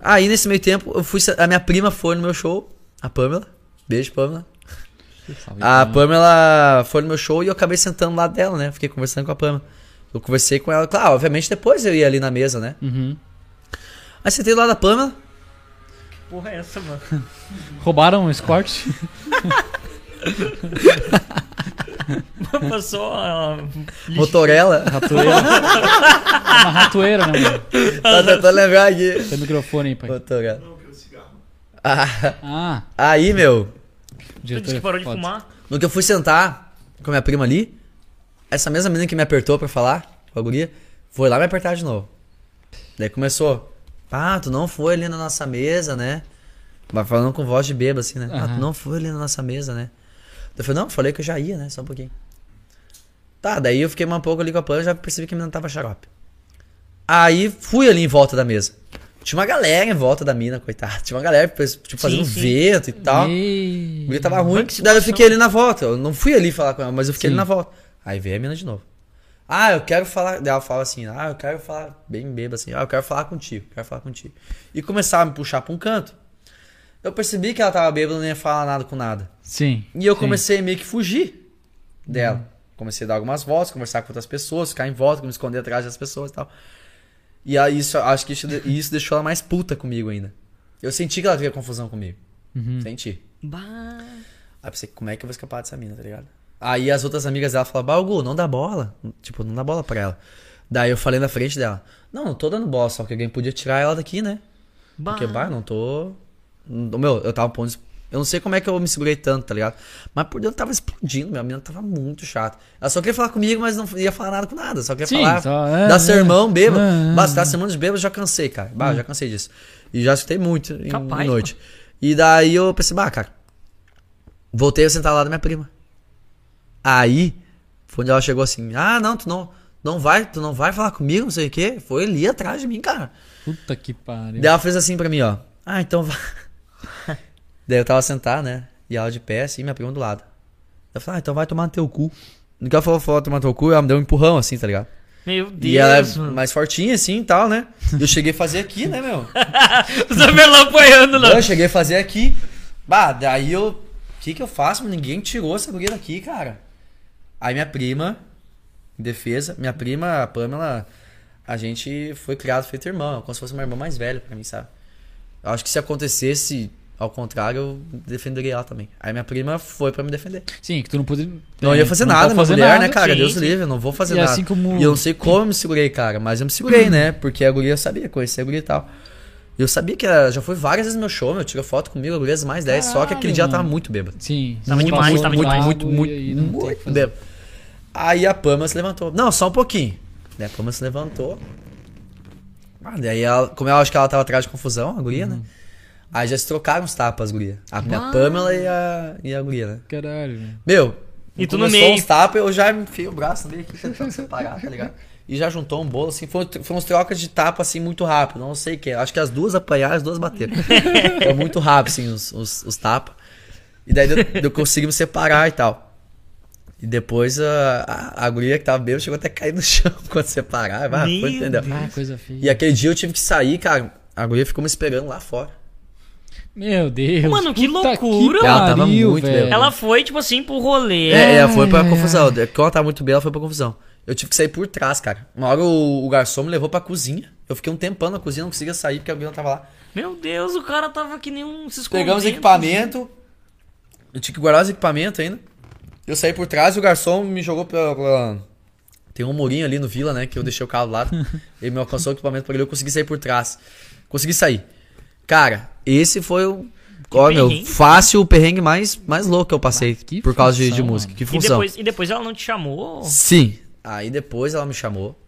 Aí, 0.00 0.26
nesse 0.26 0.48
meio 0.48 0.60
tempo, 0.60 0.92
eu 0.96 1.04
fui. 1.04 1.20
A 1.38 1.46
minha 1.46 1.60
prima 1.60 1.92
foi 1.92 2.16
no 2.16 2.22
meu 2.22 2.34
show, 2.34 2.68
a 3.00 3.08
Pamela. 3.08 3.46
Beijo, 3.88 4.12
Pamela. 4.12 4.44
A 5.60 5.86
Pamela. 5.86 5.92
Pamela 5.92 6.84
foi 6.86 7.02
no 7.02 7.08
meu 7.08 7.16
show 7.16 7.44
e 7.44 7.46
eu 7.46 7.52
acabei 7.52 7.76
sentando 7.76 8.16
lá 8.16 8.26
dela, 8.26 8.58
né? 8.58 8.72
Fiquei 8.72 8.88
conversando 8.88 9.26
com 9.26 9.32
a 9.32 9.36
Pamela. 9.36 9.62
Eu 10.12 10.20
conversei 10.20 10.58
com 10.58 10.70
ela. 10.72 10.86
Claro, 10.86 11.14
obviamente 11.14 11.48
depois 11.48 11.84
eu 11.86 11.94
ia 11.94 12.06
ali 12.06 12.20
na 12.20 12.30
mesa, 12.30 12.60
né? 12.60 12.74
Uhum. 12.82 13.16
Aí 14.24 14.30
sentei 14.30 14.52
do 14.54 14.58
lado 14.58 14.68
da 14.68 14.76
Pamela. 14.76 15.12
Porra, 16.30 16.50
é 16.50 16.56
essa, 16.58 16.80
mano? 16.80 17.00
Roubaram 17.80 18.24
um 18.26 18.30
escort? 18.30 18.86
Passou 22.70 23.12
a. 23.14 23.58
Motorela. 24.08 24.84
Ratoeira. 24.90 25.30
Uma 25.30 26.70
ratoeira, 26.70 27.26
né, 27.26 27.40
mano? 27.40 27.58
tá 28.02 28.22
tentando 28.22 28.54
lembrar 28.54 28.90
aqui. 28.92 29.24
Tem 29.28 29.38
microfone 29.38 29.88
aí, 29.90 29.94
pai. 29.96 30.10
Motorela. 30.10 30.62
Ah, 31.84 32.06
Ah, 32.42 32.82
aí, 32.96 33.32
meu. 33.32 33.62
o 33.62 33.68
Tu 34.46 34.60
disse 34.60 34.62
que 34.62 34.76
é 34.76 34.80
parou 34.80 34.98
de 34.98 35.04
foda. 35.04 35.16
fumar? 35.16 35.48
No 35.68 35.78
que 35.78 35.84
eu 35.84 35.90
fui 35.90 36.02
sentar 36.02 36.74
com 37.02 37.10
a 37.10 37.12
minha 37.12 37.22
prima 37.22 37.44
ali, 37.44 37.74
essa 38.54 38.68
mesma 38.68 38.90
menina 38.90 39.06
que 39.06 39.16
me 39.16 39.22
apertou 39.22 39.58
pra 39.58 39.66
falar, 39.66 40.24
com 40.32 40.38
a 40.38 40.42
guria, 40.42 40.70
foi 41.10 41.28
lá 41.28 41.38
me 41.38 41.44
apertar 41.44 41.74
de 41.74 41.82
novo. 41.82 42.08
Daí 42.98 43.08
começou. 43.08 43.74
Ah, 44.10 44.38
tu 44.40 44.50
não 44.50 44.68
foi 44.68 44.94
ali 44.94 45.08
na 45.08 45.16
nossa 45.16 45.46
mesa, 45.46 45.96
né? 45.96 46.22
Mas 46.92 47.08
falando 47.08 47.32
com 47.32 47.46
voz 47.46 47.66
de 47.66 47.72
bêbado, 47.72 48.00
assim, 48.00 48.18
né? 48.18 48.28
Ah, 48.30 48.46
tu 48.46 48.60
não 48.60 48.74
foi 48.74 48.98
ali 48.98 49.10
na 49.10 49.18
nossa 49.18 49.42
mesa, 49.42 49.74
né? 49.74 49.90
Eu 50.56 50.62
falei, 50.62 50.82
não, 50.82 50.90
falei 50.90 51.12
que 51.12 51.22
eu 51.22 51.24
já 51.24 51.38
ia, 51.38 51.56
né? 51.56 51.70
Só 51.70 51.80
um 51.80 51.84
pouquinho. 51.86 52.10
Tá, 53.40 53.58
daí 53.58 53.80
eu 53.80 53.88
fiquei 53.88 54.04
um 54.04 54.20
pouco 54.20 54.42
ali 54.42 54.52
com 54.52 54.58
a 54.58 54.62
Pan 54.62 54.80
e 54.80 54.84
já 54.84 54.94
percebi 54.94 55.26
que 55.26 55.34
a 55.34 55.36
menina 55.36 55.50
tava 55.50 55.68
xarope. 55.68 56.06
Aí 57.08 57.50
fui 57.50 57.88
ali 57.88 58.04
em 58.04 58.06
volta 58.06 58.36
da 58.36 58.44
mesa. 58.44 58.72
Tinha 59.24 59.38
uma 59.38 59.46
galera 59.46 59.90
em 59.90 59.94
volta 59.94 60.24
da 60.24 60.34
mina, 60.34 60.60
coitada. 60.60 61.00
Tinha 61.02 61.16
uma 61.16 61.22
galera, 61.22 61.48
tipo, 61.48 62.00
fazendo 62.00 62.24
sim. 62.24 62.40
vento 62.40 62.90
e 62.90 62.92
tal. 62.92 63.28
Ei. 63.28 64.06
O 64.10 64.20
tava 64.20 64.40
ruim, 64.40 64.66
que 64.66 64.82
daí 64.82 64.96
eu 64.96 65.02
fiquei 65.02 65.26
ali 65.26 65.36
na 65.36 65.48
volta. 65.48 65.86
Eu 65.86 65.96
não 65.96 66.12
fui 66.12 66.34
ali 66.34 66.52
falar 66.52 66.74
com 66.74 66.82
ela, 66.82 66.92
mas 66.92 67.08
eu 67.08 67.14
fiquei 67.14 67.30
Sim. 67.30 67.34
ali 67.34 67.36
na 67.38 67.44
volta. 67.44 67.72
Aí 68.04 68.18
veio 68.20 68.36
a 68.36 68.38
mina 68.38 68.56
de 68.56 68.64
novo. 68.64 68.82
Ah, 69.48 69.72
eu 69.72 69.80
quero 69.82 70.06
falar. 70.06 70.40
Daí 70.40 70.50
ela 70.50 70.60
fala 70.60 70.82
assim: 70.82 71.06
Ah, 71.06 71.28
eu 71.28 71.34
quero 71.34 71.58
falar 71.58 72.04
bem 72.08 72.30
bêbado 72.32 72.54
assim. 72.54 72.72
Ah, 72.72 72.80
eu 72.80 72.86
quero 72.86 73.02
falar 73.02 73.24
contigo, 73.24 73.66
quero 73.72 73.86
falar 73.86 74.00
contigo. 74.00 74.34
E 74.74 74.80
começava 74.80 75.22
a 75.22 75.26
me 75.26 75.32
puxar 75.32 75.60
pra 75.62 75.74
um 75.74 75.78
canto. 75.78 76.14
Eu 77.02 77.12
percebi 77.12 77.52
que 77.52 77.60
ela 77.60 77.72
tava 77.72 77.90
bêbada 77.90 78.16
e 78.16 78.18
não 78.20 78.26
ia 78.26 78.36
falar 78.36 78.64
nada 78.64 78.84
com 78.84 78.94
nada. 78.94 79.28
Sim. 79.42 79.84
E 79.94 80.06
eu 80.06 80.14
sim. 80.14 80.20
comecei 80.20 80.62
meio 80.62 80.78
que 80.78 80.84
fugir 80.84 81.52
dela. 82.06 82.48
Comecei 82.76 83.04
a 83.04 83.08
dar 83.08 83.14
algumas 83.14 83.42
voltas, 83.42 83.70
conversar 83.70 84.02
com 84.02 84.08
outras 84.08 84.26
pessoas, 84.26 84.70
ficar 84.70 84.88
em 84.88 84.92
volta, 84.92 85.22
me 85.22 85.28
esconder 85.28 85.58
atrás 85.58 85.84
das 85.84 85.96
pessoas 85.96 86.30
e 86.30 86.34
tal. 86.34 86.50
E 87.44 87.58
aí 87.58 87.78
isso, 87.78 87.98
acho 87.98 88.24
que 88.24 88.32
isso, 88.32 88.46
isso 88.64 88.90
deixou 88.90 89.16
ela 89.16 89.22
mais 89.22 89.42
puta 89.42 89.74
comigo 89.74 90.08
ainda. 90.08 90.32
Eu 90.80 90.90
senti 90.90 91.20
que 91.20 91.26
ela 91.26 91.36
teve 91.36 91.50
confusão 91.50 91.88
comigo. 91.88 92.18
Uhum. 92.54 92.80
Senti. 92.80 93.22
Bah. 93.42 93.98
Aí 94.62 94.68
eu 94.68 94.70
pensei, 94.70 94.88
como 94.94 95.10
é 95.10 95.16
que 95.16 95.24
eu 95.24 95.28
vou 95.28 95.32
escapar 95.32 95.60
dessa 95.60 95.76
mina, 95.76 95.94
tá 95.94 96.02
ligado? 96.02 96.26
Aí 96.62 96.90
as 96.90 97.02
outras 97.02 97.26
amigas 97.26 97.52
dela 97.52 97.64
falaram, 97.64 97.86
Balgu, 97.86 98.22
não 98.22 98.34
dá 98.34 98.46
bola. 98.46 98.94
Tipo, 99.20 99.42
não 99.42 99.54
dá 99.54 99.64
bola 99.64 99.82
pra 99.82 100.00
ela. 100.00 100.18
Daí 100.70 100.90
eu 100.90 100.96
falei 100.96 101.18
na 101.20 101.28
frente 101.28 101.58
dela, 101.58 101.82
não, 102.12 102.24
não 102.24 102.34
tô 102.34 102.48
dando 102.48 102.66
bola, 102.66 102.88
só 102.88 103.04
que 103.04 103.12
alguém 103.12 103.28
podia 103.28 103.52
tirar 103.52 103.80
ela 103.80 103.94
daqui, 103.94 104.22
né? 104.22 104.38
Bah. 104.96 105.12
Porque, 105.12 105.26
bah, 105.26 105.50
não 105.50 105.60
tô. 105.60 106.12
Meu, 106.66 107.18
eu 107.18 107.32
tava 107.32 107.48
pondo. 107.50 107.72
Eu 108.10 108.18
não 108.18 108.24
sei 108.24 108.40
como 108.40 108.54
é 108.54 108.60
que 108.60 108.68
eu 108.68 108.78
me 108.78 108.86
segurei 108.86 109.16
tanto, 109.16 109.46
tá 109.46 109.54
ligado? 109.54 109.74
Mas 110.14 110.26
por 110.28 110.40
dentro 110.40 110.56
tava 110.56 110.70
explodindo, 110.70 111.30
minha 111.30 111.42
menina 111.42 111.60
tava 111.60 111.82
muito 111.82 112.24
chata. 112.26 112.58
Ela 112.80 112.90
só 112.90 113.00
queria 113.00 113.14
falar 113.14 113.30
comigo, 113.30 113.60
mas 113.62 113.76
não 113.76 113.88
ia 113.96 114.12
falar 114.12 114.30
nada 114.30 114.46
com 114.46 114.54
nada. 114.54 114.82
Só 114.82 114.94
queria 114.94 115.06
Sim, 115.06 115.16
falar. 115.16 115.42
só, 115.42 115.66
é, 115.66 115.88
dar 115.88 115.96
é, 115.96 115.98
sermão 115.98 116.52
bêbado. 116.52 116.80
é, 116.80 117.10
é, 117.10 117.14
Bah, 117.14 117.26
se 117.26 117.34
dar 117.34 117.46
sermão 117.46 117.66
de 117.66 117.76
bêbado, 117.76 117.96
eu 117.96 118.02
já 118.02 118.10
cansei, 118.10 118.50
cara. 118.50 118.70
Bah, 118.74 118.94
já 118.94 119.02
cansei 119.02 119.28
disso. 119.30 119.50
E 119.92 120.02
já 120.02 120.12
escutei 120.12 120.38
muito 120.38 120.74
em, 120.74 120.88
Capaz, 120.90 121.22
em 121.22 121.26
noite. 121.26 121.56
E 122.00 122.14
daí 122.14 122.54
eu 122.54 122.72
pensei, 122.74 122.94
bah, 122.94 123.10
cara. 123.10 123.28
Voltei 124.52 124.84
a 124.84 124.90
sentar 124.90 125.14
lá 125.14 125.24
da 125.24 125.30
minha 125.30 125.38
prima. 125.38 125.68
Aí, 126.82 127.34
foi 127.86 128.04
onde 128.04 128.10
ela 128.10 128.20
chegou 128.20 128.42
assim: 128.42 128.74
Ah, 128.74 128.98
não, 129.00 129.16
tu 129.16 129.28
não, 129.28 129.50
não 129.82 129.98
vai, 129.98 130.24
tu 130.24 130.40
não 130.40 130.52
vai 130.52 130.72
falar 130.72 130.92
comigo, 130.92 131.24
não 131.24 131.30
sei 131.30 131.48
o 131.48 131.50
quê. 131.50 131.78
Foi 131.86 132.04
ali 132.04 132.28
atrás 132.28 132.60
de 132.60 132.66
mim, 132.66 132.80
cara. 132.80 133.10
Puta 133.44 133.74
que 133.74 133.92
pariu. 133.92 134.40
Daí 134.40 134.48
ela 134.48 134.58
fez 134.58 134.76
assim 134.76 134.96
pra 134.96 135.08
mim, 135.08 135.20
ó. 135.20 135.36
Ah, 135.66 135.80
então 135.80 136.02
vai. 136.02 136.16
Daí 137.66 137.78
eu 137.78 137.84
tava 137.84 138.02
sentado, 138.02 138.44
né? 138.44 138.68
E 138.88 138.96
ela 138.96 139.10
de 139.10 139.20
pé, 139.20 139.42
assim, 139.42 139.62
minha 139.62 139.74
prima 139.74 139.90
do 139.92 139.98
lado. 140.00 140.22
Eu 140.94 141.00
falei, 141.00 141.18
ah, 141.18 141.20
então 141.20 141.34
vai 141.34 141.46
tomar 141.46 141.64
no 141.64 141.70
teu 141.70 141.88
cu. 141.88 142.12
No 142.60 142.68
que 142.68 142.76
ela 142.76 142.82
falou, 142.82 143.00
falou 143.00 143.22
tomar 143.22 143.36
no 143.36 143.40
teu 143.40 143.54
cu, 143.54 143.72
ela 143.72 143.82
me 143.82 143.88
deu 143.88 143.96
um 143.96 144.00
empurrão, 144.00 144.36
assim, 144.36 144.58
tá 144.58 144.66
ligado? 144.66 144.86
Meu 145.24 145.50
Deus. 145.50 145.72
E 145.72 145.78
ela 145.78 145.96
é 145.96 146.02
mano. 146.02 146.32
mais 146.32 146.52
fortinha, 146.52 146.94
assim, 146.94 147.20
e 147.20 147.24
tal, 147.24 147.48
né? 147.48 147.66
E 147.98 148.00
eu 148.00 148.06
cheguei 148.06 148.32
a 148.32 148.34
fazer 148.34 148.58
aqui, 148.58 148.86
né, 148.86 149.00
meu? 149.00 149.26
O 150.10 150.14
Zamber 150.14 150.48
lá 150.48 150.62
apoiando, 150.62 151.18
não. 151.18 151.30
Eu 151.30 151.42
cheguei 151.42 151.66
a 151.66 151.70
fazer 151.70 151.96
aqui. 151.96 152.36
Bah, 152.86 153.12
daí 153.12 153.52
eu... 153.52 153.68
O 153.68 153.76
que 154.20 154.34
que 154.34 154.42
eu 154.42 154.46
faço? 154.46 154.84
Ninguém 154.84 155.20
tirou 155.20 155.56
essa 155.56 155.72
guria 155.72 155.88
daqui, 155.90 156.20
cara. 156.20 156.60
Aí 157.44 157.54
minha 157.54 157.66
prima, 157.66 158.16
em 158.96 159.02
defesa, 159.02 159.56
minha 159.58 159.72
prima, 159.72 160.22
a 160.22 160.26
Pamela, 160.28 160.86
a 161.44 161.56
gente 161.56 162.14
foi 162.14 162.36
criado 162.36 162.64
feito 162.64 162.86
irmão, 162.86 163.20
como 163.20 163.34
se 163.34 163.40
fosse 163.40 163.52
uma 163.52 163.62
irmã 163.64 163.74
mais 163.74 163.96
velha 163.98 164.20
pra 164.20 164.36
mim, 164.36 164.44
sabe? 164.44 164.68
Eu 165.42 165.50
acho 165.50 165.64
que 165.64 165.70
se 165.70 165.76
acontecesse 165.78 166.70
ao 166.96 167.10
contrário, 167.10 167.58
eu 167.58 167.80
defenderia 168.06 168.52
ela 168.52 168.62
também. 168.62 168.88
Aí 169.00 169.12
minha 169.12 169.24
prima 169.24 169.58
foi 169.58 169.90
pra 169.90 170.04
me 170.04 170.10
defender. 170.12 170.44
Sim, 170.62 170.82
que 170.84 170.88
tu 170.90 170.96
não 170.96 171.04
podia. 171.04 171.28
Não 171.60 171.74
é, 171.74 171.78
ia 171.78 171.86
fazer 171.86 172.04
tu 172.04 172.08
não 172.08 172.14
nada, 172.14 172.26
pode 172.26 172.34
minha 172.34 172.46
fazer 172.46 172.52
mulher, 172.52 172.68
nada. 172.74 172.80
né, 172.80 172.88
cara? 172.88 173.12
sim, 173.12 173.18
Deus 173.18 173.32
sim. 173.34 173.40
livre, 173.40 173.62
eu 173.64 173.66
não 173.66 173.80
vou 173.80 173.92
fazer 173.92 174.14
E 174.14 174.18
nada. 174.18 174.30
assim 174.30 174.44
como- 174.44 174.78
E 174.78 174.82
eu 174.84 174.90
não 174.90 174.96
sei 174.96 175.12
como 175.12 175.38
eu 175.40 175.46
me 175.46 175.54
segurei, 175.54 175.90
cara, 175.90 176.20
mas 176.20 176.40
eu 176.40 176.44
me 176.46 176.52
segurei, 176.52 176.88
né? 176.88 177.10
Porque 177.10 177.44
a 177.44 177.50
guria 177.50 177.76
sabia, 177.76 178.08
conhecia 178.08 178.42
a 178.42 178.44
guria 178.44 178.60
e 178.60 178.62
tal. 178.62 178.88
Eu 179.58 179.66
sabia 179.66 179.96
que 179.96 180.06
já 180.30 180.40
foi 180.40 180.54
várias 180.54 180.86
vezes 180.86 180.94
no 180.94 181.00
meu 181.00 181.08
show, 181.08 181.34
meu. 181.34 181.42
Tirou 181.44 181.64
foto 181.64 181.90
comigo, 181.90 182.16
gurias 182.20 182.44
mais 182.44 182.64
10. 182.64 182.84
só 182.84 182.92
que 182.92 182.98
Caralho, 182.98 183.16
aquele 183.18 183.32
dia 183.32 183.42
ela 183.42 183.50
tava 183.50 183.62
mano. 183.64 183.72
muito 183.72 183.90
bêbado. 183.90 184.16
Sim. 184.20 184.58
Tava 184.64 184.80
Você 184.80 184.84
demais, 184.86 185.06
passou 185.06 185.22
tava 185.22 185.34
muito, 185.34 185.48
demais. 185.48 185.64
Muito, 185.64 185.86
muito, 185.86 185.96
muito, 185.98 186.12
e 186.12 186.34
não 186.34 186.42
tem 186.44 186.48
o 186.52 186.60
que 186.60 186.66
muito 186.66 186.78
fazer. 186.84 186.94
bêbado. 186.94 187.31
Aí 187.94 188.26
a 188.26 188.32
Pama 188.34 188.66
se 188.68 188.76
levantou. 188.76 189.12
Não, 189.12 189.30
só 189.30 189.48
um 189.48 189.52
pouquinho. 189.52 189.98
Daí 190.38 190.46
a 190.46 190.50
Pama 190.50 190.72
se 190.72 190.82
levantou. 190.82 191.38
Ah, 192.84 192.96
daí 192.98 193.22
ela, 193.22 193.48
como 193.48 193.70
eu 193.70 193.76
acho 193.76 193.90
que 193.90 193.96
ela 193.96 194.08
tava 194.08 194.22
atrás 194.22 194.44
de 194.44 194.50
confusão, 194.50 194.98
a 194.98 195.02
guria, 195.02 195.26
né? 195.26 195.36
Uhum. 195.36 195.42
Aí 196.12 196.28
já 196.28 196.36
se 196.36 196.46
trocaram 196.46 196.84
os 196.84 196.94
tapas, 196.94 197.26
as 197.28 197.32
guria. 197.32 197.58
A 197.70 197.80
minha 197.80 198.00
Pamela 198.10 198.54
e 198.54 198.66
a, 198.66 199.16
e 199.22 199.34
a 199.34 199.40
guria, 199.42 199.66
né? 199.66 199.80
Caralho, 199.88 200.38
velho. 200.38 200.58
Meu, 200.66 200.96
E 201.36 201.46
tu 201.46 201.56
no 201.56 201.66
começou 201.66 201.88
meio. 201.88 201.98
os 201.98 202.04
tapas, 202.04 202.36
eu 202.36 202.52
já 202.52 202.70
enfiei 202.72 203.08
o 203.08 203.12
braço 203.12 203.48
meio 203.48 203.62
aqui, 203.62 203.78
tentando 203.78 204.10
separar, 204.10 204.60
tá 204.60 204.68
ligado? 204.68 204.92
E 205.28 205.36
já 205.36 205.48
juntou 205.48 205.80
um 205.80 205.86
bolo, 205.86 206.08
assim, 206.08 206.26
foi, 206.26 206.46
foi 206.62 206.76
uns 206.76 206.84
trocas 206.84 207.18
de 207.20 207.28
tapa, 207.28 207.62
assim, 207.62 207.78
muito 207.78 208.04
rápido, 208.04 208.40
não 208.40 208.54
sei 208.54 208.74
o 208.74 208.78
que. 208.78 208.90
Acho 208.92 209.12
que 209.12 209.20
as 209.20 209.30
duas 209.30 209.54
apanharam, 209.54 209.94
as 209.94 210.02
duas 210.02 210.18
bateram. 210.18 210.52
Foi 211.22 211.32
muito 211.34 211.60
rápido, 211.60 211.92
assim, 211.92 212.08
os, 212.08 212.32
os, 212.32 212.62
os 212.64 212.76
tapas. 212.76 213.14
E 213.86 213.92
daí 213.94 214.08
deu, 214.08 214.42
deu, 214.42 214.50
conseguimos 214.50 214.96
separar 214.96 215.46
e 215.48 215.52
tal. 215.52 215.91
E 216.82 216.86
depois 216.86 217.38
a, 217.38 217.84
a, 217.86 218.26
a 218.26 218.30
guria 218.30 218.58
que 218.58 218.64
tava 218.64 218.82
bêbada 218.82 219.00
chegou 219.00 219.14
até 219.14 219.28
a 219.28 219.30
cair 219.30 219.54
no 219.54 219.62
chão 219.62 219.92
quando 220.10 220.26
separar. 220.26 220.92
Ah, 220.92 221.04
foi, 221.04 221.36
entendeu? 221.36 221.62
Ah, 221.70 221.88
coisa 221.94 222.18
feia. 222.18 222.38
E 222.42 222.50
aquele 222.50 222.72
dia 222.72 222.90
eu 222.90 222.94
tive 222.94 223.12
que 223.12 223.20
sair, 223.20 223.56
cara. 223.58 223.94
A 224.16 224.26
guria 224.26 224.44
ficou 224.44 224.60
me 224.62 224.66
esperando 224.66 225.06
lá 225.06 225.20
fora. 225.20 225.50
Meu 226.54 226.90
Deus. 226.90 227.30
Mano, 227.30 227.54
que 227.54 227.66
loucura. 227.66 228.40
que 228.40 228.46
Ela 228.46 228.66
tava 228.66 228.78
pariu, 228.84 229.10
muito 229.12 229.24
velho. 229.24 229.36
bêbada. 229.36 229.54
Ela 229.54 229.70
foi, 229.70 230.04
tipo 230.04 230.18
assim, 230.18 230.42
pro 230.42 230.58
rolê. 230.58 231.10
É, 231.10 231.36
ela 231.36 231.48
foi 231.52 231.66
pra 231.66 231.80
Ai, 231.80 231.88
confusão. 231.88 232.26
Quando 232.30 232.48
ela 232.58 232.70
tava 232.70 232.84
muito 232.84 233.02
bem, 233.04 233.12
ela 233.12 233.22
foi 233.22 233.30
pra 233.30 233.40
confusão. 233.40 233.76
Eu 234.06 234.14
tive 234.14 234.30
que 234.30 234.36
sair 234.36 234.48
por 234.48 234.66
trás, 234.66 235.00
cara. 235.00 235.26
Uma 235.34 235.48
hora 235.48 235.62
o, 235.62 236.04
o 236.04 236.08
garçom 236.10 236.42
me 236.42 236.50
levou 236.50 236.68
pra 236.68 236.80
cozinha. 236.80 237.32
Eu 237.48 237.54
fiquei 237.56 237.72
um 237.72 237.76
tempão 237.76 238.10
na 238.10 238.18
cozinha, 238.18 238.42
não 238.42 238.50
conseguia 238.50 238.74
sair 238.74 238.98
porque 238.98 239.10
a 239.10 239.14
guria 239.14 239.28
não 239.28 239.34
tava 239.34 239.48
lá. 239.50 239.70
Meu 239.94 240.16
Deus, 240.16 240.54
o 240.54 240.62
cara 240.62 240.88
tava 240.90 241.18
que 241.18 241.30
nem 241.30 241.44
um 241.44 241.70
se 241.70 241.88
Pegamos 241.88 242.24
equipamento. 242.24 243.08
Eu 244.12 244.20
tinha 244.20 244.34
que 244.34 244.40
guardar 244.40 244.62
os 244.62 244.68
equipamentos 244.68 245.20
ainda. 245.20 245.38
Eu 246.06 246.16
saí 246.16 246.32
por 246.32 246.46
trás 246.46 246.76
e 246.76 246.78
o 246.78 246.82
garçom 246.82 247.22
me 247.24 247.42
jogou 247.42 247.64
pela. 247.64 247.94
pela- 247.94 248.38
Tem 249.14 249.24
um 249.24 249.32
murinho 249.32 249.64
ali 249.64 249.78
no 249.78 249.86
Vila, 249.86 250.12
né? 250.12 250.26
Que 250.26 250.38
eu 250.38 250.42
deixei 250.42 250.64
o 250.64 250.68
carro 250.68 250.90
lado. 250.90 251.10
Ele 251.60 251.70
me 251.70 251.78
alcançou 251.78 252.12
o 252.12 252.14
equipamento 252.14 252.44
pra 252.46 252.54
ele, 252.54 252.62
eu 252.62 252.66
consegui 252.66 252.90
sair 252.90 253.04
por 253.04 253.18
trás. 253.18 253.58
Consegui 254.08 254.34
sair. 254.34 254.64
Cara, 255.26 255.70
esse 255.86 256.20
foi 256.20 256.44
o. 256.46 256.66
Ó, 257.14 257.28
meu, 257.30 257.50
fácil 257.66 258.22
o 258.22 258.26
perrengue 258.26 258.62
mais, 258.62 258.96
mais 259.06 259.26
louco 259.26 259.50
que 259.50 259.54
eu 259.54 259.60
passei 259.60 259.94
que 259.94 260.22
por 260.22 260.34
causa 260.34 260.56
de, 260.56 260.64
de 260.64 260.70
função, 260.70 260.86
música. 260.86 261.10
mano. 261.10 261.18
Que 261.18 261.24
E 261.24 261.26
função. 261.26 261.50
depois, 261.58 261.76
e 261.76 261.82
depois 261.82 262.10
ela 262.10 262.24
não 262.24 262.32
te 262.32 262.42
chamou? 262.42 263.04
Sim. 263.04 263.58
Aí 263.84 264.10
depois 264.10 264.54
ela 264.54 264.64
me 264.64 264.72
chamou. 264.72 265.18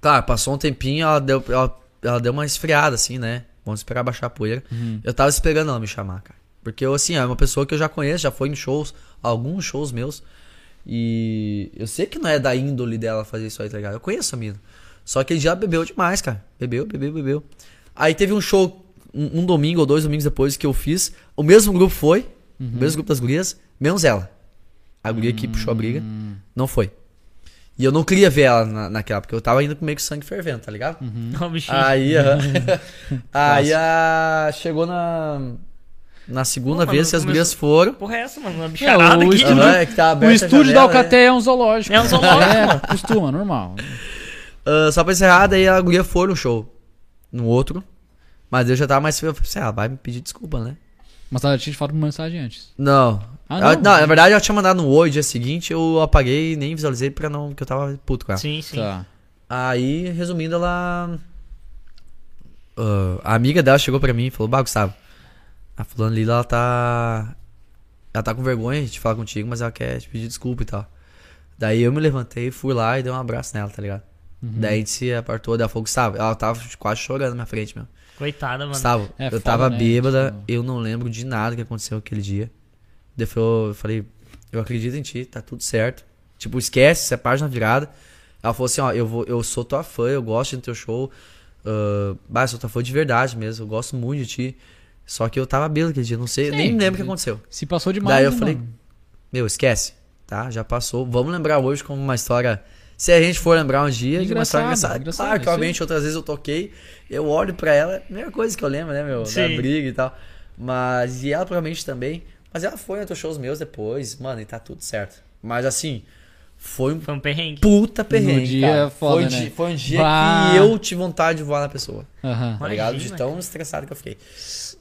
Claro, 0.00 0.24
passou 0.24 0.54
um 0.54 0.58
tempinho, 0.58 1.04
ela 1.04 1.20
deu, 1.20 1.44
ela, 1.48 1.78
ela 2.02 2.20
deu 2.20 2.32
uma 2.32 2.44
esfriada, 2.44 2.96
assim, 2.96 3.18
né? 3.18 3.44
Vamos 3.64 3.80
esperar 3.80 4.02
baixar 4.02 4.26
a 4.26 4.30
poeira. 4.30 4.64
Eu 5.04 5.14
tava 5.14 5.28
esperando 5.30 5.68
ela 5.70 5.78
me 5.78 5.86
chamar, 5.86 6.22
cara. 6.22 6.39
Porque 6.62 6.84
eu, 6.84 6.92
assim, 6.94 7.14
é 7.14 7.24
uma 7.24 7.36
pessoa 7.36 7.64
que 7.64 7.74
eu 7.74 7.78
já 7.78 7.88
conheço, 7.88 8.22
já 8.22 8.30
foi 8.30 8.48
em 8.48 8.54
shows, 8.54 8.94
alguns 9.22 9.64
shows 9.64 9.92
meus. 9.92 10.22
E 10.86 11.70
eu 11.76 11.86
sei 11.86 12.06
que 12.06 12.18
não 12.18 12.28
é 12.28 12.38
da 12.38 12.54
índole 12.54 12.98
dela 12.98 13.24
fazer 13.24 13.46
isso 13.46 13.62
aí, 13.62 13.68
tá 13.68 13.76
ligado? 13.76 13.94
Eu 13.94 14.00
conheço 14.00 14.34
a 14.34 14.38
mina. 14.38 14.60
Só 15.04 15.24
que 15.24 15.32
ele 15.32 15.40
já 15.40 15.54
bebeu 15.54 15.84
demais, 15.84 16.20
cara. 16.20 16.44
Bebeu, 16.58 16.86
bebeu, 16.86 17.12
bebeu. 17.12 17.44
Aí 17.94 18.14
teve 18.14 18.32
um 18.32 18.40
show, 18.40 18.84
um, 19.12 19.40
um 19.40 19.46
domingo 19.46 19.80
ou 19.80 19.86
dois 19.86 20.04
domingos 20.04 20.24
depois 20.24 20.56
que 20.56 20.66
eu 20.66 20.72
fiz. 20.72 21.12
O 21.36 21.42
mesmo 21.42 21.72
grupo 21.72 21.92
foi, 21.92 22.26
o 22.58 22.64
mesmo 22.64 22.98
grupo 22.98 23.08
das 23.08 23.20
gurias, 23.20 23.58
menos 23.78 24.04
ela. 24.04 24.30
A 25.02 25.10
guria 25.10 25.32
que 25.32 25.48
puxou 25.48 25.70
a 25.70 25.74
briga, 25.74 26.02
não 26.54 26.66
foi. 26.66 26.90
E 27.78 27.84
eu 27.84 27.90
não 27.90 28.04
queria 28.04 28.28
ver 28.28 28.42
ela 28.42 28.66
na, 28.66 28.90
naquela, 28.90 29.22
porque 29.22 29.34
eu 29.34 29.40
tava 29.40 29.64
indo 29.64 29.74
com 29.74 29.82
meio 29.84 29.96
que 29.96 30.02
sangue 30.02 30.26
fervendo, 30.26 30.58
tá 30.58 30.70
ligado? 30.70 30.98
Ó, 31.40 31.46
o 31.46 31.50
bichinho. 31.50 31.78
Aí, 31.78 32.12
aí 33.32 33.72
a... 33.72 34.50
chegou 34.52 34.84
na 34.86 35.54
na 36.28 36.44
segunda 36.44 36.86
Pô, 36.86 36.92
vez 36.92 37.10
que 37.10 37.16
as 37.16 37.22
começou- 37.22 37.26
gurias 37.26 37.52
foram. 37.52 37.94
Porra 37.94 38.16
é 38.16 38.20
essa, 38.20 38.40
mano? 38.40 38.56
Uma 38.56 38.64
É, 38.66 38.68
bicharada 38.68 39.18
o 39.24 39.28
aqui. 39.28 39.36
estúdio- 39.36 39.62
é 39.62 39.86
que 39.86 39.94
tá 39.94 40.14
O 40.14 40.30
estúdio 40.30 40.58
da 40.58 40.64
janela, 40.64 40.72
né? 40.74 40.78
Alcateia 40.98 41.26
é 41.28 41.32
um 41.32 41.40
zoológico. 41.40 41.94
É 41.94 42.00
um 42.00 42.06
zoológico, 42.06 42.42
É, 42.52 42.78
costuma, 42.88 43.32
normal. 43.32 43.74
Ah, 44.66 44.92
só 44.92 45.02
pra 45.02 45.12
encerrar, 45.14 45.46
daí 45.46 45.66
a 45.66 45.80
guria 45.80 46.04
foi 46.04 46.28
no 46.28 46.36
show. 46.36 46.70
No 47.32 47.46
outro. 47.46 47.82
Mas 48.50 48.68
eu 48.68 48.76
já 48.76 48.86
tava 48.86 49.00
mais. 49.00 49.20
Eu 49.22 49.32
falei 49.34 49.48
assim, 49.48 49.58
ah, 49.58 49.70
vai 49.70 49.88
me 49.88 49.96
pedir 49.96 50.20
desculpa, 50.20 50.60
né? 50.60 50.76
Mas 51.30 51.42
ela 51.44 51.56
tinha 51.56 51.72
te 51.72 51.78
falado 51.78 51.94
uma 51.94 52.06
mensagem 52.06 52.38
antes. 52.40 52.70
Não. 52.76 53.22
Ah, 53.48 53.58
não? 53.58 53.68
não, 53.74 54.00
na 54.00 54.06
verdade 54.06 54.32
ela 54.32 54.40
tinha 54.40 54.54
mandado 54.54 54.82
no 54.82 54.88
oi 54.88 55.08
dia 55.10 55.22
seguinte, 55.22 55.72
eu 55.72 56.00
apaguei 56.02 56.52
e 56.52 56.56
nem 56.56 56.74
visualizei 56.74 57.10
pra 57.10 57.30
não, 57.30 57.48
porque 57.48 57.62
eu 57.62 57.66
tava 57.66 57.98
puto 58.04 58.26
com 58.26 58.32
ela. 58.32 58.38
Sim, 58.40 58.60
sim. 58.60 58.76
Tá. 58.76 59.06
Aí, 59.48 60.10
resumindo, 60.10 60.56
ela. 60.56 61.18
Ah, 62.76 63.18
a 63.24 63.34
amiga 63.34 63.62
dela 63.62 63.78
chegou 63.78 63.98
pra 64.00 64.12
mim 64.12 64.26
e 64.26 64.30
falou: 64.30 64.48
Bah, 64.48 64.60
Gustavo, 64.62 64.92
a 65.80 65.84
fulana 65.84 66.14
Lila, 66.14 66.34
ela 66.34 66.44
tá. 66.44 67.36
Ela 68.12 68.22
tá 68.22 68.34
com 68.34 68.42
vergonha 68.42 68.84
de 68.84 68.98
falar 68.98 69.14
contigo, 69.14 69.48
mas 69.48 69.60
ela 69.60 69.70
quer 69.70 70.00
te 70.00 70.08
pedir 70.08 70.26
desculpa 70.26 70.62
e 70.62 70.66
tal. 70.66 70.90
Daí 71.56 71.82
eu 71.82 71.92
me 71.92 72.00
levantei, 72.00 72.50
fui 72.50 72.74
lá 72.74 72.98
e 72.98 73.02
dei 73.02 73.12
um 73.12 73.16
abraço 73.16 73.54
nela, 73.54 73.70
tá 73.70 73.80
ligado? 73.80 74.02
Uhum. 74.42 74.52
Daí 74.56 74.74
a 74.74 74.76
gente 74.78 74.90
se 74.90 75.12
apartou, 75.14 75.56
daí 75.56 75.62
ela 75.62 75.68
falou: 75.68 75.82
Gustavo, 75.84 76.16
ela 76.16 76.34
tava 76.34 76.60
quase 76.78 77.00
chorando 77.00 77.30
na 77.30 77.34
minha 77.36 77.46
frente, 77.46 77.76
meu. 77.76 77.86
Coitada, 78.16 78.64
mano. 78.64 78.72
Gustavo, 78.72 79.08
É 79.18 79.26
eu 79.26 79.30
foda, 79.32 79.42
tava 79.42 79.70
né, 79.70 79.78
bêbada, 79.78 80.30
tipo- 80.30 80.44
eu 80.48 80.62
não 80.62 80.78
lembro 80.78 81.08
de 81.08 81.24
nada 81.24 81.54
que 81.56 81.62
aconteceu 81.62 81.98
aquele 81.98 82.20
dia. 82.20 82.50
Daí 83.16 83.28
eu 83.36 83.74
falei, 83.74 84.04
eu 84.52 84.60
acredito 84.60 84.94
em 84.96 85.02
ti, 85.02 85.24
tá 85.24 85.40
tudo 85.40 85.62
certo. 85.62 86.04
Tipo, 86.38 86.58
esquece, 86.58 87.02
essa 87.04 87.14
é 87.14 87.16
a 87.16 87.18
página 87.18 87.48
virada. 87.48 87.90
Ela 88.42 88.52
falou 88.54 88.66
assim, 88.66 88.80
ó, 88.80 88.92
eu, 88.92 89.06
vou, 89.06 89.24
eu 89.24 89.42
sou 89.42 89.64
tua 89.64 89.82
fã, 89.82 90.08
eu 90.08 90.22
gosto 90.22 90.56
do 90.56 90.62
teu 90.62 90.74
show. 90.74 91.10
Uh, 91.64 92.18
bah, 92.28 92.44
eu 92.44 92.48
sou 92.48 92.58
tua 92.58 92.68
fã 92.70 92.82
de 92.82 92.92
verdade 92.92 93.36
mesmo, 93.36 93.64
eu 93.64 93.68
gosto 93.68 93.94
muito 93.94 94.20
de 94.20 94.26
ti. 94.26 94.56
Só 95.10 95.28
que 95.28 95.40
eu 95.40 95.44
tava 95.44 95.68
bêbado 95.68 95.90
aquele 95.90 96.06
dia, 96.06 96.16
não 96.16 96.28
sei, 96.28 96.52
Sim, 96.52 96.56
nem 96.56 96.78
lembro 96.78 96.92
o 96.92 96.96
que 96.98 97.02
aconteceu. 97.02 97.40
Se 97.50 97.66
passou 97.66 97.92
demais. 97.92 98.14
Daí 98.14 98.24
eu 98.26 98.30
né, 98.30 98.38
falei, 98.38 98.54
mano? 98.54 98.68
meu, 99.32 99.44
esquece, 99.44 99.92
tá? 100.24 100.48
Já 100.52 100.62
passou. 100.62 101.04
Vamos 101.04 101.32
lembrar 101.32 101.58
hoje 101.58 101.82
como 101.82 102.00
uma 102.00 102.14
história. 102.14 102.62
Se 102.96 103.10
a 103.10 103.20
gente 103.20 103.36
for 103.40 103.58
lembrar 103.58 103.82
um 103.82 103.90
dia 103.90 104.24
de 104.24 104.32
uma 104.32 104.44
história 104.44 104.66
engraçada. 104.66 104.98
engraçado, 104.98 105.26
claro 105.26 105.40
que, 105.40 105.48
obviamente, 105.48 105.82
outras 105.82 106.02
vezes 106.02 106.14
eu 106.14 106.22
toquei, 106.22 106.72
eu 107.10 107.26
olho 107.26 107.52
pra 107.54 107.74
ela, 107.74 107.96
a 107.96 108.00
primeira 108.00 108.30
coisa 108.30 108.56
que 108.56 108.64
eu 108.64 108.68
lembro, 108.68 108.92
né, 108.92 109.02
meu? 109.02 109.24
Da 109.24 109.26
Sim. 109.26 109.56
briga 109.56 109.88
e 109.88 109.92
tal. 109.92 110.16
Mas, 110.56 111.24
e 111.24 111.32
ela 111.32 111.44
provavelmente 111.44 111.84
também. 111.84 112.22
Mas 112.52 112.62
ela 112.62 112.76
foi 112.76 112.98
em 112.98 113.00
outros 113.00 113.18
shows 113.18 113.36
meus 113.36 113.58
depois, 113.58 114.14
mano, 114.14 114.40
e 114.40 114.44
tá 114.44 114.60
tudo 114.60 114.80
certo. 114.80 115.20
Mas 115.42 115.66
assim, 115.66 116.04
foi 116.62 116.92
um 116.94 117.00
Foi 117.00 117.14
um 117.14 117.18
perrengue. 117.20 117.60
puta 117.60 118.04
perrengue. 118.04 118.40
No 118.42 118.46
dia 118.46 118.68
cara. 118.68 118.90
foda, 118.90 119.14
foi, 119.14 119.22
um 119.24 119.30
né? 119.30 119.38
dia, 119.40 119.50
foi 119.56 119.72
um 119.72 119.74
dia 119.74 119.98
Bah. 120.02 120.50
que 120.52 120.56
eu 120.58 120.78
tive 120.78 121.00
vontade 121.00 121.38
de 121.38 121.42
voar 121.44 121.60
na 121.62 121.68
pessoa. 121.70 122.04
Aham. 122.22 122.58
Tá 122.58 122.68
ligado? 122.68 122.98
De 122.98 123.12
tão 123.14 123.38
estressado 123.38 123.86
que 123.86 123.92
eu 123.92 123.96
fiquei. 123.96 124.18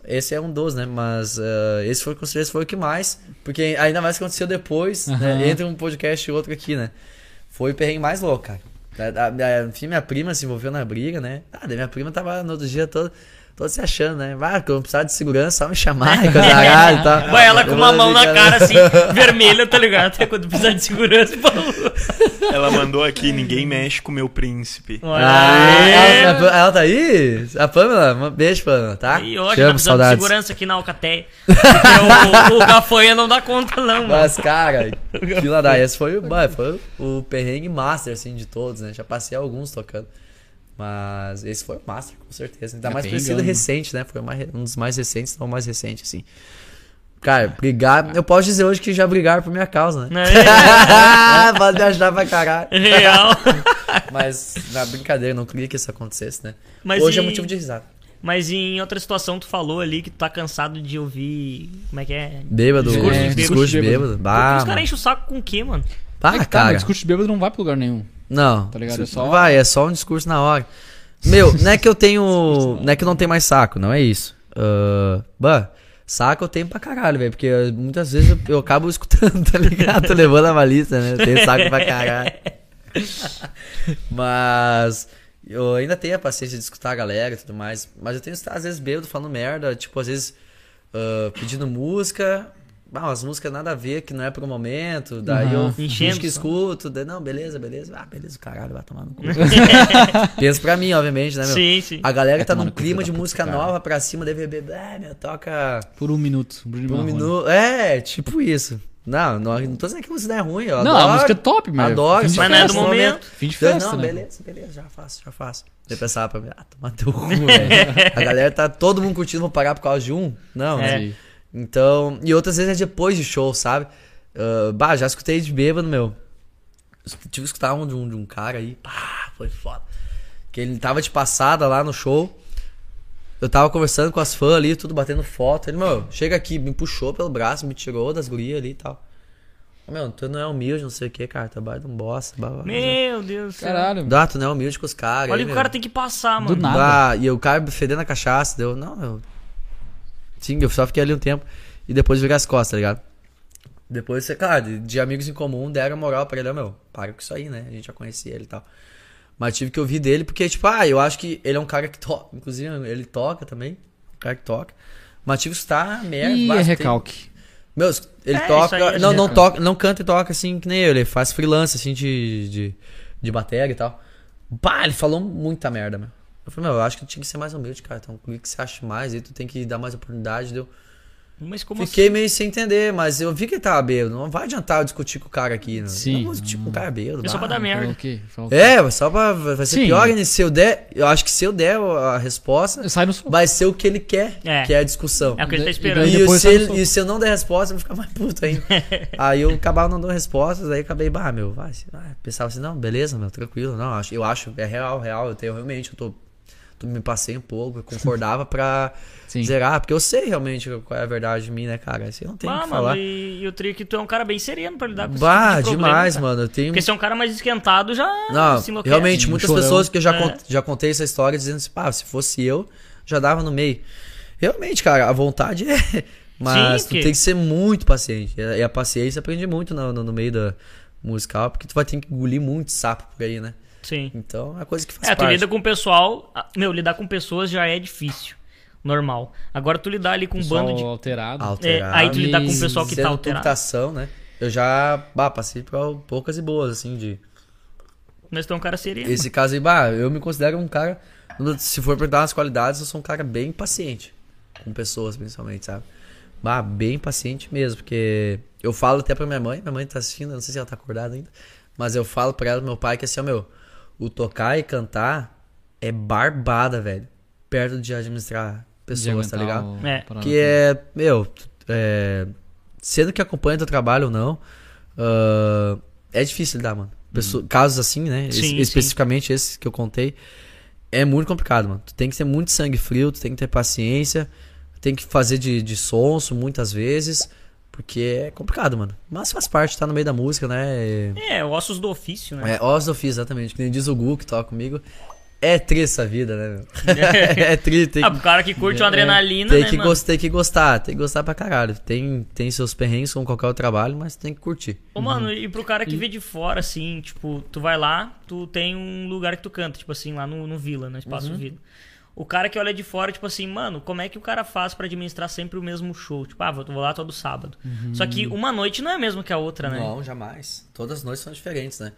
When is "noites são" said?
321.03-321.31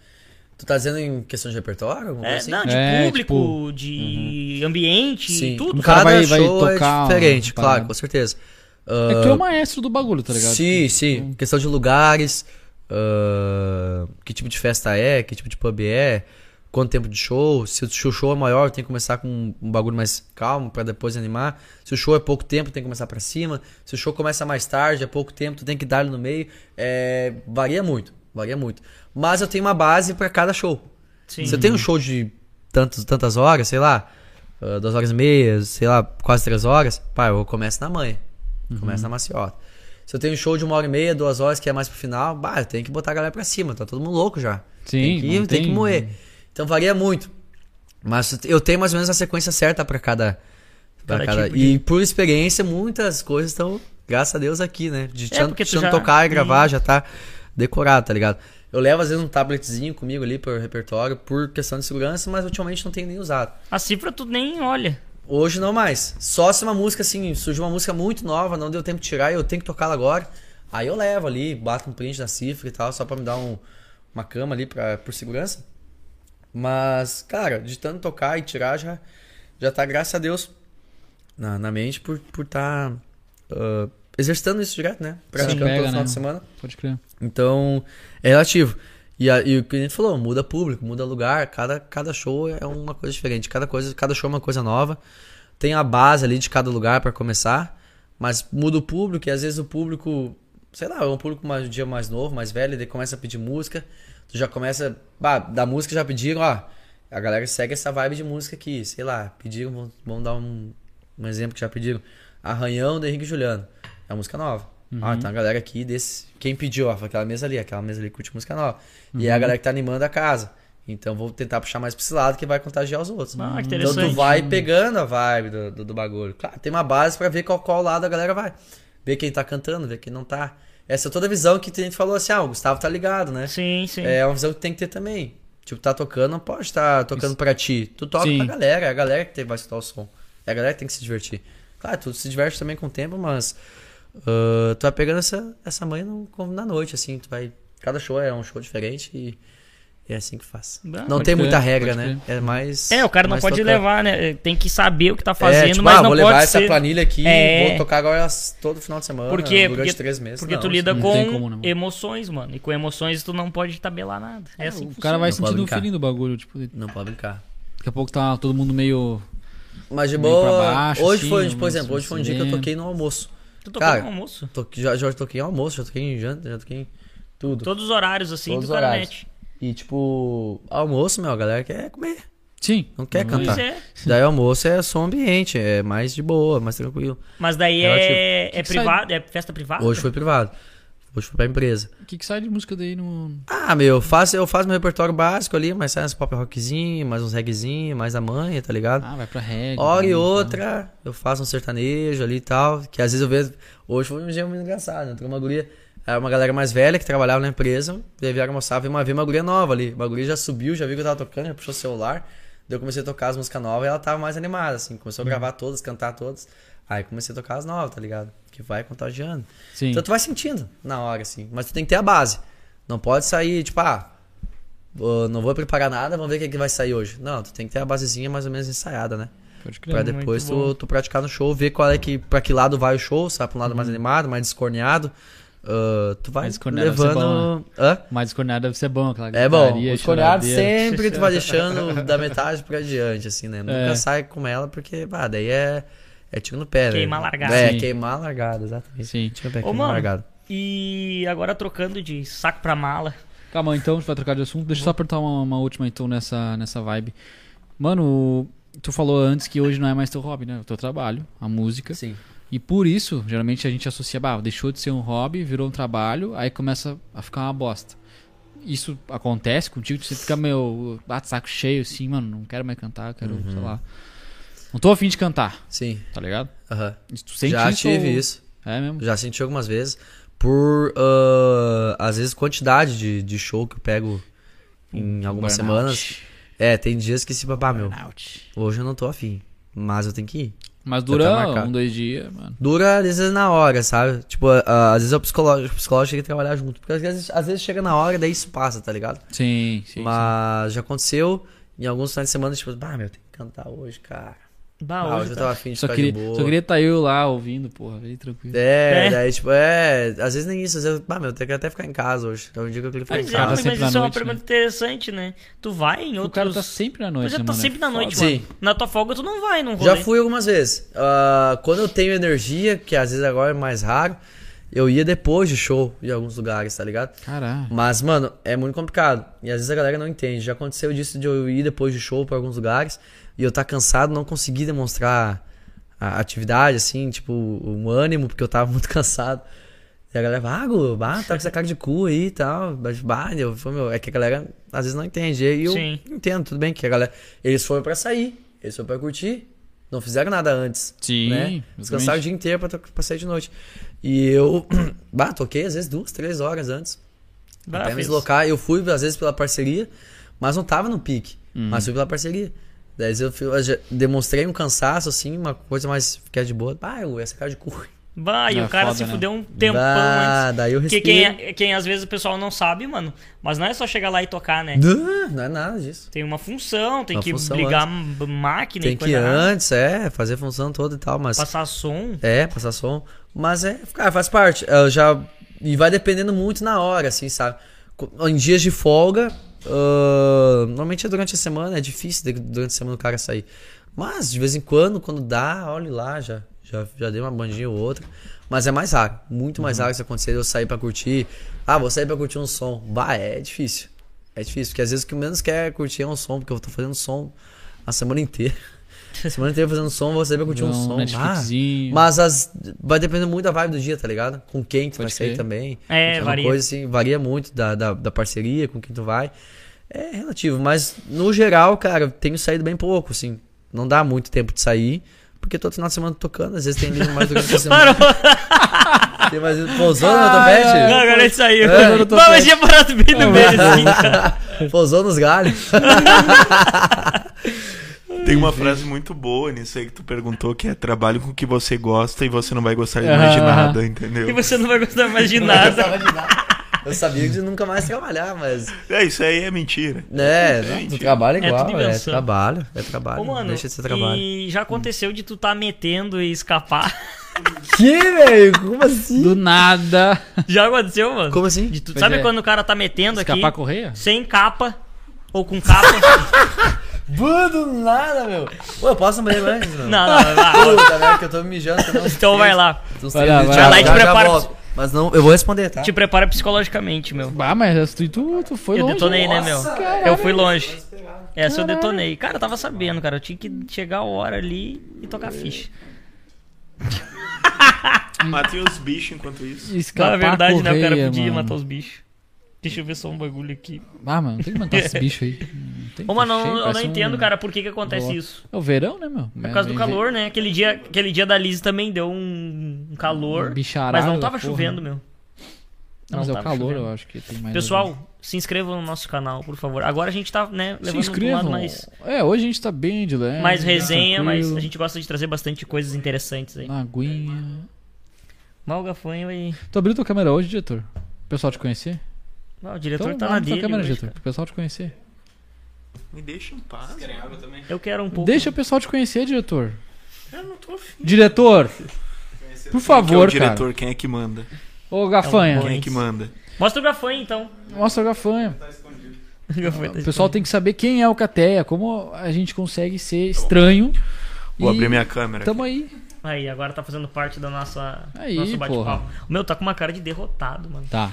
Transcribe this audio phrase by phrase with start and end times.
[0.58, 2.20] Tu tá dizendo em questão de repertório?
[2.24, 2.52] É, assim?
[2.52, 5.56] não, de É, público, de ambiente, Sim.
[5.58, 5.80] tudo.
[5.80, 7.88] O cara Cada vai- vai show tocar é diferente, claro, parada.
[7.88, 8.36] com certeza.
[8.86, 10.54] É que tu é o maestro do bagulho, tá ligado?
[10.54, 11.34] Sim, sim.
[11.34, 12.46] Questão de lugares,
[12.90, 16.24] ah, que tipo de festa é, que tipo de pub é,
[16.72, 17.66] quanto tempo de show.
[17.68, 21.18] Se o show é maior, tem que começar com um bagulho mais calmo pra depois
[21.18, 21.62] animar.
[21.84, 23.62] Se o show é pouco tempo, tem que começar pra cima.
[23.86, 26.48] Se o show começa mais tarde, é pouco tempo, tu tem que dar no meio.
[26.78, 28.82] É, varia muito, varia muito.
[29.14, 30.82] Mas eu tenho uma base pra cada show.
[31.28, 31.46] Sim.
[31.46, 32.32] Se eu tenho um show de
[32.72, 34.10] tantos, tantas horas, sei lá,
[34.62, 38.16] ah, duas horas e meia, sei lá, quase três horas, pá, eu começo na manhã.
[38.80, 39.56] Começo na maciota.
[40.06, 41.88] Se eu tenho um show de uma hora e meia, duas horas, que é mais
[41.90, 44.40] pro final, bah, eu tenho que botar a galera pra cima, tá todo mundo louco
[44.40, 44.62] já.
[44.86, 46.08] Sim, tem que, tem tem- que moer.
[46.52, 47.30] Então varia muito.
[48.04, 50.40] Mas eu tenho mais ou menos a sequência certa pra cada.
[51.06, 55.10] Pra Cada tipo E por experiência, muitas coisas estão, graças a Deus, aqui, né?
[55.12, 57.04] De É, já- tocar e gravar, já tá
[57.56, 58.38] decorado, tá ligado?
[58.72, 62.46] Eu levo às vezes um tabletzinho comigo ali pro repertório por questão de segurança, mas
[62.46, 63.52] ultimamente não tenho nem usado.
[63.70, 64.98] A cifra tu nem olha.
[65.28, 66.16] Hoje não mais.
[66.20, 69.32] Só se uma música assim, surgiu uma música muito nova, não deu tempo de tirar
[69.32, 70.30] e eu tenho que tocá-la agora.
[70.72, 73.36] Aí eu levo ali, bato um print da cifra e tal, só pra me dar
[73.36, 73.58] um,
[74.16, 75.66] uma cama ali pra, por segurança.
[76.54, 79.00] Mas, cara, de tanto tocar e tirar já,
[79.60, 80.52] já tá, graças a Deus,
[81.38, 82.94] na, na mente por estar por tá,
[83.52, 85.18] uh, exercitando isso direto, né?
[85.32, 86.06] Praticando pega, todo final né?
[86.06, 86.42] de semana.
[86.60, 87.00] Pode crer.
[87.22, 87.84] Então,
[88.22, 88.78] é relativo.
[89.18, 92.50] E, a- e o que a gente falou, muda público, muda lugar, cada, cada show
[92.50, 94.98] é uma coisa diferente, cada coisa, cada show é uma coisa nova.
[95.60, 97.80] Tem a base ali de cada lugar pra começar,
[98.18, 100.36] mas muda o público e às vezes o público,
[100.74, 103.18] sei lá, é um público mais um dia mais novo, mais velho, daí começa a
[103.18, 103.86] pedir música,
[104.32, 106.64] tu já começa, bah, da música já pediram, ó,
[107.10, 110.72] a galera segue essa vibe de música aqui, sei lá, pediram, vamos, vamos dar um,
[111.18, 112.02] um exemplo que já pediram,
[112.44, 113.68] Arranhão do Henrique e Juliano,
[114.08, 114.68] é uma música nova.
[115.02, 116.26] Ah, então a galera aqui desse.
[116.38, 118.78] Quem pediu, ó, foi aquela mesa ali, aquela mesa ali curte música nova.
[119.14, 120.52] E é a galera que tá animando a casa.
[120.86, 123.40] Então vou tentar puxar mais pra esse lado que vai contagiar os outros.
[123.40, 124.10] Ah, que então interessante.
[124.10, 126.34] tu vai pegando a vibe do, do, do bagulho.
[126.34, 128.54] Claro, tem uma base pra ver qual, qual lado a galera vai.
[129.06, 130.58] Ver quem tá cantando, ver quem não tá.
[130.92, 133.32] Essa é toda a visão que a gente falou assim, ah, o Gustavo tá ligado,
[133.32, 133.48] né?
[133.48, 134.02] Sim, sim.
[134.06, 135.36] É uma visão que tem que ter também.
[135.64, 137.92] Tipo, tá tocando, não pode estar tocando pra ti.
[137.96, 138.38] Tu toca Sim.
[138.38, 140.10] pra galera, é a galera que vai escutar o som.
[140.46, 141.42] É a galera que tem que se divertir.
[141.80, 143.56] Claro, tu se diverte também com o tempo, mas
[144.28, 147.18] ah, tu vai pegando essa, essa manha no- na noite, assim.
[147.20, 147.52] Tu vai.
[147.80, 149.38] Cada show é um show diferente e
[150.14, 150.80] é assim que faz.
[150.94, 152.18] Ah, não tem muita regra, né?
[152.28, 152.92] É mais.
[152.92, 153.68] É, o cara não pode tocando.
[153.68, 154.34] levar, né?
[154.36, 156.58] Tem que saber o que tá É, fazendo, tipo, mas ah, não vou levar ser...
[156.60, 157.70] essa planilha aqui É.
[157.70, 159.30] vou tocar agora as- todo final de semana.
[159.30, 159.68] Por quê?
[159.68, 160.40] Durante Porque- três meses.
[160.40, 162.56] Porque não, tu lida não com como, né, emoções, mano.
[162.56, 164.44] E com emoções tu não pode tabelar nada.
[164.58, 167.06] É assim que o cara vai sentindo o feeling do bagulho, tipo, daqui Não pode
[167.12, 167.42] brincar.
[167.86, 169.22] a pouco tá todo mundo meio.
[169.90, 170.62] Mas de Meio boa.
[170.64, 172.84] pra baixo, hoje assim, foi, por exemplo, hoje foi um dia que eu toquei no
[172.84, 173.30] almoço.
[173.64, 174.50] Tu tocou Cara, no almoço?
[174.74, 176.88] Já, já toquei em almoço, já toquei em janta, já toquei em
[177.38, 177.64] tudo.
[177.64, 179.28] Todos os horários, assim, Todos do mete.
[179.62, 182.18] E tipo, almoço, meu, a galera quer comer.
[182.60, 182.88] Sim.
[182.98, 183.60] Não quer é- cantar.
[183.60, 183.78] É.
[184.06, 187.18] Daí almoço é som ambiente, é mais de boa, mais tranquilo.
[187.40, 189.84] Mas daí é, é que sai- privado, é festa privada?
[189.84, 190.52] Hoje foi privado.
[191.14, 191.90] Hoje foi pra empresa.
[192.02, 193.36] O que, que sai de música daí no.
[193.46, 197.06] Ah, meu, eu faço, eu faço meu repertório básico ali, mas sai uns pop rockzinho,
[197.06, 199.04] mais uns reggaezinho, mais a manha, tá ligado?
[199.04, 199.78] Ah, vai pra reggae.
[199.78, 202.82] Hora e né, outra, eu faço um sertanejo ali e tal.
[202.90, 203.52] Que às vezes eu vejo.
[203.88, 205.12] Hoje foi um dia muito engraçado, né?
[205.12, 205.70] Entrou uma guria.
[206.06, 208.02] Era uma galera mais velha que trabalhava na empresa.
[208.20, 209.94] Daí vieram almoçar, veio uma, veio uma guria nova ali.
[209.94, 212.28] Uma guria já subiu, já viu que eu tava tocando, já puxou o celular.
[212.68, 214.98] Daí eu comecei a tocar as músicas novas e ela tava mais animada, assim.
[214.98, 216.48] Começou a gravar todas, cantar todas.
[216.90, 218.32] Aí comecei a tocar as novas, tá ligado?
[218.52, 219.46] Que vai contagiando.
[219.74, 219.92] Sim.
[219.92, 221.48] Então tu vai sentindo na hora, assim.
[221.52, 222.40] Mas tu tem que ter a base.
[222.88, 224.10] Não pode sair, tipo, ah,
[225.30, 227.18] não vou preparar nada, vamos ver o que, que vai sair hoje.
[227.22, 229.30] Não, tu tem que ter a basezinha mais ou menos ensaiada, né?
[229.64, 229.94] Pode crer.
[229.94, 232.96] Pra depois tu, tu praticar no show, ver qual é que, pra que lado vai
[232.96, 233.52] o show, sabe?
[233.52, 233.78] Pra um lado Uhum.
[233.78, 235.12] mais animado, mais descorneado.
[235.64, 237.66] Ah, tu vai levando.
[237.78, 237.98] Hã?
[238.10, 240.56] Mas descorneado deve ser bom, aquela É bom, o choradeira.
[240.56, 243.60] sempre tu vai deixando da metade pra diante, assim, né?
[243.60, 243.96] Nunca É.
[243.96, 245.84] sai com ela, porque, bah, daí é,
[246.32, 246.92] é tiro no pé, né?
[246.94, 247.56] Queimar a largada.
[247.56, 247.78] É, Sim.
[247.78, 249.06] queimar largada, exatamente.
[249.06, 249.30] Sim.
[249.30, 250.26] Tiro no pé, Ô, queimar mano, largada.
[250.50, 253.14] e agora trocando de saco pra mala.
[253.52, 254.66] Calma, então, a gente vai trocar de assunto.
[254.66, 257.14] Deixa eu só apertar uma, uma última, então, nessa, nessa vibe.
[257.78, 258.48] Mano,
[258.82, 260.58] tu falou antes que hoje não é mais teu hobby, né?
[260.58, 261.94] É o teu trabalho, a música.
[261.94, 262.16] Sim.
[262.52, 265.72] E por isso, geralmente a gente associa, bah, deixou de ser um hobby, virou um
[265.72, 267.96] trabalho, aí começa a ficar uma bosta.
[268.64, 270.04] Isso acontece contigo?
[270.04, 273.52] Você fica meio, bate saco cheio, assim, mano, não quero mais cantar, quero, Uhum.
[273.52, 273.80] sei lá.
[274.74, 276.00] Não tô afim de cantar, Sim.
[276.14, 276.50] tá ligado?
[276.70, 276.96] Aham.
[277.26, 278.44] Sente Já isso tive ou- isso.
[278.66, 279.02] É mesmo?
[279.02, 279.98] Já senti algumas vezes.
[280.38, 284.22] Por, ah, às vezes, quantidade de, de show que eu pego
[284.94, 285.96] em algumas Burnout.
[285.98, 286.18] semanas.
[286.60, 287.92] É, tem dias que se papá, meu,
[288.56, 289.42] hoje eu não tô afim.
[289.74, 290.54] Mas eu tenho que ir.
[290.84, 292.56] Mas dura um, dois dias, mano.
[292.60, 294.24] Dura, às vezes, na hora, sabe?
[294.24, 296.80] Tipo, ah, às vezes o psicológico, o psicológico tem que trabalhar junto.
[296.80, 299.20] Porque às vezes, às vezes chega na hora e daí isso passa, tá ligado?
[299.32, 300.02] Sim, sim.
[300.02, 301.46] Mas já aconteceu
[301.78, 304.36] em alguns finais de semana, tipo, bah, meu, tem que cantar hoje, cara.
[304.84, 306.36] Bah, Ah, hoje hoje eu tá- tava afim de Só ficar queria, de boa.
[306.36, 308.56] só queria estar eu lá ouvindo, porra, bem tranquilo.
[308.58, 309.10] É, É.
[309.12, 310.08] daí, tipo, é.
[310.20, 312.50] Às vezes nem isso, às vezes, bah, meu, tem que até ficar em casa hoje.
[312.56, 313.50] É um dia que eu queria ficar em é, tá casa.
[313.52, 315.34] mas sempre na isso é uma noite, pergunta interessante, né?
[315.62, 316.34] Tu vai em O outros...
[316.36, 317.62] cara tá sempre na noite, Pois é, né, tá mano?
[317.62, 318.34] sempre na noite, Sim.
[318.36, 318.48] mano.
[318.60, 319.86] Na tua folga tu não vai num rolê.
[319.86, 320.90] Já fui algumas vezes.
[320.96, 324.16] Ah, quando eu tenho energia, que às vezes agora é mais raro,
[324.74, 327.20] eu ia depois de show em alguns lugares, tá ligado?
[327.26, 327.68] Caralho.
[327.70, 329.26] Mas, mano, é muito complicado.
[329.44, 330.40] E às vezes a galera não entende.
[330.40, 332.98] Já aconteceu disso de eu ir depois de show pra alguns lugares
[333.42, 335.44] e eu tá cansado, não conseguir demonstrar
[336.00, 339.42] a atividade, assim, tipo, um ânimo, porque eu tava muito cansado.
[340.14, 342.76] E a galera fala, ah, bah, tá com essa cara de cu aí e tal.
[342.76, 345.44] Bah, eu, meu, é que a galera às vezes não entende.
[345.44, 346.00] E eu Sim.
[346.08, 347.12] entendo, tudo bem, que a galera.
[347.44, 349.48] Eles foram pra sair, eles foram pra curtir.
[349.90, 350.94] Não fizeram nada antes.
[351.02, 351.64] Sim, Né?
[351.78, 353.50] Descansaram o dia inteiro pra, pra sair de noite.
[354.04, 354.68] E eu,
[355.12, 357.00] bah, toquei às vezes duas, três horas antes.
[357.72, 358.48] Ah, Até me deslocar.
[358.48, 359.90] Eu fui, às vezes, pela parceria,
[360.40, 361.38] mas não tava no pique.
[361.56, 361.70] Uhum.
[361.70, 362.52] Mas fui pela parceria.
[362.98, 366.78] Daí eu, fui- eu demonstrei um cansaço, assim, uma coisa mais ficar de boa.
[366.82, 367.74] Ah, eu, essa cara de cu.
[368.14, 369.10] Vai, É o cara foda, se né?
[369.12, 370.58] fudeu um tempão Bah, antes.
[370.58, 371.16] daí eu Porque respiro.
[371.38, 373.14] quem, é- quem às vezes o pessoal não sabe, mano.
[373.42, 374.76] Mas não é só chegar lá e tocar, né?
[374.76, 376.10] Não, não é nada disso.
[376.12, 379.22] Tem uma função, tem Uma que função ligar a máquina Tem e que coisa ir
[379.22, 379.30] lá.
[379.30, 381.38] antes, é, fazer a função toda e tal, mas.
[381.38, 382.18] Passar som.
[382.22, 383.02] É, passar som.
[383.34, 384.66] Mas é, cara, faz parte.
[384.68, 385.18] Eu já.
[385.62, 387.56] E vai dependendo muito na hora, assim, sabe?
[388.28, 389.32] Em dias de folga,
[389.66, 393.46] ah, normalmente é durante a semana, é difícil de- durante a semana o cara sair.
[393.96, 397.70] Mas de vez em quando, quando dá, olhe lá, já, já, já dei uma bandinha
[397.70, 398.06] ou outra.
[398.50, 400.32] Mas é mais raro, muito mais raro isso acontecer.
[400.36, 401.26] Eu sair pra curtir.
[401.66, 402.80] Ah, vou sair pra curtir um som.
[402.88, 403.88] Bah, é difícil.
[404.36, 406.60] É difícil, porque às vezes o que menos quer curtir é um som, porque eu
[406.60, 407.32] tô fazendo som
[407.86, 408.54] a semana inteira.
[409.30, 410.74] Semana inteira fazendo som, sair pra curtir um, Um
[411.08, 411.18] som.
[411.18, 411.36] Ah,
[411.92, 412.52] mas as,
[412.82, 414.42] vai depender muito da vibe do dia, tá ligado?
[414.52, 415.38] Com quem tu vai Pode sair crer.
[415.38, 415.78] também.
[415.90, 416.46] É, uma varia.
[416.46, 419.32] coisa assim, varia muito da, da, da parceria, com quem tu vai.
[419.90, 423.40] É relativo, mas no geral, cara, eu tenho saído bem pouco, assim.
[423.74, 425.02] Não dá muito tempo de sair,
[425.40, 427.96] porque todo final de semana tocando, às vezes tem livro mais durante a semana.
[429.30, 430.68] tem mais pousou no Não, topete?
[430.68, 431.70] agora ele saiu.
[431.72, 431.98] É.
[431.98, 434.38] Não, mas tinha parado bem no meio assim, cara.
[434.72, 435.70] Pousou nos galhos.
[438.26, 441.34] Tem uma frase muito boa nisso aí que tu perguntou, que é trabalho com o
[441.34, 444.30] que você gosta e você não vai gostar de mais de nada, entendeu?
[444.30, 445.84] E você não vai gostar mais de nada.
[446.86, 448.68] Eu sabia de nunca mais trabalhar, mas.
[448.90, 450.04] É, isso aí é mentira.
[450.14, 452.12] É, não, tu trabalha É igual, é, invenção.
[452.12, 453.22] trabalho, é trabalho.
[453.22, 454.20] Ô, mano, deixa de ser trabalho.
[454.20, 456.96] e já aconteceu de tu tá metendo e escapar?
[457.78, 458.60] Que, velho?
[458.60, 459.22] Como assim?
[459.24, 460.22] Do nada.
[460.48, 461.32] Já aconteceu, mano?
[461.32, 461.70] Como assim?
[461.70, 462.20] De tu, sabe é.
[462.20, 463.92] quando o cara tá metendo aqui, Escapar a correia?
[463.96, 464.76] sem capa,
[465.32, 465.88] ou com capa?
[467.10, 468.50] Mano, nada, meu.
[468.80, 470.54] Pô, eu posso banheiro antes, não, não, lá.
[470.54, 471.18] Puta, né?
[471.18, 471.82] Que eu tô me mijando.
[471.82, 472.82] eu não- Então vai lá.
[473.02, 474.30] Vai lá, vai já- lá e te prepara.
[474.74, 475.82] Mas não, eu vou responder, tá?
[475.82, 477.34] Te prepara psicologicamente, meu.
[477.40, 478.94] Ah, mas tu, tu, tu foi Eu longe.
[478.94, 479.62] detonei, né, meu?
[479.62, 480.08] Caralho.
[480.08, 480.82] Eu fui longe.
[481.36, 482.16] Essa eu detonei.
[482.16, 483.18] Cara, eu tava sabendo, cara.
[483.18, 485.68] Eu tinha que chegar a hora ali e tocar ficha.
[488.26, 489.72] Matei os bichos enquanto isso.
[489.72, 490.72] Não, Escapar é verdade, a né?
[490.72, 491.36] O cara correia, podia mano.
[491.36, 492.00] matar os bichos.
[492.62, 493.82] Deixa eu ver só um bagulho aqui.
[494.06, 495.40] Ah, mano, não tem que matar esses bichos aí.
[495.52, 498.06] Não tem Ô, mano, cheio, eu, não parece um- entendo, cara, por que que acontece
[498.06, 498.20] bloco.
[498.20, 498.46] isso.
[498.52, 499.30] É o verão, né, meu?
[499.34, 500.28] Por causa do calor, né?
[500.28, 503.50] Aquele dia, aquele dia da Liz também deu um, um calor.
[503.50, 505.02] Um bicharada mas não tava porra, chovendo, meu.
[506.12, 506.80] Mas Não é o calor, chovendo.
[506.82, 507.54] eu acho que tem mais.
[507.54, 509.82] Pessoal, se inscrevam no nosso canal, por favor.
[509.82, 511.36] Agora a gente tá, né, se levando um inscrevam.
[511.38, 513.42] lado mais, É, hoje a gente tá bem de leve.
[513.42, 516.68] mais resenha, mas tranquilo, a gente gosta de trazer bastante coisas interessantes aí.
[516.68, 517.60] Na aguinha.
[518.66, 519.56] Mal gafanho e.
[519.72, 520.84] Tu abriu tua câmera hoje, diretor?
[520.96, 522.00] O pessoal te conhecer?
[522.64, 523.62] Ah, o diretor então, tá na dele.
[523.62, 524.12] câmera, diretor, cara.
[524.14, 524.94] pro pessoal te conhecer.
[526.14, 526.96] Me deixa em paz.
[527.70, 528.26] Eu quero um pouco.
[528.30, 529.72] Deixa o pessoal te conhecer, diretor.
[530.32, 531.04] Eu não tô afim.
[531.04, 533.58] Diretor, por Quem é favor, o diretor?
[533.58, 533.74] cara.
[533.74, 534.46] Quem é que manda?
[534.90, 536.30] Ô, Gafanha, É um Quem é que manda?
[536.60, 537.50] Mostra o gafanho então.
[537.72, 538.56] mostra o Gafanha.
[539.50, 542.56] O gafanho tá O pessoal tem que saber quem é o Cateia, como a gente
[542.56, 543.92] consegue ser estranho.
[544.58, 545.44] Vou e abrir minha câmera.
[545.44, 545.90] Tamo aí.
[546.24, 548.70] Aí, agora tá fazendo parte da nossa Aí, nosso porra.
[548.98, 549.26] bate-papo.
[549.28, 550.86] O meu tá com uma cara de derrotado, mano.
[550.90, 551.12] Tá.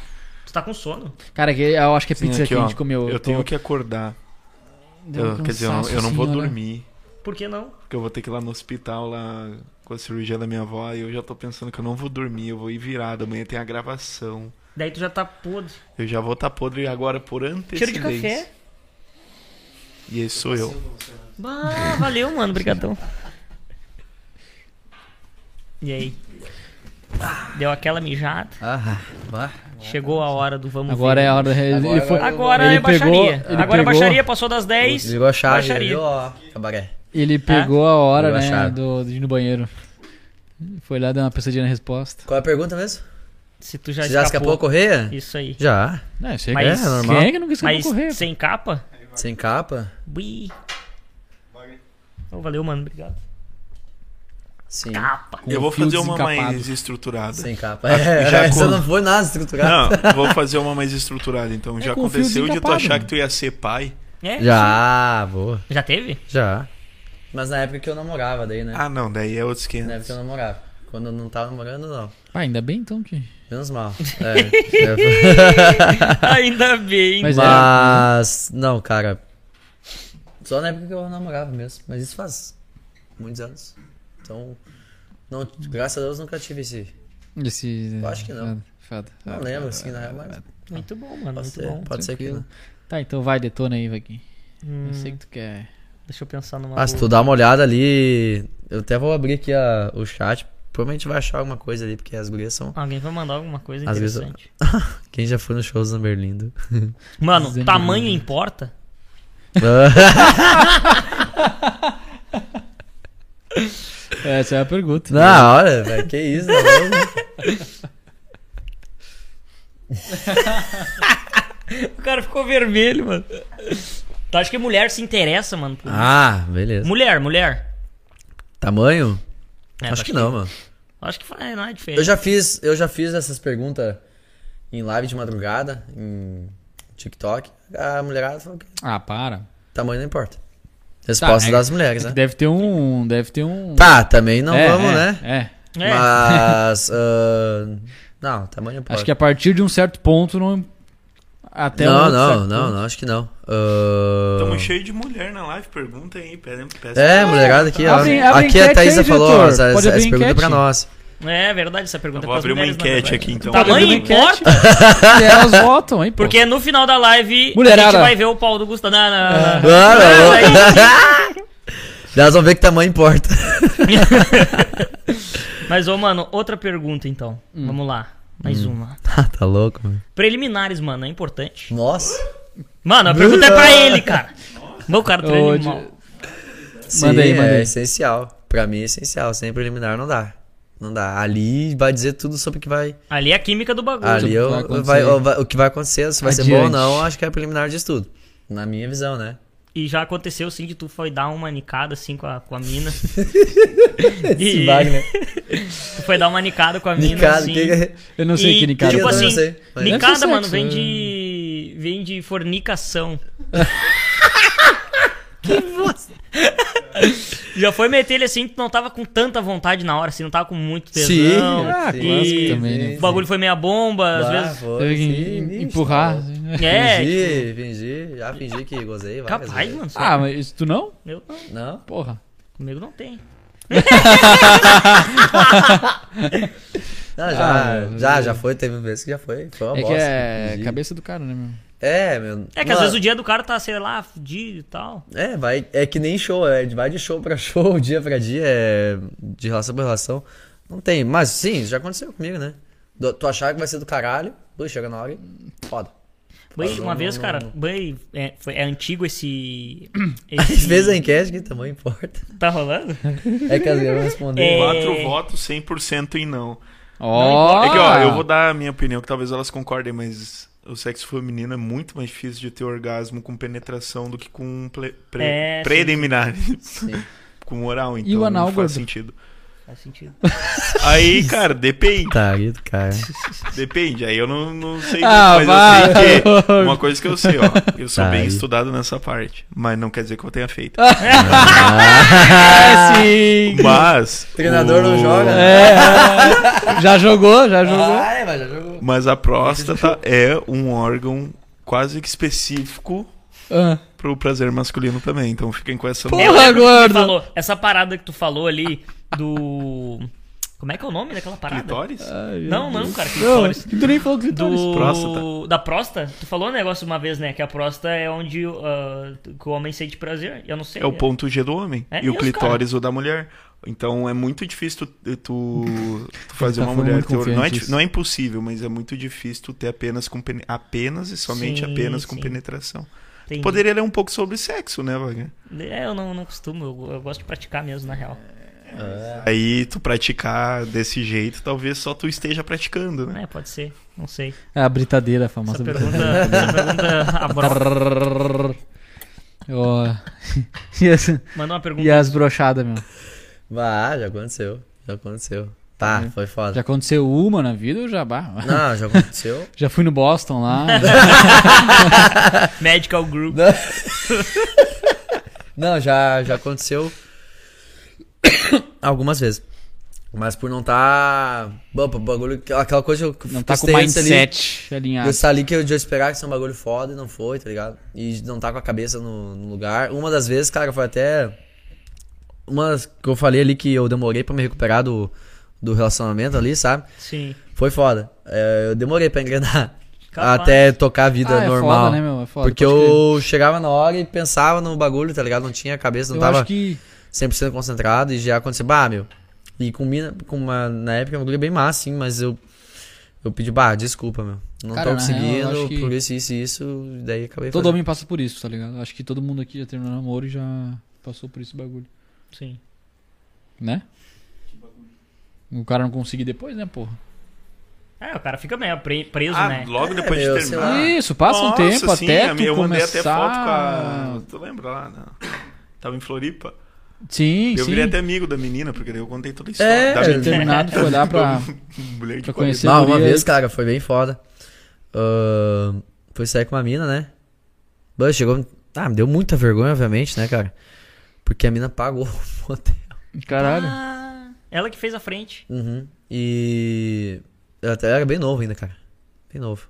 [0.59, 1.13] Tá com sono?
[1.35, 3.09] Cara, que- eu acho que é Sim, pizza aqui, que a ó, gente comeu.
[3.09, 4.15] Eu tô- tenho que acordar.
[5.07, 6.35] deu um Eu- quer dizer, eu não, eu não vou olha.
[6.35, 6.85] dormir.
[7.25, 7.65] Por que não?
[7.71, 9.51] Porque eu vou ter que ir lá no hospital lá
[9.85, 12.09] com a cirurgia da minha avó e eu já tô pensando que eu não vou
[12.09, 13.25] dormir, eu vou ir virado.
[13.25, 14.53] Amanhã tem a gravação.
[14.77, 15.73] Daí tu já tá podre.
[15.99, 17.93] Eu já vou estar podre agora por Cheiro antecedência.
[18.13, 18.51] de café.
[20.11, 20.83] E esse sou eu.
[21.39, 22.51] Bah, valeu, mano.
[22.51, 22.97] Obrigadão.
[25.81, 26.15] E aí?
[27.57, 28.51] Deu aquela mijada.
[28.61, 29.51] Ah, bah.
[29.81, 31.27] Chegou a hora do vamos Agora ver.
[31.27, 31.51] é a hora.
[31.55, 33.13] Ele, Agora foi, Agora ele é baixaria.
[33.13, 35.05] pegou, ele Agora é pegou, baixaria, passou das 10.
[35.13, 35.89] Ligou a chave, baixaria.
[35.91, 36.01] viu?
[36.01, 36.91] Ó, cabaré.
[37.15, 38.73] Ele pegou a hora, a né, chave.
[38.73, 39.69] do, de ir no banheiro.
[40.83, 42.25] Foi lá dar uma pensadinha na resposta.
[42.27, 43.03] Qual é a pergunta mesmo?
[43.61, 44.59] Se tu já Você já escapou a escapou.
[44.59, 45.09] correia?
[45.13, 45.57] Isso aí.
[45.59, 46.01] Já.
[46.21, 47.17] Não, isso aí Mas- é É, normal.
[47.17, 48.13] Quem é que nunca escapou Mas correr?
[48.13, 48.85] sem capa?
[49.15, 49.91] Sem capa?
[50.17, 50.49] Ui.
[52.31, 52.83] Oh, valeu, mano.
[52.83, 53.17] Obrigado.
[54.69, 54.93] Sim.
[54.93, 55.41] Capa.
[55.47, 57.33] Eu vou fazer uma mais estruturada.
[57.33, 57.89] Sem capa.
[57.91, 59.99] É, Já com- não foi nada estruturado.
[60.03, 61.55] Não, vou fazer uma mais estruturada.
[61.55, 63.93] Então, já o fio aconteceu de tu achar que tu ia ser pai?
[64.23, 64.43] É?
[64.43, 65.61] Já, boa.
[65.71, 66.19] Já teve?
[66.29, 66.67] Já.
[67.33, 68.75] Mas na época que eu namorava daí, né?
[68.77, 69.93] Ah, não, daí é outro Na esquema.
[69.93, 70.59] época que eu namorava.
[70.91, 72.11] Quando eu não tava namorando, não.
[72.35, 73.23] Ah, ainda bem então que.
[73.51, 73.95] Menos mal.
[74.21, 74.41] É.
[74.85, 76.35] é.
[76.35, 77.23] Ainda bem.
[77.23, 79.19] Mas é- Mas, não, cara.
[80.45, 81.85] Só na época que eu namorava mesmo.
[81.89, 82.55] Mas isso faz
[83.19, 83.75] muitos anos.
[84.29, 84.55] Então,
[85.31, 86.87] não, graças a Deus nunca tive esse.
[87.37, 87.99] Esse.
[88.03, 88.63] Eu acho que não.
[89.25, 90.39] Não lembro assim, na real, mas
[90.71, 91.25] Muito bom, mano.
[91.25, 91.83] pode Muito ser, bom.
[91.85, 92.45] pode ser que não.
[92.89, 94.21] Tá, então vai, detona aí, Vaguinho.
[94.67, 95.69] Hum, Eu sei que tu quer.
[96.07, 96.81] Deixa eu pensar numa.
[96.81, 98.49] Ah, se tu dá uma olhada ali.
[98.69, 102.17] Eu até vou abrir aqui a- o chat provavelmente vai achar alguma coisa ali, porque
[102.17, 102.73] as gurias são.
[102.77, 104.51] Alguém vai mandar alguma coisa Às vezes- interessante.
[105.13, 106.53] Quem já foi nos shows do Berlindo?
[107.21, 108.73] Mano, Dizendo- tamanho importa?
[114.25, 115.13] Essa é a pergunta.
[115.13, 117.69] Não, olha, velho, que isso, louco?
[121.99, 123.25] O cara ficou vermelho, mano.
[124.31, 125.77] Tu acha que mulher se interessa, mano?
[125.77, 126.87] por- Ah, beleza.
[126.89, 127.75] Mulher, mulher.
[128.59, 129.21] Tamanho?
[129.83, 130.51] É, acho que não, mano.
[131.01, 131.99] Acho que faz, não é diferente.
[131.99, 133.97] Eu já fiz, eu já fiz essas perguntas
[134.73, 136.49] em live de madrugada, em
[136.97, 137.51] TikTok.
[137.77, 139.43] A mulherada falou que Ah, para.
[139.75, 140.39] tamanho não importa.
[141.09, 142.11] Resposta é- das mulheres, né?
[142.13, 143.07] Deve ter um.
[143.07, 143.75] Deve ter um.
[143.75, 145.19] Tá, também não É, vamos, é, né?
[145.23, 145.37] É.
[145.83, 145.95] É.
[145.99, 146.91] Mas.
[146.95, 147.67] ah,
[148.21, 148.95] não, tamanho importa.
[148.95, 150.65] Acho que a partir de um certo ponto não.
[151.51, 152.75] Até um não, outro não, não, ponto.
[152.77, 153.29] não, acho que não.
[153.47, 157.03] Ah, Estamos cheios de mulher na live, pergunta aí, pedem, peçam.
[157.03, 157.95] É, mulherada aqui, ó.
[157.97, 160.87] Abre- abre aqui a Thaisa aí, falou, essa, Pode essa, essa pergunta é pra nós.
[161.27, 163.53] É verdade, essa pergunta Eu é vou pras abrir uma enquete aqui, então.
[163.53, 164.51] Tamanho importa?
[165.21, 166.13] E elas votam, hein?
[166.13, 167.91] Porque no final da live a Mulherada.
[167.91, 168.95] gente vai ver o pau do Gustavo.
[168.95, 169.63] Não, não, não.
[169.63, 169.99] Não.
[171.35, 171.49] não.
[172.17, 173.29] Elas vão ver que tamanho importa.
[175.69, 177.39] Mas, ô, mano, outra pergunta então.
[177.55, 177.67] Hum.
[177.67, 178.09] Vamos lá.
[178.43, 178.97] Mais uma.
[179.17, 180.01] Ah, tá louco, mano.
[180.15, 181.75] Preliminares, mano, é importante.
[181.75, 182.17] Nossa.
[182.85, 184.29] Mano, a pergunta é pra ele, cara.
[184.87, 185.83] Meu cara, é animal.
[186.87, 187.63] Sim, Manda aí, manda é aí.
[187.63, 188.29] essencial.
[188.49, 189.35] Pra mim é essencial.
[189.35, 190.33] Sem preliminar não dá.
[190.81, 191.21] Não dá.
[191.21, 192.95] Ali vai dizer tudo sobre o que vai.
[193.11, 194.09] Ali é a química do bagulho.
[194.11, 194.83] Ali eu, acontecer.
[194.85, 196.73] vai, o- vai- o que vai acontecer, se vai ser bom ou Adiante.
[196.73, 198.07] não, acho que é preliminar de tudo.
[198.49, 199.37] Na minha visão, né?
[199.75, 202.59] E já aconteceu, sim, de tu foi dar uma nicada, assim, com a, com a
[202.59, 202.91] mina.
[204.39, 205.05] Esse Wagner.
[205.49, 207.55] Tu foi dar uma nicada com a mina, Nicado, assim.
[207.55, 207.91] que...
[208.19, 208.97] Eu não sei E, que Nicardo.
[208.97, 210.71] Tipo assim, nicada, mano, vem né?
[210.71, 211.75] de.
[211.79, 213.19] vem de fornicação.
[217.57, 220.31] Já foi meter ele assim, tu não tava com tanta vontade na hora, assim, não
[220.31, 221.09] tava com muito tesão.
[221.09, 221.37] Sim,
[221.71, 222.97] Ah, e também, né?
[222.97, 224.59] o bagulho foi meia bomba, às Ah, vezes.
[224.61, 226.15] foi, Teve sim, que empurrar.
[226.15, 226.57] tá assim, né?
[226.63, 229.23] É, Fingi, fingi, já fingi que gozei.
[229.23, 229.75] capaz, vezes.
[229.75, 229.91] mano.
[229.97, 230.93] Ah, mas tu não?
[231.07, 231.37] Eu não.
[231.67, 231.79] Não?
[231.81, 232.21] Porra.
[232.57, 233.19] Comigo não tem.
[237.17, 239.49] Não, já, Ah, já, já foi, teve vezes que já foi.
[239.53, 240.03] Foi uma É que bosta.
[240.05, 240.65] é fingi.
[240.65, 241.49] cabeça do cara, né, meu?
[241.81, 242.47] É, meu.
[242.57, 245.07] É que às Mano, vezes o dia do cara tá, sei lá, fudido e tal.
[245.15, 248.43] É, vai, é que nem show, é, vai de show pra show, dia pra dia,
[248.45, 250.23] é, de relação pra relação.
[250.69, 252.55] Não tem, mas sim, isso já aconteceu comigo, né?
[252.99, 255.19] Do- tu achar que vai ser do caralho, pô, chega na hora e
[255.69, 255.89] foda.
[256.57, 259.89] Bem, uma não- vez, não- cara, não- bem, é, foi- é antigo esse.
[260.37, 262.21] Às esse vezes a enquete, que tamanho importa.
[262.41, 262.97] Tá rolando?
[263.49, 264.43] É que as vezes vão responder.
[264.43, 264.57] É.
[264.59, 266.59] Quatro votos, 100% em não.
[266.99, 267.65] Ó!
[267.65, 270.77] É que, ó, eu vou dar a minha opinião, que talvez elas concordem, mas o
[270.77, 274.95] sexo feminino é muito mais difícil de ter orgasmo com penetração do que com pre-
[275.19, 276.35] É, sim, preliminar.
[276.61, 276.93] Sim.
[277.45, 278.69] com oral, então E o anal, não gordo?
[278.69, 279.15] faz sentido.
[279.69, 280.15] Faz sentido.
[280.83, 282.09] Aí, cara, depende.
[282.09, 282.33] Tá,
[282.65, 282.89] cara.
[283.55, 284.03] Depende.
[284.03, 285.83] Aí eu não, não sei, Ah, mas vai.
[285.91, 287.51] eu sei que uma coisa que eu sei, ó.
[287.77, 288.27] Eu sou Tá bem aí.
[288.29, 290.81] estudado nessa parte, mas não quer dizer que eu tenha feito.
[291.79, 293.63] É, sim!
[293.63, 295.71] Mas Treinador não joga, né?
[295.73, 295.75] É,
[296.79, 296.81] é.
[296.81, 297.85] já jogou, já jogou.
[297.99, 298.79] Ah, é, mas já jogou.
[298.81, 301.31] Mas a próstata é um órgão
[301.65, 303.07] quase que específico
[303.51, 303.79] Ah.
[303.97, 305.31] pro prazer masculino também.
[305.31, 306.09] Então fiquem com essa.
[306.09, 306.95] Porra, gordo.
[306.95, 308.83] falou, essa parada que tu falou ali
[309.17, 310.01] do.
[310.59, 311.63] Como é que é o nome daquela parada?
[311.63, 312.03] Clitóris?
[312.11, 313.65] Ai, Não, não, cara, Não, clitóris.
[313.65, 314.61] tu nem falou clitóris.
[314.61, 314.75] Do...
[314.75, 315.49] Próstata.
[315.49, 316.13] Da próstata?
[316.19, 317.33] Tu falou um negócio uma vez, né?
[317.33, 318.43] Que a próstata é onde
[319.39, 320.45] que o homem sente prazer.
[320.49, 320.83] Eu não sei.
[320.83, 321.87] É o ponto G do homem.
[321.91, 323.29] É e o clitóris o da mulher.
[323.67, 325.65] Então é muito difícil tu, tu,
[326.29, 329.45] tu fazer tá uma mulher ter não, é, não é impossível, mas é muito difícil
[329.47, 332.23] tu ter apenas com apenas e somente Sim, apenas com sim.
[332.23, 332.87] penetração.
[333.27, 333.43] Entendi.
[333.43, 335.31] Poderia ler um pouco sobre sexo, né, Wagner?
[335.59, 336.65] É, eu não, não costumo.
[336.65, 338.17] Eu, eu gosto de praticar mesmo, na real.
[339.27, 343.23] Aí tu praticar desse jeito, talvez só tu esteja praticando, né?
[343.23, 343.73] É, pode ser.
[343.97, 344.33] Não sei.
[344.55, 348.57] É a britadeira, a famosa Essa pergunta, essa pergunta abro...
[349.51, 349.95] Ó.
[350.81, 351.87] e, as, Manda uma pergunta.
[351.87, 352.77] e as brochadas, meu?
[353.57, 354.61] Ah, já aconteceu.
[354.87, 355.49] Já aconteceu.
[355.79, 356.55] Tá, foi foda.
[356.55, 358.05] Já aconteceu uma na vida ou já?
[358.05, 359.47] bah, Não, já aconteceu.
[359.57, 360.67] Já fui no Boston lá.
[362.61, 363.37] Medical Group.
[365.57, 366.91] Não, já, já aconteceu
[368.81, 369.43] algumas vezes.
[370.13, 371.51] Mas por não tá.
[371.73, 372.43] Bom, bagulho.
[372.57, 375.11] Aquela coisa que eu Não tá com postei antes ali, mindset alinhado.
[375.11, 377.49] Eu ali que eu já esperava que é um bagulho foda e não foi, tá
[377.49, 377.77] ligado?
[377.95, 379.91] E não tá com a cabeça no, no lugar.
[379.91, 381.31] Uma das vezes, cara, foi até.
[382.47, 385.11] Uma das que eu falei ali que eu demorei pra me recuperar do,
[385.61, 386.85] do relacionamento ali, sabe?
[386.97, 387.35] Sim.
[387.55, 388.11] Foi foda.
[388.25, 389.75] É, eu demorei pra engrenar.
[390.11, 390.41] Capaz.
[390.41, 391.85] Até tocar a vida Ah, é normal.
[391.85, 392.23] foda, né, meu?
[392.23, 395.43] É foda, Porque eu chegava na hora e pensava no bagulho, tá ligado?
[395.43, 396.79] Não tinha cabeça, não Eu tava acho que
[397.13, 398.65] 100% concentrado e já aconteceu.
[398.67, 399.07] Bah, meu,
[399.59, 402.39] E com mina, com uma, na época, uma guria bem massa, assim, mas eu,
[403.25, 404.39] eu pedi, bah, desculpa, meu.
[404.63, 406.65] Não Cara, tô real, conseguindo, acho que- por isso, isso e isso,
[407.01, 407.73] e daí acabei Todo fazendo.
[407.75, 408.81] homem passa por isso, tá ligado?
[408.81, 410.43] Acho que todo mundo aqui já terminou namoro e já
[411.03, 411.87] passou por esse bagulho.
[412.33, 412.59] Sim.
[413.61, 413.83] Né?
[415.51, 416.93] O cara não conseguir depois, né, porra?
[418.01, 419.65] É, o cara fica meio pre- preso, Ah, né?
[419.67, 420.87] logo depois meu, de terminar.
[420.89, 423.01] Isso, passa um Nossa, tempo sim, até tu eu mandei começar...
[423.01, 424.23] até foto com a.
[424.29, 424.91] Tu lembra lá?
[424.91, 425.29] Não.
[425.81, 426.55] Tava em Floripa.
[427.09, 427.71] Sim, Eu sim.
[427.71, 429.71] virei até amigo da menina, porque daí eu contei toda a história.
[429.73, 430.25] É, da eu menina.
[430.25, 431.41] terminado, foi lá pra,
[431.99, 434.19] Mulher de pra conhecer Não, a uma vez, cara, foi bem foda.
[434.95, 435.81] Ahn,
[436.13, 437.09] foi sair com uma mina, né?
[437.97, 438.45] Bah, chegou.
[438.75, 440.53] Ah, me deu muita vergonha, obviamente, né, cara?
[441.25, 442.09] Porque a mina pagou o
[442.53, 442.75] hotel.
[443.27, 443.67] Caralho.
[443.69, 445.47] Ah, ela que fez a frente.
[445.49, 445.87] Uhum.
[446.11, 447.21] E.
[447.61, 448.77] Eu até era bem novo ainda, cara.
[449.33, 449.69] Bem novo.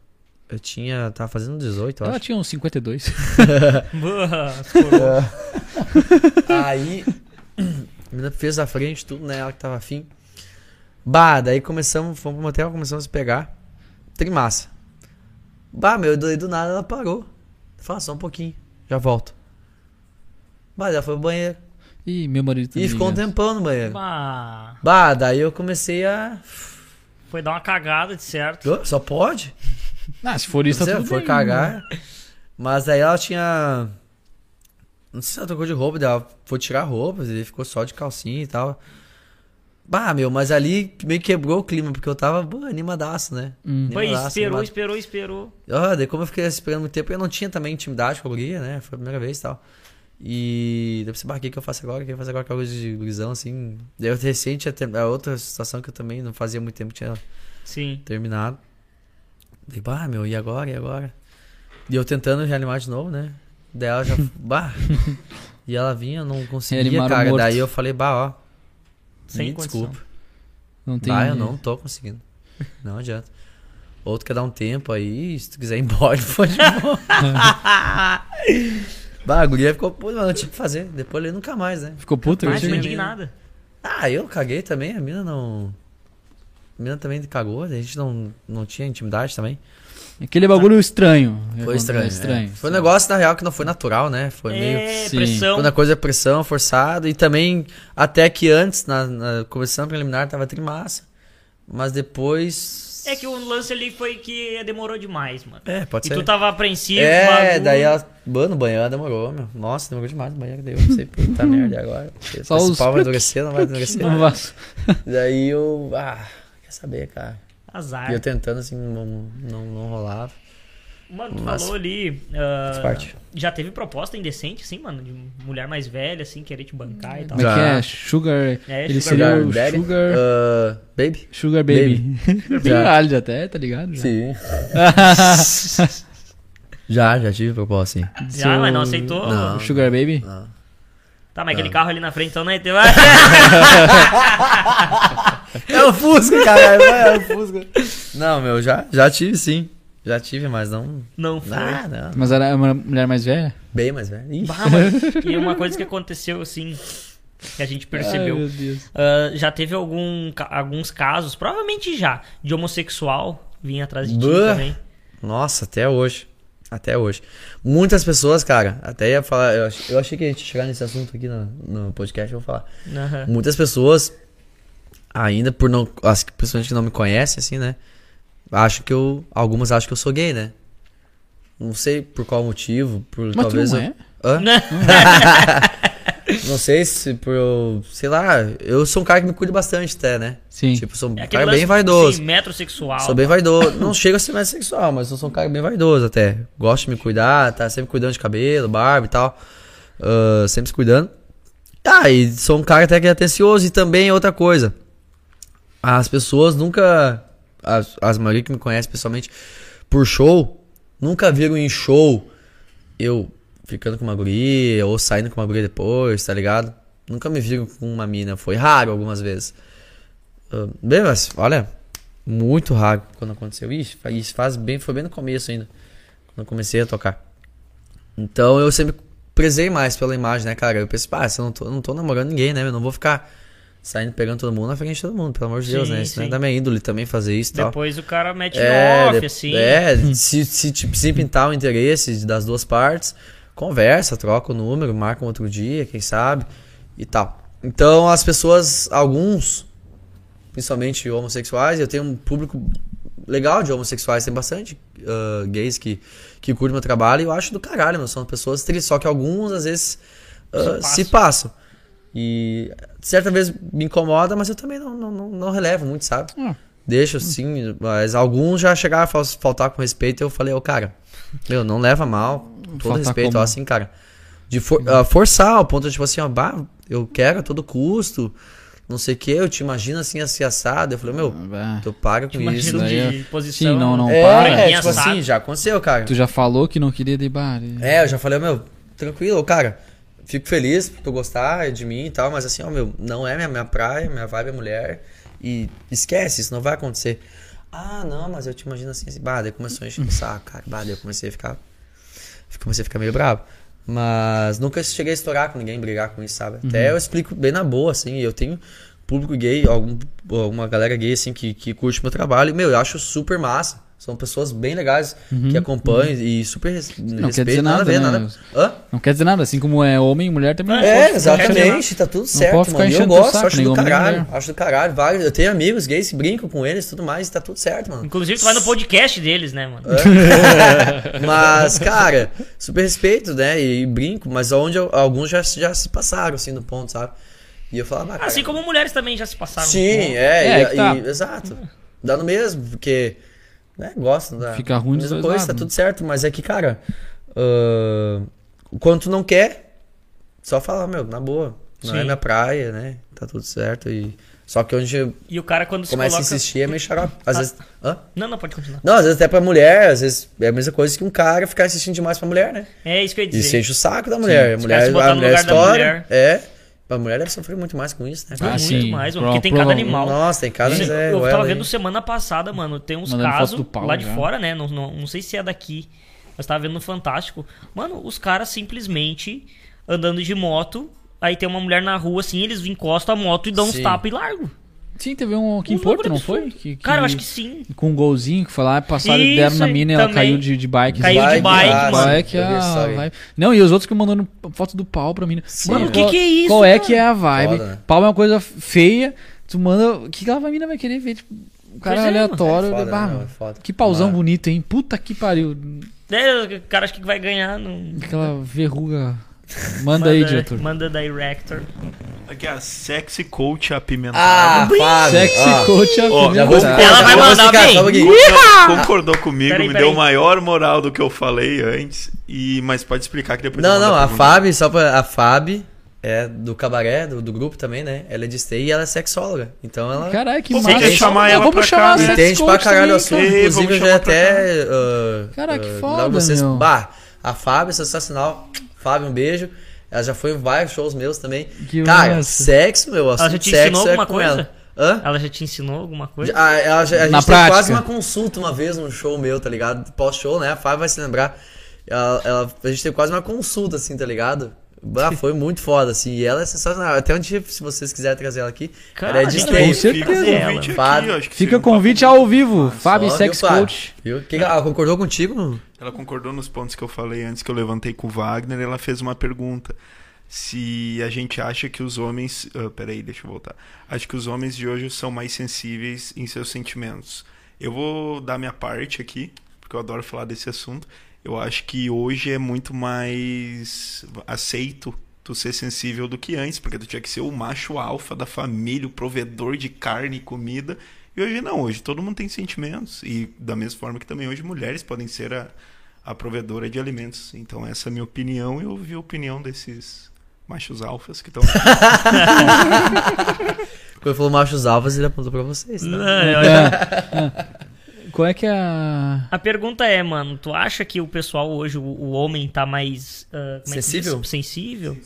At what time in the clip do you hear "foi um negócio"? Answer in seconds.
92.50-93.08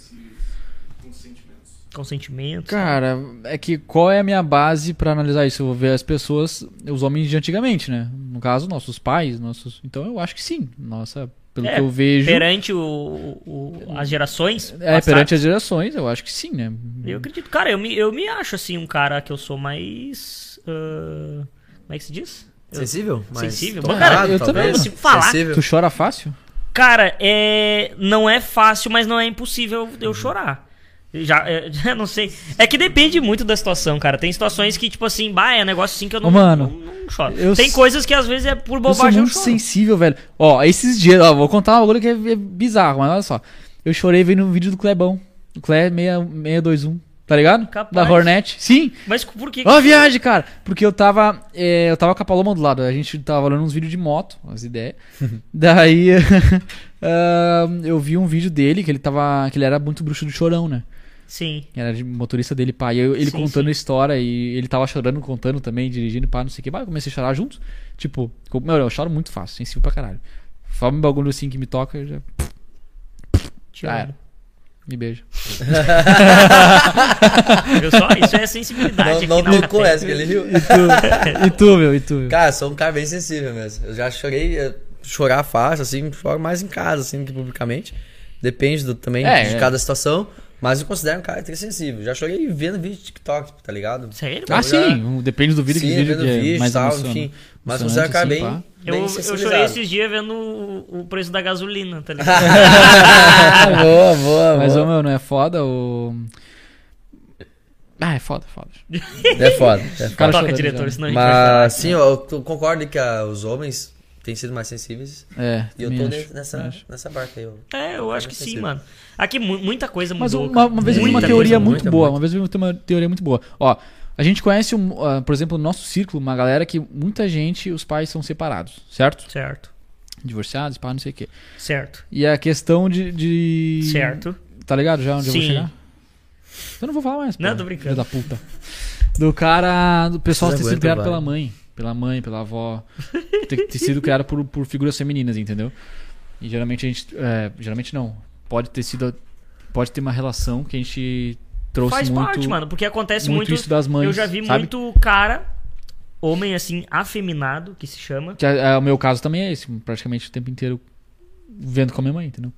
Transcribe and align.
Com 1.94 2.04
sentimentos? 2.04 2.70
Cara, 2.70 3.18
é 3.44 3.58
que 3.58 3.76
qual 3.76 4.10
é 4.10 4.20
a 4.20 4.22
minha 4.22 4.42
base 4.42 4.94
pra 4.94 5.12
analisar 5.12 5.46
isso? 5.46 5.60
Eu 5.60 5.66
vou 5.66 5.74
ver 5.74 5.90
as 5.92 6.02
pessoas, 6.02 6.66
os 6.90 7.02
homens 7.02 7.28
de 7.28 7.36
antigamente, 7.36 7.90
né? 7.90 8.10
No 8.14 8.40
caso, 8.40 8.66
nossos 8.66 8.98
pais, 8.98 9.38
nossos. 9.38 9.78
Então 9.84 10.06
eu 10.06 10.18
acho 10.18 10.34
que 10.34 10.42
sim. 10.42 10.70
Nossa, 10.78 11.30
pelo 11.52 11.66
É, 11.66 11.74
que 11.74 11.80
eu 11.80 11.90
vejo. 11.90 12.24
Perante 12.24 12.72
o, 12.72 12.78
o- 13.44 13.84
as 13.94 14.08
gerações 14.08 14.70
É, 14.80 14.94
passadas, 14.94 15.04
perante 15.04 15.34
as 15.34 15.42
gerações, 15.42 15.94
eu 15.94 16.08
acho 16.08 16.24
que 16.24 16.32
sim, 16.32 16.50
né? 16.52 16.72
Eu 17.04 17.18
acredito. 17.18 17.50
Cara, 17.50 17.70
eu 17.70 17.76
me, 17.76 17.94
eu 17.94 18.10
me 18.10 18.26
acho, 18.26 18.54
assim, 18.54 18.78
um 18.78 18.86
cara 18.86 19.20
que 19.20 19.30
eu 19.30 19.36
sou 19.36 19.58
mais... 19.58 20.58
ah, 20.66 21.44
como 21.82 21.94
é 21.94 21.98
que 21.98 22.04
se 22.04 22.12
diz? 22.14 22.50
Eu- 22.72 22.78
Sensível? 22.80 23.24
Mas 23.30 23.40
Sensível? 23.54 23.82
Mas, 23.86 23.98
cara, 23.98 24.14
errado, 24.14 24.30
eu 24.30 24.38
também 24.40 24.66
não 24.66 24.72
consigo 24.72 24.96
falar. 24.96 25.22
Sensível. 25.22 25.54
Tu 25.54 25.60
chora 25.68 25.90
fácil? 25.90 26.34
Cara, 26.72 27.14
é... 27.20 27.92
não 27.98 28.28
é 28.28 28.40
fácil, 28.40 28.90
mas 28.90 29.06
não 29.06 29.20
é 29.20 29.26
impossível 29.26 29.88
eu 30.00 30.14
chorar. 30.14 30.66
Já, 31.12 31.46
é, 31.46 31.68
já 31.70 31.94
não 31.94 32.06
sei. 32.06 32.32
É 32.56 32.66
que 32.66 32.78
depende 32.78 33.20
muito 33.20 33.44
da 33.44 33.54
situação, 33.54 33.98
cara. 33.98 34.16
Tem 34.16 34.32
situações 34.32 34.76
que, 34.78 34.88
tipo 34.88 35.04
assim, 35.04 35.30
bah, 35.30 35.54
é 35.54 35.64
negócio 35.64 35.94
assim 35.96 36.08
que 36.08 36.16
eu 36.16 36.20
não, 36.20 36.28
Ô, 36.28 36.32
mano, 36.32 36.68
não, 36.84 36.94
não 37.02 37.10
choro. 37.10 37.34
eu 37.34 37.54
Tem 37.54 37.70
coisas 37.70 38.06
que 38.06 38.14
às 38.14 38.26
vezes 38.26 38.46
é 38.46 38.54
por 38.54 38.78
Eu 38.78 38.82
sou 38.84 38.94
bobagem 38.94 39.18
eu, 39.18 39.24
muito 39.24 39.34
choro. 39.34 39.44
sensível, 39.44 39.96
velho. 39.98 40.16
Ó, 40.38 40.62
esses 40.62 40.98
dias, 40.98 41.20
ó, 41.20 41.34
vou 41.34 41.48
contar 41.48 41.76
um 41.76 41.80
bagulho 41.80 42.00
que 42.00 42.08
é, 42.08 42.32
é 42.32 42.36
bizarro, 42.36 43.00
mas 43.00 43.10
olha 43.10 43.22
só. 43.22 43.40
Eu 43.84 43.92
chorei 43.92 44.24
vendo 44.24 44.44
um 44.44 44.52
vídeo 44.52 44.70
do 44.70 44.76
Clebão. 44.78 45.20
O 45.54 45.60
Cle 45.60 45.90
621, 45.90 46.98
tá 47.26 47.36
ligado? 47.36 47.66
Capaz. 47.68 47.94
Da 47.94 48.10
Hornet. 48.12 48.56
Sim. 48.58 48.92
Mas 49.06 49.24
por 49.24 49.50
que? 49.50 49.62
Ó, 49.66 49.70
a 49.70 49.80
viagem, 49.80 50.20
cara. 50.20 50.44
Porque 50.64 50.84
eu 50.84 50.92
tava. 50.92 51.40
é, 51.54 51.90
eu 51.90 51.96
tava 51.96 52.14
com 52.14 52.22
a 52.22 52.26
Paloma 52.26 52.54
do 52.54 52.60
lado. 52.60 52.82
A 52.82 52.92
gente 52.92 53.18
tava 53.18 53.46
olhando 53.46 53.62
uns 53.62 53.72
vídeos 53.72 53.90
de 53.90 53.96
moto, 53.96 54.36
as 54.48 54.62
ideias. 54.64 54.94
Daí. 55.52 56.08
ah, 57.00 57.66
eu 57.84 57.98
vi 57.98 58.16
um 58.16 58.26
vídeo 58.26 58.50
dele 58.50 58.82
que 58.84 58.90
ele 58.90 58.98
tava. 58.98 59.48
que 59.50 59.58
ele 59.58 59.64
era 59.64 59.78
muito 59.78 60.02
bruxo 60.04 60.24
do 60.24 60.30
chorão, 60.30 60.68
né? 60.68 60.82
Sim. 61.26 61.64
Era 61.74 61.94
de 61.94 62.04
motorista 62.04 62.54
dele, 62.54 62.74
pai. 62.74 62.98
Eu- 62.98 63.16
ele 63.16 63.30
Sim, 63.30 63.38
contando 63.38 63.64
sim. 63.64 63.68
a 63.68 63.72
história 63.72 64.18
e 64.18 64.54
ele 64.54 64.68
tava 64.68 64.86
chorando, 64.86 65.18
contando 65.20 65.60
também, 65.60 65.88
dirigindo, 65.90 66.28
pá, 66.28 66.42
não 66.42 66.50
sei 66.50 66.60
o 66.60 66.64
que. 66.64 66.70
Bah, 66.70 66.80
eu 66.80 66.86
comecei 66.86 67.10
a 67.10 67.14
chorar 67.14 67.32
junto. 67.32 67.58
Tipo, 67.96 68.30
meu, 68.62 68.76
eu 68.76 68.90
choro 68.90 69.08
muito 69.08 69.32
fácil, 69.32 69.56
sensível 69.56 69.80
pra 69.80 69.92
caralho. 69.92 70.20
Fala 70.64 70.92
um 70.92 71.00
bagulho 71.00 71.30
assim 71.30 71.48
que 71.48 71.56
me 71.56 71.64
toca, 71.64 71.96
eu 71.96 72.06
já. 72.06 72.22
Era. 73.82 74.14
Me 74.86 74.96
beija. 74.96 75.22
Viu 77.80 77.90
só? 77.90 78.08
Isso 78.24 78.36
é 78.36 78.46
sensibilidade. 78.46 79.26
Não, 79.26 79.42
não 79.42 79.60
tocou 79.60 79.84
essa 79.84 80.04
que 80.04 80.10
ele 80.10 80.24
riu. 80.24 80.46
E 80.48 80.60
tu, 80.60 81.46
e 81.46 81.50
tu 81.50 81.76
meu? 81.76 81.94
E 81.94 82.00
tu? 82.00 82.14
meu? 82.14 82.28
Cara, 82.28 82.52
sou 82.52 82.70
um 82.70 82.74
cara 82.74 82.92
bem 82.92 83.06
sensível 83.06 83.52
mesmo. 83.54 83.86
Eu 83.86 83.94
já 83.94 84.10
chorei, 84.10 84.58
eh, 84.58 84.74
chorar 85.02 85.42
fácil, 85.44 85.82
assim, 85.82 86.10
choro 86.12 86.40
mais 86.40 86.62
em 86.62 86.66
casa, 86.66 87.02
assim, 87.02 87.20
do 87.20 87.26
que 87.26 87.32
publicamente. 87.32 87.94
Depende 88.40 88.84
do- 88.84 88.94
também 88.94 89.24
É, 89.24 89.44
de 89.44 89.54
é. 89.54 89.58
cada 89.58 89.78
situação. 89.78 90.26
Mas 90.62 90.80
eu 90.80 90.86
considero 90.86 91.18
um 91.18 91.22
cara 91.22 91.44
sensível. 91.56 92.04
Já 92.04 92.14
chorei 92.14 92.46
vendo 92.46 92.78
vídeo 92.80 92.96
de 92.96 93.02
TikTok, 93.02 93.52
tá 93.64 93.72
ligado? 93.72 94.08
Sério? 94.14 94.44
Ah, 94.48 94.58
eu 94.58 94.62
já- 94.62 94.88
sim, 94.94 95.20
depende 95.20 95.54
do 95.54 95.64
vídeo 95.64 95.80
Sim, 95.80 95.88
que 95.88 95.94
vídeo 95.96 96.14
vendo 96.16 96.22
que 96.24 96.30
é 96.30 96.38
vídeo 96.40 96.58
mais 96.60 96.72
tal, 96.72 96.96
enfim. 97.00 97.32
Mas 97.64 97.80
eu 97.80 97.86
considero 97.88 98.08
um 98.08 98.12
cara 98.12 98.26
assim, 98.28 98.40
bem, 98.40 98.42
pá. 98.44 98.62
Eu, 98.86 98.92
bem 98.94 99.02
eu 99.02 99.38
chorei 99.38 99.64
esses 99.64 99.88
dias 99.90 100.08
vendo 100.08 100.32
o, 100.32 101.00
o 101.00 101.06
preço 101.06 101.32
da 101.32 101.42
gasolina, 101.42 102.00
tá 102.02 102.14
ligado? 102.14 102.44
Ah, 102.44 103.66
boa, 103.82 104.14
boa, 104.16 104.56
Mas, 104.56 104.74
boa. 104.74 104.84
ô, 104.84 104.88
meu, 104.88 105.02
não 105.02 105.10
é 105.10 105.18
foda 105.18 105.64
o. 105.64 106.14
Ah, 108.00 108.14
é 108.14 108.18
foda, 108.18 108.44
foda. 108.52 108.68
É 109.38 109.50
foda, 109.52 109.82
é 109.82 109.88
foda. 109.90 110.10
Cara 110.16 110.32
Toca, 110.32 110.52
diretor, 110.52 110.84
já. 110.84 110.90
senão 110.92 111.06
a 111.06 111.10
gente. 111.10 111.14
Mas 111.16 111.72
sim, 111.74 111.88
eu, 111.90 111.98
eu 112.30 112.42
concordo 112.42 112.86
que 112.86 112.98
ah, 112.98 113.24
os 113.24 113.44
homens 113.44 113.92
têm 114.24 114.34
sido 114.36 114.52
mais 114.52 114.68
sensíveis. 114.68 115.26
É, 115.36 115.66
E 115.78 115.82
eu 115.84 115.90
tô 115.96 116.06
acho, 116.06 116.34
nessa, 116.34 116.62
acho. 116.68 116.84
nessa 116.88 117.10
barca 117.10 117.32
aí. 117.40 117.44
Eu. 117.44 117.58
É, 117.72 117.98
eu 117.98 118.10
acho 118.12 118.28
que 118.28 118.34
sim, 118.34 118.40
sensível. 118.44 118.62
mano. 118.62 118.80
Aqui 119.18 119.38
mu- 119.38 119.58
muita 119.58 119.86
coisa 119.88 120.14
Mas 120.14 120.32
mudou. 120.32 120.46
uma, 120.48 120.54
cara. 120.54 120.66
uma 120.68 120.82
vez 120.82 120.96
eu 120.96 121.04
vi 121.04 121.10
uma 121.10 121.20
teoria 121.20 121.36
coisa, 121.56 121.60
muito 121.60 121.74
muita, 121.84 121.90
boa. 121.90 122.02
muita. 122.04 122.14
Uma 122.14 122.20
vez 122.20 122.34
eu 122.34 122.42
vi 122.46 122.56
uma 122.56 122.74
teoria 122.74 123.08
muito 123.08 123.22
boa. 123.22 123.40
Ó, 123.60 123.76
a 124.16 124.22
gente 124.22 124.42
conhece, 124.42 124.74
um, 124.74 125.04
ah, 125.04 125.22
por 125.22 125.32
exemplo, 125.32 125.56
no 125.58 125.64
nosso 125.64 125.84
círculo, 125.84 126.20
uma 126.22 126.34
galera 126.36 126.64
que 126.66 126.78
muita 126.80 127.28
gente, 127.28 127.70
os 127.70 127.84
pais 127.84 128.08
são 128.10 128.22
separados, 128.22 128.80
certo? 128.90 129.30
Certo, 129.30 129.70
Divorciados, 130.24 130.78
pá, 130.78 130.92
não 130.92 131.00
sei 131.00 131.10
o 131.10 131.14
quê. 131.14 131.28
certo, 131.58 132.04
E 132.10 132.24
a 132.26 132.38
questão 132.38 132.88
de. 132.88 133.10
de- 133.12 133.80
certo. 133.90 134.34
Tá 134.66 134.76
ligado 134.76 135.02
já 135.02 135.16
onde 135.16 135.26
eu 135.28 135.32
vou 135.32 135.42
Sim. 135.42 135.48
chegar? 135.48 135.70
Eu 136.80 136.86
não 136.86 136.94
vou 136.94 137.02
falar 137.02 137.18
mais. 137.18 137.38
Não, 137.38 137.50
pô, 137.50 137.56
tô 137.56 137.64
brincando. 137.64 137.84
filho 137.88 137.96
da 137.96 138.04
puta. 138.04 138.38
Do 139.18 139.32
cara. 139.32 140.08
Do 140.08 140.20
pessoal 140.20 140.52
ter 140.52 140.62
sido 140.62 140.80
criado 140.80 141.02
pela 141.02 141.20
mãe. 141.20 141.52
Pela 141.74 141.92
mãe, 141.94 142.20
pela 142.22 142.40
avó. 142.40 142.82
ter, 143.48 143.66
ter 143.66 143.78
sido 143.78 144.00
criado 144.00 144.24
por, 144.24 144.44
por 144.44 144.64
figuras 144.66 144.96
femininas, 144.96 145.36
entendeu? 145.36 145.72
E 146.40 146.48
geralmente 146.48 146.86
a 146.86 146.88
gente. 146.88 147.06
é, 147.16 147.50
geralmente 147.58 147.92
não. 147.94 148.14
Pode 148.52 148.68
ter 148.68 148.82
sido. 148.82 149.14
Pode 149.72 149.90
ter 149.90 150.02
uma 150.02 150.12
relação 150.12 150.62
que 150.62 150.76
a 150.76 150.78
gente 150.78 151.38
trouxe 151.72 151.94
Faz 151.96 152.10
muito. 152.10 152.26
parte, 152.26 152.46
mano, 152.46 152.66
porque 152.66 152.84
acontece 152.84 153.30
muito 153.30 153.48
muito. 153.48 153.54
isso 153.54 153.66
das 153.66 153.86
mães, 153.86 154.04
eu 154.04 154.12
já 154.12 154.26
vi 154.26 154.44
sabe? 154.44 154.58
muito 154.58 154.92
cara, 155.00 155.46
homem 156.20 156.54
assim, 156.54 156.84
afeminado, 156.90 157.74
que 157.78 157.86
se 157.86 157.98
chama. 157.98 158.34
Que 158.34 158.44
é, 158.44 158.58
é, 158.58 158.76
o 158.76 158.82
meu 158.82 158.98
caso 158.98 159.22
também 159.22 159.44
é 159.44 159.52
esse. 159.52 159.66
Praticamente 159.80 160.28
o 160.28 160.30
tempo 160.30 160.50
inteiro 160.50 160.78
vendo 161.48 161.94
com 161.94 162.02
a 162.02 162.02
minha 162.02 162.12
mãe, 162.12 162.26
entendeu? 162.26 162.52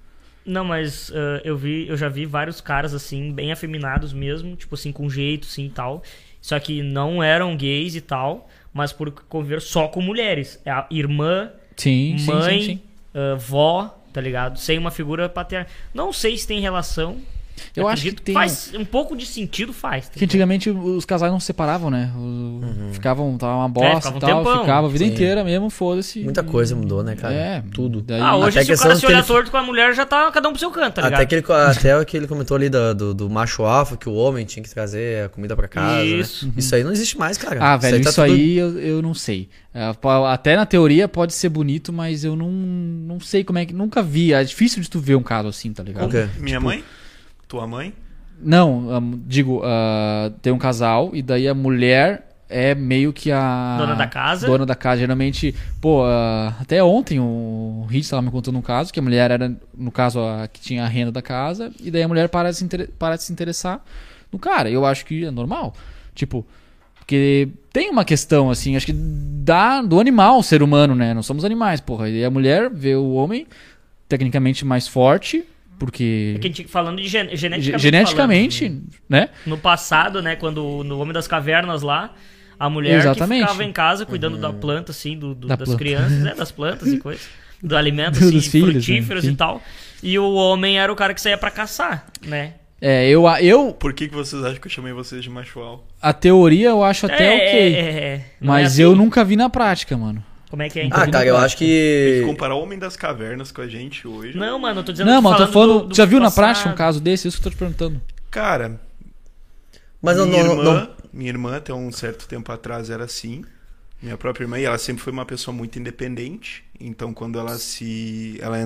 Não, 0.44 0.64
mas 0.64 1.12
ah, 1.14 1.40
eu 1.44 1.56
vi, 1.56 1.86
eu 1.86 1.96
já 1.96 2.08
vi 2.08 2.26
vários 2.26 2.60
caras 2.60 2.92
assim, 2.92 3.30
bem 3.32 3.52
afeminados 3.52 4.12
mesmo, 4.12 4.56
tipo 4.56 4.74
assim, 4.74 4.90
com 4.90 5.08
jeito, 5.08 5.46
assim 5.46 5.66
e 5.66 5.70
tal. 5.70 6.02
Só 6.40 6.58
que 6.58 6.82
não 6.82 7.22
eram 7.22 7.56
gays 7.56 7.94
e 7.94 8.00
tal, 8.00 8.48
mas 8.72 8.92
por 8.92 9.12
conviver 9.12 9.62
só 9.62 9.86
com 9.86 10.02
mulheres. 10.02 10.60
É 10.64 10.72
a 10.72 10.88
irmã, 10.90 11.52
Sim, 11.76 12.16
sim, 12.18 12.26
mãe, 12.26 12.60
sim, 12.60 12.66
sim. 12.66 12.80
ah, 13.14 13.36
vó, 13.36 14.03
tá 14.14 14.20
ligado? 14.20 14.58
Sem 14.58 14.78
uma 14.78 14.92
figura 14.92 15.28
paterna. 15.28 15.66
Não 15.92 16.12
sei 16.12 16.38
se 16.38 16.46
tem 16.46 16.60
relação. 16.60 17.20
Eu 17.76 17.88
acho 17.88 18.02
que 18.02 18.12
tem. 18.12 18.34
Faz 18.34 18.72
um 18.74 18.84
pouco 18.84 19.16
de 19.16 19.26
sentido, 19.26 19.72
faz. 19.72 20.08
tá 20.08 20.14
Que 20.18 20.24
antigamente 20.24 20.70
os 20.70 21.04
casais 21.04 21.30
não 21.32 21.40
se 21.40 21.46
separavam, 21.46 21.90
né? 21.90 22.12
O- 22.16 22.92
Ficavam, 22.92 23.36
tava 23.36 23.56
uma 23.56 23.68
bosta 23.68 23.96
ficavam 24.12 24.18
e 24.18 24.20
tal, 24.20 24.40
um 24.40 24.44
tempão. 24.44 24.60
ficava 24.60 24.86
a 24.86 24.90
vida 24.90 25.04
Sim. 25.04 25.10
inteira 25.12 25.42
mesmo, 25.44 25.70
foda-se. 25.70 26.20
Muita 26.20 26.42
coisa 26.42 26.74
mudou, 26.76 27.02
né, 27.02 27.16
cara? 27.16 27.34
É, 27.34 27.62
Tudo. 27.72 28.00
Daí, 28.00 28.20
Ah, 28.20 28.36
hoje 28.36 28.58
Até 28.58 28.64
se 28.66 28.80
o 28.80 28.82
cara 28.82 28.96
se 28.96 29.06
olhar 29.06 29.16
telefone- 29.16 29.38
torto 29.38 29.50
com 29.50 29.56
a 29.56 29.62
mulher, 29.62 29.94
já 29.94 30.06
tá 30.06 30.30
cada 30.30 30.48
um 30.48 30.52
pro 30.52 30.60
seu 30.60 30.70
canto, 30.70 30.94
tá 30.94 31.02
ligado? 31.02 31.14
Até, 31.20 31.26
que 31.26 31.34
ele, 31.34 31.44
até 31.68 31.98
o 31.98 32.04
que 32.04 32.16
ele 32.16 32.26
comentou 32.26 32.56
ali 32.56 32.68
do, 32.68 32.94
do, 32.94 33.14
do 33.14 33.30
macho 33.30 33.64
alfa, 33.64 33.96
que 33.96 34.08
o 34.08 34.14
homem 34.14 34.44
tinha 34.44 34.62
que 34.62 34.70
trazer 34.70 35.24
a 35.24 35.28
comida 35.28 35.56
pra 35.56 35.66
casa. 35.68 35.96
né? 35.96 36.04
Isso. 36.04 36.52
Isso 36.56 36.74
aí 36.74 36.84
não 36.84 36.92
existe 36.92 37.18
mais, 37.18 37.36
cara. 37.36 37.58
Ah, 37.62 37.76
velho, 37.76 37.96
isso, 38.00 38.04
tá 38.14 38.22
tudo- 38.24 38.32
aí 38.32 38.56
eu, 38.56 38.78
eu 38.78 39.02
não 39.02 39.14
sei. 39.14 39.48
É, 39.72 39.90
Até 40.30 40.56
na 40.56 40.64
teoria 40.66 41.08
pode 41.08 41.32
ser 41.32 41.48
bonito, 41.48 41.92
mas 41.92 42.22
eu 42.24 42.36
não, 42.36 42.48
não 42.50 43.18
sei 43.20 43.42
como 43.42 43.58
é 43.58 43.66
que. 43.66 43.72
Nunca 43.74 44.02
vi. 44.02 44.32
É 44.32 44.44
difícil 44.44 44.80
de 44.80 44.88
tu 44.88 45.00
ver 45.00 45.16
um 45.16 45.22
caso 45.22 45.48
assim, 45.48 45.72
tá 45.72 45.82
ligado? 45.82 46.08
Minha 46.38 46.58
Tipo, 46.58 46.62
mãe? 46.64 46.84
Tua 47.54 47.66
mãe? 47.66 47.92
Não, 48.40 49.20
digo, 49.26 49.62
ah, 49.64 50.30
tem 50.42 50.52
um 50.52 50.58
casal 50.58 51.10
e 51.12 51.22
daí 51.22 51.46
a 51.48 51.54
mulher 51.54 52.28
é 52.48 52.74
meio 52.74 53.12
que 53.12 53.30
a. 53.30 53.76
Dona 53.78 53.94
da 53.94 54.06
casa. 54.06 54.46
Dona 54.46 54.66
da 54.66 54.74
casa. 54.74 55.00
Geralmente, 55.00 55.54
pô, 55.80 56.04
ah, 56.04 56.54
até 56.60 56.82
ontem 56.82 57.20
o 57.20 57.86
Hit 57.88 58.02
estava 58.04 58.20
me 58.22 58.30
contando 58.30 58.58
um 58.58 58.62
caso 58.62 58.92
que 58.92 58.98
a 58.98 59.02
mulher 59.02 59.30
era, 59.30 59.56
no 59.76 59.90
caso, 59.92 60.18
a 60.20 60.48
que 60.48 60.60
tinha 60.60 60.84
a 60.84 60.88
renda 60.88 61.12
da 61.12 61.22
casa 61.22 61.70
e 61.80 61.90
daí 61.90 62.02
a 62.02 62.08
mulher 62.08 62.28
para 62.28 62.50
de 62.50 62.56
se, 62.56 62.64
inter- 62.64 62.90
para 62.98 63.16
de 63.16 63.22
se 63.22 63.32
interessar 63.32 63.82
no 64.32 64.38
cara. 64.38 64.68
Eu 64.68 64.84
acho 64.84 65.06
que 65.06 65.24
é 65.24 65.30
normal. 65.30 65.72
Tipo, 66.14 66.44
porque 66.96 67.48
tem 67.72 67.88
uma 67.90 68.04
questão, 68.04 68.50
assim, 68.50 68.76
acho 68.76 68.86
que 68.86 68.92
da, 68.94 69.80
do 69.80 70.00
animal 70.00 70.42
ser 70.42 70.62
humano, 70.62 70.94
né? 70.94 71.14
Não 71.14 71.22
somos 71.22 71.44
animais, 71.44 71.80
porra. 71.80 72.08
E 72.08 72.24
a 72.24 72.30
mulher 72.30 72.68
vê 72.68 72.96
o 72.96 73.12
homem 73.12 73.46
tecnicamente 74.08 74.64
mais 74.64 74.86
forte, 74.88 75.44
porque. 75.78 76.34
É 76.36 76.38
que 76.38 76.46
a 76.46 76.50
gente- 76.50 76.64
falando 76.68 77.00
de 77.00 77.08
gen- 77.08 77.28
ge- 77.30 77.36
geneticamente. 77.36 77.82
geneticamente, 77.82 78.58
falando, 78.68 78.82
né? 79.08 79.28
no 79.46 79.58
passado, 79.58 80.22
né, 80.22 80.36
quando 80.36 80.82
no 80.84 80.98
Homem 81.00 81.12
das 81.12 81.26
Cavernas 81.28 81.82
lá, 81.82 82.14
a 82.58 82.70
mulher 82.70 82.98
Exatamente. 83.00 83.40
que 83.42 83.46
ficava 83.48 83.64
em 83.64 83.72
casa 83.72 84.06
cuidando 84.06 84.36
da 84.38 84.52
planta, 84.52 84.92
assim, 84.92 85.18
do, 85.18 85.34
do- 85.34 85.48
Da 85.48 85.56
das 85.56 85.66
planta. 85.68 85.78
crianças, 85.78 86.18
né, 86.22 86.34
das 86.34 86.50
plantas 86.52 86.92
e 86.92 86.98
coisas, 87.00 87.26
do 87.62 87.76
alimento, 87.76 88.18
assim, 88.18 88.30
dos 88.30 88.46
filhos, 88.46 88.66
né, 88.74 88.80
frutíferos 88.80 89.24
sim. 89.24 89.30
e 89.32 89.36
tal. 89.36 89.62
E 90.02 90.18
o 90.18 90.32
homem 90.34 90.78
era 90.78 90.92
o 90.92 90.96
cara 90.96 91.14
que 91.14 91.20
saía 91.20 91.38
pra 91.38 91.50
caçar, 91.50 92.06
né? 92.26 92.54
É, 92.80 93.08
eu, 93.08 93.24
eu 93.40 93.72
Por 93.72 93.94
que, 93.94 94.08
que 94.08 94.14
vocês 94.14 94.44
acham 94.44 94.60
que 94.60 94.66
eu 94.66 94.70
chamei 94.70 94.92
vocês 94.92 95.22
de 95.22 95.30
macho 95.30 95.80
a 96.02 96.12
teoria 96.12 96.68
eu 96.68 96.84
acho 96.84 97.06
até 97.06 97.24
é, 97.24 97.36
ok. 97.48 97.74
é, 97.74 97.78
é, 97.78 98.24
não 98.40 98.54
é 98.54 98.62
mas 98.62 98.72
assim? 98.74 98.82
eu 98.82 98.94
nunca 98.94 99.24
vi 99.24 99.36
na 99.36 99.48
prática, 99.48 99.96
mano. 99.96 100.22
Como 100.50 100.62
é 100.62 100.68
que 100.68 100.78
é? 100.80 100.86
Ah, 100.90 101.10
cara, 101.10 101.26
eu 101.26 101.36
acho 101.36 101.56
Tem 101.58 101.66
que 101.66 102.20
que. 102.20 102.26
comparar 102.26 102.54
o 102.54 102.62
Homem 102.62 102.78
das 102.78 102.96
Cavernas 102.96 103.50
com 103.50 103.60
a 103.60 103.66
gente 103.68 104.06
hoje. 104.06 104.38
Não, 104.38 104.58
mano, 104.58 104.80
eu 104.80 104.84
tô 104.84 104.92
dizendo 104.92 105.08
Não, 105.10 105.20
mas 105.22 105.40
eu 105.40 105.46
tô 105.46 105.52
falando. 105.52 105.80
do- 105.82 105.86
do 105.88 105.94
já 105.96 106.04
viu 106.04 106.18
na 106.20 106.26
passado. 106.26 106.44
prática 106.44 106.70
um 106.70 106.74
caso 106.74 107.00
desse? 107.00 107.26
Isso 107.28 107.40
que 107.40 107.48
eu 107.48 107.50
tô 107.50 107.56
te 107.56 107.58
perguntando. 107.58 108.00
Cara, 108.30 108.80
Mas 110.00 110.16
não, 110.16 110.26
minha, 110.26 110.44
não, 110.44 110.50
irmã, 110.58 110.64
não- 110.64 110.90
minha 111.12 111.30
irmã, 111.30 111.56
até 111.56 111.72
um 111.72 111.90
certo 111.90 112.28
tempo 112.28 112.52
atrás, 112.52 112.90
era 112.90 113.04
assim. 113.04 113.44
Minha 114.02 114.18
própria 114.18 114.44
irmã, 114.44 114.58
e 114.58 114.64
ela 114.64 114.76
sempre 114.76 115.02
foi 115.02 115.12
uma 115.12 115.24
pessoa 115.24 115.54
muito 115.56 115.78
independente. 115.78 116.62
Então, 116.78 117.14
quando 117.14 117.38
ela 117.38 117.56
se. 117.58 118.38
Ela 118.40 118.58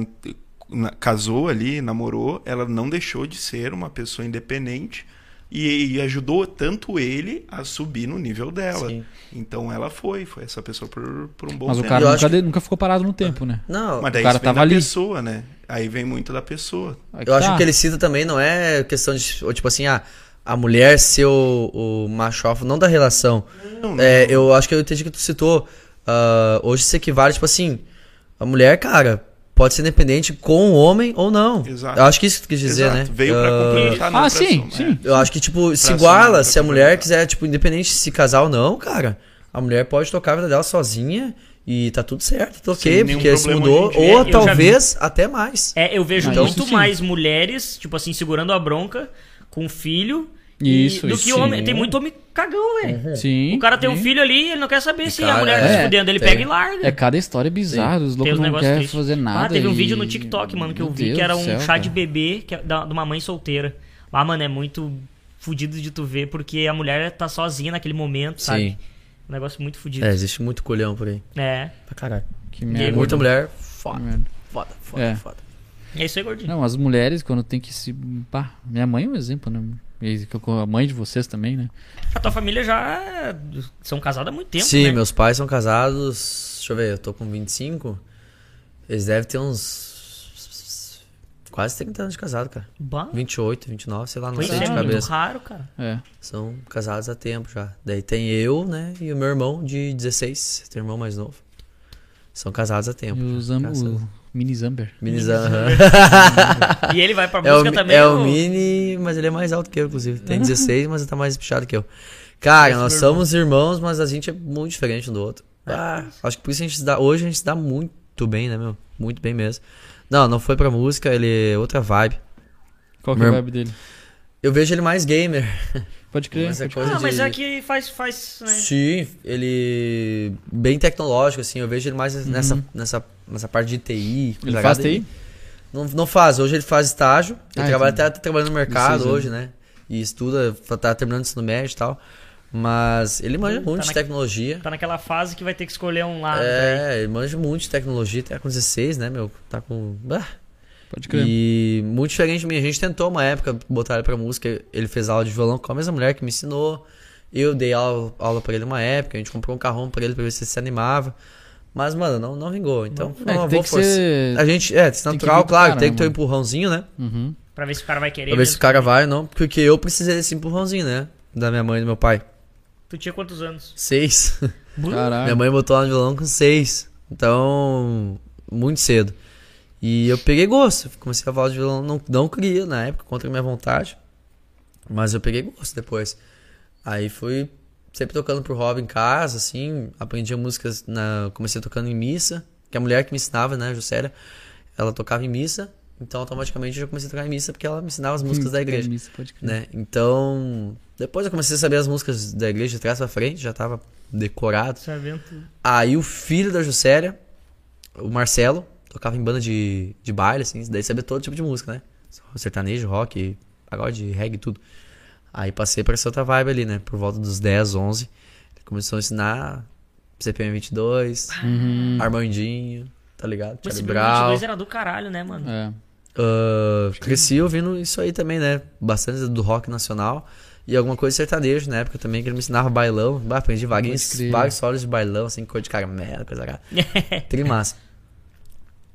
na- 0.69 0.91
casou 0.91 1.49
ali, 1.49 1.81
namorou, 1.81 2.43
ela 2.45 2.67
não 2.67 2.91
deixou 2.91 3.27
de 3.27 3.37
ser 3.37 3.73
uma 3.73 3.89
pessoa 3.89 4.27
independente. 4.27 5.07
E, 5.51 5.95
e 5.97 6.01
ajudou 6.03 6.47
tanto 6.47 6.99
ele 6.99 7.47
a 7.49 7.65
subir 7.65 8.07
no 8.07 8.19
nível 8.19 8.51
dela. 8.51 8.87
Sim. 8.89 9.03
Então 9.33 9.73
ela 9.73 9.89
foi, 9.89 10.27
foi 10.27 10.45
essa 10.45 10.61
pessoa 10.63 10.89
por, 10.91 11.31
por 11.39 11.51
um 11.51 11.57
bom 11.57 11.69
Mas 11.69 11.79
o 11.79 11.81
tempo. 11.81 11.89
cara 11.89 12.03
Eu 12.05 12.09
nunca, 12.11 12.17
acho 12.27 12.29
de- 12.29 12.43
nunca 12.43 12.61
ficou 12.61 12.77
parado 12.77 13.03
no 13.03 13.13
tempo, 13.15 13.47
né? 13.47 13.61
Não, 13.67 14.03
Mas 14.03 14.13
daí 14.13 14.23
o 14.23 14.25
cara 14.25 14.37
isso 14.37 14.41
vem 14.43 14.45
tava 14.45 14.55
da 14.57 14.63
ali. 14.63 14.75
pessoa, 14.75 15.23
né? 15.23 15.45
Aí 15.67 15.89
vem 15.89 16.05
muito 16.05 16.33
da 16.33 16.43
pessoa. 16.43 16.99
Eu 17.27 17.35
acho 17.35 17.47
tá. 17.47 17.49
que 17.49 17.55
o 17.55 17.57
que 17.57 17.63
ele 17.63 17.73
cita 17.73 17.97
também 17.97 18.25
não 18.27 18.39
é 18.39 18.85
questão 18.85 19.15
de, 19.15 19.23
tipo 19.55 19.69
assim, 19.69 19.87
ah, 19.87 20.03
a 20.45 20.57
mulher 20.57 20.99
ser 20.99 21.25
o, 21.27 21.71
o 21.75 22.09
macho 22.09 22.47
alfa, 22.47 22.65
não 22.65 22.79
da 22.79 22.87
relação. 22.87 23.45
Não, 23.83 23.97
não. 23.97 24.03
É, 24.05 24.27
eu 24.29 24.53
acho 24.55 24.69
que 24.69 24.75
eu 24.75 24.81
entendi 24.81 25.03
que 25.05 25.11
tu 25.11 25.19
citou. 25.19 25.67
ah, 26.07 26.61
hoje 26.63 26.83
se 26.83 26.97
equivale, 26.97 27.33
tipo 27.33 27.45
assim, 27.47 27.79
a 28.39 28.45
mulher, 28.47 28.77
cara, 28.79 29.25
pode 29.59 29.75
ser 29.75 29.83
independente 29.83 30.33
com 30.33 30.71
o 30.71 30.75
homem 30.75 31.13
ou 31.17 31.31
não. 31.31 31.67
Exato. 31.67 31.99
Eu 31.99 32.05
acho 32.05 32.21
que 32.21 32.27
isso 32.27 32.37
que 32.41 32.47
tu 32.47 32.49
quis 32.49 32.61
dizer, 32.61 32.85
Exato. 32.85 32.97
né? 32.99 33.07
Veio 33.13 33.35
pra 33.35 33.49
Ah, 33.49 33.65
complementar, 33.65 34.11
não 34.13 34.19
Ah, 34.19 34.23
pra 34.23 34.31
sim, 34.31 34.57
somar. 34.61 34.73
sim. 34.73 34.99
Eu 35.03 35.15
acho 35.17 35.33
que, 35.33 35.41
tipo, 35.41 35.77
se 35.77 35.87
Pra 35.89 35.97
iguala, 35.97 36.45
se 36.45 36.59
a 36.59 36.63
mulher 36.63 36.97
quiser, 36.97 37.27
tipo, 37.27 37.45
independente 37.45 37.89
de 37.91 37.97
se 37.97 38.11
casar 38.13 38.43
ou 38.43 38.49
não, 38.49 38.79
cara, 38.79 39.19
a 39.53 39.61
mulher 39.61 39.85
pode 39.87 40.11
tocar 40.11 40.33
a 40.33 40.37
vida 40.37 40.49
dela 40.49 40.63
sozinha 40.63 41.35
e 41.67 41.91
tá 41.91 42.03
tudo 42.03 42.23
certo, 42.23 42.63
tá 42.63 42.73
ok, 42.73 43.05
porque 43.05 43.37
se 43.37 43.49
mudou, 43.53 43.93
ou 43.95 44.21
É, 44.21 44.25
talvez 44.31 44.97
até 45.01 45.27
mais. 45.29 45.73
É, 45.77 45.95
eu 45.99 46.05
vejo 46.05 46.31
Então, 46.31 46.45
muito 46.45 46.67
mais 46.69 47.01
mulheres, 47.01 47.77
tipo 47.79 47.95
assim, 47.97 48.13
segurando 48.13 48.53
a 48.53 48.59
bronca 48.59 49.11
com 49.51 49.69
filho 49.69 50.31
Isso, 50.61 51.07
do 51.07 51.15
isso, 51.15 51.25
que 51.25 51.33
homem. 51.33 51.61
sim. 51.61 51.65
Tem 51.67 51.75
muito 51.75 51.97
homem 51.97 52.13
cagão, 52.35 52.83
velho. 52.83 53.17
Sim. 53.17 53.55
O 53.55 53.59
cara 53.61 53.79
tem 53.79 53.89
um 53.89 53.97
sim. 53.97 54.03
filho 54.03 54.21
ali, 54.21 54.51
ele 54.51 54.61
não 54.61 54.67
quer 54.69 54.81
saber 54.83 55.09
se 55.11 55.23
a 55.23 55.27
cara, 55.29 55.39
mulher 55.39 55.61
tá 55.61 55.67
é, 55.67 55.77
se 55.77 55.83
fudendo, 55.85 56.11
ele 56.11 56.19
tem. 56.19 56.29
pega 56.31 56.43
e 56.43 56.45
larga. 56.45 56.87
É 56.87 56.91
cada 56.91 57.17
história 57.17 57.51
bizarra, 57.51 57.99
os 58.01 58.17
loucos 58.17 58.39
não 58.41 58.59
querem 58.59 58.87
fazer 58.89 59.17
nada. 59.17 59.47
Ah, 59.47 59.49
teve 59.49 59.69
um 59.69 59.73
e- 59.73 59.75
vídeo 59.75 59.97
no 59.97 60.05
TikTok, 60.07 60.57
mano, 60.57 60.75
que 60.75 60.83
eu 60.83 60.87
Meu 60.87 60.95
vi 60.95 61.05
Deus 61.07 61.17
que 61.17 61.23
era 61.23 61.37
um 61.37 61.45
céu, 61.45 61.61
chá 61.61 61.67
cara. 61.69 61.79
de 61.79 61.89
bebê 61.91 62.43
que 62.47 62.55
é 62.55 62.59
da- 62.63 62.85
de 62.85 62.93
uma 62.93 63.07
mãe 63.07 63.21
solteira. 63.21 63.77
Ah, 64.13 64.25
mano, 64.25 64.43
é 64.43 64.49
muito 64.49 64.93
fudido 65.39 65.81
de 65.81 65.91
tu 65.93 66.05
ver, 66.05 66.27
porque 66.29 66.67
a 66.67 66.75
mulher 66.75 67.11
tá 67.13 67.29
sozinha 67.29 67.71
naquele 67.73 67.95
momento, 67.95 68.43
sabe? 68.43 68.71
Sim. 68.71 68.77
Um 69.29 69.33
negócio 69.33 69.63
muito 69.63 69.79
fudido. 69.79 70.07
É, 70.07 70.09
existe 70.11 70.43
muito 70.43 70.63
colhão 70.65 70.97
por 70.97 71.07
aí. 71.07 71.23
É. 71.37 71.71
Pra 71.87 71.95
caralho. 71.95 72.25
Que 72.51 72.65
E 72.65 72.67
merda. 72.67 72.97
Muita 72.97 73.17
mulher, 73.17 73.49
foda. 73.61 74.21
Foda, 74.51 74.71
foda, 74.81 75.03
É. 75.03 75.15
foda. 75.15 75.37
É 75.97 76.05
isso 76.05 76.19
aí, 76.19 76.25
gordinho. 76.25 76.49
Não, 76.49 76.65
as 76.65 76.75
mulheres, 76.77 77.23
quando 77.23 77.43
tem 77.43 77.61
que 77.61 77.73
se. 77.73 77.95
Pá, 78.31 78.53
minha 78.65 78.87
mãe 78.87 79.05
é 79.05 79.09
um 79.09 79.15
exemplo, 79.15 79.53
né? 79.53 79.61
E 80.01 80.27
que 80.27 80.35
eu- 80.37 80.59
A 80.61 80.67
mãe 80.67 80.87
de 80.87 80.95
vocês 80.95 81.27
também, 81.27 81.57
né? 81.57 81.69
A 82.15 82.21
tua 82.21 82.31
família 82.31 82.63
já 82.63 83.35
são 83.83 83.99
casados 84.01 84.29
há 84.29 84.35
muito 84.35 84.49
tempo, 84.49 84.65
Sim, 84.65 84.85
né? 84.85 84.93
meus 84.93 85.11
pais 85.13 85.37
são 85.37 85.47
casados. 85.47 86.55
Deixa 86.59 86.73
eu 86.73 86.77
ver, 86.77 86.93
eu 86.93 86.99
tô 86.99 87.13
com 87.13 87.29
25. 87.31 87.99
Eles 88.89 89.07
devem 89.07 89.29
ter 89.29 89.39
uns. 89.39 89.89
Quase 91.51 91.77
30 91.79 92.03
anos 92.03 92.13
de 92.15 92.19
casado, 92.19 92.49
cara. 92.51 92.69
Bah, 92.79 93.09
28, 93.13 93.69
29, 93.69 94.09
sei 94.09 94.23
lá, 94.23 94.29
não 94.29 94.37
Pois 94.37 94.47
sei 94.47 94.59
é, 94.59 94.61
de 94.65 94.71
muito 94.71 94.85
cabeça. 94.87 95.09
raro, 95.09 95.41
cara. 95.41 95.69
É. 95.77 95.99
São 96.21 96.55
casados 96.69 97.09
há 97.09 97.17
tempo 97.17 97.49
já. 97.51 97.73
Daí 97.85 98.01
tem 98.01 98.29
eu, 98.29 98.65
né? 98.65 98.95
E 99.01 99.13
o 99.13 99.17
meu 99.17 99.27
irmão 99.29 99.65
de 99.65 99.93
16. 99.95 100.69
Tem 100.71 100.81
um 100.81 100.85
irmão 100.85 100.97
mais 100.97 101.17
novo. 101.17 101.35
São 102.33 102.53
casados 102.53 102.89
há 102.89 102.95
tempo. 102.95 103.21
E 103.21 103.25
o, 103.25 103.41
já, 103.41 103.59
O 104.35 104.39
Mini 104.39 104.55
Zamber. 104.55 104.91
Minizão, 105.01 105.37
aham. 105.47 105.69
E 106.95 107.01
ele 107.01 107.15
vai 107.15 107.27
pra 107.29 107.41
É 107.41 107.53
o, 107.53 107.59
música 107.59 107.71
mi- 107.71 107.77
também. 107.77 107.97
é 107.97 108.07
o 108.07 108.19
ou- 108.19 108.25
Mini, 108.25 108.99
mas 108.99 109.17
ele 109.17 109.27
é 109.27 109.31
mais 109.31 109.53
alto 109.53 109.71
que 109.71 109.81
eu, 109.81 109.87
inclusive. 109.87 110.21
Tem 110.21 110.39
16, 110.39 110.87
mas 110.87 111.01
ele 111.03 111.11
tá 111.11 111.17
mais 111.17 111.35
espichado 111.35 111.67
que 111.67 111.77
eu. 111.77 111.85
Cara, 112.41 112.71
Esse 112.71 112.79
nós 112.79 112.93
somos 112.95 113.33
irmãos, 113.35 113.81
mas 113.81 113.99
a 114.01 114.07
gente 114.07 114.31
é 114.31 114.33
muito 114.33 114.71
diferente 114.71 115.11
um 115.11 115.13
do 115.13 115.21
outro. 115.23 115.45
É. 115.67 115.73
Ah, 115.73 116.05
acho 116.23 116.37
que 116.39 116.43
por 116.45 116.51
isso 116.51 116.63
a 116.63 116.67
gente 116.67 116.79
se 116.79 116.85
dá. 116.85 116.99
Hoje 116.99 117.25
a 117.25 117.27
gente 117.27 117.39
se 117.39 117.45
dá 117.45 117.55
muito 117.55 118.27
bem, 118.27 118.49
né, 118.49 118.57
meu? 118.57 118.77
Muito 118.99 119.21
bem 119.21 119.35
mesmo. 119.35 119.65
Não, 120.09 120.29
não 120.29 120.39
foi 120.39 120.57
pra 120.57 120.71
música, 120.71 121.13
ele 121.13 121.53
é 121.53 121.59
outra 121.59 121.81
vibe. 121.81 122.19
Qual 123.03 123.17
que 123.17 123.23
é 123.23 123.27
a 123.29 123.31
vibe 123.33 123.51
dele? 123.51 123.71
Eu 124.43 124.53
vejo 124.53 124.73
ele 124.75 124.81
mais 124.81 125.05
gamer. 125.05 125.45
Pode 126.11 126.31
crer. 126.31 126.47
Mas 126.47 126.61
é 126.61 126.65
pode 126.65 126.75
coisa 126.75 126.97
Ah, 126.97 127.01
mas 127.01 127.17
de- 127.17 127.21
é 127.21 127.31
que 127.31 127.63
faz, 127.63 127.89
faz, 127.89 128.39
né? 128.41 128.47
Sim, 128.53 129.07
ele. 129.25 130.33
Bem 130.51 130.79
tecnológico, 130.79 131.41
assim. 131.43 131.59
Eu 131.61 131.69
vejo 131.69 131.89
ele 131.89 131.97
mais 131.97 132.15
nessa, 132.27 132.65
nessa, 132.73 133.05
nessa 133.27 133.49
parte 133.49 133.69
de 133.69 133.79
TI. 133.79 134.37
Uhum. 134.43 134.49
Ele 134.49 134.61
faz. 134.63 134.79
TI? 134.79 135.05
Não, 135.73 135.85
não 135.85 136.07
faz. 136.07 136.39
Hoje 136.39 136.55
ele 136.57 136.63
faz 136.63 136.87
estágio. 136.87 137.39
Ele 137.55 137.65
Ah, 137.67 137.69
trabalha, 137.69 137.91
entendi. 137.91 138.03
até 138.07 138.15
tá 138.15 138.21
trabalhando 138.21 138.49
no 138.49 138.55
mercado 138.55 138.93
16 138.99 139.13
hoje, 139.15 139.29
né? 139.31 139.51
E 139.89 140.01
estuda, 140.01 140.55
tá 140.81 140.95
terminando 140.95 141.21
o 141.21 141.23
ensino 141.23 141.43
médio 141.43 141.73
e 141.73 141.77
tal. 141.77 142.01
Mas 142.51 143.21
ele 143.21 143.37
manja 143.37 143.61
Tá 143.61 143.67
muito 143.67 143.81
na- 143.81 143.89
de 143.89 143.93
tecnologia. 143.93 144.59
Tá 144.63 144.71
naquela 144.71 144.97
fase 144.97 145.37
que 145.37 145.45
vai 145.45 145.53
ter 145.53 145.67
que 145.67 145.73
escolher 145.73 146.07
um 146.07 146.23
lado. 146.23 146.41
É, 146.43 146.99
ele 147.01 147.09
manja 147.09 147.37
muito 147.37 147.61
de 147.63 147.69
tecnologia. 147.71 148.23
Tá 148.23 148.39
com 148.39 148.49
16, 148.49 148.97
né, 148.97 149.11
meu? 149.11 149.31
Tá 149.51 149.61
com. 149.61 149.97
Ah, 150.11 150.27
Pode 150.91 151.09
crer. 151.09 151.25
e 151.27 151.83
muito 151.85 152.11
diferente 152.11 152.41
de 152.41 152.47
mim. 152.47 152.57
A 152.57 152.61
gente 152.61 152.81
tentou 152.81 153.09
uma 153.11 153.23
época 153.25 153.59
botar 153.69 153.95
ele 153.95 154.03
pra 154.03 154.17
música. 154.17 154.63
Ele 154.73 154.89
fez 154.89 155.09
aula 155.09 155.25
de 155.25 155.31
violão 155.31 155.59
com 155.59 155.71
a 155.71 155.75
mesma 155.75 155.93
mulher 155.93 156.15
que 156.15 156.25
me 156.25 156.29
ensinou. 156.31 156.87
Eu 157.33 157.55
dei 157.55 157.73
aula, 157.75 158.15
aula 158.19 158.41
pra 158.41 158.55
ele 158.55 158.65
uma 158.65 158.81
época. 158.81 159.17
A 159.17 159.21
gente 159.21 159.31
comprou 159.31 159.55
um 159.55 159.59
carrão 159.59 159.91
pra 159.91 160.03
ele 160.05 160.15
pra 160.15 160.25
ver 160.25 160.31
se 160.31 160.45
ele 160.45 160.51
se 160.51 160.59
animava. 160.59 161.15
Mas, 161.75 161.95
mano, 161.95 162.19
não, 162.19 162.35
não 162.35 162.51
vingou. 162.51 162.87
Então, 162.87 163.15
É, 163.27 163.35
não, 163.35 163.47
tem 163.47 163.57
vou 163.57 163.63
que 163.63 163.69
forçar. 163.69 163.93
ser. 163.93 164.39
A 164.39 164.45
gente, 164.47 164.75
é, 164.75 164.91
natural, 165.05 165.45
claro. 165.45 165.69
cara, 165.69 165.79
tem 165.81 165.91
né, 165.91 165.95
que 165.95 165.99
ter 166.01 166.05
um 166.09 166.11
empurrãozinho, 166.11 166.71
né? 166.71 166.85
Uhum. 166.99 167.35
Pra 167.55 167.67
ver 167.67 167.75
se 167.75 167.83
o 167.83 167.87
cara 167.87 168.01
vai 168.01 168.11
querer. 168.11 168.31
Pra 168.31 168.39
ver 168.39 168.47
se 168.47 168.57
o 168.57 168.59
cara 168.59 168.81
vai 168.81 169.03
ou 169.03 169.09
não. 169.09 169.27
Porque 169.27 169.61
eu 169.61 169.77
precisei 169.77 170.15
desse 170.15 170.35
empurrãozinho, 170.35 170.87
né? 170.87 171.07
Da 171.35 171.51
minha 171.51 171.63
mãe 171.63 171.79
e 171.79 171.81
do 171.83 171.87
meu 171.87 171.97
pai. 171.97 172.23
Tu 172.89 172.97
tinha 172.97 173.13
quantos 173.13 173.43
anos? 173.43 173.75
Seis. 173.77 174.41
Caralho. 174.91 175.25
Minha 175.25 175.37
mãe 175.37 175.51
botou 175.51 175.77
lá 175.77 175.83
no 175.83 175.89
violão 175.89 176.17
com 176.17 176.25
seis. 176.25 176.89
Então, 177.11 178.19
muito 178.51 178.81
cedo. 178.81 179.13
E 179.81 180.09
eu 180.09 180.19
peguei 180.19 180.47
gosto. 180.47 180.91
Comecei 180.99 181.31
a 181.31 181.33
falar 181.33 181.49
de 181.51 181.55
violão. 181.55 181.83
Não, 181.83 182.01
não 182.09 182.29
queria 182.29 182.67
na 182.67 182.87
época, 182.87 183.05
contra 183.05 183.29
a 183.29 183.31
minha 183.31 183.43
vontade. 183.43 183.97
Mas 184.89 185.15
eu 185.15 185.21
peguei 185.21 185.43
gosto 185.43 185.75
depois. 185.75 186.17
Aí 186.85 187.09
fui 187.09 187.49
sempre 187.93 188.15
tocando 188.15 188.43
pro 188.43 188.55
hobby 188.55 188.81
em 188.81 188.87
casa, 188.87 189.37
assim. 189.37 189.91
Aprendi 189.99 190.35
músicas. 190.35 190.85
Na, 190.87 191.31
comecei 191.35 191.61
tocando 191.61 191.89
em 191.89 191.95
missa. 191.95 192.45
Que 192.71 192.77
a 192.77 192.81
mulher 192.81 193.05
que 193.05 193.13
me 193.13 193.17
ensinava, 193.17 193.57
né, 193.57 193.75
Juscelia, 193.75 194.13
ela 194.77 194.93
tocava 194.93 195.25
em 195.25 195.29
missa. 195.29 195.73
Então, 196.01 196.21
automaticamente, 196.21 196.77
eu 196.77 196.83
já 196.83 196.87
comecei 196.87 197.09
a 197.09 197.11
tocar 197.11 197.27
em 197.27 197.29
missa 197.29 197.53
porque 197.53 197.67
ela 197.67 197.81
me 197.81 197.89
ensinava 197.89 198.15
as 198.15 198.23
músicas 198.23 198.53
da 198.53 198.61
igreja 198.61 198.89
Isso, 198.93 199.11
pode 199.17 199.35
crer. 199.35 199.49
né? 199.51 199.67
Então, 199.73 200.77
depois 200.97 201.27
eu 201.27 201.31
comecei 201.31 201.57
a 201.57 201.59
saber 201.59 201.77
as 201.77 201.89
músicas 201.89 202.33
da 202.33 202.49
igreja 202.49 202.77
de 202.77 202.79
trás 202.79 202.99
pra 202.99 203.09
frente, 203.09 203.41
já 203.41 203.53
tava 203.53 203.81
decorado. 204.13 204.79
Sabendo 204.79 205.21
tudo. 205.29 205.45
Aí 205.63 205.97
o 205.97 206.03
filho 206.03 206.53
da 206.53 206.63
Juscelia, 206.63 207.19
o 207.97 208.09
Marcelo, 208.09 208.65
tocava 208.99 209.17
em 209.17 209.23
banda 209.23 209.41
de, 209.41 209.95
de 210.03 210.13
baile, 210.13 210.43
assim, 210.43 210.63
daí 210.71 210.83
sabia 210.83 211.03
todo 211.03 211.23
tipo 211.23 211.35
de 211.37 211.43
música, 211.43 211.73
né? 211.73 211.83
Sertanejo, 212.37 212.89
rock, 212.89 213.39
pagode, 213.71 214.11
reggae, 214.11 214.39
tudo. 214.39 214.61
Aí 215.33 215.53
passei 215.53 215.85
pra 215.85 215.95
essa 215.95 216.09
outra 216.09 216.25
vibe 216.25 216.51
ali, 216.51 216.65
né? 216.65 216.81
Por 216.85 216.99
volta 216.99 217.19
dos 217.19 217.39
10, 217.39 217.75
11. 217.75 218.05
Ele 218.57 218.65
começou 218.65 218.97
a 218.97 219.01
ensinar 219.01 219.65
CPM 220.19 220.53
22, 220.53 221.29
Uhum. 221.43 221.99
Armandinho, 222.01 222.91
tá 223.17 223.27
ligado? 223.29 223.59
Mas 223.65 223.81
Brown. 223.81 224.21
22 224.31 224.43
era 224.43 224.57
do 224.57 224.67
caralho, 224.67 225.11
né, 225.11 225.23
mano? 225.23 225.49
É. 225.49 225.73
Ah, 226.17 226.91
cresci 227.01 227.41
ouvindo 227.41 227.79
isso 227.79 228.01
aí 228.01 228.13
também, 228.13 228.39
né? 228.39 228.61
Bastante 228.81 229.27
do 229.29 229.43
rock 229.43 229.71
nacional. 229.71 230.29
E 230.67 230.77
alguma 230.77 230.97
coisa 230.97 231.15
de 231.15 231.17
sertanejo 231.17 231.71
na 231.71 231.79
época 231.79 231.97
também, 231.99 232.23
que 232.23 232.29
ele 232.29 232.35
me 232.35 232.41
ensinava 232.41 232.69
bailão. 232.69 233.19
Bah, 233.19 233.39
aprendi 233.39 233.65
vários, 233.65 234.21
vários 234.31 234.55
solos 234.57 234.83
de 234.83 234.87
bailão, 234.87 235.25
assim, 235.27 235.45
cor 235.47 235.63
de 235.63 235.71
caramelo, 235.71 236.27
coisa 236.27 236.45
cara. 236.45 236.61
Trimassa. 237.29 237.77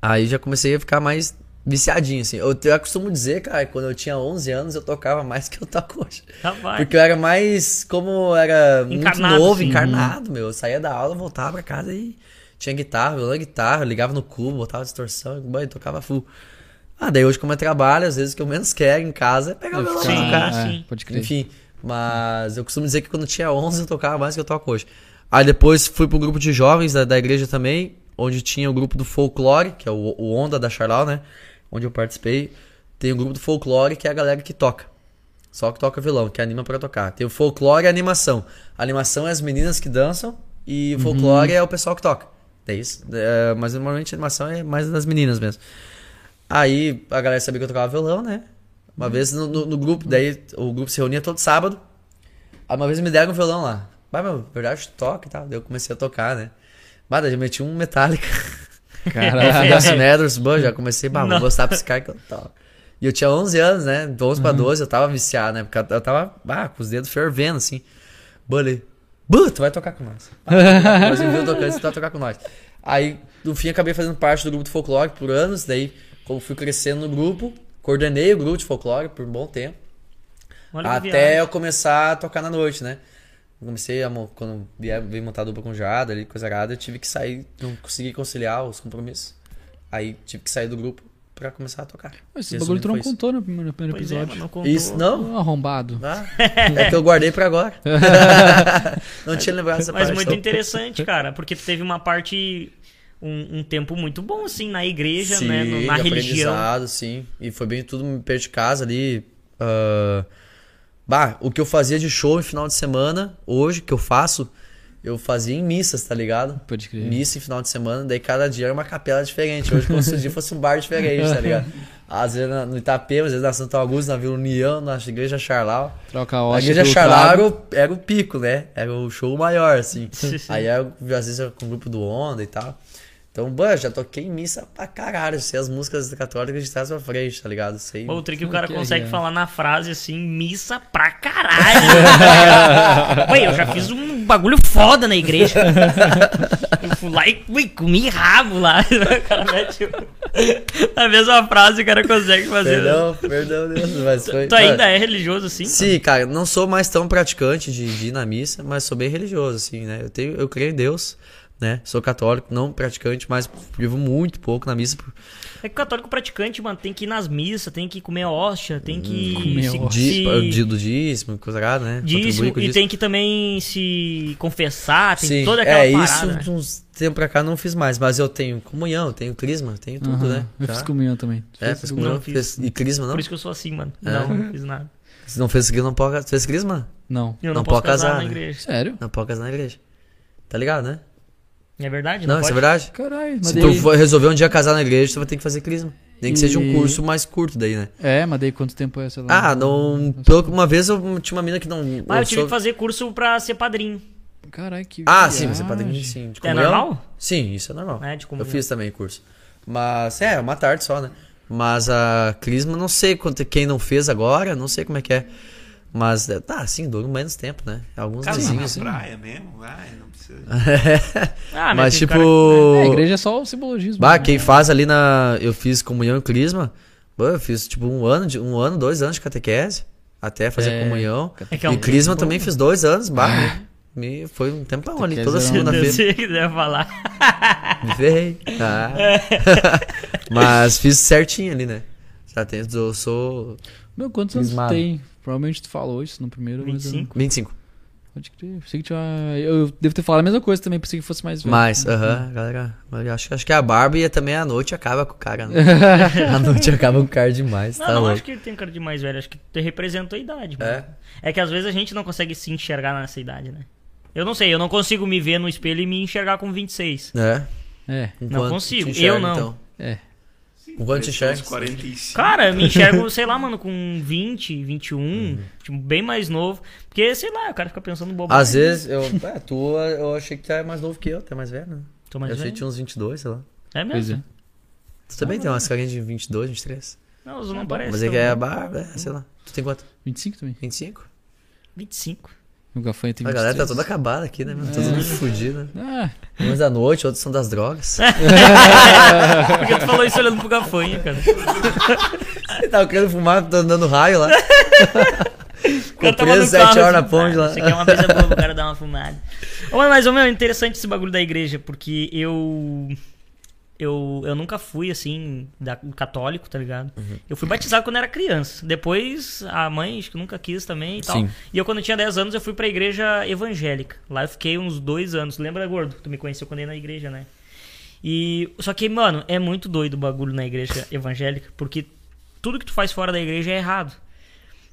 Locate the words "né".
31.06-31.22, 48.22-48.44, 56.35-56.52, 63.85-64.15, 65.57-65.64, 82.84-82.98, 105.48-105.64, 128.38-128.66, 159.85-159.99, 161.64-161.81, 171.85-172.02, 176.27-176.34, 180.27-180.45, 188.26-188.31, 190.85-190.99, 197.76-197.90, 211.02-211.10, 217.66-217.82, 224.14-224.19, 241.65-241.84, 255.48-255.56, 263.52-263.61, 281.68-281.82, 294.44-294.56, 295.76-296.10, 327.10-327.26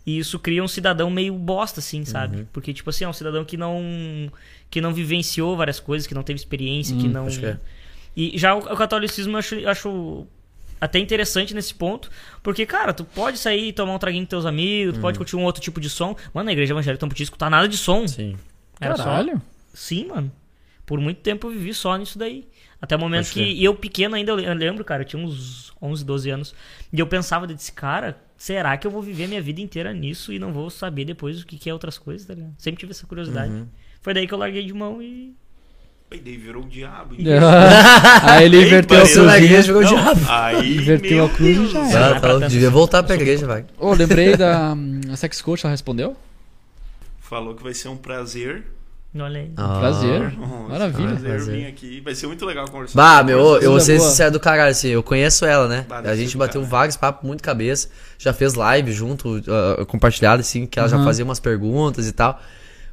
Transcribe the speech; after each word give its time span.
E 0.07 0.19
isso 0.19 0.39
cria 0.39 0.65
um 0.65 0.69
cidadão 0.69 1.11
meio 1.11 1.35
bosta, 1.35 1.79
assim, 1.81 2.05
sabe? 2.05 2.47
Porque, 2.53 2.73
tipo 2.73 2.89
assim, 2.91 3.05
é 3.05 3.09
um 3.09 3.13
cidadão 3.13 3.45
que 3.45 3.57
não. 3.57 4.33
que 4.71 4.81
não 4.81 4.95
vivenciou 4.95 5.57
várias 5.57 5.79
coisas, 5.79 6.07
que 6.07 6.15
não 6.15 6.23
teve 6.23 6.39
experiência, 6.39 6.97
que 6.97 7.07
não. 7.07 7.25
pode 7.25 7.39
crer. 7.39 7.61
E 8.17 8.37
já 8.39 8.55
o, 8.55 8.59
o 8.59 8.77
catolicismo 8.77 9.35
eu 9.35 9.39
acho, 9.39 9.55
eu 9.55 9.69
acho 9.69 10.27
até 10.81 10.99
interessante 10.99 11.55
nesse 11.55 11.75
ponto, 11.75 12.11
porque, 12.43 12.65
cara, 12.67 12.93
tu 12.93 13.05
pode 13.05 13.39
sair 13.39 13.69
e 13.69 13.73
tomar 13.73 13.95
um 13.95 13.99
traguinho 13.99 14.25
com 14.25 14.31
teus 14.31 14.47
amigos, 14.47 14.95
tu 14.97 15.01
pode 15.01 15.19
curtir 15.19 15.37
um 15.37 15.45
outro 15.45 15.61
tipo 15.63 15.81
de 15.81 15.91
som. 15.91 16.17
Mano, 16.33 16.47
na 16.47 16.53
igreja 16.53 16.73
evangélica 16.73 16.99
tu 16.99 17.03
não 17.03 17.09
podia 17.11 17.25
escutar 17.25 17.51
nada 17.51 17.69
de 17.69 17.77
som. 17.77 18.07
Sim. 18.09 18.37
Era 18.81 18.97
só- 18.97 19.05
caralho. 19.05 19.41
Sim, 19.75 20.07
mano. 20.07 20.33
Por 20.87 20.99
muito 21.01 21.21
tempo 21.21 21.47
eu 21.47 21.53
vivi 21.53 21.73
só 21.75 21.97
nisso 21.97 22.19
daí. 22.19 22.49
Até 22.83 22.97
o 22.97 22.99
momento 22.99 23.27
que 23.31 23.43
e 23.43 23.63
eu 23.65 23.75
pequeno 23.75 24.17
ainda, 24.17 24.33
eu 24.33 24.55
lembro, 24.55 24.83
cara, 24.85 25.03
eu 25.03 25.07
tinha 25.07 25.23
uns 25.23 25.71
11, 25.81 26.03
12 26.05 26.31
anos. 26.31 26.55
E 26.93 26.99
eu 26.99 27.07
pensava 27.07 27.47
desse 27.47 27.71
cara, 27.73 28.19
será 28.37 28.77
que 28.79 28.87
eu 28.87 28.91
vou 28.91 29.03
viver 29.03 29.29
minha 29.29 29.41
vida 29.43 29.61
inteira 29.61 29.93
nisso 29.93 30.33
e 30.33 30.39
não 30.39 30.51
vou 30.51 30.71
saber 30.71 31.05
depois 31.05 31.43
o 31.43 31.47
que, 31.47 31.59
que 31.59 31.69
é 31.69 31.73
outras 31.75 31.99
coisas, 31.99 32.27
tá 32.27 32.35
ligado? 32.35 32.55
Sempre 32.59 32.81
tive 32.81 32.93
essa 32.93 33.07
curiosidade. 33.07 33.53
Uhum. 33.53 33.69
Foi 34.01 34.15
daí 34.15 34.27
que 34.27 34.33
eu 34.33 34.39
larguei 34.39 34.65
de 34.65 34.73
mão 34.73 35.01
e. 35.03 35.37
E 36.13 36.19
daí 36.19 36.37
virou 36.37 36.65
o 36.65 36.69
diabo. 36.69 37.15
Aí 38.25 38.45
ele 38.45 38.67
inverteu 38.67 38.97
a 38.99 39.01
parece 39.01 39.21
na 39.21 39.39
igreja 39.39 39.63
virou 39.73 39.83
Não, 39.83 39.89
diabo. 39.91 40.21
Aí, 40.29 40.77
Inverteu 40.79 41.25
a 41.25 41.29
cruz 41.29 41.57
e 41.57 41.67
já 41.69 41.89
era. 41.89 42.17
Ah, 42.17 42.21
tá, 42.21 42.49
devia 42.49 42.69
voltar 42.71 43.03
pra 43.05 43.15
igreja, 43.15 43.47
vai. 43.47 43.65
Ô, 43.79 43.93
lembrei 43.95 44.37
da 44.37 44.73
hum, 44.73 45.01
a 45.13 45.17
sex 45.17 45.41
coach, 45.41 45.65
ela 45.65 45.71
respondeu? 45.71 46.17
Falou 47.21 47.55
que 47.55 47.63
vai 47.63 47.73
ser 47.75 47.89
um 47.89 47.97
prazer. 47.97 48.65
Olha 49.17 49.41
aí. 49.41 49.51
Ah. 49.57 49.79
Prazer. 49.81 50.33
Nossa, 50.37 50.69
Maravilha. 50.69 51.09
Prazer, 51.11 51.31
Prazer. 51.31 51.55
vir 51.57 51.67
aqui. 51.67 52.01
Vai 52.01 52.15
ser 52.15 52.27
muito 52.27 52.45
legal 52.45 52.69
conversar. 52.69 52.97
Bah, 52.97 53.21
com 53.21 53.27
meu, 53.27 53.39
você. 53.41 53.67
eu 53.67 53.71
vou 53.71 53.81
ser 53.81 54.01
sincero 54.01 54.33
do 54.33 54.41
caralho, 54.41 54.71
assim, 54.71 54.89
eu 54.89 55.03
conheço 55.03 55.45
ela, 55.45 55.67
né? 55.69 55.85
Bah, 55.89 55.99
a 56.05 56.17
gente 56.17 56.37
bateu 56.37 56.61
caralho. 56.61 56.71
vários 56.71 56.97
papos, 56.97 57.27
muito 57.27 57.43
cabeça. 57.43 57.89
Já 58.19 58.33
fez 58.33 58.55
live 58.55 58.93
junto, 58.93 59.41
ah, 59.49 59.85
compartilhado, 59.85 60.41
assim, 60.41 60.67
que 60.67 60.79
ela 60.79 60.89
já 60.89 60.97
Uhum. 60.97 61.05
fazia 61.05 61.25
umas 61.25 61.39
perguntas 61.41 62.07
e 62.09 62.13
tal. 62.13 62.41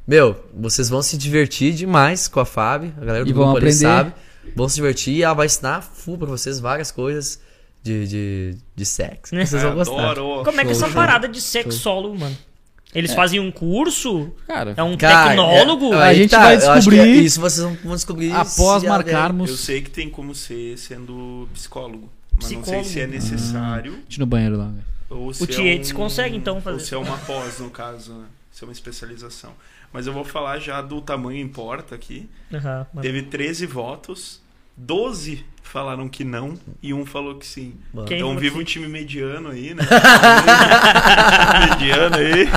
Meu, 0.08 0.42
vocês 0.54 0.88
vão 0.88 1.02
se 1.02 1.18
divertir 1.18 1.74
demais 1.74 2.26
com 2.28 2.40
a 2.40 2.44
Fábio, 2.46 2.94
a 2.96 3.04
galera 3.04 3.24
do 3.24 3.30
E 3.30 3.32
grupo 3.34 3.58
ali 3.58 3.70
sabe. 3.72 4.12
Vão 4.56 4.66
se 4.68 4.76
divertir 4.76 5.14
e 5.14 5.22
ela 5.22 5.34
vai 5.34 5.44
ensinar 5.46 5.82
full 5.82 6.16
pra 6.16 6.26
vocês 6.26 6.58
várias 6.58 6.90
coisas 6.90 7.38
de, 7.82 8.08
de, 8.08 8.56
de 8.74 8.86
sexo. 8.86 9.36
que 9.36 9.46
Vocês 9.46 9.62
vão 9.62 9.74
gostar. 9.74 10.10
Adoro. 10.12 10.44
Como 10.44 10.58
é 10.60 10.64
que 10.64 10.70
é 10.70 10.72
essa 10.72 10.88
parada 10.88 11.28
de 11.28 11.40
sexólogo, 11.42 12.18
mano? 12.18 12.34
Eles 12.94 13.12
fazem 13.12 13.38
um 13.38 13.52
curso? 13.52 14.32
Cara, 14.46 14.72
É 14.74 14.82
um 14.82 14.96
Cara, 14.96 15.28
tecnólogo? 15.28 15.92
é- 15.92 16.08
A 16.08 16.14
gente 16.14 16.30
tá, 16.30 16.38
vai 16.38 16.54
eu 16.54 16.56
acho 16.58 16.66
que 16.68 16.74
descobrir 16.96 16.98
é 17.00 17.06
isso 17.06 17.38
vocês 17.42 17.62
vão, 17.84 17.94
descobrir 17.94 18.32
após 18.32 18.82
é 18.82 18.88
marcarmos. 18.88 19.50
Eu 19.50 19.56
sei 19.58 19.82
que 19.82 19.90
tem 19.90 20.08
como 20.08 20.34
ser 20.34 20.78
sendo 20.78 21.46
psicólogo. 21.52 22.08
Mas 22.32 22.44
não 22.44 22.48
sei 22.48 22.58
Psicólogo. 22.62 22.88
se 22.88 23.00
é 23.00 23.06
necessário. 23.06 23.92
a 23.92 23.96
gente 23.96 24.18
no 24.18 24.24
banheiro 24.24 24.56
lá, 24.56 24.68
velho. 24.68 24.84
Ou 25.10 25.34
se 25.34 25.42
O 25.42 25.44
é 25.44 25.46
Tietes 25.48 25.90
um- 25.90 25.94
consegue, 25.96 26.34
então, 26.34 26.62
fazer. 26.62 26.78
Ou 26.78 26.80
se 26.80 26.94
é 26.94 26.96
uma 26.98 27.18
pós, 27.18 27.58
no 27.58 27.68
caso, 27.68 28.14
né? 28.14 28.24
Se 28.50 28.64
é 28.64 28.66
uma 28.66 28.72
especialização. 28.72 29.52
Mas 29.92 30.06
eu 30.06 30.12
vou 30.12 30.24
falar 30.24 30.58
já 30.58 30.80
do 30.82 31.00
tamanho 31.00 31.38
importa 31.40 31.94
aqui. 31.94 32.28
Aham, 32.52 32.86
mano. 32.92 33.02
Teve 33.02 33.22
13 33.22 33.66
votos, 33.66 34.40
12 34.76 35.44
falaram 35.62 36.08
que 36.08 36.24
não 36.24 36.58
e 36.82 36.94
um 36.94 37.04
falou 37.04 37.36
que 37.36 37.46
sim. 37.46 37.74
Mano. 37.92 38.06
Quem 38.08 38.18
então 38.18 38.36
viva 38.38 38.56
que 38.56 38.60
um 38.62 38.64
time 38.64 38.88
mediano 38.88 39.50
aí, 39.50 39.74
né? 39.74 39.82
mediano 41.70 42.16
aí. 42.16 42.48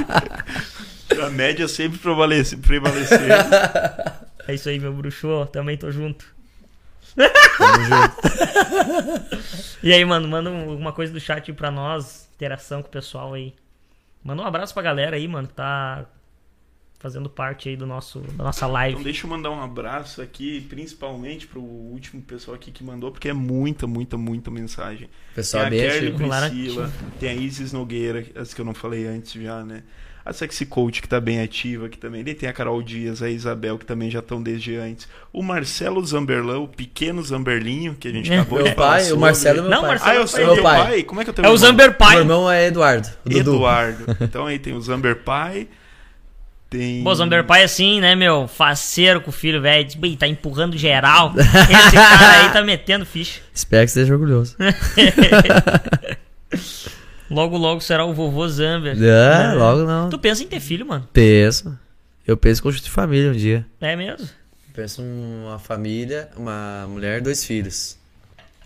A 1.25 1.29
média 1.29 1.67
sempre 1.67 1.99
prevalece, 1.99 2.57
prevalecendo. 2.57 3.33
É 4.47 4.53
isso 4.53 4.69
aí, 4.69 4.79
meu 4.79 4.93
bruxo. 4.93 5.45
Também 5.51 5.77
tô 5.77 5.91
junto. 5.91 6.25
Tamo 7.15 7.83
junto. 7.85 9.41
E 9.83 9.91
aí, 9.91 10.05
mano, 10.05 10.27
manda 10.27 10.49
um- 10.51 10.69
alguma 10.69 10.93
coisa 10.93 11.11
do 11.11 11.19
chat 11.19 11.51
pra 11.53 11.71
nós, 11.71 12.29
interação 12.35 12.83
com 12.83 12.87
o 12.87 12.91
pessoal 12.91 13.33
aí. 13.33 13.53
Manda 14.23 14.43
um 14.43 14.45
abraço 14.45 14.73
pra 14.75 14.83
galera 14.83 15.15
aí, 15.15 15.27
mano, 15.27 15.47
que 15.47 15.55
tá 15.55 16.05
fazendo 17.01 17.27
parte 17.29 17.67
aí 17.67 17.75
do 17.75 17.87
nosso, 17.87 18.19
da 18.19 18.43
nossa 18.43 18.59
Então 18.65 18.71
live. 18.73 19.03
deixa 19.03 19.25
eu 19.25 19.29
mandar 19.29 19.49
um 19.49 19.59
abraço 19.61 20.21
aqui, 20.21 20.61
principalmente 20.69 21.47
pro 21.47 21.59
último 21.59 22.21
pessoal 22.21 22.53
aqui 22.55 22.69
que 22.71 22.83
mandou, 22.83 23.11
porque 23.11 23.29
é 23.29 23.33
muita, 23.33 23.87
muita, 23.87 24.17
muita 24.17 24.51
mensagem. 24.51 25.09
Pessoal, 25.33 25.67
tem 25.69 25.85
a 25.87 25.89
Kelly 25.91 26.25
lá, 26.27 26.47
Priscila, 26.49 26.91
tem 27.19 27.29
a 27.29 27.33
Isis 27.33 27.73
Nogueira, 27.73 28.25
as 28.35 28.53
que 28.53 28.61
eu 28.61 28.65
não 28.65 28.73
falei 28.75 29.07
antes 29.07 29.31
já, 29.33 29.63
né? 29.63 29.81
A 30.23 30.31
Sexy 30.31 30.67
Coach, 30.67 31.01
que 31.01 31.09
tá 31.09 31.19
bem 31.19 31.41
ativa 31.41 31.87
aqui 31.87 31.97
também. 31.97 32.21
Ele 32.21 32.35
tem 32.35 32.47
a 32.47 32.53
Carol 32.53 32.83
Dias, 32.83 33.23
a 33.23 33.29
Isabel, 33.31 33.79
que 33.79 33.85
também 33.87 34.11
já 34.11 34.19
estão 34.19 34.39
desde 34.39 34.75
antes. 34.75 35.07
O 35.33 35.41
Marcelo 35.41 36.05
Zamberlão, 36.05 36.65
o 36.65 36.67
pequeno 36.67 37.23
Zamberlinho, 37.23 37.95
que 37.99 38.07
a 38.07 38.11
gente 38.11 38.31
É. 38.31 38.37
acabou 38.41 38.59
de 38.59 38.65
Meu 38.65 38.75
falar 38.75 38.87
pai, 38.91 39.01
o 39.01 39.05
sobre. 39.05 39.19
Marcelo 39.21 39.57
é 39.57 39.61
meu 39.63 39.71
Não, 39.71 39.81
pai. 39.81 39.89
Marcelo 39.89 40.11
Ah, 40.11 40.15
eu 40.21 40.27
sei, 40.27 40.45
Meu 40.45 40.53
teu 40.53 40.63
pai. 40.63 40.83
pai. 40.83 41.03
Como 41.03 41.21
é 41.21 41.23
que 41.23 41.29
é 41.31 41.33
o 41.33 41.33
teu 41.33 41.43
É 41.43 41.47
o 41.47 41.49
irmão? 41.49 41.57
Zamber 41.57 41.97
Pai. 41.97 42.11
Meu 42.17 42.19
irmão 42.21 42.51
é 42.51 42.67
Eduardo. 42.67 43.07
o 43.25 43.29
Dudu. 43.29 43.39
Eduardo. 43.39 44.17
Então 44.21 44.45
aí 44.45 44.59
tem 44.59 44.73
o 44.75 44.81
Zamber 44.81 45.23
Pai. 45.23 45.67
Tem. 46.71 47.03
Pô, 47.03 47.11
o 47.11 47.15
Zamber 47.15 47.43
Pai 47.43 47.63
assim, 47.63 47.99
né, 47.99 48.15
meu? 48.15 48.47
Faceiro 48.47 49.19
com 49.19 49.29
o 49.29 49.33
filho, 49.33 49.61
velho. 49.61 49.87
Ih, 50.05 50.15
Tá 50.15 50.25
empurrando 50.25 50.77
geral. 50.77 51.33
Esse 51.37 51.91
cara 51.95 52.45
aí 52.45 52.49
tá 52.53 52.63
metendo 52.63 53.05
ficha. 53.05 53.41
Espero 53.53 53.81
que 53.83 53.89
esteja 53.89 54.13
orgulhoso. 54.13 54.55
Logo, 57.29 57.57
logo 57.57 57.79
será 57.79 58.03
o 58.05 58.13
vovô 58.13 58.45
Zamber. 58.49 58.97
É, 59.01 59.53
logo 59.53 59.83
não. 59.85 60.09
Tu 60.09 60.19
pensa 60.19 60.43
em 60.43 60.47
ter 60.47 60.59
filho, 60.59 60.85
mano? 60.85 61.07
Penso. 61.13 61.77
Eu 62.27 62.35
penso 62.35 62.59
em 62.59 62.63
constituir 62.63 62.91
família 62.91 63.29
um 63.31 63.35
dia. 63.35 63.65
É 63.79 63.95
mesmo? 63.95 64.27
Penso 64.73 65.01
em 65.01 65.45
uma 65.45 65.57
família, 65.57 66.29
uma 66.35 66.85
mulher, 66.89 67.21
dois 67.21 67.45
filhos. 67.45 67.97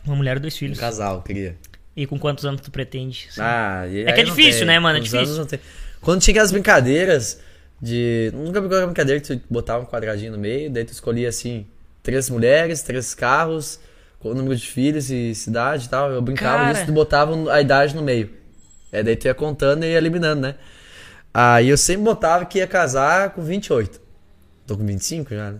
Uma 0.03 0.15
mulher 0.15 0.37
e 0.37 0.39
dois 0.39 0.55
Um 0.55 0.57
filhos. 0.57 0.79
casal, 0.79 1.21
queria. 1.21 1.55
E 1.95 2.05
com 2.07 2.17
quantos 2.19 2.43
anos 2.43 2.61
tu 2.61 2.71
pretende? 2.71 3.27
Ah, 3.37 3.85
e 3.87 4.01
É 4.01 4.11
que 4.13 4.21
é 4.21 4.23
difícil, 4.23 4.59
tem. 4.61 4.67
né, 4.67 4.79
mano? 4.79 4.97
É 4.97 5.01
Uns 5.01 5.09
difícil. 5.11 5.47
Quando 6.01 6.21
tinha 6.21 6.33
aquelas 6.33 6.51
brincadeiras 6.51 7.39
de. 7.81 8.31
Nunca 8.33 8.59
brincou 8.59 8.77
aquela 8.77 8.85
brincadeira 8.87 9.21
que 9.21 9.35
tu 9.35 9.41
botava 9.49 9.83
um 9.83 9.85
quadradinho 9.85 10.31
no 10.31 10.37
meio, 10.37 10.69
daí 10.69 10.85
tu 10.85 10.91
escolhia 10.91 11.29
assim, 11.29 11.65
três 12.01 12.29
mulheres, 12.29 12.81
três 12.81 13.13
carros, 13.13 13.79
com 14.19 14.29
o 14.29 14.35
número 14.35 14.55
de 14.55 14.67
filhos 14.67 15.09
e 15.09 15.33
cidade 15.35 15.85
e 15.85 15.89
tal. 15.89 16.11
Eu 16.11 16.21
brincava 16.21 16.57
Cara. 16.57 16.71
disso 16.71 16.83
e 16.83 16.87
tu 16.87 16.93
botava 16.93 17.51
a 17.51 17.61
idade 17.61 17.95
no 17.95 18.01
meio. 18.01 18.29
É, 18.91 19.03
daí 19.03 19.15
tu 19.15 19.25
ia 19.25 19.33
contando 19.33 19.83
e 19.83 19.91
ia 19.91 19.97
eliminando, 19.97 20.41
né? 20.41 20.55
Aí 21.33 21.67
eu 21.67 21.77
sempre 21.77 22.03
botava 22.03 22.45
que 22.45 22.59
ia 22.59 22.67
casar 22.67 23.31
com 23.31 23.41
28. 23.41 23.99
Tô 24.65 24.77
com 24.77 24.85
25 24.85 25.35
já, 25.35 25.51
né? 25.51 25.59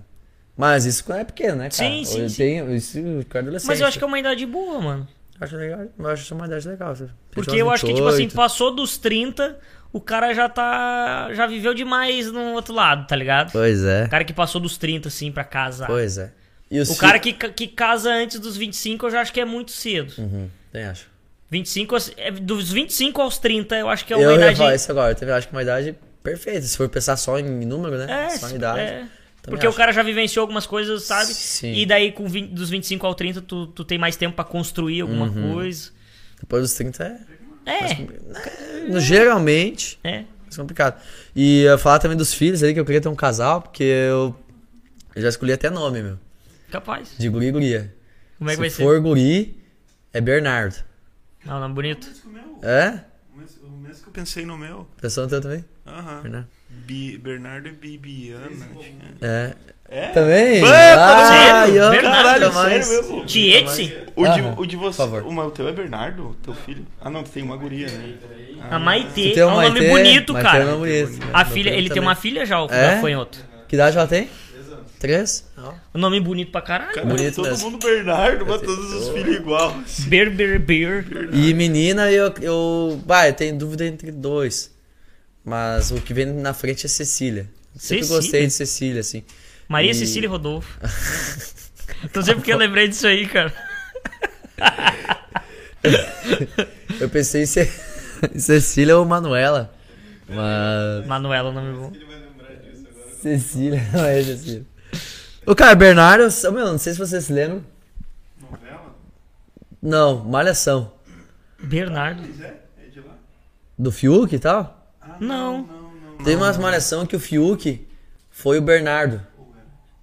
Mas 0.56 0.86
isso 0.86 1.04
quando 1.04 1.20
é 1.20 1.24
pequeno, 1.26 1.58
né, 1.58 1.70
cara? 1.70 1.74
Sim, 1.74 2.06
sim, 2.06 2.22
eu 2.22 2.30
sim. 2.30 2.38
tenho 2.38 2.74
isso 2.74 2.98
com 3.30 3.38
adolescente. 3.38 3.68
Mas 3.68 3.82
eu 3.82 3.88
acho 3.88 3.98
que 3.98 4.04
é 4.04 4.08
uma 4.08 4.18
idade 4.18 4.46
boa, 4.46 4.80
mano. 4.80 5.08
Acho 5.40 5.58
legal, 5.58 5.82
eu 6.00 6.08
acho 6.08 6.34
uma 6.34 6.46
idade 6.46 6.66
legal. 6.66 6.96
Porque 7.32 7.58
eu 7.58 7.70
acho 7.70 7.86
que, 7.86 7.94
tipo 7.94 8.08
assim, 8.08 8.20
28. 8.20 8.36
passou 8.36 8.74
dos 8.74 8.98
30, 8.98 9.60
o 9.98 10.02
cara 10.02 10.34
já 10.34 10.50
tá. 10.50 11.30
Já 11.34 11.46
viveu 11.48 11.74
demais 11.74 12.32
no 12.32 12.54
outro 12.54 12.74
lado, 12.74 13.08
tá 13.08 13.16
ligado? 13.16 13.52
Pois 13.52 13.84
é, 13.84 14.06
O 14.06 14.10
cara 14.10 14.24
que 14.24 14.34
passou 14.34 14.60
dos 14.60 14.78
30, 14.78 15.08
assim, 15.08 15.32
pra 15.32 15.44
casar. 15.44 15.88
pois 15.88 16.18
é. 16.18 16.32
E 16.70 16.82
O 16.82 16.96
cara 16.98 17.20
que, 17.20 17.32
que 17.32 17.68
casa 17.68 18.12
antes 18.12 18.40
dos 18.40 18.58
25, 18.58 19.06
eu 19.06 19.12
já 19.12 19.22
acho 19.22 19.32
que 19.32 19.40
é 19.40 19.46
muito 19.46 19.72
cedo. 19.72 20.14
Uhum, 20.18 20.50
tem 20.72 20.84
acho. 20.84 21.08
25, 21.50 21.94
aos- 21.96 22.12
é, 22.18 22.32
dos 22.32 22.72
25 22.72 23.22
aos 23.22 23.38
30, 23.38 23.76
eu 23.78 23.88
acho 23.88 24.04
que 24.04 24.14
é 24.14 24.18
eu 24.18 24.22
uma 24.22 24.32
ia 24.32 24.36
idade. 24.38 24.58
falar 24.58 24.76
isso 24.76 24.92
agora, 24.92 25.12
eu 25.12 25.16
também 25.16 25.36
acho 25.36 25.48
que 25.48 25.54
uma 25.54 25.62
idade 25.62 25.96
perfeita. 26.24 26.62
Se 26.64 26.76
for 26.76 26.90
pensar 26.90 27.16
só 27.18 27.38
em 27.40 27.44
número, 27.66 27.98
né? 27.98 28.26
É, 28.26 28.30
só 28.32 28.50
em 28.50 28.56
idade. 28.56 28.80
é. 28.80 29.06
Porque 29.44 29.68
acho. 29.68 29.76
o 29.76 29.78
cara 29.78 29.94
já 29.94 30.02
vivenciou 30.02 30.42
algumas 30.42 30.66
coisas, 30.66 31.04
sabe? 31.04 31.32
Sim. 31.32 31.72
E 31.74 31.86
daí, 31.86 32.12
com 32.12 32.28
20 32.28 32.50
dos 32.50 32.68
25 32.72 33.06
ao 33.06 33.14
30, 33.14 33.42
tu, 33.44 33.68
tu 33.68 33.86
tem 33.86 34.00
mais 34.00 34.16
tempo 34.16 34.36
pra 34.36 34.44
construir 34.44 35.02
alguma 35.02 35.28
Uhum. 35.28 35.54
coisa. 35.54 35.92
Depois 36.40 36.64
dos 36.64 36.74
30 36.74 37.04
é. 37.04 37.18
É, 37.66 38.88
no- 38.90 39.00
Geralmente, 39.00 40.00
é. 40.04 40.20
é 40.20 40.56
complicado. 40.56 41.02
E 41.36 41.62
eu 41.64 41.72
ia 41.74 41.78
falar 41.78 42.00
também 42.00 42.18
dos 42.18 42.34
filhos 42.34 42.62
ali, 42.64 42.74
que 42.74 42.80
eu 42.80 42.86
queria 42.86 43.02
ter 43.02 43.10
um 43.10 43.16
casal, 43.16 43.62
porque 43.62 43.84
eu, 43.84 44.36
eu 45.16 45.22
já 45.22 45.30
escolhi 45.30 45.52
até 45.54 45.70
nome, 45.70 46.02
meu. 46.02 46.20
Capaz. 46.72 47.16
De 47.18 47.30
guri 47.30 47.48
e 47.48 47.52
guria. 47.52 47.96
Como 48.38 48.50
é 48.50 48.54
que 48.54 48.56
Se 48.58 48.62
vai 48.62 48.70
ser? 48.70 48.84
for 48.84 49.00
guri, 49.02 49.58
é 50.14 50.20
Bernardo. 50.22 50.76
Não, 51.46 51.60
não, 51.60 51.74
bonito. 51.74 52.10
É? 52.62 53.00
O 53.34 53.38
mesmo- 53.38 54.02
que 54.04 54.10
eu 54.10 54.14
pensei 54.14 54.46
no 54.46 54.58
meu. 54.58 54.88
Pensou 55.00 55.24
no 55.24 55.30
teu 55.30 55.40
também? 55.42 55.64
Aham. 55.86 56.22
Bernardo. 56.22 56.48
Bi- 56.70 57.18
Bernardo 57.18 57.68
e 57.68 57.72
Bibiana. 57.72 58.68
É. 59.22 59.54
É? 59.88 60.08
Também? 60.08 60.64
Ah, 60.66 61.64
sério? 61.64 61.84
ó, 61.86 61.90
Bernardo, 61.92 62.46
nunca 62.46 62.52
sério 62.52 62.54
mais. 62.54 62.90
mesmo? 62.90 63.26
Tietze? 63.26 63.98
O 64.16 64.24
de, 64.28 64.40
Aham, 64.42 64.56
o 64.58 64.66
de 64.66 64.76
você. 64.76 65.02
O, 65.04 65.40
o 65.40 65.52
teu 65.52 65.68
é 65.68 65.72
Bernardo? 65.72 66.36
Teu 66.44 66.54
filho? 66.56 66.86
Ah, 67.00 67.10
não, 67.10 67.24
tu 67.24 67.30
tem 67.30 67.44
uma 67.44 67.56
guria, 67.56 67.88
né? 67.88 68.14
A 68.70 68.80
Maitê. 68.80 69.30
Tu 69.30 69.34
tem 69.36 69.44
É 69.44 69.46
um 69.46 69.52
nome 69.52 69.70
Maitê, 69.70 69.90
bonito, 69.90 70.34
Maitê 70.34 70.50
cara. 70.50 70.64
é 70.64 70.68
um 70.68 70.72
nome 70.80 71.04
bonito. 71.06 71.28
A 71.32 71.46
filha, 71.46 71.70
ele 71.70 71.82
tem 71.82 71.90
também. 71.90 72.04
uma 72.04 72.16
filha 72.16 72.46
já, 72.46 72.62
o 72.64 72.66
É? 72.72 72.96
gafanhoto. 72.96 73.38
Que 73.68 73.76
idade 73.76 73.96
ela 73.98 74.08
tem? 74.08 74.28
Três? 74.98 75.46
Ó. 75.58 75.74
Um 75.94 76.00
nome 76.00 76.20
bonito 76.20 76.52
pra 76.52 76.62
caralho. 76.62 76.94
Cara, 76.94 77.06
Bonito 77.06 77.36
todo 77.36 77.50
mesmo. 77.50 77.70
mundo 77.70 77.86
Bernardo, 77.86 78.46
mas 78.46 78.62
todos 78.62 78.92
os 78.94 79.10
filhos 79.10 79.36
igual. 79.36 79.76
Beer, 80.08 80.32
beer, 80.32 80.58
beer. 80.60 81.06
E 81.34 81.54
menina, 81.54 82.10
eu, 82.12 82.34
eu. 82.42 83.00
Bah, 83.06 83.28
eu 83.28 83.34
tenho 83.34 83.56
dúvida 83.58 83.86
entre 83.86 84.12
dois. 84.12 84.74
Mas 85.44 85.92
o 85.92 85.96
que 86.02 86.14
vem 86.14 86.26
na 86.26 86.54
frente 86.54 86.86
é 86.86 86.90
Cecília. 86.90 87.48
Sempre 87.76 88.04
Cecília? 88.06 88.22
gostei 88.22 88.48
de 88.48 88.54
Cecília, 88.54 89.02
assim. 89.02 89.24
Maria 89.68 89.92
E- 89.92 89.96
Cecília 89.96 90.28
e 90.28 90.30
Rodolfo. 90.30 90.80
Não 92.14 92.22
sei 92.24 92.36
porque 92.36 92.52
eu 92.54 92.58
lembrei 92.58 92.88
disso 92.88 93.08
aí, 93.08 93.28
cara. 93.28 93.54
Eu 97.00 97.10
pensei 97.10 97.44
em, 97.44 97.46
Ce... 97.46 97.70
em 98.34 98.40
Cecília 98.40 98.98
ou 98.98 99.06
Manuela. 99.06 99.72
Mas. 100.28 101.06
Manuela, 101.08 101.52
nome 101.52 101.78
bom. 101.78 101.92
Cecília, 103.22 103.82
não 103.94 104.06
é 104.06 104.24
Cecília. 104.24 104.66
O 105.46 105.56
cara, 105.56 105.76
Bernardo, 105.76 106.24
eu- 106.24 106.52
meu, 106.52 106.66
não 106.72 106.78
sei 106.80 106.94
se 106.94 107.00
vocês 107.00 107.30
lembram. 107.30 107.64
Novela? 108.42 108.96
Não, 109.82 110.24
Malhação. 110.26 110.92
Bernardo. 111.62 112.24
É? 112.44 112.56
É 112.86 112.90
de 112.90 113.00
lá? 113.02 113.14
Do 113.78 113.92
Fiuk 113.92 114.34
e 114.36 114.40
tal. 114.40 114.92
Não. 115.20 115.62
Não, 115.68 115.92
não. 116.18 116.18
Teve 116.24 116.38
uma 116.42 116.52
malhação 116.54 117.06
que 117.06 117.16
o 117.16 117.20
Fiuk 117.20 117.88
foi 118.32 118.58
o 118.58 118.62
Bernardo. 118.62 119.22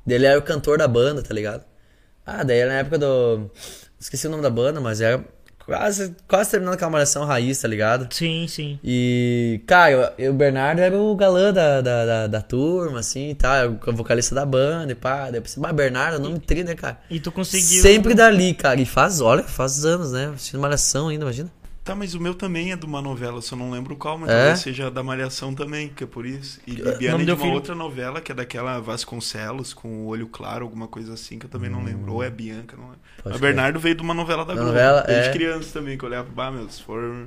Ele 0.06 0.26
era 0.26 0.38
o 0.38 0.42
cantor 0.42 0.78
da 0.78 0.88
banda, 0.88 1.22
tá 1.22 1.32
ligado? 1.34 1.64
Ah, 2.26 2.42
daí 2.42 2.58
era 2.58 2.70
na 2.72 2.78
época 2.78 2.98
do. 2.98 3.50
Esqueci 3.98 4.26
o 4.26 4.30
nome 4.30 4.42
da 4.42 4.50
banda, 4.50 4.80
mas 4.80 5.00
era 5.00 5.24
quase, 5.64 6.14
quase 6.26 6.50
terminando 6.50 6.74
aquela 6.74 6.90
malhação 6.90 7.24
raiz, 7.24 7.60
tá 7.60 7.68
ligado? 7.68 8.12
Sim, 8.12 8.46
sim. 8.48 8.80
E, 8.82 9.60
cara, 9.66 10.12
eu- 10.18 10.30
o 10.32 10.34
Bernardo 10.34 10.80
era 10.80 10.98
o 10.98 11.14
galã 11.14 11.52
da, 11.52 11.80
da, 11.80 12.04
da, 12.06 12.26
da 12.26 12.40
turma, 12.42 12.98
assim 13.00 13.30
e 13.30 13.34
tal, 13.34 13.54
era 13.54 13.70
o 13.70 13.92
vocalista 13.92 14.34
da 14.34 14.44
banda 14.44 14.90
e 14.92 14.94
pá. 14.94 15.26
Daí 15.30 15.36
eu 15.36 15.42
pensei, 15.42 15.60
mas 15.62 15.72
Bernardo, 15.72 16.18
nome 16.18 16.38
tri, 16.40 16.64
né, 16.64 16.74
cara? 16.74 16.98
E 17.08 17.20
tu 17.20 17.30
conseguiu. 17.30 17.80
Sempre 17.82 18.14
dali, 18.14 18.54
cara. 18.54 18.80
E 18.80 18.86
faz, 18.86 19.20
olha, 19.20 19.44
faz 19.44 19.84
anos, 19.84 20.12
né? 20.12 20.32
Assistindo 20.34 20.60
malhação 20.60 21.08
ainda, 21.08 21.24
imagina. 21.24 21.50
Tá, 21.84 21.96
mas 21.96 22.14
o 22.14 22.20
meu 22.20 22.32
também 22.32 22.70
é 22.70 22.76
de 22.76 22.86
uma 22.86 23.02
novela, 23.02 23.42
só 23.42 23.56
não 23.56 23.68
lembro 23.68 23.96
qual, 23.96 24.16
mas 24.16 24.30
É? 24.30 24.36
talvez 24.36 24.60
seja 24.60 24.88
da 24.88 25.02
Malhação 25.02 25.52
também, 25.52 25.88
que 25.88 26.04
é 26.04 26.06
por 26.06 26.24
isso. 26.24 26.60
E 26.64 26.76
Bibiana 26.76 27.22
é 27.22 27.24
de 27.24 27.32
uma 27.32 27.36
filho? 27.40 27.52
outra 27.54 27.74
novela, 27.74 28.20
que 28.20 28.30
é 28.30 28.34
daquela 28.36 28.78
Vasconcelos, 28.80 29.74
com 29.74 29.88
o 29.88 30.06
olho 30.06 30.28
claro, 30.28 30.64
alguma 30.64 30.86
coisa 30.86 31.14
assim, 31.14 31.40
que 31.40 31.46
eu 31.46 31.50
também 31.50 31.68
não 31.68 31.82
lembro. 31.82 32.12
Ou 32.12 32.22
é 32.22 32.30
Bianca, 32.30 32.76
não 32.76 32.84
lembro. 32.84 33.00
Hum. 33.00 33.22
Mas 33.24 33.32
crer. 33.36 33.40
Bernardo 33.40 33.80
veio 33.80 33.96
de 33.96 34.02
uma 34.02 34.14
novela 34.14 34.44
da 34.44 34.54
Da 34.54 34.60
Globo. 34.60 34.68
novela, 34.68 35.02
desde 35.02 35.30
é. 35.30 35.32
criança 35.32 35.72
também, 35.72 35.98
que 35.98 36.04
eu 36.04 36.08
olhava, 36.08 36.28
bah, 36.32 36.52
meu, 36.52 36.68
se 36.70 36.80
for... 36.82 37.26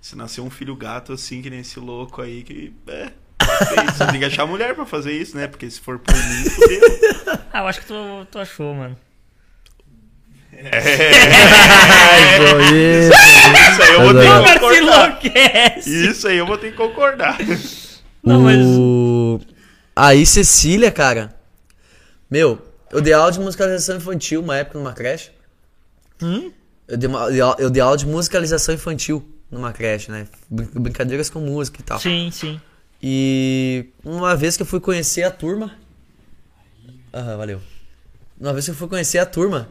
Se 0.00 0.16
nascer 0.16 0.40
um 0.40 0.50
filho 0.50 0.74
gato 0.74 1.12
assim, 1.12 1.40
que 1.40 1.48
nem 1.48 1.60
esse 1.60 1.78
louco 1.78 2.20
aí, 2.20 2.42
que... 2.42 2.74
É... 2.88 2.92
é 3.02 3.12
isso. 3.90 4.06
Tem 4.10 4.18
que 4.18 4.24
achar 4.26 4.44
mulher 4.44 4.74
pra 4.74 4.84
fazer 4.84 5.12
isso, 5.12 5.36
né? 5.36 5.46
Porque 5.46 5.70
se 5.70 5.80
for 5.80 6.00
por 6.00 6.12
mim, 6.14 6.50
fudeu. 6.50 6.80
Ah, 7.52 7.60
eu 7.60 7.68
acho 7.68 7.80
que 7.80 7.86
tu, 7.86 7.94
tu 8.30 8.38
achou, 8.40 8.74
mano. 8.74 8.96
Isso 13.74 13.82
aí 13.82 13.88
eu 13.96 14.04
vou 14.06 14.14
ter 14.14 14.28
que 14.54 14.60
concordar. 14.60 15.20
Isso 15.86 16.28
aí 16.28 16.36
eu 16.38 16.46
vou 16.46 16.58
ter 16.58 16.70
que 16.70 16.76
concordar. 16.76 17.38
Não, 18.22 18.40
mas. 18.40 18.58
O... 18.64 19.40
Aí, 19.94 20.24
Cecília, 20.26 20.90
cara. 20.90 21.34
Meu, 22.30 22.58
eu 22.90 23.00
dei 23.00 23.12
aula 23.12 23.30
de 23.30 23.38
musicalização 23.40 23.96
infantil 23.96 24.40
uma 24.40 24.56
época 24.56 24.78
numa 24.78 24.92
creche. 24.92 25.30
Hum? 26.22 26.50
Eu 26.88 26.96
dei, 26.96 27.08
uma- 27.08 27.28
eu 27.58 27.70
dei 27.70 27.82
aula 27.82 27.96
de 27.96 28.06
musicalização 28.06 28.74
infantil 28.74 29.26
numa 29.50 29.72
creche, 29.72 30.10
né? 30.10 30.26
Brin- 30.50 30.68
Brincadeiras 30.74 31.30
com 31.30 31.38
música 31.40 31.80
e 31.80 31.84
tal. 31.84 31.98
Sim, 32.00 32.30
sim. 32.32 32.60
E 33.02 33.86
uma 34.04 34.34
vez 34.34 34.56
que 34.56 34.62
eu 34.62 34.66
fui 34.66 34.80
conhecer 34.80 35.22
a 35.22 35.30
turma. 35.30 35.72
Aham, 37.12 37.36
valeu. 37.36 37.60
Uma 38.40 38.52
vez 38.52 38.64
que 38.64 38.70
eu 38.72 38.74
fui 38.74 38.88
conhecer 38.88 39.18
a 39.18 39.26
turma 39.26 39.68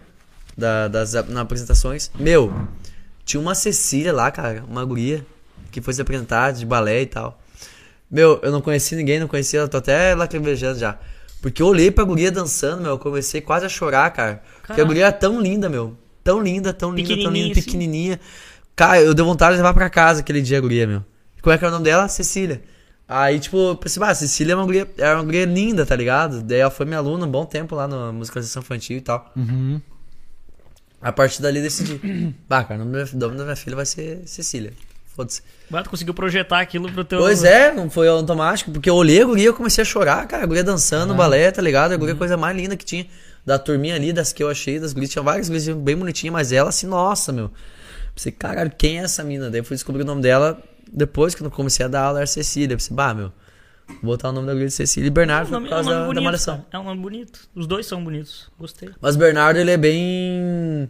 da, 0.57 0.87
das 0.87 1.13
nas 1.13 1.37
apresentações, 1.37 2.09
meu, 2.15 2.53
tinha 3.25 3.39
uma 3.39 3.55
Cecília 3.55 4.13
lá, 4.13 4.29
cara, 4.31 4.63
uma 4.69 4.83
guria, 4.83 5.25
que 5.71 5.81
foi 5.81 5.93
se 5.93 6.01
apresentar 6.01 6.51
de 6.51 6.65
balé 6.65 7.01
e 7.01 7.05
tal. 7.05 7.39
Meu, 8.09 8.39
eu 8.43 8.51
não 8.51 8.61
conheci 8.61 8.95
ninguém, 8.95 9.19
não 9.19 9.27
conhecia, 9.27 9.59
eu 9.59 9.67
tô 9.67 9.77
até 9.77 10.13
lacrimejando 10.13 10.79
já. 10.79 10.97
Porque 11.41 11.61
eu 11.61 11.67
olhei 11.67 11.91
pra 11.91 12.03
guria 12.03 12.31
dançando, 12.31 12.81
meu, 12.81 12.91
eu 12.91 12.99
comecei 12.99 13.41
quase 13.41 13.65
a 13.65 13.69
chorar, 13.69 14.09
cara. 14.11 14.41
Porque 14.65 14.79
a 14.79 14.83
guria 14.83 15.03
era 15.03 15.11
tão 15.11 15.41
linda, 15.41 15.67
meu. 15.67 15.97
Tão 16.23 16.41
linda, 16.41 16.71
tão 16.71 16.91
linda, 16.93 17.09
tão 17.09 17.15
Pequenininha, 17.17 17.47
linda, 17.47 17.59
assim. 17.59 17.65
pequenininha. 17.65 18.19
Cara, 18.75 19.01
eu 19.01 19.13
dei 19.13 19.25
vontade 19.25 19.51
de 19.53 19.57
levar 19.57 19.73
pra 19.73 19.89
casa 19.89 20.21
aquele 20.21 20.41
dia 20.41 20.57
a 20.57 20.61
guria, 20.61 20.87
meu. 20.87 21.03
Como 21.41 21.53
é 21.53 21.57
que 21.57 21.65
era 21.65 21.71
o 21.71 21.73
nome 21.73 21.83
dela? 21.83 22.07
Cecília. 22.07 22.61
Aí, 23.07 23.39
tipo, 23.39 23.57
eu 23.57 23.75
pensei, 23.75 24.01
ah, 24.01 24.15
Cecília 24.15 24.53
é 24.53 24.55
uma 24.55 24.65
guria, 24.65 24.89
é 24.97 25.13
uma 25.13 25.23
guria 25.23 25.45
linda, 25.45 25.85
tá 25.85 25.95
ligado? 25.95 26.41
Daí 26.41 26.59
ela 26.59 26.71
foi 26.71 26.85
minha 26.85 26.99
aluna 26.99 27.25
um 27.25 27.29
bom 27.29 27.45
tempo 27.45 27.75
lá 27.75 27.87
na 27.87 28.11
musicalização 28.13 28.61
infantil 28.61 28.97
e 28.97 29.01
tal. 29.01 29.29
Uhum. 29.35 29.81
A 31.03 31.11
partir 31.11 31.41
dali 31.41 31.61
decidi. 31.61 31.99
Bah, 32.47 32.63
cara, 32.63 32.81
o 32.81 32.85
nome 32.85 33.03
da 33.13 33.29
minha- 33.43 33.55
filha 33.55 33.75
vai 33.75 33.85
ser 33.85 34.21
Cecília. 34.25 34.73
Foda-se. 35.15 35.41
Mas 35.69 35.83
tu 35.83 35.89
conseguiu 35.91 36.13
projetar 36.13 36.59
aquilo 36.59 36.91
pro 36.91 37.03
teu. 37.03 37.19
Pois 37.19 37.43
é, 37.43 37.71
não 37.71 37.87
foi 37.89 38.07
automático, 38.07 38.71
porque 38.71 38.89
eu 38.89 38.95
olhei 38.95 39.21
a 39.21 39.25
guria 39.25 39.49
e 39.49 39.53
comecei 39.53 39.83
a 39.83 39.85
chorar, 39.85 40.25
cara. 40.27 40.43
A 40.43 40.45
guria 40.47 40.63
dançando, 40.63 41.13
balé, 41.13 41.51
tá 41.51 41.61
ligado? 41.61 41.91
A 41.91 41.97
guria 41.97 42.13
é 42.13 42.15
a 42.15 42.17
coisa 42.17 42.35
mais 42.35 42.55
linda 42.57 42.75
que 42.75 42.83
tinha. 42.85 43.05
Da 43.45 43.59
turminha 43.59 43.93
ali, 43.95 44.11
das 44.13 44.31
que 44.33 44.41
eu 44.41 44.49
achei, 44.49 44.79
das 44.79 44.93
gurias, 44.93 45.11
tinha 45.11 45.21
várias 45.21 45.49
gurias 45.49 45.67
bem 45.67 45.95
bonitinhas, 45.97 46.33
mas 46.33 46.51
ela 46.51 46.69
assim, 46.69 46.87
nossa, 46.87 47.31
meu. 47.31 47.51
Pensei, 48.15 48.31
caralho, 48.31 48.71
quem 48.75 48.99
é 48.99 49.03
essa 49.03 49.23
mina? 49.23 49.49
Daí 49.49 49.59
eu 49.59 49.63
fui 49.65 49.75
descobrir 49.75 50.01
o 50.03 50.05
nome 50.05 50.21
dela 50.21 50.59
depois 50.91 51.35
que 51.35 51.43
eu 51.43 51.51
comecei 51.51 51.85
a 51.85 51.89
dar 51.89 52.03
aula, 52.03 52.19
era 52.19 52.27
Cecília. 52.27 52.75
Pensei, 52.77 52.95
bah, 52.95 53.13
meu, 53.13 53.31
botar 54.01 54.29
o 54.29 54.31
nome 54.31 54.47
da 54.47 54.53
guria 54.53 54.67
de 54.67 54.73
Cecília 54.73 55.07
e 55.07 55.11
Bernardo 55.11 55.53
É 55.53 55.57
um 55.57 55.61
por 55.61 55.61
nome, 55.61 55.65
é 55.65 55.67
um 55.67 55.69
causa 55.75 55.89
nome 55.99 56.07
da, 56.07 56.13
da 56.13 56.21
malhação. 56.21 56.55
cara. 56.57 56.67
É 56.71 56.79
um 56.79 56.83
nome 56.83 57.01
bonito. 57.01 57.39
Os 57.55 57.67
dois 57.67 57.85
são 57.85 58.03
bonitos. 58.03 58.49
Gostei. 58.59 58.89
Mas 59.01 59.15
o 59.15 59.19
Bernardo, 59.19 59.59
ele 59.59 59.71
é 59.71 59.77
bem. 59.77 60.89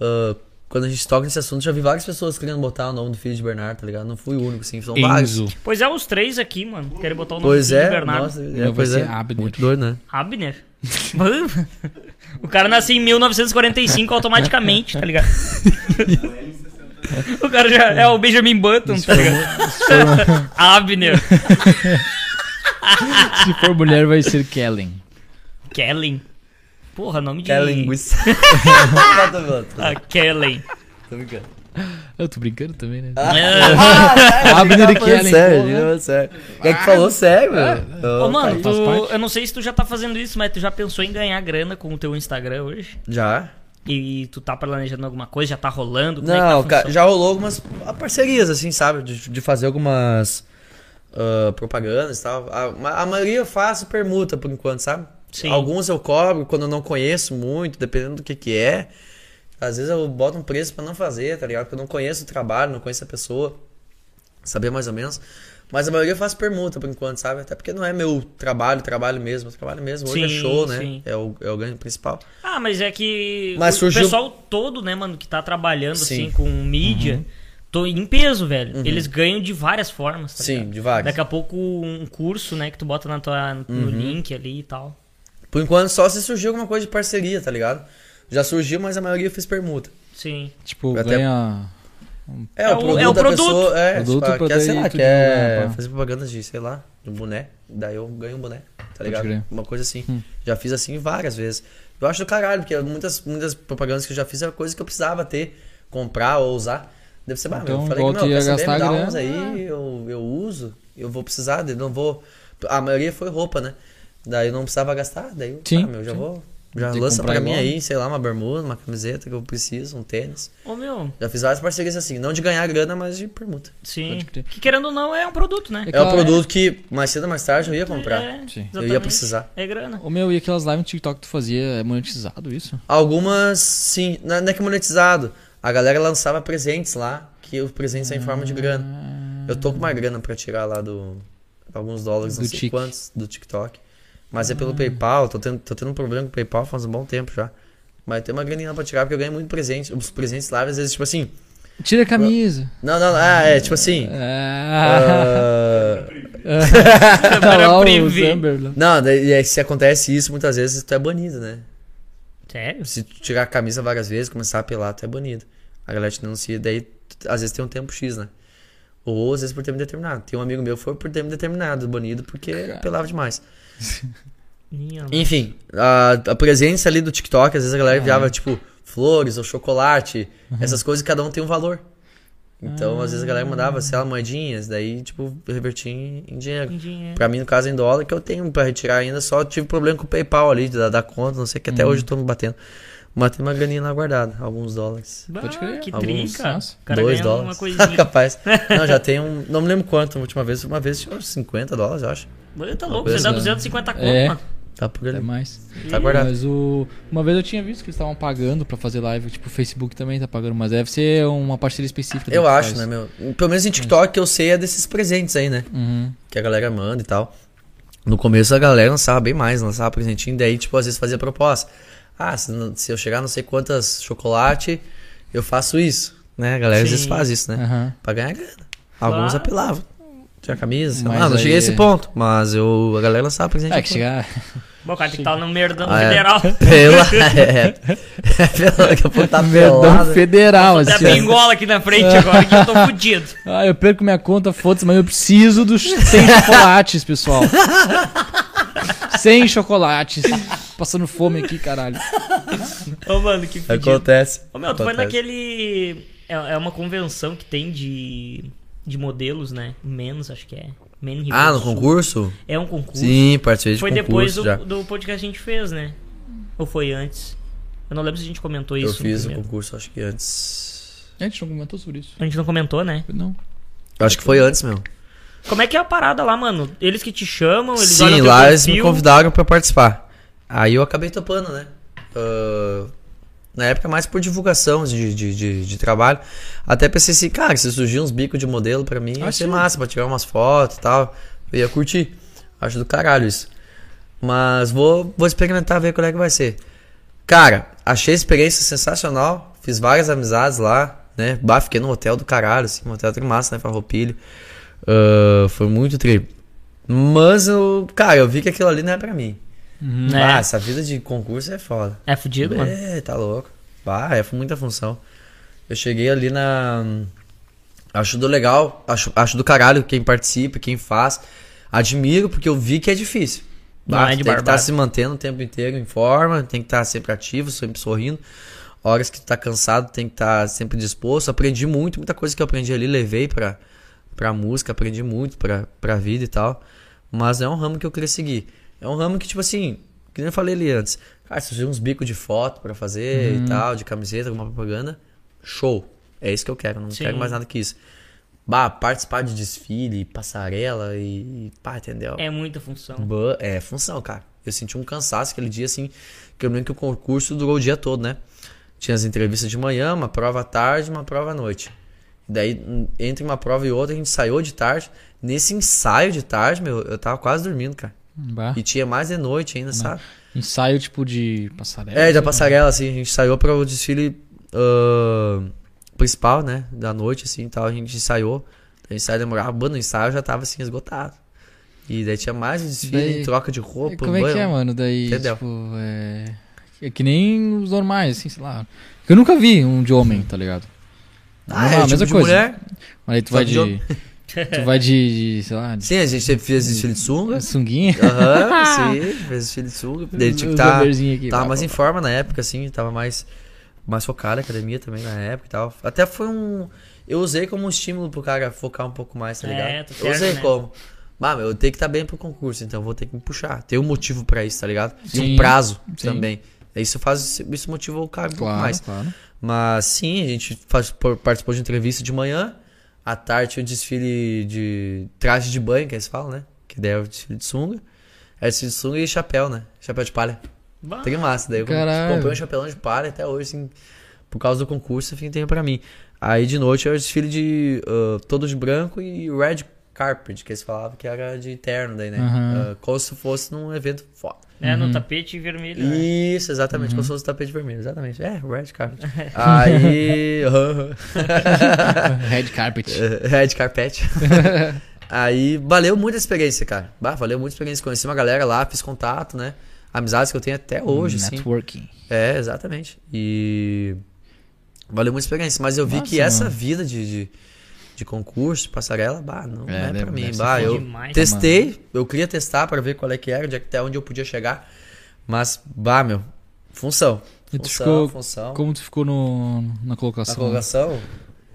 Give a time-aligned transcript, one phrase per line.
[0.00, 0.34] ah,
[0.68, 3.16] quando a gente toca nesse assunto, já vi várias pessoas querendo botar o nome do
[3.16, 4.06] filho de Bernardo, tá ligado?
[4.06, 5.38] Não fui o único, assim, são vários.
[5.38, 5.52] Enzo.
[5.62, 6.90] Pois é, os três aqui, mano.
[7.00, 8.22] Querem botar o nome Pois do filho é, de Bernardo.
[8.24, 9.02] nossa, é, pois é.
[9.04, 9.40] Abner.
[9.40, 9.96] Muito doido, né?
[10.10, 10.56] Abner.
[12.42, 15.26] o cara nasceu em 1945 automaticamente, tá ligado?
[17.40, 20.50] o cara já é o Benjamin Button, tá ligado?
[20.56, 21.22] Abner.
[23.44, 24.92] Se for mulher, vai ser Kellen.
[25.72, 26.20] Kellen.
[26.94, 27.50] Porra, nome de.
[27.50, 27.58] É
[29.32, 30.62] tô Ah, Kellen.
[31.10, 31.42] tô brincando.
[32.16, 33.12] Eu tô brincando também, né?
[33.16, 34.60] Ah.
[34.60, 36.30] Abner e Tá falando Kellen, Sério, sério.
[36.62, 38.24] É que falou sério, meu.
[38.26, 38.68] Ô, mano, tu,
[39.10, 41.40] eu não sei se tu já tá fazendo isso, mas tu já pensou em ganhar
[41.40, 42.96] grana com o teu Instagram hoje?
[43.08, 43.48] Já?
[43.86, 45.50] E tu tá planejando alguma coisa?
[45.50, 46.20] Já tá rolando?
[46.20, 46.92] Como é que tá Não, a cara, função?
[46.94, 47.60] já rolou algumas
[47.98, 49.02] parcerias, assim, sabe?
[49.02, 50.46] De, de fazer algumas
[51.14, 52.46] ah, propagandas e tal.
[52.50, 55.06] A, a maioria eu faço permuta por enquanto, sabe?
[55.32, 55.50] Sim.
[55.50, 58.88] Alguns eu cobro quando eu não conheço muito, dependendo do que que é.
[59.60, 61.64] Às vezes eu boto um preço pra não fazer, tá ligado?
[61.64, 63.56] Porque eu não conheço o trabalho, não conheço a pessoa.
[64.44, 65.20] Saber mais ou menos.
[65.72, 67.40] Mas a maioria eu faço permuta por enquanto, sabe?
[67.40, 69.50] Até porque não é meu trabalho, trabalho mesmo.
[69.50, 70.08] Trabalho mesmo.
[70.08, 70.78] Hoje Sim, é show, né?
[70.78, 71.02] sim.
[71.04, 72.20] É o, é o ganho principal.
[72.42, 76.24] Ah, mas é que Mas o surgiu- pessoal todo, né, mano, que tá trabalhando Sim.
[76.24, 76.28] Uhum.
[76.28, 77.24] assim com mídia,
[77.74, 78.86] tô em peso, velho.
[78.86, 80.70] Eles ganham de várias formas, tá Sim, ligado?
[80.70, 81.04] de várias.
[81.06, 83.86] Daqui a pouco um curso, né, que tu bota na tua, no Uhum.
[83.90, 84.96] link ali e tal.
[85.50, 87.84] Por enquanto só se surgiu alguma coisa de parceria, tá ligado?
[88.30, 89.90] Já surgiu, mas a maioria eu fiz permuta.
[90.14, 90.50] Sim.
[90.64, 91.66] Tipo, Até- ganha.
[92.56, 93.44] É, É o produto é o da produto.
[93.44, 93.78] pessoa.
[93.78, 94.96] É, Produto tipo, quer, sei lá, quer
[95.50, 95.74] divulgar, pá.
[95.74, 97.48] fazer propaganda de, sei lá, de um boné.
[97.68, 98.62] Daí eu ganho um boné,
[98.96, 99.44] tá ligado?
[99.50, 100.22] Uma coisa assim.
[100.46, 101.62] Já fiz assim várias vezes.
[102.00, 104.80] Eu acho do caralho, porque muitas, muitas propagandas que eu já fiz era coisa que
[104.80, 106.92] eu precisava ter, comprar ou usar.
[107.26, 109.08] Deve ser, bah, meu, Então, eu falei que, meu, ia quer saber, gastar me grana,
[109.08, 112.22] uns aí, eu, eu uso, eu vou precisar, daí não vou...
[112.68, 113.74] A maioria foi roupa, né?
[114.26, 116.16] Daí eu não precisava gastar, daí eu, Sim, ah, meu, já sim.
[116.18, 116.42] vou...
[116.76, 119.96] Já que lança pra mim aí, sei lá, uma bermuda, uma camiseta que eu preciso,
[119.96, 120.50] um tênis.
[120.64, 123.70] Ô, meu, Já fiz várias parcerias assim, não de ganhar grana, mas de permuta.
[123.80, 124.18] sim.
[124.50, 125.84] Que querendo ou não, é um produto, né?
[125.86, 126.24] É É um Claro.
[126.24, 128.20] produto que mais cedo ou mais tarde eu ia comprar.
[128.20, 128.68] É, Sim.
[128.74, 129.52] Eu ia precisar.
[129.54, 130.00] É grana.
[130.02, 132.76] O meu, e aquelas lives no TikTok que tu fazia, é monetizado isso?
[132.88, 135.32] Algumas, sim, não não é que é monetizado.
[135.64, 138.84] A galera lançava presentes lá, que os presentes são em forma de grana.
[139.48, 141.16] Eu tô com uma grana pra tirar lá do.
[141.72, 142.70] Alguns dólares, não Do sei Tik.
[142.70, 143.80] quantos, do TikTok.
[144.30, 146.90] Mas é pelo PayPal, tô tendo, tô tendo um problema com o PayPal faz um
[146.90, 147.50] bom tempo já.
[148.04, 149.94] Mas tem uma graninha lá pra tirar, porque eu ganho muito presente.
[149.94, 151.30] Os presentes lá, às vezes, tipo assim.
[151.82, 152.70] Tira a camisa.
[152.82, 154.06] Não, não, ah, é, tipo assim.
[154.12, 156.04] Ah,
[156.44, 157.84] ah, tá lá o
[158.76, 161.60] não, e aí, se acontece isso, muitas vezes tu é banido, né?
[162.52, 162.84] Sério?
[162.84, 165.46] Se tu tirar a camisa várias vezes, começar a apelar, tu é banido.
[165.86, 166.86] A galera te denuncia, daí
[167.26, 168.28] às vezes tem um tempo X, né?
[169.04, 170.22] Ou às vezes por tempo determinado.
[170.22, 173.42] Tem um amigo meu que foi por tempo determinado, banido, porque apelava demais.
[174.72, 179.38] Minha Enfim, a, a presença ali do TikTok, às vezes a galera enviava, tipo, flores
[179.38, 180.28] ou chocolate,
[180.60, 181.80] essas coisas, cada um tem um valor.
[182.62, 186.68] Então, às vezes a galera mandava, sei lá, moedinhas, daí, tipo, revertia em, em dinheiro.
[186.68, 187.14] Tem dinheiro.
[187.14, 189.98] Pra mim, no caso, em dólar, que eu tenho pra retirar ainda, só tive problema
[189.98, 192.24] com o PayPal ali, da, da conta, não sei, que até hoje eu tô me
[192.24, 192.54] batendo.
[193.14, 195.26] Mas tem uma graninha lá guardada, alguns dólares.
[195.32, 195.78] Pode crer.
[195.78, 196.58] Que Alguns, tri, cara.
[197.00, 197.58] Dois dólares.
[197.96, 198.38] Capaz.
[198.68, 199.44] Não, já tem um.
[199.48, 200.64] Não me lembro quanto, a última vez.
[200.64, 202.28] Uma vez tinha uns 50 dólares, eu acho.
[202.56, 203.38] Mano, tá louco, você dá assim.
[203.38, 204.28] 250 conto, É.
[204.28, 204.40] mano.
[204.76, 205.24] Tá por Até ali.
[205.24, 205.60] mais.
[205.88, 206.26] Tá guardado.
[206.30, 206.88] Mas o...
[207.12, 209.30] uma vez eu tinha visto que eles estavam pagando pra fazer live.
[209.30, 212.34] Tipo, o Facebook também tá pagando, mas deve ser uma parceria específica.
[212.34, 212.80] Eu acho, faz.
[212.80, 213.08] né, meu?
[213.34, 215.64] Pelo menos em TikTok que eu sei é desses presentes aí, né?
[215.72, 216.12] Uhum.
[216.28, 217.32] Que a galera manda e tal.
[218.04, 221.70] No começo a galera lançava bem mais, lançava presentinho, daí, tipo, às vezes fazia proposta.
[222.18, 224.80] Ah, se, não- se eu chegar não sei quantas chocolate,
[225.32, 226.14] eu faço isso.
[226.36, 226.56] Né?
[226.56, 227.08] A galera às vezes Sim.
[227.08, 227.62] faz isso, né?
[227.64, 227.92] Aham.
[228.02, 228.50] Pra ganhar grana.
[229.00, 229.36] Alguns Claro.
[229.36, 229.82] apelavam.
[230.42, 231.28] Tinha camisa, sei Mas lá.
[231.28, 233.72] Não aí cheguei a esse é- ponto, mas eu, a galera lançava presente.
[233.72, 234.26] É que chegar.
[234.84, 236.08] Bom, o cara tem que estar no merdão Ah, é.
[236.10, 236.40] federal.
[236.60, 237.06] Pela.
[238.38, 240.12] É, pela, daqui a pouco tá pelado.
[240.12, 241.06] federal, Tem assim.
[241.06, 241.14] ó.
[241.14, 243.24] pingola aqui na frente agora que eu tô fudido.
[243.46, 247.40] Ah, eu perco minha conta, foda-se, mas eu preciso dos 100 chocolates, pessoal.
[249.18, 250.22] 100 chocolates.
[250.76, 251.96] Passando fome aqui, caralho.
[253.06, 253.90] Ô, mano, que fudido.
[253.90, 254.42] Acontece.
[254.52, 256.04] Ô, meu, tu foi naquele.
[256.28, 258.44] É, é uma convenção que tem de.
[258.86, 259.74] De modelos, né?
[259.82, 260.68] Menos, acho que é.
[261.00, 261.74] Men Rio Ah, no Sul.
[261.74, 262.32] concurso?
[262.46, 263.00] É um concurso.
[263.00, 264.56] Sim, participei de Foi concurso depois do, já.
[264.56, 265.94] do podcast que a gente fez, né?
[266.58, 267.34] Ou foi antes?
[267.88, 269.02] Eu não lembro se a gente comentou Eu isso.
[269.02, 269.42] no fiz o primeiro.
[269.42, 271.06] concurso, acho que antes.
[271.18, 272.10] A gente não comentou sobre isso.
[272.18, 273.04] A gente não comentou, né?
[273.08, 273.34] Não.
[273.98, 274.82] Eu acho que foi antes, meu.
[275.48, 276.70] Como é que é a parada lá, mano?
[276.80, 280.10] Eles que te chamam, eles Sim, lá eles me convidaram pra participar.
[280.48, 281.66] Aí eu acabei topando, né?
[282.14, 282.86] Ah,
[283.56, 286.18] na época mais por divulgação de, de, de, de trabalho.
[286.66, 289.44] Até pensei assim, cara, se surgir uns bicos de modelo pra mim, ia Ah, ser
[289.44, 289.50] sim.
[289.50, 291.14] massa, pra tirar umas fotos e tal.
[291.52, 292.14] Eu ia curtir.
[292.60, 293.48] Acho do caralho isso.
[294.20, 296.56] Mas vou, vou experimentar, ver qual é que vai ser.
[297.26, 299.54] Cara, achei a experiência sensacional.
[299.62, 301.38] Fiz várias amizades lá, né?
[301.42, 303.58] Bah, fiquei no hotel do caralho, assim, um hotel massa, né?
[303.58, 304.16] Farroupilha.
[304.86, 306.28] Ah, foi muito tri.
[306.86, 309.36] Mas eu, cara, eu vi que aquilo ali não é pra mim.
[309.80, 310.22] Né?
[310.22, 311.98] Ah, essa vida de concurso é foda.
[312.06, 312.70] É fudido, mano.
[312.70, 313.50] É, tá louco.
[313.86, 314.98] Ah, é muita função.
[315.68, 316.84] Eu cheguei ali na.
[317.92, 321.20] Acho do legal, acho, acho do caralho quem participa, quem faz.
[321.70, 323.42] Admiro porque eu vi que é difícil.
[323.86, 324.62] Não Bah, é de tem que estar barbado.
[324.62, 328.18] se mantendo o tempo inteiro em forma, tem que estar sempre ativo, sempre sorrindo.
[328.82, 331.30] Horas que tu tá cansado, tem que estar sempre disposto.
[331.30, 333.58] Aprendi muito, muita coisa que eu aprendi ali, levei pra,
[334.14, 336.62] pra música, aprendi muito pra, pra vida e tal.
[337.10, 338.46] Mas é um ramo que eu queria seguir.
[338.80, 339.78] É um ramo que, tipo assim,
[340.12, 340.98] que nem eu falei ali antes.
[341.28, 343.44] Cara, se uns bicos de foto pra fazer Uhum.
[343.44, 344.98] e tal, de camiseta, alguma propaganda,
[345.42, 345.88] show.
[346.20, 347.04] É isso que eu quero, não Sim.
[347.04, 347.76] quero mais nada que isso.
[348.46, 351.50] Bah, participar de desfile, passarela e.
[351.62, 352.16] Pá, entendeu?
[352.18, 352.96] É muita função.
[353.06, 354.22] Ba- É função, cara.
[354.44, 355.88] Eu senti um cansaço aquele dia, assim,
[356.38, 358.18] que eu lembro que o concurso durou o dia todo, né?
[358.78, 361.70] Tinha as entrevistas de manhã, uma prova à tarde, uma prova à noite.
[362.28, 364.90] Daí, n- entre uma prova e outra, a gente ensaiou de tarde.
[365.22, 367.94] Nesse ensaio de tarde, meu, eu tava quase dormindo, cara.
[368.16, 368.54] Bah.
[368.56, 370.00] E tinha mais de noite ainda, sabe?
[370.34, 371.98] Ensaio tipo de passarela.
[371.98, 374.16] É, da assim, passarela, assim, a gente saiu para o desfile
[374.52, 375.42] ah,
[375.96, 376.64] principal, né?
[376.72, 378.44] Da noite, assim, e tal, a gente ensaiou.
[378.90, 381.14] O ensaio demorava, mano, o ensaio já tava, assim, esgotado.
[381.88, 384.38] E daí tinha mais um desfile, Daí- troca de roupa, Como é que banho.
[384.38, 384.72] é, mano?
[384.74, 385.34] Daí, Entendeu?
[385.34, 385.46] tipo,
[385.76, 386.34] é...
[386.82, 388.66] É que nem os normais, assim, sei lá.
[389.08, 390.66] Eu nunca vi um de homem, tá ligado?
[391.48, 392.28] Ah, Não, é, a tipo mesma de coisa.
[392.28, 392.60] mulher.
[393.06, 393.80] Mas aí tu vai de
[394.26, 397.40] tu vai de, de, sei lá, de Sim, a gente fez desfile de sunga.
[397.40, 397.94] sunguinha.
[398.02, 400.08] Aham, sim, fez desfile de sunga.
[400.12, 400.78] Daí tinha que Os estar.
[400.78, 403.26] bomberzinhos aqui, Tava pá, mais pá, em forma na época, assim, tava mais,
[403.86, 405.74] mais focado na academia também na época e tal.
[405.82, 406.68] Até foi um.
[407.06, 409.86] Eu usei como um estímulo pro cara focar um pouco mais, tá É, ligado?
[409.88, 410.40] tu eu usei né?
[410.40, 410.72] como.
[411.20, 413.62] Meu, eu tenho que estar bem pro concurso, então eu vou ter que me puxar.
[413.62, 414.94] Tem um motivo pra isso, tá ligado?
[415.04, 416.08] E Sim, um prazo sim.
[416.08, 416.40] também.
[416.74, 417.40] Isso faz.
[417.52, 418.80] Isso motiva o cara um pouco Claro, mais.
[418.80, 419.14] claro.
[419.44, 422.56] Mas sim, a gente faz- por- participou de entrevista de manhã.
[423.04, 426.44] À tarde o desfile de traje de banho, que eles falam, né?
[426.66, 427.78] Que daí é o desfile de sunga.
[428.40, 429.64] É desfile de sunga e chapéu, né?
[429.80, 430.40] Chapéu de palha.
[430.82, 431.50] Bah, Tem massa.
[431.50, 432.14] Daí eu Caralho.
[432.14, 433.70] comprei um chapéu de palha até hoje, assim,
[434.30, 435.80] por causa do concurso, enfim, tenho pra mim.
[436.18, 439.56] Aí de noite era o desfile de ah, todo de branco e red
[439.92, 442.18] carpet, que eles falavam que era de terno daí, né?
[442.20, 442.70] Aham.
[442.72, 444.38] Ah, como se fosse num evento foda.
[444.60, 445.96] É, no tapete vermelho, né?
[445.96, 448.22] Isso, exatamente, como se fosse tapete vermelho, exatamente.
[448.22, 449.04] É, red carpet.
[449.34, 450.42] Aí.
[452.30, 452.90] Red carpet.
[453.28, 454.02] Red carpet.
[455.10, 456.92] Aí valeu muito a experiência, cara.
[457.00, 457.84] Bah, valeu muito a experiência.
[457.84, 459.54] Conheci uma galera lá, fiz contato, né?
[459.92, 461.36] Amizades que eu tenho até hoje, assim.
[461.36, 461.88] Networking.
[462.08, 462.98] É, exatamente.
[463.12, 463.96] E
[464.88, 465.62] valeu muito a experiência.
[465.62, 466.56] Mas eu vi Nossa, que essa mano.
[466.56, 467.30] vida de, de,
[467.96, 470.30] de concurso, passarela, bah, não É, é, deve- pra mim.
[470.36, 473.80] Bah, eu demais, testei, eu queria testar pra ver qual é que era, onde até
[473.82, 474.68] onde eu podia chegar.
[475.26, 476.22] Mas, bah, meu,
[476.72, 477.22] função.
[477.52, 478.54] E tu Função, ficou- função.
[478.54, 480.34] Como tu ficou no, na Na colocação?
[480.34, 480.98] colocação,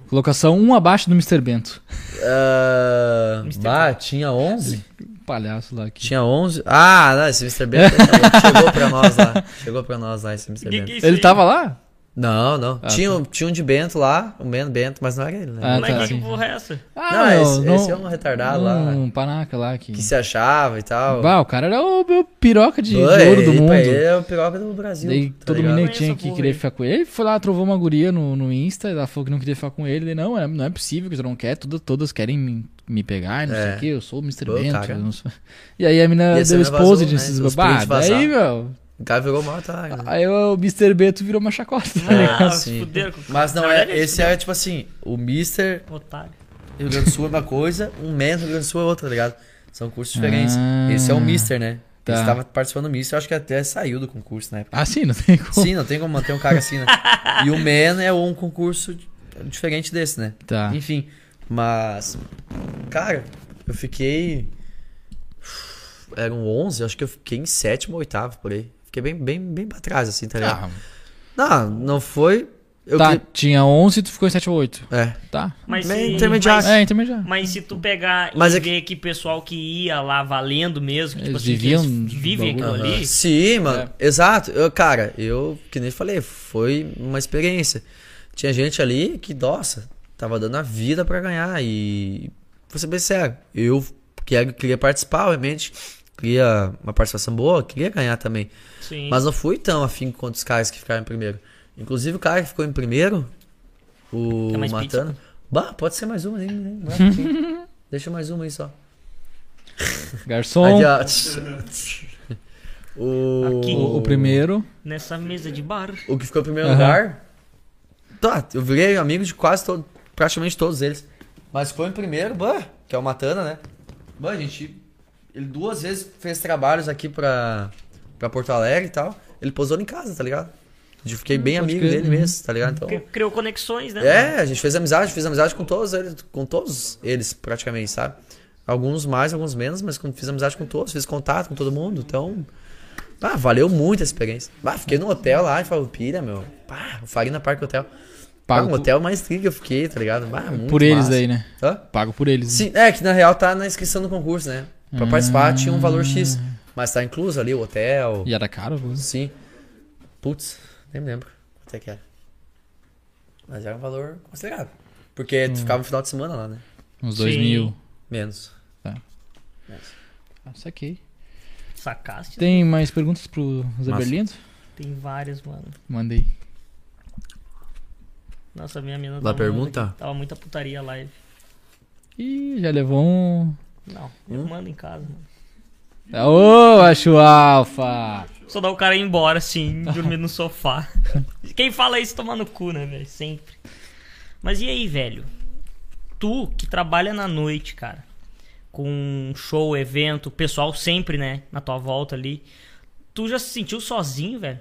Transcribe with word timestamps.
Colocação 0.09 0.58
1 0.58 0.74
abaixo 0.74 1.08
do 1.08 1.14
Mr. 1.14 1.40
Bento. 1.40 1.82
ah, 2.24 3.42
Mr. 3.43 3.59
bah, 3.61 3.93
tinha 3.93 4.32
11? 4.32 4.84
Palhaço 5.26 5.76
lá 5.76 5.85
aqui. 5.85 6.01
Tinha 6.01 6.24
11? 6.24 6.64
Ah, 6.66 7.14
não, 7.16 7.27
esse 7.27 7.43
Mr. 7.43 7.66
Bento 7.68 7.95
chegou 8.42 8.72
pra 8.72 8.90
nós 8.90 9.16
lá. 9.16 9.43
Chegou 9.64 9.84
pra 9.84 9.98
nós 10.00 10.24
lá, 10.24 10.34
esse 10.34 10.50
Mr. 10.50 10.64
Que 10.69 10.69
Bento. 10.80 10.85
que 11.00 11.06
é 11.06 11.08
Ele 11.08 11.18
tava 11.19 11.43
lá? 11.43 11.80
Não, 12.19 12.57
não. 12.57 12.80
Ah, 12.83 12.88
tinha, 12.88 13.11
um- 13.14 13.23
tinha 13.23 13.48
um 13.48 13.51
de 13.51 13.64
Bento 13.64 13.98
lá, 13.98 14.35
o 14.38 14.43
Bento 14.43 14.69
Bento, 14.69 14.99
mas 15.01 15.15
não 15.15 15.25
era 15.25 15.38
ele, 15.38 15.51
né? 15.51 15.59
Ah, 15.64 15.80
Mas 15.80 15.95
tá, 15.95 16.07
que 16.07 16.15
porra 16.19 16.45
é 16.45 16.49
essa? 16.56 16.80
Ah, 16.93 17.11
não, 17.14 17.27
meu, 17.30 17.41
esse, 17.41 17.61
não- 17.61 17.75
esse 17.75 17.91
é 17.91 17.95
um 17.95 18.03
retardado 18.07 18.61
lá, 18.64 18.75
Um 18.75 19.09
panaca 19.09 19.56
lá 19.57 19.77
que. 19.77 19.93
que 19.93 20.01
se 20.01 20.14
achava 20.14 20.77
e 20.77 20.83
tal. 20.83 21.22
Bah, 21.22 21.39
o 21.39 21.45
cara 21.45 21.67
era 21.67 21.81
o 21.81 22.03
meu 22.06 22.25
piroca 22.25 22.81
de, 22.81 22.89
de 22.89 22.95
Pô, 22.98 23.01
ouro 23.03 23.15
do 23.17 23.51
ele- 23.51 23.59
mundo. 23.61 23.73
ele 23.73 24.03
é 24.03 24.15
o 24.17 24.23
piroca 24.23 24.59
do 24.59 24.73
Brasil. 24.73 25.09
Daí 25.09 25.30
tá 25.30 25.45
todo 25.45 25.64
mundo 25.64 25.88
tinha 25.89 26.14
que 26.15 26.30
querer 26.33 26.53
ficar 26.53 26.72
com 26.72 26.83
ele. 26.83 26.93
Ele 26.95 27.06
foi 27.06 27.23
lá, 27.23 27.39
trovou 27.39 27.64
uma 27.64 27.77
guria 27.77 28.11
no, 28.11 28.35
no 28.35 28.51
Insta, 28.51 28.89
ela 28.89 29.07
falou 29.07 29.23
que 29.25 29.31
não 29.31 29.39
queria 29.39 29.56
ficar 29.56 29.72
com 29.72 29.88
ele. 29.88 30.06
Ele, 30.07 30.15
não, 30.15 30.38
é, 30.38 30.45
não 30.45 30.65
é 30.65 30.69
possível 30.69 31.09
que 31.09 31.15
você 31.15 31.23
não 31.23 31.35
quer, 31.38 31.56
tudo, 31.56 31.80
todas 31.80 32.11
querem 32.11 32.38
me, 32.38 32.65
me 32.88 33.01
pegar, 33.01 33.48
não 33.48 33.56
sei 33.56 33.64
É. 33.64 33.75
o 33.75 33.80
que, 33.80 33.88
eu 33.88 34.01
sou 34.01 34.19
o 34.19 34.23
Mr. 34.23 34.45
Pô, 34.45 34.53
Bento. 34.56 35.11
sou- 35.14 35.31
E 35.80 35.85
aí 35.85 36.01
a 36.01 36.07
mina 36.09 36.38
E 36.39 36.43
deu 36.43 36.61
expose 36.61 37.06
né? 37.06 37.11
desses 37.11 37.39
babados. 37.39 37.85
prints 37.85 38.09
Daí, 38.09 38.27
meu, 38.27 38.69
O 38.99 39.03
cara 39.05 39.21
virou 39.21 39.41
mal, 39.41 39.61
tá? 39.61 39.83
né? 39.83 39.97
aí 40.05 40.27
o 40.27 40.55
Mr. 40.55 40.93
Bento 40.93 41.23
virou 41.23 41.39
uma 41.39 41.51
chacota. 41.51 41.89
tá 41.89 42.13
ligado? 42.13 42.43
Ah, 42.43 42.51
sim. 42.51 42.73
se 42.73 42.79
fuderam 42.79 43.11
com 43.13 43.21
Mas 43.29 43.53
não 43.53 43.69
é. 43.69 43.97
Esse 43.97 44.21
é 44.21 44.35
tipo 44.35 44.51
assim: 44.51 44.85
o 45.01 45.15
Mister 45.15 45.83
Otário. 45.89 46.31
Rio 46.77 46.89
Grande 46.89 47.05
do 47.05 47.11
Sul 47.11 47.25
é 47.25 47.29
uma 47.29 47.43
coisa, 47.43 47.91
um 48.01 48.11
Man 48.11 48.35
Rio 48.37 48.47
Grande 48.47 48.59
do 48.59 48.63
Sul 48.63 48.81
é 48.81 48.83
outra, 48.83 49.07
tá 49.07 49.09
ligado? 49.09 49.35
São 49.71 49.89
cursos 49.89 50.13
diferentes. 50.13 50.55
Ah, 50.57 50.91
Esse 50.91 51.11
é 51.11 51.13
o 51.13 51.19
Mister, 51.19 51.59
né? 51.59 51.79
tá. 52.05 52.13
Ele 52.13 52.21
estava 52.21 52.43
participando 52.43 52.85
do 52.85 52.89
Mister, 52.89 53.15
eu 53.15 53.17
acho 53.19 53.27
que 53.27 53.33
até 53.33 53.63
saiu 53.63 53.99
do 53.99 54.07
concurso 54.07 54.49
na 54.53 54.59
época. 54.59 54.77
Ah, 54.77 54.85
sim, 54.85 55.05
não 55.05 55.13
tem 55.13 55.37
como. 55.37 55.53
Sim, 55.53 55.75
não 55.75 55.85
tem 55.85 55.99
como 55.99 56.13
manter 56.13 56.33
um 56.33 56.39
cara 56.39 56.57
assim, 56.57 56.79
né? 56.79 56.85
E 57.45 57.51
o 57.51 57.57
Man 57.57 58.01
é 58.01 58.11
um 58.11 58.33
concurso 58.33 58.97
diferente 59.45 59.93
desse, 59.93 60.19
né? 60.19 60.33
Tá. 60.45 60.71
Enfim, 60.73 61.07
mas. 61.47 62.17
Cara, 62.89 63.23
eu 63.67 63.73
fiquei. 63.73 64.49
Eram 66.17 66.47
11, 66.47 66.83
acho 66.83 66.97
que 66.97 67.03
eu 67.03 67.07
fiquei 67.07 67.37
em 67.37 67.45
sétimo 67.45 67.93
ou 67.95 67.99
oitavo 67.99 68.37
por 68.39 68.51
aí. 68.51 68.69
Fiquei 68.90 69.03
bem, 69.03 69.14
bem, 69.16 69.40
bem 69.40 69.68
pra 69.68 69.80
trás, 69.80 70.09
assim, 70.09 70.27
tá 70.27 70.40
ligado? 70.40 70.72
Ah, 71.38 71.66
Não, 71.66 71.69
não 71.69 72.01
foi. 72.01 72.48
Eu 72.88 72.98
tá, 72.98 73.09
queria- 73.11 73.27
tinha 73.32 73.64
11 73.64 74.00
e 74.00 74.03
tu 74.03 74.11
ficou 74.11 74.27
em 74.27 74.32
7 74.32 74.50
ou 74.50 74.56
8. 74.56 74.84
É. 74.90 75.14
Tá. 75.30 75.53
Mas 75.68 75.85
Bem 75.88 76.08
se, 76.08 76.14
intermediário. 76.16 76.64
mas, 76.66 76.74
É, 76.76 76.82
intermediário. 76.82 77.24
mas 77.27 77.50
se 77.51 77.61
tu 77.61 77.77
pegar 77.77 78.32
Mas 78.35 78.56
e 78.56 78.58
é 78.58 78.59
que- 78.59 78.69
ver 78.72 78.82
que 78.82 78.95
pessoal 78.95 79.43
que 79.43 79.56
ia 79.56 80.01
lá 80.01 80.24
valendo 80.24 80.82
mesmo, 80.82 81.19
tipo 81.19 81.30
Eles 81.32 81.43
assim, 81.43 81.51
que 81.51 81.58
viviam 81.58 81.84
eles 81.84 82.14
vivem 82.14 82.51
aquilo 82.53 82.74
ali. 82.74 83.06
Sim, 83.06 83.59
mano. 83.59 83.90
É. 84.00 84.06
Exato. 84.08 84.50
Eu, 84.50 84.72
cara, 84.72 85.14
eu, 85.19 85.59
que 85.69 85.80
nem 85.80 85.92
falei, 85.92 86.19
foi 86.19 86.92
uma 86.98 87.19
experiência. 87.19 87.84
Tinha 88.35 88.51
gente 88.51 88.82
ali 88.82 89.19
que, 89.22 89.35
nossa, 89.35 89.88
tava 90.18 90.40
dando 90.40 90.56
a 90.56 90.64
vida 90.64 91.06
pra 91.06 91.19
ganhar. 91.22 91.61
E 91.64 92.32
vou 92.68 92.80
ser 92.80 92.88
bem 92.88 93.00
sério, 93.00 93.38
eu 93.53 93.85
queria, 94.26 94.51
queria 94.51 94.77
participar, 94.80 95.26
obviamente. 95.27 95.72
Queria 96.19 96.73
uma 96.83 96.91
participação 96.91 97.33
boa, 97.33 97.64
queria 97.64 97.89
ganhar 97.89 98.17
também. 98.17 98.49
Sim. 98.81 99.07
Mas 99.09 99.23
não 99.23 99.31
fui 99.31 99.57
tão 99.57 99.83
afim 99.83 100.11
quanto 100.11 100.35
os 100.35 100.43
caras 100.43 100.69
que 100.69 100.77
ficaram 100.77 101.01
em 101.01 101.06
primeiro. 101.06 101.39
Inclusive 101.77 102.17
o 102.17 102.19
cara 102.19 102.41
que 102.41 102.49
ficou 102.49 102.65
em 102.65 102.73
primeiro, 102.73 103.25
o 104.11 104.51
Matano. 104.69 105.15
Bah, 105.49 105.73
pode 105.73 105.95
ser 105.95 106.06
mais 106.06 106.25
uma, 106.25 106.38
nem, 106.38 106.48
nem, 106.49 106.73
não 106.73 106.89
assim. 106.89 107.65
Deixa 107.89 108.11
mais 108.11 108.30
uma 108.30 108.43
aí 108.43 108.51
só. 108.51 108.69
Garçom, 110.27 110.81
o... 112.98 113.59
Aqui. 113.59 113.75
o, 113.77 114.01
primeiro. 114.01 114.65
Nessa 114.83 115.17
mesa 115.17 115.49
de 115.49 115.61
bar. 115.61 115.93
O 116.09 116.17
que 116.17 116.25
ficou 116.25 116.41
em 116.41 116.45
primeiro 116.45 116.67
Aham. 116.67 116.77
lugar. 116.77 117.25
Tá, 118.19 118.45
eu 118.53 118.61
virei 118.61 118.98
amigo 118.98 119.23
de 119.23 119.33
quase 119.33 119.64
todos, 119.64 119.85
praticamente 120.14 120.57
todos 120.57 120.81
eles. 120.81 121.07
Mas 121.53 121.72
ficou 121.72 121.88
em 121.88 121.93
primeiro, 121.93 122.35
bah, 122.35 122.61
que 122.89 122.93
é 122.93 122.99
o 122.99 123.01
Matana, 123.01 123.43
né? 123.43 123.59
Bah, 124.19 124.35
gente, 124.35 124.75
ele 125.33 125.45
duas 125.45 125.82
vezes 125.82 126.08
fez 126.19 126.40
trabalhos 126.40 126.88
aqui 126.90 127.08
pra, 127.09 127.69
pra 128.17 128.30
Porto 128.30 128.51
Alegre 128.51 128.88
e 128.88 128.91
tal. 128.91 129.17
Ele 129.41 129.51
posou 129.51 129.80
em 129.80 129.85
casa, 129.85 130.14
tá 130.16 130.24
ligado? 130.24 130.49
Eu 131.06 131.17
fiquei 131.17 131.38
bem 131.38 131.56
pode 131.59 131.72
amigo 131.72 131.80
crer, 131.88 131.91
dele 132.01 132.09
mesmo, 132.17 132.43
tá 132.43 132.51
ligado? 132.51 132.74
Então, 132.74 132.88
Cri- 132.88 132.99
Criou 133.11 133.32
conexões, 133.32 133.93
né? 133.93 134.06
é, 134.06 134.35
a 134.41 134.45
gente 134.45 134.59
fez 134.59 134.75
amizade, 134.75 135.11
fiz 135.14 135.25
amizade 135.25 135.56
com 135.56 135.64
todos 135.64 135.93
eles, 135.93 136.16
com 136.32 136.45
todos 136.45 136.99
eles, 137.01 137.32
praticamente, 137.32 137.90
sabe? 137.90 138.16
Alguns 138.67 139.06
mais, 139.06 139.33
alguns 139.33 139.56
menos, 139.56 139.82
mas 139.82 139.98
fiz 140.14 140.27
amizade 140.27 140.58
com 140.58 140.66
todos, 140.66 140.91
fiz 140.91 141.06
contato 141.06 141.48
com 141.48 141.56
todo 141.56 141.72
mundo, 141.72 142.03
então. 142.06 142.45
Ah, 143.22 143.35
valeu 143.38 143.67
muito 143.69 144.01
a 144.01 144.03
experiência. 144.03 144.51
Ah, 144.64 144.77
fiquei 144.77 144.98
no 144.98 145.09
hotel 145.09 145.41
lá 145.43 145.59
em 145.61 145.64
Farroupilha, 145.66 146.22
meu. 146.22 146.43
Pá, 146.67 146.99
o 147.01 147.08
Farina 147.08 147.40
Park 147.40 147.61
Hotel. 147.61 147.85
Pago 148.45 148.67
ah, 148.67 148.72
um 148.72 148.74
hotel 148.74 148.99
mais 148.99 149.22
trigo 149.22 149.41
que 149.43 149.48
eu 149.48 149.51
fiquei, 149.51 149.88
tá 149.88 149.99
ligado? 149.99 150.27
Ah, 150.33 150.51
muito 150.51 150.67
Por 150.67 150.82
eles 150.82 151.06
massa. 151.06 151.14
aí, 151.14 151.27
né? 151.27 151.45
Hã? 151.64 151.75
Pago 151.75 152.11
por 152.14 152.27
eles. 152.27 152.51
Sim, 152.51 152.72
é 152.74 152.91
que 152.91 153.03
na 153.03 153.11
real 153.14 153.35
tá 153.35 153.53
na 153.56 153.66
inscrição 153.67 154.01
do 154.01 154.09
concurso, 154.09 154.49
né? 154.49 154.66
Pra 154.92 155.06
Ah. 155.06 155.09
participar 155.09 155.53
tinha 155.56 155.74
um 155.74 155.80
valor 155.80 156.03
X, 156.06 156.38
mas 156.76 156.92
tá 156.92 157.03
incluso 157.03 157.40
ali 157.40 157.53
o 157.53 157.61
hotel. 157.61 158.24
E 158.26 158.34
era 158.34 158.48
caro? 158.48 158.80
pô. 158.80 158.95
Sim. 158.95 159.30
Putz, 160.22 160.59
nem 160.93 161.01
me 161.01 161.09
lembro 161.11 161.30
quanto 161.56 161.74
é 161.76 161.80
que 161.80 161.90
era. 161.90 162.01
Mas 163.48 163.66
era 163.66 163.76
um 163.76 163.80
valor 163.80 164.18
considerável. 164.30 164.69
Porque 165.16 165.48
Hum. 165.48 165.53
tu 165.53 165.59
ficava 165.59 165.77
no 165.80 165.84
final 165.84 166.01
de 166.01 166.09
semana 166.09 166.35
lá, 166.35 166.48
né? 166.48 166.59
Uns 167.01 167.16
2 167.18 167.34
Sim. 167.35 167.40
mil. 167.42 167.76
Menos. 168.09 168.51
Ah, 170.45 170.51
saquei. 170.56 171.00
Sacaste? 171.76 172.38
Tem 172.40 172.64
mais 172.64 172.90
perguntas 172.90 173.27
pro 173.27 173.64
Zé. 173.82 173.92
Berlindo? 173.95 174.32
Tem 174.76 174.93
várias, 174.95 175.42
mano. 175.42 175.66
Mandei. 175.88 176.26
Nossa, 178.56 178.82
minha 178.82 178.98
mina 178.98 179.19
Lá 179.22 179.34
pergunta? 179.34 179.84
aqui. 179.85 179.98
Tava 179.98 180.14
muita 180.14 180.35
putaria 180.35 180.80
a 180.80 180.82
live. 180.82 181.09
Ih, 182.18 182.59
já 182.59 182.72
levou 182.72 183.03
um. 183.06 183.56
Não, 183.93 184.09
eu 184.30 184.42
Hum? 184.42 184.48
mando 184.48 184.69
em 184.69 184.74
casa, 184.74 185.06
mano. 185.06 186.27
Ô, 186.27 186.82
acho 186.82 187.18
alfa! 187.18 188.26
Só 188.48 188.59
dá 188.59 188.69
o 188.69 188.76
cara 188.76 188.95
ir 188.95 189.01
embora, 189.01 189.38
assim, 189.38 189.84
dormir 189.84 190.18
no 190.18 190.27
sofá. 190.27 190.88
Quem 191.56 191.72
fala 191.72 192.00
isso 192.00 192.16
toma 192.16 192.35
no 192.35 192.45
cu, 192.48 192.72
né, 192.72 192.85
velho? 192.85 193.06
Sempre. 193.06 193.53
Mas 194.42 194.59
e 194.59 194.68
aí, 194.68 194.88
velho? 194.88 195.24
Tu 196.18 196.48
que 196.58 196.66
trabalha 196.68 197.14
na 197.14 197.27
noite, 197.27 197.76
cara, 197.76 198.03
com 198.72 199.32
show, 199.35 199.77
evento, 199.77 200.32
pessoal 200.32 200.74
sempre, 200.74 201.18
né, 201.18 201.43
na 201.51 201.61
tua 201.61 201.77
volta 201.77 202.16
ali. 202.16 202.43
Tu 203.14 203.27
já 203.27 203.38
se 203.38 203.50
sentiu 203.50 203.80
sozinho, 203.80 204.40
velho? 204.40 204.59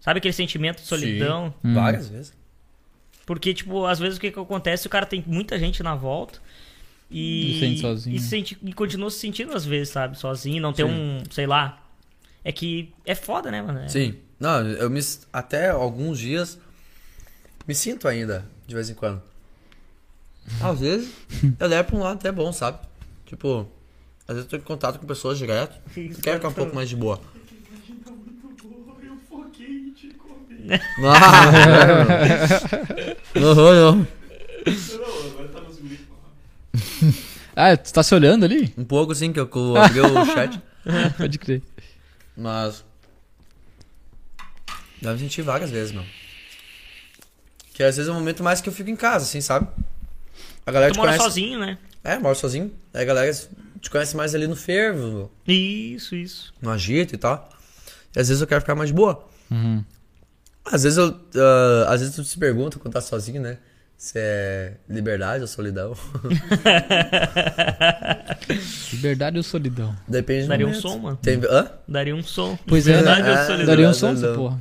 Sabe 0.00 0.18
aquele 0.18 0.34
sentimento 0.34 0.80
de 0.80 0.86
solidão? 0.86 1.52
Hum. 1.64 1.74
Várias 1.74 2.08
vezes. 2.08 2.32
Porque, 3.26 3.52
tipo, 3.54 3.84
às 3.86 3.98
vezes 3.98 4.18
o 4.18 4.20
que, 4.20 4.30
que 4.30 4.38
acontece? 4.38 4.86
O 4.86 4.90
cara 4.90 5.06
tem 5.06 5.24
muita 5.26 5.58
gente 5.58 5.82
na 5.82 5.94
volta. 5.94 6.38
E, 7.16 7.58
sente 7.60 7.80
sozinho. 7.80 8.16
E, 8.16 8.18
sente, 8.20 8.58
e 8.60 8.72
continua 8.72 9.08
se 9.10 9.18
sentindo 9.18 9.54
às 9.54 9.64
vezes, 9.64 9.90
sabe? 9.90 10.18
Sozinho, 10.18 10.60
não 10.60 10.72
ter 10.72 10.84
Sim. 10.84 10.90
um, 10.92 11.22
sei 11.30 11.46
lá. 11.46 11.80
É 12.42 12.50
que 12.50 12.92
é 13.06 13.14
foda, 13.14 13.50
né, 13.50 13.62
mano? 13.62 13.78
É- 13.80 13.88
Sim. 13.88 14.16
Não, 14.40 14.66
eu 14.68 14.90
me. 14.90 15.00
Até 15.32 15.70
alguns 15.70 16.18
dias. 16.18 16.58
Me 17.66 17.74
sinto 17.74 18.08
ainda, 18.08 18.44
de 18.66 18.74
vez 18.74 18.90
em 18.90 18.94
quando. 18.94 19.22
Às 20.60 20.80
vezes, 20.80 21.10
eu 21.58 21.68
levo 21.68 21.88
pra 21.88 21.96
um 21.96 22.02
lado 22.02 22.16
até 22.16 22.32
bom, 22.32 22.52
sabe? 22.52 22.78
Tipo, 23.24 23.66
às 24.28 24.34
vezes 24.34 24.50
eu 24.52 24.58
tô 24.58 24.62
em 24.62 24.66
contato 24.66 24.98
com 24.98 25.06
pessoas 25.06 25.38
direto. 25.38 25.80
Isso, 25.96 26.20
Quero 26.20 26.36
ficar 26.38 26.48
um 26.48 26.52
pouco 26.52 26.74
mais 26.74 26.88
de 26.88 26.96
boa. 26.96 27.20
Ah, 31.04 31.52
não, 33.34 33.54
não. 33.54 33.96
Não, 33.96 34.06
agora 35.30 35.48
tá 35.48 35.60
nos 35.60 35.76
grupos. 35.76 36.06
Ah, 37.56 37.76
tu 37.76 37.92
tá 37.92 38.02
se 38.02 38.12
olhando 38.12 38.44
ali? 38.44 38.74
Um 38.76 38.84
pouco 38.84 39.12
assim 39.12 39.32
que 39.32 39.38
eu, 39.38 39.48
abri 39.76 40.00
o 40.00 40.26
chat. 40.26 40.60
Pode 41.16 41.38
crer. 41.38 41.62
Mas. 42.36 42.84
Já 45.00 45.12
me 45.12 45.20
senti 45.20 45.40
várias 45.40 45.70
vezes, 45.70 45.92
meu. 45.92 46.04
Que 47.72 47.84
às 47.84 47.96
vezes 47.96 48.08
é 48.08 48.12
o 48.12 48.14
momento 48.16 48.42
mais 48.42 48.60
que 48.60 48.68
eu 48.68 48.72
fico 48.72 48.90
em 48.90 48.96
casa, 48.96 49.24
assim, 49.24 49.40
sabe? 49.40 49.68
A 50.66 50.72
galera 50.72 50.90
Tu 50.90 50.94
te 50.94 50.98
mora 50.98 51.10
conhece. 51.12 51.24
sozinho, 51.24 51.60
né? 51.60 51.78
É, 52.02 52.18
moro 52.18 52.34
sozinho. 52.34 52.72
Aí 52.92 53.02
a 53.02 53.04
galera 53.04 53.32
te 53.80 53.88
conhece 53.88 54.16
mais 54.16 54.34
ali 54.34 54.48
no 54.48 54.56
fervo, 54.56 55.30
Isso, 55.46 56.16
isso. 56.16 56.52
no 56.60 56.70
agito 56.70 57.14
e 57.14 57.18
tal. 57.18 57.48
E 58.16 58.18
às 58.18 58.26
vezes 58.28 58.40
eu 58.40 58.46
quero 58.48 58.62
ficar 58.62 58.74
mais 58.74 58.88
de 58.88 58.94
boa. 58.94 59.24
Uhum. 59.48 59.84
Às 60.64 60.82
vezes 60.82 60.98
eu. 60.98 61.20
ah, 61.36 61.92
às 61.92 62.00
vezes 62.00 62.16
tu 62.16 62.24
se 62.24 62.36
pergunta 62.36 62.80
quando 62.80 62.94
tá 62.94 63.00
sozinho, 63.00 63.40
né? 63.40 63.58
Se 64.04 64.18
é 64.18 64.74
liberdade 64.86 65.40
ou 65.40 65.48
solidão. 65.48 65.94
Liberdade 68.92 69.38
ou 69.38 69.42
solidão? 69.42 69.96
Depende 70.06 70.42
do 70.42 70.48
Daria 70.48 70.66
um 70.66 70.74
som, 70.74 70.98
mano. 70.98 71.18
Tem, 71.22 71.40
hã? 71.42 71.70
Daria 71.88 72.14
um 72.14 72.22
som. 72.22 72.58
Pois 72.66 72.86
é, 72.86 72.96
Verdade 72.96 73.22
né? 73.22 73.30
ou 73.30 73.34
É, 73.34 73.46
solidão? 73.46 73.66
Daria 73.66 73.88
um 73.88 73.92
Liberdade 73.92 74.20
som 74.20 74.26
essa 74.26 74.34
porra. 74.34 74.60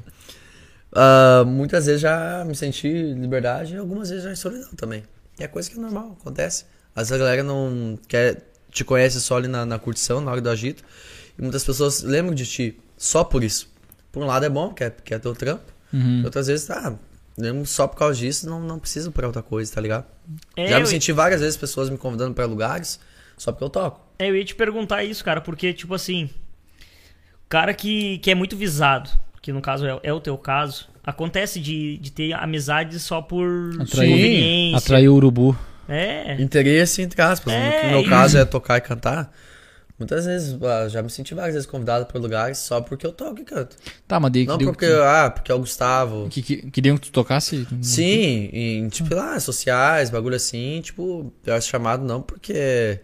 Ah, 0.94 1.44
muitas 1.46 1.88
vezes 1.88 2.00
já 2.00 2.46
me 2.48 2.56
senti 2.56 2.88
liberdade 2.88 3.74
e 3.74 3.78
algumas 3.78 4.12
vezes 4.12 4.24
já 4.24 4.32
em 4.32 4.36
solidão 4.38 4.70
também. 4.78 5.04
E 5.38 5.44
é 5.44 5.48
coisa 5.50 5.70
que 5.70 5.78
é 5.78 5.82
normal, 5.82 6.16
acontece. 6.22 6.64
Às 6.96 7.10
vezes 7.10 7.22
a 7.22 7.26
galera 7.26 7.44
não 7.44 8.00
quer, 8.08 8.44
te 8.72 8.86
conhece 8.86 9.20
só 9.20 9.36
ali 9.36 9.50
na, 9.50 9.66
na 9.66 9.78
curtição, 9.78 10.22
na 10.22 10.32
hora 10.32 10.40
do 10.40 10.50
agito. 10.50 10.86
E 11.38 11.42
muitas 11.42 11.66
pessoas 11.66 12.02
lembram 12.02 12.34
de 12.34 12.46
ti 12.46 12.80
só 12.96 13.26
por 13.26 13.44
isso. 13.44 13.68
Por 14.10 14.24
um 14.24 14.26
lado 14.26 14.46
é 14.46 14.50
bom, 14.50 14.74
que 14.74 14.86
é, 14.86 14.90
que 14.90 15.14
é 15.14 15.20
teu 15.20 15.36
trampo. 15.36 15.66
Uhum. 15.92 16.22
Outras 16.24 16.48
vezes, 16.48 16.66
tá, 16.66 16.96
lembro 17.38 17.66
só 17.66 17.88
por 17.88 17.98
causa 17.98 18.20
disso, 18.20 18.48
não, 18.50 18.60
não 18.60 18.80
preciso 18.80 19.12
pra 19.12 19.28
outra 19.28 19.42
coisa, 19.42 19.74
tá 19.74 19.82
ligado? 19.82 20.06
É, 20.56 20.68
já 20.68 20.80
me 20.80 20.86
senti 20.88 21.12
várias 21.12 21.42
vezes 21.42 21.58
pessoas 21.58 21.90
me 21.90 21.98
convidando 21.98 22.34
pra 22.34 22.46
lugares 22.46 23.00
só 23.38 23.52
porque 23.52 23.64
eu 23.64 23.70
toco. 23.70 24.02
É, 24.20 24.30
eu 24.30 24.36
ia 24.36 24.46
te 24.46 24.56
perguntar 24.56 25.04
isso, 25.04 25.24
cara, 25.24 25.42
porque, 25.42 25.74
tipo 25.74 25.94
assim, 25.94 26.30
cara 27.50 27.74
que, 27.74 28.20
que 28.20 28.32
é 28.32 28.36
muito 28.36 28.56
visado, 28.56 29.10
que 29.42 29.52
no 29.52 29.62
caso 29.62 29.86
é, 29.86 30.00
é 30.04 30.14
o 30.14 30.20
teu 30.20 30.38
caso, 30.38 30.88
acontece 31.04 31.60
de, 31.60 31.98
de 31.98 32.12
ter 32.12 32.34
amizades 32.34 33.02
só 33.02 33.22
por 33.22 33.46
Atrair, 33.82 34.12
conveniência. 34.12 34.78
atrair 34.78 35.10
o 35.10 35.16
urubu. 35.16 35.58
É. 35.88 36.42
Interesse, 36.42 37.02
entre 37.02 37.22
aspas. 37.22 37.54
É, 37.54 37.84
no 37.86 37.90
meu 37.90 38.02
isso. 38.02 38.10
caso 38.10 38.38
é 38.38 38.46
tocar 38.46 38.78
e 38.78 38.82
cantar. 38.82 39.34
Muitas 40.00 40.26
vezes, 40.26 40.58
ah, 40.64 40.90
já 40.90 41.02
me 41.04 41.10
senti 41.10 41.34
várias 41.36 41.54
vezes 41.54 41.70
convidado 41.70 42.06
para 42.08 42.20
lugares 42.20 42.58
só 42.58 42.82
porque 42.82 43.06
eu 43.06 43.12
toco 43.12 43.40
e 43.40 43.44
canto. 43.46 43.76
Tá, 44.08 44.20
mas 44.20 44.32
daí 44.32 44.46
Não 44.46 44.58
porque, 44.58 44.88
que, 44.88 44.92
ah, 44.92 45.30
porque 45.34 45.52
é 45.52 45.56
o 45.56 45.60
Gustavo. 45.60 46.28
que, 46.30 46.42
que- 46.42 46.72
queriam 46.72 46.98
que 46.98 47.08
tu 47.08 47.12
tocasse? 47.12 47.66
Sim, 47.82 48.50
em, 48.52 48.90
tipo, 48.90 49.14
lá, 49.14 49.40
sociais, 49.40 50.10
bagulho 50.10 50.36
assim, 50.36 50.82
tipo, 50.82 51.32
eu 51.46 51.54
acho 51.54 51.70
chamado 51.70 52.04
não 52.04 52.22
porque. 52.22 53.00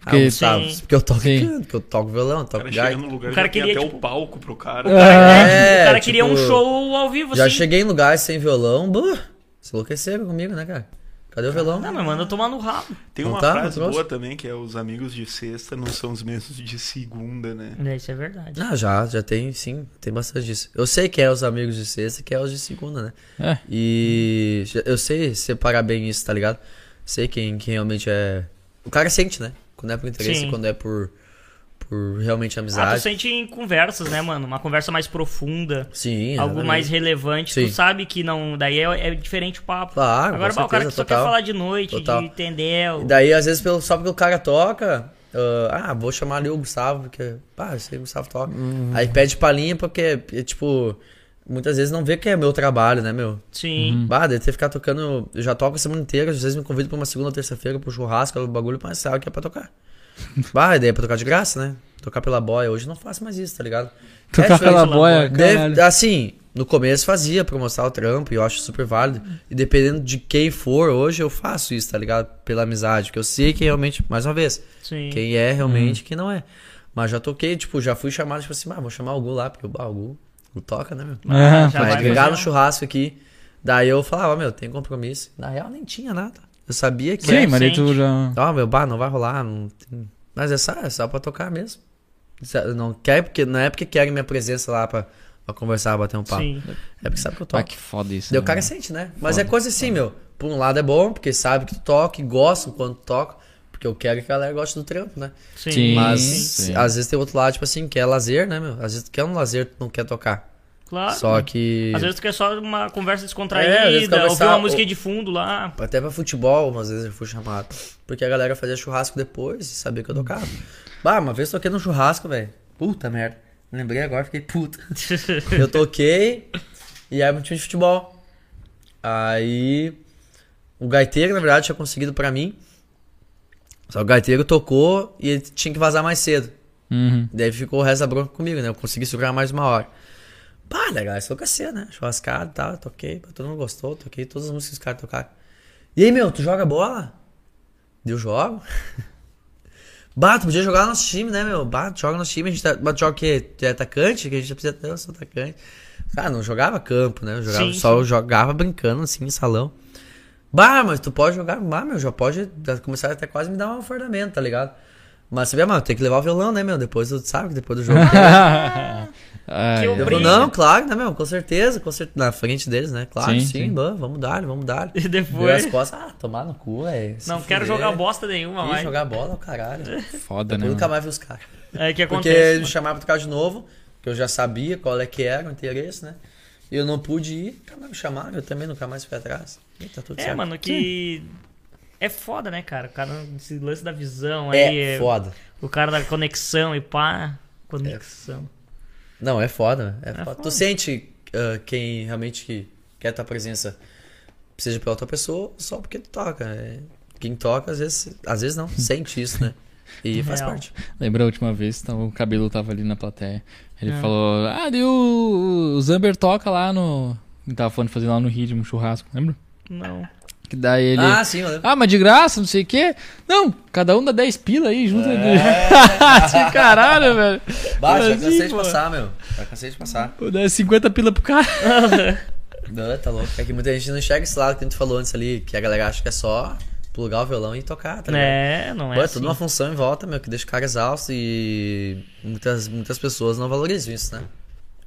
Ah, 0.00 0.04
Porque- 0.10 0.16
o 0.16 0.24
Gustavo, 0.24 0.64
Sim. 0.70 0.80
porque 0.80 0.94
eu 0.94 1.02
toco 1.02 1.20
e 1.20 1.38
Sim. 1.38 1.46
canto, 1.46 1.60
porque 1.60 1.76
eu 1.76 1.80
toco 1.82 2.08
violão, 2.10 2.40
O 2.40 2.44
toco 2.44 2.64
cara 2.64 2.70
gaita. 2.74 2.96
no 3.02 3.10
lugar 3.10 3.32
O 3.32 3.34
cara 3.34 3.48
queria, 3.50 3.72
até 3.74 3.84
tipo- 3.84 3.96
o 3.96 4.00
palco 4.00 4.38
pro 4.38 4.56
cara. 4.56 4.88
É, 4.90 5.82
o 5.82 5.84
cara 5.84 5.94
tipo, 6.00 6.04
queria 6.06 6.24
um 6.24 6.34
show 6.38 6.96
ao 6.96 7.10
vivo, 7.10 7.36
Já 7.36 7.46
assim. 7.46 7.56
cheguei 7.56 7.80
em 7.82 7.84
lugares 7.84 8.22
sem 8.22 8.38
violão, 8.38 8.90
buh, 8.90 9.18
se 9.60 9.74
enlouqueceram 9.74 10.24
comigo, 10.24 10.54
né, 10.54 10.64
cara? 10.64 10.88
Cadê 11.30 11.46
o 11.46 11.52
violão? 11.52 11.78
Não, 11.80 11.92
mas 11.92 12.04
manda 12.04 12.26
tomar 12.26 12.48
no 12.48 12.58
rabo. 12.58 12.96
Tem 13.14 13.24
Não 13.24 13.32
uma 13.32 13.40
tá? 13.40 13.52
frase 13.52 13.78
boa 13.78 14.04
também, 14.04 14.36
que 14.36 14.48
é 14.48 14.54
os 14.54 14.74
amigos 14.74 15.14
de 15.14 15.24
sexta 15.26 15.76
não 15.76 15.86
são 15.86 16.10
os 16.10 16.22
mesmos 16.24 16.56
de 16.56 16.78
segunda, 16.78 17.54
né? 17.54 17.76
É, 17.84 17.96
isso 17.96 18.10
é 18.10 18.14
verdade. 18.14 18.60
Ah, 18.60 18.74
já, 18.74 19.06
já 19.06 19.22
tem, 19.22 19.52
sim, 19.52 19.86
tem 20.00 20.12
bastante 20.12 20.44
disso. 20.46 20.70
Eu 20.74 20.86
sei 20.86 21.08
que 21.08 21.22
é 21.22 21.30
os 21.30 21.44
amigos 21.44 21.76
de 21.76 21.86
sexta 21.86 22.20
e 22.20 22.24
que 22.24 22.34
é 22.34 22.40
os 22.40 22.50
de 22.50 22.58
segunda, 22.58 23.02
né? 23.02 23.12
É. 23.38 23.58
E 23.68 24.64
eu 24.84 24.98
sei 24.98 25.34
separar 25.34 25.82
bem 25.82 26.08
isso, 26.08 26.24
tá 26.26 26.32
ligado? 26.32 26.58
Sei 27.04 27.28
quem, 27.28 27.58
quem 27.58 27.74
realmente 27.74 28.10
é. 28.10 28.44
O 28.84 28.90
cara 28.90 29.08
sente, 29.08 29.40
né? 29.40 29.52
Quando 29.76 29.92
é 29.92 29.96
por 29.96 30.08
interesse, 30.08 30.40
Sim. 30.40 30.50
quando 30.50 30.64
é 30.64 30.72
por, 30.72 31.10
por 31.90 32.18
realmente 32.20 32.52
Ah, 32.52 32.62
tu 32.62 32.64
amizade. 32.64 33.00
sente 33.00 33.28
em 33.28 33.44
conversas, 33.48 34.08
né, 34.08 34.22
mano? 34.22 34.46
Uma 34.46 34.60
conversa 34.60 34.92
mais 34.92 35.08
profunda. 35.08 35.88
Sim, 35.92 36.38
Algo 36.38 36.52
exatamente. 36.52 36.66
mais 36.68 36.88
relevante. 36.88 37.52
Sim. 37.52 37.66
Tu 37.66 37.72
sabe 37.72 38.06
que 38.06 38.22
não. 38.22 38.56
Daí 38.56 38.78
é, 38.78 39.08
é 39.08 39.14
diferente 39.16 39.58
o 39.58 39.64
papo. 39.64 39.94
Claro, 39.94 40.36
Agora, 40.36 40.54
com 40.54 40.60
bah, 40.60 40.66
o 40.66 40.68
cara 40.68 40.84
que 40.84 40.90
certeza, 40.92 40.96
só 40.96 41.04
quer 41.04 41.14
total. 41.14 41.24
falar 41.26 41.40
de 41.40 41.52
noite, 41.52 41.90
Total. 41.90 42.20
de 42.20 42.26
entender. 42.26 42.86
E 43.00 43.04
daí, 43.04 43.32
às 43.34 43.44
vezes, 43.44 43.60
pelo, 43.60 43.82
só 43.82 43.96
porque 43.96 44.08
o 44.10 44.14
cara 44.14 44.38
toca. 44.38 45.10
ah, 45.70 45.90
ah, 45.90 45.94
vou 45.94 46.12
chamar 46.12 46.36
ali 46.36 46.48
o 46.48 46.56
Gustavo, 46.56 47.00
porque. 47.02 47.34
Pá, 47.56 47.76
sei 47.76 47.90
que 47.90 47.96
o 47.96 48.00
Gustavo 48.00 48.28
toca. 48.28 48.52
Uhum. 48.54 48.92
Aí 48.94 49.08
pede 49.08 49.36
palhinha, 49.36 49.74
porque, 49.74 50.20
é, 50.32 50.42
tipo. 50.44 50.96
Muitas 51.48 51.76
vezes 51.78 51.90
não 51.90 52.04
vê 52.04 52.16
que 52.16 52.28
é 52.28 52.36
meu 52.36 52.52
trabalho, 52.52 53.02
né, 53.02 53.12
meu? 53.12 53.36
Sim. 53.50 54.06
Bah, 54.08 54.28
daí 54.28 54.38
ter 54.38 54.44
que 54.44 54.52
ficar 54.52 54.68
tocando. 54.68 55.28
Eu 55.34 55.42
já 55.42 55.52
toco 55.56 55.74
a 55.74 55.78
semana 55.80 56.00
inteira, 56.00 56.30
às 56.30 56.40
vezes 56.40 56.56
me 56.56 56.62
convido 56.62 56.88
pra 56.88 56.94
uma 56.96 57.04
segunda 57.04 57.28
ou 57.30 57.32
terça-feira 57.32 57.76
pro 57.80 57.90
churrasco, 57.90 58.38
o 58.38 58.46
bagulho, 58.46 58.78
mas 58.80 58.98
sabe 58.98 59.18
que 59.18 59.28
é 59.28 59.32
pra 59.32 59.42
tocar. 59.42 59.68
bah, 60.52 60.76
daí 60.78 60.88
é 60.88 60.92
pra 60.92 61.02
tocar 61.02 61.16
de 61.16 61.24
graça, 61.24 61.60
né? 61.68 61.76
Tocar 62.02 62.20
pela 62.20 62.40
boia. 62.40 62.70
Hoje 62.70 62.84
eu 62.84 62.88
não 62.88 62.96
faço 62.96 63.22
mais 63.24 63.36
isso, 63.38 63.56
tá 63.56 63.62
ligado? 63.64 63.90
Tocar 64.32 64.54
diferente. 64.54 64.60
pela 64.74 64.86
boia, 64.86 65.28
Deve- 65.28 65.80
assim, 65.80 66.32
no 66.54 66.64
começo 66.64 67.04
fazia 67.04 67.44
pra 67.44 67.58
mostrar 67.58 67.84
o 67.84 67.90
trampo 67.90 68.32
e 68.32 68.36
eu 68.36 68.42
acho 68.42 68.60
super 68.60 68.84
válido. 68.86 69.22
E 69.50 69.54
dependendo 69.54 70.00
de 70.00 70.18
quem 70.18 70.50
for, 70.50 70.88
hoje 70.88 71.22
eu 71.22 71.28
faço 71.28 71.74
isso, 71.74 71.90
tá 71.90 71.98
ligado? 71.98 72.26
Pela 72.44 72.62
amizade, 72.62 73.08
porque 73.08 73.18
eu 73.18 73.24
sei 73.24 73.52
que 73.52 73.64
realmente, 73.64 74.04
mais 74.08 74.24
uma 74.24 74.32
vez, 74.34 74.62
Sim. 74.82 75.10
quem 75.12 75.34
é 75.36 75.52
realmente 75.52 76.00
e 76.00 76.04
quem 76.04 76.16
não 76.16 76.30
é. 76.30 76.42
Mas 76.94 77.10
já 77.10 77.20
toquei, 77.20 77.56
tipo, 77.56 77.80
já 77.80 77.94
fui 77.94 78.10
chamado, 78.10 78.40
tipo 78.40 78.52
assim, 78.52 78.70
ah, 78.72 78.80
vou 78.80 78.90
chamar 78.90 79.14
o 79.14 79.20
Gu 79.20 79.30
lá, 79.30 79.50
porque 79.50 79.66
o, 79.66 79.70
ah, 79.78 79.88
o 79.88 79.94
Gu, 79.94 80.18
o 80.54 80.60
toca, 80.60 80.94
né, 80.94 81.04
meu? 81.04 81.16
Ah, 81.28 81.68
já 81.68 81.80
Vai 81.80 81.92
fazer 82.02 82.30
no 82.30 82.36
churrasco 82.36 82.84
aqui. 82.84 83.16
Daí 83.62 83.88
eu 83.88 84.02
falava, 84.02 84.34
meu, 84.36 84.50
tem 84.50 84.70
compromisso. 84.70 85.30
Na 85.36 85.50
real, 85.50 85.68
nem 85.70 85.84
tinha 85.84 86.14
nada. 86.14 86.40
Eu 86.70 86.74
sabia 86.74 87.16
que. 87.16 87.26
Sim, 87.26 87.34
é. 87.34 87.46
mas 87.48 87.58
daí 87.58 87.72
tu 87.72 87.92
já. 87.92 88.32
Ó, 88.36 88.52
meu, 88.52 88.64
bah, 88.64 88.86
não 88.86 88.96
vai 88.96 89.08
rolar. 89.08 89.42
Não 89.42 89.68
tem... 89.68 90.08
Mas 90.32 90.52
é 90.52 90.56
só, 90.56 90.72
é 90.74 90.88
só 90.88 91.08
pra 91.08 91.18
tocar 91.18 91.50
mesmo. 91.50 91.82
Se- 92.40 92.62
Não 92.74 92.94
quer 92.94 93.22
porque 93.24 93.44
não 93.44 93.58
é 93.58 93.68
porque 93.68 93.84
querem 93.84 94.12
minha 94.12 94.22
presença 94.22 94.70
lá 94.70 94.86
pra, 94.86 95.04
pra 95.44 95.52
conversar, 95.52 95.98
bater 95.98 96.16
um 96.16 96.22
papo. 96.22 96.42
Sim. 96.42 96.62
É 97.02 97.08
porque 97.10 97.16
sabe 97.16 97.34
que 97.34 97.42
eu 97.42 97.46
Ah, 97.50 97.56
toco. 97.58 97.64
que 97.64 97.76
foda 97.76 98.14
isso. 98.14 98.30
Daí 98.32 98.38
o 98.38 98.42
né, 98.42 98.46
cara 98.46 98.62
sente, 98.62 98.92
né? 98.92 99.10
Mas 99.20 99.36
é 99.36 99.42
coisa 99.42 99.68
assim, 99.68 99.90
meu. 99.90 100.14
Por 100.38 100.48
um 100.48 100.56
lado 100.56 100.78
é 100.78 100.82
bom, 100.82 101.12
porque 101.12 101.32
sabe 101.32 101.64
que 101.64 101.74
tu 101.74 101.80
toca 101.80 102.20
e 102.20 102.24
gosta 102.24 102.70
quando 102.70 102.94
tu 102.94 103.02
toca. 103.04 103.34
Porque 103.72 103.84
eu 103.86 103.94
quero 103.96 104.20
que 104.20 104.26
a 104.30 104.36
galera 104.36 104.52
goste 104.52 104.76
do 104.78 104.84
trampo, 104.84 105.18
né? 105.18 105.32
Sim. 105.56 105.72
Sim. 105.72 105.94
Mas 105.94 106.20
sim. 106.20 106.74
às 106.76 106.94
vezes 106.94 107.10
tem 107.10 107.18
outro 107.18 107.36
lado, 107.36 107.52
tipo 107.54 107.64
assim, 107.64 107.88
que 107.88 107.98
é 107.98 108.06
lazer, 108.06 108.46
né, 108.46 108.60
meu? 108.60 108.74
Às 108.74 108.92
vezes 108.92 109.02
tu 109.04 109.10
quer 109.10 109.24
um 109.24 109.32
lazer, 109.32 109.66
tu 109.66 109.74
não 109.80 109.88
quer 109.90 110.04
tocar. 110.04 110.49
Claro. 110.90 111.14
Só 111.18 111.40
que. 111.40 111.92
Às 111.94 112.02
vezes 112.02 112.16
tu 112.16 112.22
quer 112.22 112.34
só 112.34 112.58
uma 112.58 112.90
conversa 112.90 113.22
É, 113.24 113.26
descontraída, 113.26 113.90
vezes 113.90 114.08
conversar- 114.08 114.28
ouvir 114.28 114.44
uma 114.44 114.58
música 114.58 114.84
de 114.84 114.94
fundo 114.96 115.30
lá. 115.30 115.72
Até 115.78 116.00
pra 116.00 116.10
futebol, 116.10 116.76
às 116.78 116.90
vezes 116.90 117.06
eu 117.06 117.12
fui 117.12 117.26
chamado. 117.28 117.68
Porque 118.06 118.24
a 118.24 118.28
galera 118.28 118.56
fazia 118.56 118.76
churrasco 118.76 119.16
depois 119.16 119.66
e 119.70 119.74
sabia 119.74 120.02
que 120.02 120.10
eu 120.10 120.14
tocava. 120.16 120.44
Bah, 121.02 121.20
uma 121.20 121.32
vez 121.32 121.48
toquei 121.50 121.70
num 121.70 121.78
churrasco, 121.78 122.28
velho. 122.28 122.50
Puta 122.76 123.08
merda. 123.08 123.38
Lembrei 123.72 124.02
agora, 124.02 124.24
fiquei 124.24 124.40
puta. 124.40 124.80
Eu 125.56 125.68
toquei 125.68 126.50
e 127.08 127.22
era 127.22 127.36
um 127.36 127.40
time 127.40 127.56
de 127.56 127.62
futebol. 127.62 128.20
Aí 129.00 129.92
o 130.78 130.88
gaiteiro, 130.88 131.32
na 131.34 131.40
verdade, 131.40 131.66
tinha 131.66 131.74
conseguido 131.76 132.12
pra 132.12 132.32
mim. 132.32 132.54
Só 133.88 134.00
que 134.00 134.04
o 134.04 134.06
gaiteiro 134.06 134.44
tocou 134.44 135.16
e 135.20 135.28
ele 135.30 135.40
tinha 135.40 135.72
que 135.72 135.78
vazar 135.78 136.02
mais 136.02 136.18
cedo. 136.18 136.50
Uhum. 136.90 137.28
Daí 137.32 137.52
ficou 137.52 137.78
o 137.78 137.82
resto 137.84 138.00
da 138.00 138.06
bronca 138.08 138.30
comigo, 138.34 138.60
né? 138.60 138.68
Eu 138.68 138.74
consegui 138.74 139.06
segurar 139.06 139.32
mais 139.32 139.52
uma 139.52 139.64
hora. 139.64 139.86
Pá, 140.70 140.88
legal, 140.92 141.18
isso 141.18 141.26
enlouquecer, 141.32 141.72
né? 141.72 141.88
Churrascado 141.90 142.52
e 142.52 142.54
tal, 142.54 142.78
toquei, 142.78 143.18
todo 143.34 143.48
mundo 143.48 143.58
gostou, 143.58 143.96
toquei 143.96 144.24
todas 144.24 144.46
as 144.46 144.54
músicas 144.54 144.78
que 144.78 144.80
os 144.80 144.84
caras 144.84 145.00
tocaram. 145.00 145.28
E 145.96 146.04
aí, 146.04 146.12
meu, 146.12 146.30
tu 146.30 146.42
joga 146.44 146.64
bola? 146.64 147.12
Deu 148.04 148.16
jogo. 148.16 148.62
Bah, 150.16 150.38
tu 150.38 150.46
podia 150.46 150.62
jogar 150.62 150.82
no 150.82 150.88
nosso 150.88 151.06
time, 151.06 151.30
né, 151.30 151.44
meu? 151.44 151.64
Bah, 151.64 151.90
tu 151.92 152.00
joga 152.00 152.14
no 152.14 152.18
nosso 152.18 152.32
time, 152.32 152.50
a 152.50 152.52
gente 152.52 152.62
tá, 152.62 152.76
joga 152.96 153.12
o 153.12 153.14
quê? 153.14 153.40
Tu 153.56 153.64
é 153.64 153.70
atacante? 153.70 154.28
Que 154.28 154.36
a 154.36 154.40
gente 154.40 154.52
precisa 154.54 154.72
ter, 154.72 154.88
eu 154.88 154.98
sou 154.98 155.14
atacante. 155.14 155.54
Cara, 156.14 156.28
não 156.28 156.42
jogava 156.42 156.80
campo, 156.80 157.24
né? 157.24 157.38
Eu 157.38 157.42
jogava, 157.44 157.64
Sim, 157.64 157.72
só 157.72 157.92
eu 157.92 158.04
jogava 158.04 158.52
brincando, 158.52 159.02
assim, 159.02 159.24
em 159.24 159.30
salão. 159.30 159.72
Bah, 160.52 160.82
mas 160.84 160.98
tu 160.98 161.12
pode 161.12 161.36
jogar, 161.36 161.60
bah, 161.60 161.84
meu, 161.84 161.98
já 161.98 162.10
pode 162.10 162.50
começar 162.82 163.12
até 163.12 163.26
quase 163.26 163.50
me 163.50 163.56
dar 163.56 163.72
um 163.72 163.82
fardamento, 163.82 164.34
tá 164.34 164.40
ligado? 164.40 164.74
Mas 165.30 165.48
você 165.48 165.56
vê, 165.56 165.64
mano, 165.64 165.80
tem 165.80 165.94
que 165.94 166.02
levar 166.02 166.18
o 166.18 166.22
violão, 166.22 166.50
né, 166.50 166.64
meu? 166.64 166.76
Depois 166.76 167.08
tu 167.08 167.20
sabe 167.20 167.50
que 167.50 167.54
depois 167.54 167.78
do 167.78 167.84
jogo. 167.84 168.00
Ai, 169.52 169.80
Que 169.80 169.86
eu 169.86 170.20
não, 170.20 170.48
claro, 170.48 170.86
né, 170.86 170.94
meu? 170.94 171.12
Com 171.12 171.24
certeza, 171.26 171.80
com 171.80 171.90
certeza. 171.90 172.24
Na 172.24 172.30
frente 172.30 172.70
deles, 172.70 172.92
né? 172.92 173.06
Claro, 173.10 173.32
Sim, 173.32 173.40
sim, 173.40 173.46
sim. 173.68 173.74
vamos 173.74 174.20
dar, 174.20 174.40
vamos 174.46 174.64
dar. 174.64 174.92
E 174.94 175.00
Deu 175.08 175.24
depois. 175.24 175.64
as 175.64 175.70
costas, 175.70 176.00
ah, 176.00 176.12
tomar 176.18 176.44
no 176.44 176.54
cu, 176.54 176.86
é. 176.86 177.16
Não 177.26 177.42
quero 177.42 177.66
jogar 177.66 177.90
bosta 177.92 178.28
nenhuma 178.28 178.64
mais. 178.64 178.82
jogar 178.84 179.04
bola, 179.04 179.34
o 179.34 179.38
caralho. 179.38 180.00
foda, 180.20 180.56
né? 180.56 180.64
Eu 180.64 180.70
nunca 180.70 180.82
mano? 180.86 180.92
mais 180.92 181.02
vi 181.04 181.10
os 181.10 181.18
caras. 181.18 181.42
É 181.74 181.92
que 181.92 182.06
Porque 182.06 182.28
acontece. 182.28 182.36
eles 182.38 182.50
me 182.52 182.54
mano. 182.60 182.66
chamaram 182.68 182.96
pra 182.96 183.00
tocar 183.06 183.18
de 183.18 183.26
novo, 183.28 183.66
que 184.00 184.08
eu 184.08 184.14
já 184.14 184.28
sabia 184.28 184.78
qual 184.78 185.00
é 185.00 185.06
que 185.06 185.24
era 185.24 185.48
o 185.48 185.52
interesse, 185.52 186.04
né? 186.04 186.14
E 186.70 186.76
eu 186.76 186.86
não 186.86 187.00
pude 187.00 187.34
ir, 187.34 187.62
mais 187.76 187.90
me 187.90 187.96
chamaram, 187.96 188.34
eu 188.34 188.42
também 188.42 188.68
nunca 188.68 188.86
mais 188.86 189.04
fui 189.04 189.18
atrás. 189.18 189.58
E 189.80 189.86
tá 189.86 190.00
tudo 190.00 190.20
É, 190.20 190.24
certo. 190.26 190.36
mano, 190.36 190.56
que. 190.56 191.24
É 191.98 192.08
foda, 192.08 192.50
né, 192.52 192.62
cara? 192.62 192.86
O 192.86 192.90
cara, 192.90 193.10
esse 193.36 193.58
lance 193.58 193.82
da 193.82 193.90
visão 193.92 194.54
É 194.54 194.68
aí. 194.68 194.98
foda. 194.98 195.32
O 195.60 195.68
cara 195.68 195.90
da 195.90 196.00
conexão 196.04 196.74
e 196.74 196.80
pá. 196.80 197.36
Conexão. 197.68 198.48
Não, 199.20 199.40
é 199.40 199.48
foda, 199.48 199.98
é, 200.02 200.10
foda. 200.12 200.24
foda. 200.24 200.42
Tu 200.42 200.50
sente 200.50 201.08
ah, 201.34 201.60
quem 201.64 202.04
realmente 202.06 202.44
que 202.44 202.66
quer 202.98 203.12
tua 203.12 203.24
presença, 203.24 203.76
seja 204.58 204.78
pela 204.78 204.92
outra 204.92 205.06
pessoa, 205.06 205.52
só 205.58 205.78
porque 205.78 205.98
tu 205.98 206.08
toca. 206.10 206.44
é. 206.44 206.78
Quem 207.18 207.36
toca, 207.36 207.70
às 207.72 207.78
vezes, 207.78 208.16
às 208.26 208.40
vezes 208.40 208.56
não, 208.56 208.66
sente 208.76 209.20
isso, 209.20 209.42
né? 209.44 209.52
E 210.04 210.22
faz 210.22 210.40
Real. 210.40 210.52
parte. 210.52 210.72
Lembra 210.98 211.24
a 211.24 211.26
última 211.26 211.52
vez, 211.52 211.82
então, 211.82 212.06
o 212.06 212.12
cabelo 212.12 212.48
tava 212.48 212.70
ali 212.72 212.82
na 212.84 212.94
plateia. 212.96 213.42
Ele 213.82 213.90
É. 213.90 214.00
falou: 214.00 214.46
Ah, 214.46 214.70
deu 214.70 214.88
o 214.88 215.80
Zamber 215.82 216.16
toca 216.16 216.48
lá 216.48 216.72
no. 216.72 217.16
Ele 217.46 217.56
tava 217.56 217.70
falando 217.70 217.88
de 217.88 217.94
fazer 217.94 218.06
lá 218.06 218.20
no 218.20 218.28
Rio 218.28 218.54
um 218.56 218.62
churrasco, 218.64 219.08
lembra? 219.12 219.34
Não. 219.68 220.08
Que 220.50 220.56
daí 220.56 220.84
ele. 220.84 221.00
Ah, 221.00 221.24
sim, 221.24 221.38
eu 221.38 221.48
lembro. 221.48 221.60
Ah, 221.62 221.76
mas 221.76 221.88
de 221.88 221.96
graça, 221.96 222.40
não 222.40 222.46
sei 222.46 222.62
o 222.62 222.66
quê. 222.66 222.92
Não, 223.28 223.54
cada 223.70 223.96
um 223.96 224.04
dá 224.04 224.10
10 224.10 224.36
pila 224.38 224.70
aí, 224.70 224.88
junto. 224.88 225.08
É. 225.08 225.68
De 226.26 226.50
caralho, 226.52 227.14
velho. 227.14 227.40
Bah, 227.78 228.00
já 228.00 228.14
Assim, 228.14 228.24
cansei 228.24 228.48
de 228.48 228.54
passar, 228.54 228.90
meu. 228.90 229.08
Já 229.36 229.44
cansei 229.44 229.70
de 229.70 229.76
passar. 229.76 230.08
Pô, 230.18 230.28
dá 230.28 230.48
50 230.48 230.90
pila 230.90 231.12
pro 231.12 231.22
cara. 231.22 231.46
Não, 232.68 232.98
tá 232.98 233.10
louco. 233.12 233.28
É 233.38 233.44
que 233.44 233.52
muita 233.52 233.72
gente 233.72 233.90
não 233.90 233.98
enxerga 233.98 234.24
esse 234.24 234.38
lado 234.38 234.56
que 234.56 234.64
a 234.64 234.66
gente 234.66 234.76
falou 234.76 234.98
antes 234.98 235.12
ali, 235.14 235.40
que 235.44 235.56
a 235.56 235.60
galera 235.60 235.88
acha 235.88 236.02
que 236.02 236.08
é 236.08 236.12
só 236.12 236.56
plugar 236.92 237.22
o 237.22 237.26
violão 237.26 237.54
e 237.56 237.62
tocar, 237.62 238.02
tá 238.02 238.12
ligado? 238.12 238.24
É, 238.24 238.74
não 238.74 238.92
é. 238.92 238.96
Pô, 238.96 239.02
é 239.02 239.04
assim. 239.04 239.14
toda 239.14 239.26
uma 239.26 239.34
função 239.34 239.72
em 239.72 239.74
volta, 239.74 240.06
meu, 240.06 240.20
que 240.20 240.30
deixa 240.30 240.44
o 240.44 240.48
cara 240.48 240.64
exausto 240.64 241.10
e 241.12 242.04
muitas, 242.22 242.68
muitas 242.68 242.98
pessoas 242.98 243.38
não 243.38 243.48
valorizam 243.48 243.92
isso, 243.92 244.14
né? 244.14 244.22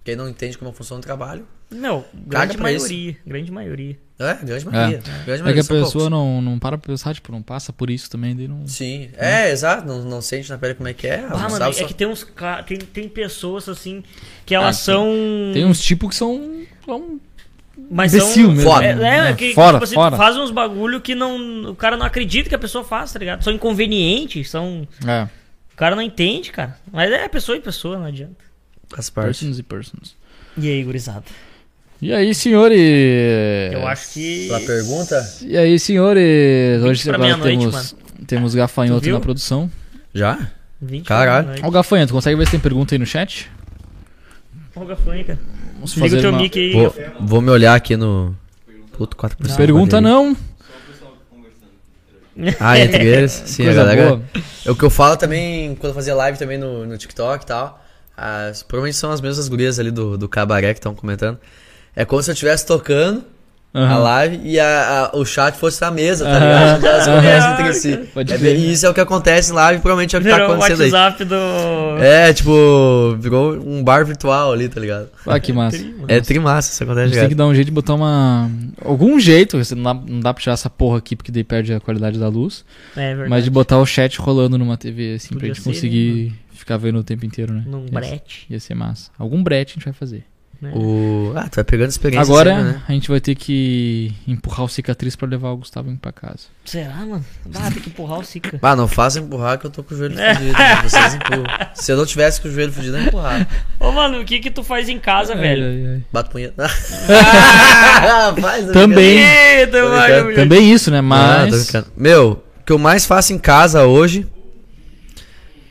Quem 0.03 0.15
não 0.17 0.27
entende 0.27 0.57
como 0.57 0.73
funciona 0.73 0.99
o 0.99 1.03
trabalho, 1.03 1.47
Não, 1.71 2.03
grande 2.13 2.57
pra 2.57 2.71
isso. 2.73 2.85
maioria. 2.87 3.17
Grande 3.25 3.51
maioria. 3.51 3.97
é, 4.19 4.33
grande 4.43 4.65
maioria. 4.65 4.97
Grande 4.97 5.19
É 5.31 5.35
que 5.37 5.41
maioria 5.43 5.61
a 5.61 5.63
são 5.63 5.75
pessoa 5.77 5.91
poucos. 5.91 6.09
não, 6.09 6.41
não 6.41 6.59
para 6.59 6.77
pra 6.77 6.87
pensar, 6.91 7.13
tipo, 7.15 7.31
não 7.31 7.41
passa 7.41 7.71
por 7.71 7.89
isso 7.89 8.09
também. 8.09 8.35
Daí 8.35 8.47
não... 8.47 8.67
Sim, 8.67 9.09
é, 9.17 9.49
exato, 9.49 9.87
não, 9.87 10.03
não 10.03 10.21
sente 10.21 10.49
na 10.49 10.57
pele 10.57 10.73
como 10.75 10.89
é 10.89 10.93
que 10.93 11.07
é. 11.07 11.19
Ah, 11.19 11.29
não 11.29 11.37
mano, 11.37 11.51
sabe 11.57 11.69
é 11.77 11.79
só- 11.79 11.87
que 11.87 11.93
tem 11.93 12.05
uns 12.07 12.27
tem, 12.67 12.77
tem 12.79 13.07
pessoas 13.07 13.69
assim 13.69 14.03
que 14.45 14.53
elas 14.53 14.75
Ah, 14.77 14.83
são. 14.83 15.07
Tem 15.53 15.63
uns 15.65 15.81
tipos 15.81 16.09
que 16.09 16.15
são. 16.15 16.63
são 16.85 17.19
Mas 17.89 18.13
imbecil 18.13 18.45
são. 18.47 18.51
mesmo. 18.55 18.69
Foda. 18.69 18.85
É, 18.85 18.89
é, 18.91 18.95
né? 18.95 19.33
que 19.35 19.53
fora, 19.53 19.73
tipo 19.77 19.83
assim, 19.85 19.95
fora. 19.95 20.17
faz 20.17 20.35
uns 20.35 20.51
bagulho 20.51 20.99
que 20.99 21.15
não, 21.15 21.71
o 21.71 21.75
cara 21.75 21.95
não 21.95 22.05
acredita 22.05 22.49
que 22.49 22.55
a 22.55 22.59
pessoa 22.59 22.83
faz, 22.83 23.13
tá 23.13 23.19
ligado? 23.19 23.41
São 23.41 23.53
inconvenientes, 23.53 24.49
são. 24.49 24.85
É, 25.07 25.23
O 25.73 25.77
cara 25.77 25.95
não 25.95 26.01
entende, 26.03 26.51
cara. 26.51 26.77
Mas 26.91 27.09
é 27.09 27.27
pessoa 27.29 27.57
e 27.57 27.61
pessoa, 27.61 27.97
não 27.97 28.05
adianta. 28.05 28.43
Parte. 28.95 29.11
persons 29.39 29.59
e 29.59 29.63
persons. 29.63 30.15
E 30.57 30.69
aí, 30.69 30.83
gurizada? 30.83 31.23
E 32.01 32.11
aí, 32.13 32.33
senhores? 32.35 32.77
Eu 33.73 33.87
acho 33.87 34.11
que. 34.13 34.47
Pra 34.49 34.59
pergunta? 34.59 35.33
E 35.41 35.57
aí, 35.57 35.79
senhores? 35.79 36.81
Hoje 36.83 37.09
agora 37.09 37.37
temos, 37.39 37.95
temos 38.27 38.55
gafanhoto 38.55 39.09
na 39.09 39.19
produção. 39.19 39.71
Já? 40.13 40.51
20 40.81 41.05
Caralho. 41.05 41.47
noite. 41.47 41.61
Ó, 41.63 41.67
o 41.69 41.71
gafanhoto, 41.71 42.11
consegue 42.13 42.35
ver 42.35 42.45
se 42.45 42.51
tem 42.51 42.59
pergunta 42.59 42.93
aí 42.93 42.99
no 42.99 43.05
chat? 43.05 43.49
Ó, 44.75 44.81
o 44.81 44.85
gafanho, 44.85 45.23
cara. 45.25 45.39
Vamos 45.75 45.95
Liga 45.95 46.17
o 46.17 46.21
teu 46.21 46.29
uma- 46.31 46.39
mic 46.41 46.59
aí. 46.59 46.73
Vou, 46.73 46.95
vou 47.21 47.41
me 47.41 47.49
olhar 47.49 47.73
aqui 47.73 47.95
no. 47.95 48.35
Puto, 48.97 49.15
4%. 49.17 49.55
Pergunta 49.55 49.99
não. 50.01 50.35
Ah, 52.59 52.77
entre 52.79 53.03
eles? 53.05 53.31
Sim, 53.45 53.63
a 53.63 53.65
Coisa 53.67 53.79
galera. 53.85 54.07
boa. 54.09 54.23
É 54.65 54.71
o 54.71 54.75
que 54.75 54.83
eu 54.83 54.89
falo 54.89 55.15
também 55.17 55.75
quando 55.75 55.91
eu 55.91 55.95
fazia 55.95 56.15
live 56.15 56.37
também 56.37 56.57
no, 56.57 56.85
no 56.85 56.97
TikTok 56.97 57.43
e 57.43 57.47
tal. 57.47 57.82
As, 58.15 58.61
provavelmente 58.63 58.97
são 58.97 59.11
as 59.11 59.19
mesmas 59.21 59.47
gurias 59.47 59.79
ali 59.79 59.91
do, 59.91 60.17
do 60.17 60.29
cabaré 60.29 60.73
que 60.73 60.79
estão 60.79 60.93
comentando. 60.93 61.37
É 61.95 62.05
como 62.05 62.21
se 62.21 62.29
eu 62.29 62.33
estivesse 62.33 62.65
tocando 62.65 63.23
a 63.75 63.79
Aham. 63.79 63.97
live 64.03 64.39
e 64.43 64.59
a, 64.59 65.09
a- 65.11 65.17
o 65.17 65.25
chat 65.25 65.55
fosse 65.57 65.81
na 65.81 65.89
mesa, 65.89 66.25
tá 66.25 66.33
ligado? 66.37 66.85
Elas 66.85 67.07
conversam 67.07 67.51
entre 67.59 67.73
si. 67.73 67.97
Pode 68.13 68.31
É 68.31 68.37
e 68.37 68.71
isso 68.71 68.85
é 68.85 68.89
o 68.89 68.93
que 68.93 69.01
acontece 69.01 69.51
em 69.51 69.55
live, 69.55 69.81
provavelmente 69.81 70.15
é 70.15 70.19
o 70.19 70.21
que 70.21 70.29
tá 70.29 70.35
Virou 70.35 70.49
o 70.49 70.53
acontecendo 70.53 70.81
aí. 70.83 70.91
WhatsApp 70.91 71.25
do. 71.25 71.35
É, 72.03 72.31
tipo, 72.33 73.15
virou 73.19 73.53
um 73.65 73.83
bar 73.83 74.05
virtual 74.05 74.51
ali, 74.53 74.69
tá 74.69 74.79
ligado? 74.79 75.09
Ah, 75.25 75.39
que 75.39 75.51
massa. 75.51 75.83
É 76.07 76.21
trimassa, 76.21 76.71
isso 76.71 76.83
A 76.83 76.85
acontece 76.85 77.07
gente 77.13 77.19
tem 77.19 77.29
que 77.29 77.35
dar 77.35 77.47
um 77.47 77.55
jeito 77.55 77.65
de 77.65 77.71
botar 77.71 77.95
uma. 77.95 78.47
Algum 78.85 79.19
jeito, 79.19 79.57
você 79.57 79.73
não 79.73 79.83
dá, 79.83 79.93
não 79.95 80.19
dá 80.19 80.31
pra 80.35 80.41
tirar 80.43 80.53
essa 80.53 80.69
porra 80.69 80.99
aqui 80.99 81.15
porque 81.15 81.31
daí 81.31 81.43
perde 81.43 81.73
a 81.73 81.79
qualidade 81.79 82.19
da 82.19 82.27
luz. 82.27 82.63
É 82.95 83.07
verdade. 83.09 83.29
Mas 83.31 83.43
de 83.43 83.49
botar 83.49 83.79
o 83.79 83.85
chat 83.87 84.19
rolando 84.21 84.55
numa 84.55 84.77
TV, 84.77 85.15
assim, 85.15 85.29
pra 85.29 85.37
Podia 85.39 85.53
gente 85.55 85.63
ser, 85.63 85.69
conseguir 85.71 86.33
ficar 86.63 86.77
vendo 86.77 86.99
o 86.99 87.03
tempo 87.03 87.25
inteiro, 87.25 87.53
né? 87.53 87.63
Num 87.67 87.83
Ia- 87.85 87.91
brete. 87.91 88.45
Ia 88.49 88.59
ser 88.59 88.73
massa. 88.73 89.11
Algum 89.19 89.43
brete 89.43 89.71
a 89.71 89.73
gente 89.75 89.85
vai 89.85 89.93
fazer. 89.93 90.25
Né? 90.61 90.71
O... 90.73 91.33
Ah, 91.35 91.49
tu 91.49 91.55
vai 91.55 91.63
pegando 91.65 91.89
experiência 91.89 92.21
Agora 92.31 92.55
sempre, 92.55 92.71
né? 92.71 92.81
a 92.87 92.91
gente 92.93 93.09
vai 93.09 93.19
ter 93.19 93.35
que 93.35 94.13
empurrar 94.25 94.63
o 94.63 94.69
cicatriz 94.69 95.13
pra 95.13 95.27
levar 95.27 95.49
o 95.49 95.57
Gustavo 95.57 95.93
pra 95.97 96.13
casa. 96.13 96.43
Será, 96.63 96.95
mano? 97.05 97.25
Ah, 97.53 97.69
tem 97.69 97.81
que 97.81 97.89
empurrar 97.89 98.19
o 98.19 98.23
Sica. 98.23 98.59
Ah, 98.61 98.73
não 98.73 98.87
faça 98.87 99.19
empurrar 99.19 99.57
que 99.59 99.65
eu 99.65 99.69
tô 99.69 99.83
com 99.83 99.93
o 99.93 99.97
joelho 99.97 100.15
fudido. 100.15 100.53
né? 100.57 100.81
Vocês 100.83 101.15
empurram. 101.15 101.43
Se 101.73 101.91
eu 101.91 101.97
não 101.97 102.05
tivesse 102.05 102.39
com 102.39 102.47
o 102.47 102.51
joelho 102.51 102.71
fudido, 102.71 102.95
eu 102.95 103.01
ia 103.01 103.07
empurrar. 103.07 103.45
Ô, 103.77 103.91
mano, 103.91 104.21
o 104.21 104.23
que 104.25 104.39
que 104.39 104.49
tu 104.49 104.63
faz 104.63 104.87
em 104.87 104.99
casa, 104.99 105.35
velho? 105.35 105.65
Ai, 105.65 105.85
ai, 105.85 105.93
ai. 105.95 106.03
Bato 106.13 106.31
punheta. 106.31 106.65
Faz, 108.41 108.65
tô 108.67 108.71
Também. 108.71 109.19
Eita, 109.19 109.83
mano. 109.83 110.35
Também 110.35 110.71
isso, 110.71 110.89
né? 110.91 110.99
Ah, 110.99 111.01
Mas. 111.01 111.73
Meu, 111.97 112.43
o 112.61 112.63
que 112.65 112.71
eu 112.71 112.79
mais 112.79 113.05
faço 113.05 113.33
em 113.33 113.37
casa 113.37 113.83
hoje. 113.85 114.25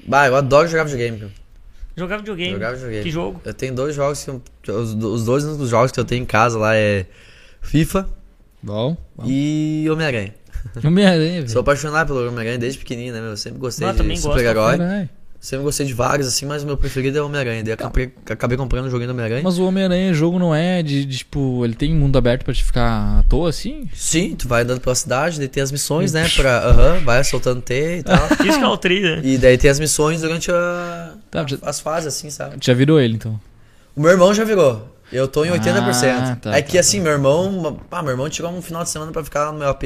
Bah, 0.06 0.26
eu 0.26 0.36
adoro 0.36 0.68
jogar 0.68 0.84
videogame. 0.84 1.31
Jogar 1.97 2.16
videogame. 2.18 2.52
Jogar 2.52 2.72
videogame. 2.72 3.02
Que 3.05 3.10
jogo? 3.10 3.40
Eu 3.44 3.55
tenho 3.55 3.74
dois 3.74 3.94
jogos 3.94 4.24
que 4.62 4.70
eu- 4.70 4.76
os, 4.81 4.94
os 4.94 5.24
dois 5.24 5.44
únicos 5.44 5.68
jogos 5.68 5.92
que 5.92 6.00
eu 6.00 6.05
tenho 6.05 6.22
em 6.22 6.26
casa 6.26 6.58
lá 6.58 6.74
é 6.74 7.06
FIFA 7.60 8.08
Bom. 8.62 8.97
bom. 9.16 9.24
e 9.26 9.86
Homem-Aranha. 9.90 10.34
Homem-Aranha, 10.84 11.40
velho. 11.42 11.50
Sou 11.50 11.60
apaixonado 11.60 12.06
pelo 12.08 12.26
Homem-Aranha 12.28 12.58
desde 12.58 12.78
pequenininho, 12.78 13.12
né, 13.14 13.20
meu? 13.20 13.31
Eu 13.31 13.36
sempre 13.36 13.58
gostei 13.58 13.89
de 13.90 13.97
também 13.97 14.16
gosto. 14.16 14.31
super-herói. 14.31 14.78
Caralho. 14.78 15.08
Sempre 15.42 15.64
gostei 15.64 15.84
de 15.84 15.92
vários, 15.92 16.28
assim, 16.28 16.46
mas 16.46 16.62
o 16.62 16.66
meu 16.66 16.76
preferido 16.76 17.18
é 17.18 17.20
o 17.20 17.26
Homem-Aranha. 17.26 17.64
Daí 17.64 17.72
eu 17.72 17.74
acabei, 17.74 18.12
acabei 18.30 18.56
comprando 18.56 18.86
o 18.86 18.90
joguinho 18.90 19.08
do 19.08 19.10
Homem-Aranha. 19.10 19.42
Mas 19.42 19.58
o 19.58 19.64
Homem-Aranha, 19.66 20.14
jogo 20.14 20.38
não 20.38 20.54
é 20.54 20.84
de, 20.84 21.04
de, 21.04 21.18
tipo, 21.18 21.64
ele 21.64 21.74
tem 21.74 21.92
mundo 21.92 22.16
aberto 22.16 22.44
pra 22.44 22.54
te 22.54 22.62
ficar 22.62 23.18
à 23.18 23.24
toa 23.24 23.48
assim? 23.48 23.90
Sim, 23.92 24.36
tu 24.36 24.46
vai 24.46 24.62
andando 24.62 24.80
pela 24.80 24.94
cidade, 24.94 25.40
daí 25.40 25.48
tem 25.48 25.60
as 25.60 25.72
missões, 25.72 26.12
né? 26.12 26.28
Pra, 26.36 26.58
aham, 26.68 27.00
vai 27.00 27.24
soltando 27.24 27.60
T 27.60 27.98
e 27.98 28.02
tal. 28.04 28.24
Isso 28.46 28.56
que 28.56 28.64
é 28.64 28.68
o 28.68 28.76
tri, 28.76 29.00
né? 29.00 29.20
e 29.24 29.36
daí 29.36 29.58
tem 29.58 29.68
as 29.68 29.80
missões 29.80 30.20
durante 30.20 30.48
a, 30.52 31.14
Tá, 31.28 31.44
já, 31.44 31.58
as 31.62 31.80
fases, 31.80 32.14
assim, 32.14 32.30
sabe? 32.30 32.58
já 32.60 32.72
virou 32.72 33.00
ele 33.00 33.14
então. 33.14 33.40
O 33.96 34.00
meu 34.00 34.12
irmão 34.12 34.32
já 34.32 34.44
virou. 34.44 34.96
Eu 35.12 35.26
tô 35.26 35.44
em 35.44 35.50
80%. 35.50 35.58
Ah, 35.58 36.36
tá, 36.40 36.50
é 36.56 36.62
tá, 36.62 36.62
que 36.62 36.78
assim, 36.78 37.00
meu 37.00 37.10
irmão. 37.10 37.80
Ah, 37.90 38.00
meu 38.00 38.12
irmão 38.12 38.30
tirou 38.30 38.52
um 38.52 38.62
final 38.62 38.84
de 38.84 38.90
semana 38.90 39.10
pra 39.10 39.24
ficar 39.24 39.46
lá 39.46 39.52
no 39.52 39.58
meu 39.58 39.68
AP. 39.68 39.82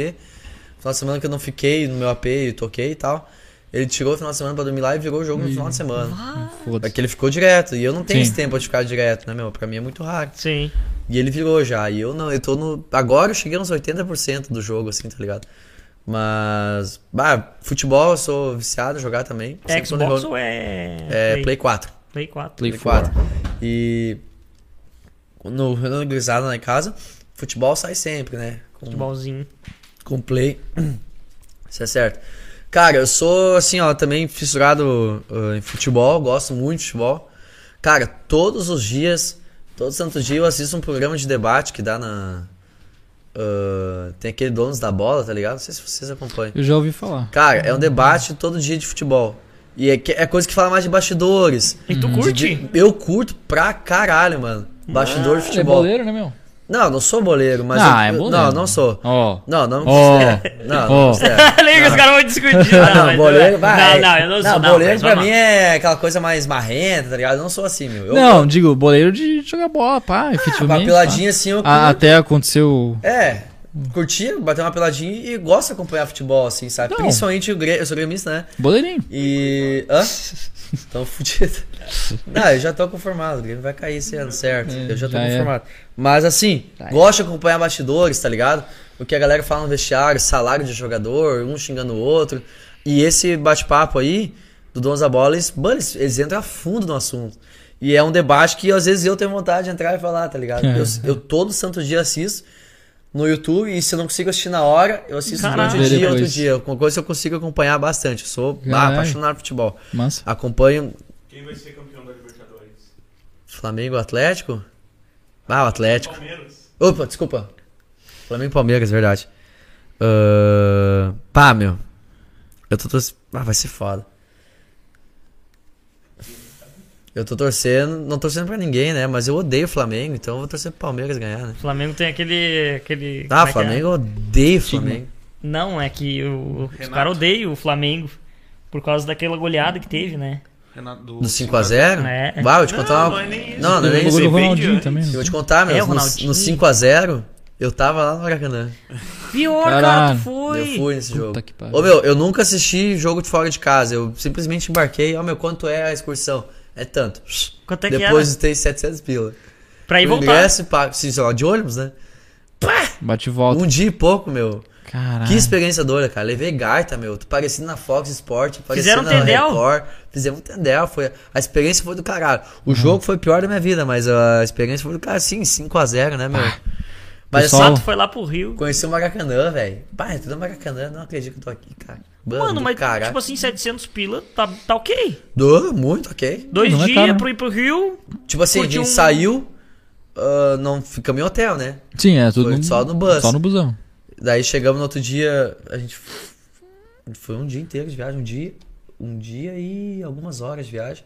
Final 0.78 0.92
de 0.92 0.96
semana 0.96 1.18
que 1.18 1.24
eu 1.24 1.30
não 1.30 1.38
fiquei 1.38 1.88
no 1.88 1.94
meu 1.94 2.10
AP 2.10 2.26
e 2.26 2.52
toquei 2.52 2.90
e 2.90 2.94
tal. 2.94 3.28
Ele 3.72 3.86
tirou 3.86 4.14
o 4.14 4.16
final 4.16 4.30
de 4.30 4.38
semana 4.38 4.54
pra 4.54 4.64
dormir 4.64 4.80
lá 4.80 4.96
e 4.96 4.98
virou 4.98 5.20
o 5.20 5.24
jogo 5.24 5.42
no 5.42 5.48
final 5.50 5.68
de 5.68 5.76
semana. 5.76 6.50
É 6.62 6.64
Foda-se. 6.64 6.94
que 6.94 7.00
ele 7.00 7.08
ficou 7.08 7.28
direto. 7.28 7.74
E 7.76 7.82
eu 7.84 7.92
não 7.92 8.04
tenho 8.04 8.20
Sim. 8.20 8.22
esse 8.28 8.34
tempo 8.34 8.58
de 8.58 8.64
ficar 8.64 8.82
direto, 8.84 9.26
né, 9.26 9.34
meu? 9.34 9.50
Pra 9.52 9.66
mim 9.66 9.76
é 9.76 9.80
muito 9.80 10.02
raro. 10.02 10.30
Sim. 10.34 10.70
E 11.08 11.18
ele 11.18 11.30
virou 11.30 11.62
já. 11.64 11.90
E 11.90 12.00
eu 12.00 12.14
não, 12.14 12.32
eu 12.32 12.40
tô 12.40 12.54
no. 12.56 12.84
Agora 12.92 13.32
eu 13.32 13.34
cheguei 13.34 13.58
uns 13.58 13.70
80% 13.70 14.48
do 14.50 14.62
jogo, 14.62 14.88
assim, 14.88 15.08
tá 15.08 15.16
ligado? 15.18 15.46
Mas. 16.06 17.00
Bah, 17.12 17.56
futebol 17.60 18.12
eu 18.12 18.16
sou 18.16 18.56
viciado 18.56 18.98
em 18.98 19.02
jogar 19.02 19.24
também. 19.24 19.58
É 19.66 19.84
Xbox 19.84 20.24
ou 20.24 20.36
é. 20.36 20.96
É 21.10 21.42
Play 21.42 21.56
4. 21.56 21.92
Play 22.12 22.26
4. 22.28 22.56
Play 22.56 22.70
Play 22.72 22.80
4. 22.82 23.12
4. 23.12 23.30
E. 23.60 24.16
No 25.44 25.74
Renan 25.74 26.06
Grisada 26.06 26.46
lá 26.46 26.56
em 26.56 26.60
casa, 26.60 26.94
futebol 27.34 27.76
sai 27.76 27.94
sempre, 27.94 28.36
né? 28.36 28.60
Com, 28.74 28.86
Futebolzinho. 28.86 29.46
com 30.04 30.20
play. 30.20 30.60
Isso 31.70 31.82
é 31.82 31.86
certo. 31.86 32.20
Cara, 32.76 32.98
eu 32.98 33.06
sou 33.06 33.56
assim, 33.56 33.80
ó, 33.80 33.94
também 33.94 34.28
fissurado 34.28 35.24
uh, 35.30 35.54
em 35.54 35.62
futebol, 35.62 36.20
gosto 36.20 36.52
muito 36.52 36.80
de 36.80 36.84
futebol. 36.84 37.30
Cara, 37.80 38.06
todos 38.06 38.68
os 38.68 38.82
dias, 38.84 39.40
todo 39.74 39.90
santo 39.92 40.22
dia 40.22 40.36
eu 40.36 40.44
assisto 40.44 40.76
um 40.76 40.80
programa 40.82 41.16
de 41.16 41.26
debate 41.26 41.72
que 41.72 41.80
dá 41.80 41.98
na. 41.98 42.42
uh, 43.34 44.12
tem 44.20 44.28
aquele 44.30 44.50
Donos 44.50 44.78
da 44.78 44.92
Bola, 44.92 45.24
tá 45.24 45.32
ligado? 45.32 45.52
Não 45.52 45.58
sei 45.58 45.72
se 45.72 45.80
vocês 45.80 46.10
acompanham. 46.10 46.52
Eu 46.54 46.62
já 46.62 46.76
ouvi 46.76 46.92
falar. 46.92 47.30
Cara, 47.30 47.60
é 47.60 47.72
um 47.72 47.78
debate 47.78 48.34
todo 48.34 48.60
dia 48.60 48.76
de 48.76 48.86
futebol. 48.86 49.40
E 49.74 49.90
é, 49.90 49.94
é 50.08 50.26
coisa 50.26 50.46
que 50.46 50.52
fala 50.52 50.68
mais 50.68 50.84
de 50.84 50.90
bastidores. 50.90 51.78
E 51.88 51.96
tu 51.96 52.08
De- 52.08 52.14
curte? 52.14 52.32
de- 52.56 52.68
eu 52.74 52.92
curto 52.92 53.34
pra 53.48 53.72
caralho, 53.72 54.38
mano. 54.42 54.66
Bastidor 54.86 55.38
de 55.38 55.44
Ele 55.44 55.48
é 55.48 55.52
futebol. 55.52 55.76
boleiro, 55.76 56.04
né, 56.04 56.12
meu? 56.12 56.30
Não, 56.68 56.90
não 56.90 57.00
sou 57.00 57.22
boleiro, 57.22 57.64
mas. 57.64 57.80
Ah, 57.80 58.08
eu- 58.08 58.14
é 58.14 58.16
eu- 58.16 58.18
boleiro. 58.18 58.36
Não, 58.46 58.52
não 58.52 58.66
sou. 58.66 58.98
Ó. 59.04 59.38
Não, 59.46 59.66
não 59.68 59.80
me 59.80 59.86
Ó. 59.86 60.10
considero. 60.18 60.56
Não, 60.66 60.80
não 60.80 60.88
considero. 60.88 61.42
Liga, 61.64 61.88
os 61.90 61.94
caras 61.94 62.12
vão 62.14 62.24
discutir. 62.24 62.74
Ah, 62.80 62.94
não, 62.94 63.06
mas- 63.06 63.16
boleiro 63.16 63.58
vai. 63.58 64.00
Não, 64.00 64.08
não, 64.10 64.18
eu 64.18 64.28
não 64.30 64.42
sou. 64.42 64.60
Não, 64.60 64.70
boleiro 64.72 65.00
pra 65.00 65.14
mim 65.16 65.28
é 65.28 65.74
aquela 65.76 65.94
coisa 65.96 66.20
mais 66.20 66.44
marrenta, 66.46 67.10
tá 67.10 67.16
ligado? 67.16 67.36
Eu 67.36 67.42
não 67.42 67.48
sou 67.48 67.64
assim, 67.64 67.88
meu. 67.88 68.06
Eu, 68.06 68.14
Não, 68.14 68.44
digo, 68.44 68.74
boleiro 68.74 69.12
de 69.12 69.42
jogar 69.42 69.68
bola, 69.68 70.00
pá, 70.00 70.22
Uma 70.24 70.34
efetivamente. 70.34 70.86
peladinha 70.86 71.30
assim 71.30 71.50
eu. 71.50 71.62
Ah, 71.64 71.88
até 71.88 72.16
aconteceu. 72.16 72.96
É, 73.00 73.36
curtia, 73.92 74.38
bater 74.40 74.62
uma 74.62 74.70
peladinha 74.70 75.12
e 75.12 75.36
gosto 75.36 75.68
de 75.68 75.72
acompanhar 75.74 76.06
futebol, 76.06 76.46
assim, 76.46 76.68
sabe? 76.68 76.92
Não. 76.92 76.98
Principalmente 76.98 77.52
o 77.52 77.56
Grêmio, 77.56 77.80
eu 77.80 77.86
sou 77.86 77.96
gremista, 77.96 78.30
né? 78.30 78.46
Boleirinho. 78.58 79.04
E. 79.10 79.84
Hã? 79.88 80.02
Tão 80.90 81.04
fudido. 81.04 81.56
Não, 82.26 82.50
eu 82.50 82.58
já 82.58 82.72
tô 82.72 82.88
conformado. 82.88 83.38
O 83.38 83.42
Grêmio 83.42 83.62
vai 83.62 83.72
cair 83.72 83.96
esse 83.96 84.16
ano, 84.16 84.32
certo? 84.32 84.74
É, 84.74 84.90
eu 84.90 84.96
já 84.96 85.06
tô 85.06 85.12
já 85.12 85.22
é. 85.22 85.30
conformado. 85.30 85.64
Mas 85.96 86.24
assim, 86.24 86.66
é. 86.78 86.90
gosto 86.90 87.22
de 87.22 87.28
acompanhar 87.28 87.58
bastidores, 87.58 88.18
tá 88.18 88.28
ligado? 88.28 88.64
O 88.98 89.04
que 89.04 89.14
a 89.14 89.18
galera 89.18 89.42
fala 89.42 89.62
no 89.62 89.68
vestiário, 89.68 90.18
salário 90.18 90.64
de 90.64 90.72
jogador, 90.72 91.44
um 91.44 91.56
xingando 91.56 91.92
o 91.92 91.98
outro. 91.98 92.42
E 92.84 93.02
esse 93.02 93.36
bate-papo 93.36 93.98
aí, 93.98 94.34
do 94.72 94.80
Donos 94.80 95.00
da 95.00 95.08
Bola, 95.08 95.34
eles, 95.34 95.52
mano, 95.54 95.74
eles, 95.74 95.94
eles 95.96 96.18
entram 96.18 96.38
a 96.38 96.42
fundo 96.42 96.86
no 96.86 96.94
assunto. 96.94 97.38
E 97.80 97.94
é 97.94 98.02
um 98.02 98.10
debate 98.10 98.56
que 98.56 98.72
às 98.72 98.86
vezes 98.86 99.04
eu 99.04 99.16
tenho 99.16 99.30
vontade 99.30 99.64
de 99.64 99.70
entrar 99.70 99.94
e 99.94 99.98
falar, 99.98 100.28
tá 100.28 100.38
ligado? 100.38 100.64
É. 100.64 100.78
Eu, 100.78 100.84
eu 101.04 101.16
todo 101.16 101.52
santo 101.52 101.82
dia 101.84 102.00
assisto 102.00 102.44
no 103.16 103.26
YouTube 103.26 103.74
e 103.74 103.80
se 103.80 103.94
eu 103.94 103.98
não 103.98 104.04
consigo 104.06 104.28
assistir 104.30 104.48
na 104.50 104.62
hora, 104.62 105.04
eu 105.08 105.16
assisto 105.18 105.42
Caralho. 105.42 105.70
durante 105.70 105.86
o 105.86 105.88
dia, 105.88 105.98
Depois. 106.00 106.20
outro 106.20 106.34
dia. 106.34 106.56
Uma 106.58 106.76
coisa 106.76 106.94
que 106.94 107.00
eu 107.00 107.04
consigo 107.04 107.36
acompanhar 107.36 107.78
bastante. 107.78 108.24
Eu 108.24 108.28
sou 108.28 108.56
Caralho. 108.56 108.92
apaixonado 108.94 109.34
por 109.34 109.38
futebol. 109.40 109.76
Massa. 109.92 110.22
Acompanho 110.26 110.94
Quem 111.28 111.44
vai 111.44 111.54
ser 111.54 111.72
campeão 111.72 112.04
da 112.04 112.12
Libertadores? 112.12 112.92
Flamengo 113.46 113.96
e 113.96 113.98
Atlético. 113.98 114.62
Ah, 115.48 115.64
o 115.64 115.66
Atlético. 115.66 116.14
Palmeiras. 116.14 116.70
Opa, 116.78 117.06
desculpa. 117.06 117.48
Flamengo 118.28 118.50
e 118.50 118.52
Palmeiras, 118.52 118.90
verdade. 118.90 119.28
Ahn, 120.00 121.14
pá, 121.32 121.54
meu. 121.54 121.78
Eu 122.68 122.76
tô. 122.76 122.98
Ah, 123.32 123.42
vai 123.42 123.54
ser 123.54 123.68
foda. 123.68 124.04
Eu 127.16 127.24
tô 127.24 127.34
torcendo, 127.34 128.00
não 128.06 128.18
torcendo 128.18 128.46
pra 128.46 128.58
ninguém, 128.58 128.92
né? 128.92 129.06
Mas 129.06 129.26
eu 129.26 129.34
odeio 129.36 129.64
o 129.64 129.68
Flamengo, 129.68 130.14
então 130.14 130.34
eu 130.34 130.38
vou 130.40 130.46
torcer 130.46 130.70
pro 130.70 130.80
Palmeiras 130.80 131.16
ganhar, 131.16 131.38
né? 131.46 131.54
O 131.56 131.60
Flamengo 131.62 131.94
tem 131.94 132.08
aquele. 132.08 132.74
aquele 132.76 133.26
Ah, 133.30 133.46
é 133.46 133.48
é? 133.48 133.52
Flamengo 133.52 133.86
eu 133.86 133.90
odeio 133.92 134.58
o. 134.58 134.60
Flamengo. 134.60 135.06
Não, 135.42 135.80
é 135.80 135.88
que 135.88 136.22
o, 136.22 136.64
os 136.64 136.72
Renato. 136.72 136.90
caras 136.94 137.16
odeiam 137.16 137.52
o 137.52 137.56
Flamengo. 137.56 138.10
Por 138.70 138.82
causa 138.82 139.06
daquela 139.06 139.34
goleada 139.38 139.78
que 139.80 139.88
teve, 139.88 140.18
né? 140.18 140.42
Renato, 140.74 141.02
do 141.04 141.20
Do 141.20 141.26
5x0? 141.26 142.04
É. 142.04 142.42
Vai, 142.42 142.56
eu 142.56 142.58
vou 142.58 142.66
te 142.66 142.74
contar 142.74 143.04
Não, 143.04 143.08
uma. 143.08 143.10
não 143.10 143.18
é 143.20 143.26
nem 143.26 143.50
isso. 143.50 143.60
Não, 143.62 143.80
não 143.80 143.88
é 143.88 143.90
Teve 143.92 143.96
nem 143.96 144.04
o 144.04 144.08
isso. 144.20 144.28
Ronaldinho 144.28 144.80
também. 144.82 145.02
Eu 145.02 145.08
né? 145.08 145.14
vou 145.14 145.24
te 145.24 145.30
contar, 145.30 145.64
meu. 145.64 145.74
É, 145.74 145.80
no, 145.80 145.94
no 145.94 145.94
5x0, 146.02 147.22
eu 147.58 147.72
tava 147.72 148.04
lá 148.04 148.14
no 148.16 148.22
Maracanã. 148.24 148.70
Pior, 149.32 149.64
cara, 149.64 150.14
tu 150.16 150.18
foi. 150.20 150.60
Eu 150.60 150.76
fui 150.76 150.94
nesse 150.96 151.12
Puta 151.14 151.42
jogo. 151.58 151.76
Ô 151.78 151.80
meu, 151.80 152.00
eu 152.00 152.14
nunca 152.14 152.42
assisti 152.42 152.98
jogo 152.98 153.22
de 153.22 153.28
fora 153.30 153.48
de 153.48 153.58
casa. 153.58 153.94
Eu 153.94 154.12
simplesmente 154.16 154.70
embarquei. 154.70 155.16
Ó 155.16 155.22
meu, 155.22 155.36
quanto 155.36 155.66
é 155.66 155.84
a 155.84 155.92
excursão? 155.94 156.44
É 156.76 156.84
tanto. 156.84 157.22
Quanto 157.66 157.84
é 157.86 157.90
que 157.90 157.98
Depois 157.98 158.30
era? 158.30 158.38
tem 158.38 158.54
700 158.54 159.00
pila. 159.00 159.32
Pra 159.86 160.02
ir 160.02 160.06
O 160.06 160.10
voltar. 160.10 160.24
ingresso, 160.24 160.64
pago, 160.64 160.94
sim, 160.94 161.10
sei 161.10 161.22
lá, 161.22 161.32
de 161.32 161.44
ônibus, 161.44 161.76
né? 161.76 161.92
Bate 163.00 163.28
e 163.28 163.32
volta. 163.32 163.62
Um 163.62 163.66
dia 163.66 163.86
e 163.86 163.90
pouco, 163.90 164.30
meu. 164.30 164.62
Caralho. 164.90 165.26
Que 165.26 165.34
experiência 165.34 165.82
doida, 165.84 166.08
cara. 166.08 166.26
Levei 166.26 166.52
gaita, 166.52 166.96
meu. 166.96 167.16
Tô 167.18 167.26
parecendo 167.26 167.66
na 167.66 167.76
Fox 167.76 168.08
Sport, 168.08 168.58
Fizeram 168.72 169.02
parecendo 169.02 169.02
na 169.02 169.10
Tendel? 169.10 169.48
Record. 169.48 169.84
Fizemos 170.12 170.38
um 170.38 170.42
Tendel. 170.42 170.86
Foi... 170.86 171.10
A 171.34 171.38
experiência 171.38 171.84
foi 171.84 171.94
do 171.94 172.02
caralho. 172.02 172.42
O 172.64 172.74
jogo 172.74 173.02
foi 173.02 173.16
o 173.16 173.18
pior 173.18 173.42
da 173.42 173.48
minha 173.48 173.60
vida, 173.60 173.84
mas 173.84 174.06
a 174.08 174.42
experiência 174.44 174.84
foi 174.84 174.92
do 174.92 175.00
cara, 175.00 175.18
sim, 175.18 175.40
5x0, 175.42 176.16
né, 176.16 176.28
meu? 176.28 176.40
Mas 177.30 177.44
Pessoal- 177.44 177.62
só 177.62 177.68
Sato 177.70 177.80
foi 177.84 177.96
lá 177.96 178.06
pro 178.06 178.24
Rio. 178.24 178.54
conheci 178.54 178.86
o 178.86 178.90
Maracanã, 178.90 179.50
velho. 179.50 179.78
Pai, 179.96 180.18
tudo 180.18 180.36
Maracanã, 180.36 180.90
não 180.90 181.02
acredito 181.02 181.32
que 181.34 181.38
eu 181.40 181.44
tô 181.44 181.50
aqui, 181.50 181.74
cara. 181.74 182.00
Mano, 182.24 182.54
do 182.54 182.60
mas 182.60 182.76
caralho. 182.76 183.06
tipo 183.06 183.18
assim, 183.18 183.36
700 183.36 183.86
pila, 183.86 184.22
tá, 184.34 184.48
tá 184.66 184.74
ok. 184.74 185.22
Do, 185.34 185.72
muito, 185.72 186.10
ok. 186.10 186.48
Dois 186.52 186.72
Não 186.72 186.82
é 186.82 186.84
dias 186.86 186.94
caro, 186.96 187.12
né? 187.12 187.18
pro 187.18 187.28
ir 187.28 187.34
pro 187.36 187.48
Rio. 187.48 187.98
Tipo 188.26 188.42
assim, 188.42 188.60
a 188.60 188.62
gente 188.64 188.78
um- 188.80 188.84
saiu, 188.84 189.46
ah, 190.16 190.56
não 190.58 190.80
ficamos 190.82 191.20
em 191.20 191.24
hotel, 191.24 191.56
né? 191.56 191.78
Sim, 191.96 192.16
é 192.18 192.30
tudo 192.32 192.50
Foi 192.50 192.62
só 192.62 192.84
no 192.84 192.94
bus. 192.94 193.22
Só 193.22 193.32
no 193.32 193.38
busão. 193.38 193.76
Daí 194.20 194.42
chegamos 194.42 194.78
no 194.78 194.82
outro 194.84 195.00
dia, 195.00 195.56
a 195.70 195.76
gente 195.78 195.96
foi 197.14 197.36
um 197.36 197.46
dia 197.46 197.60
inteiro 197.60 197.88
de 197.88 197.94
viagem, 197.96 198.18
um 198.20 198.24
dia, 198.24 198.54
um 198.98 199.18
dia 199.18 199.54
e 199.58 200.02
algumas 200.02 200.40
horas 200.40 200.66
de 200.66 200.72
viagem. 200.72 201.04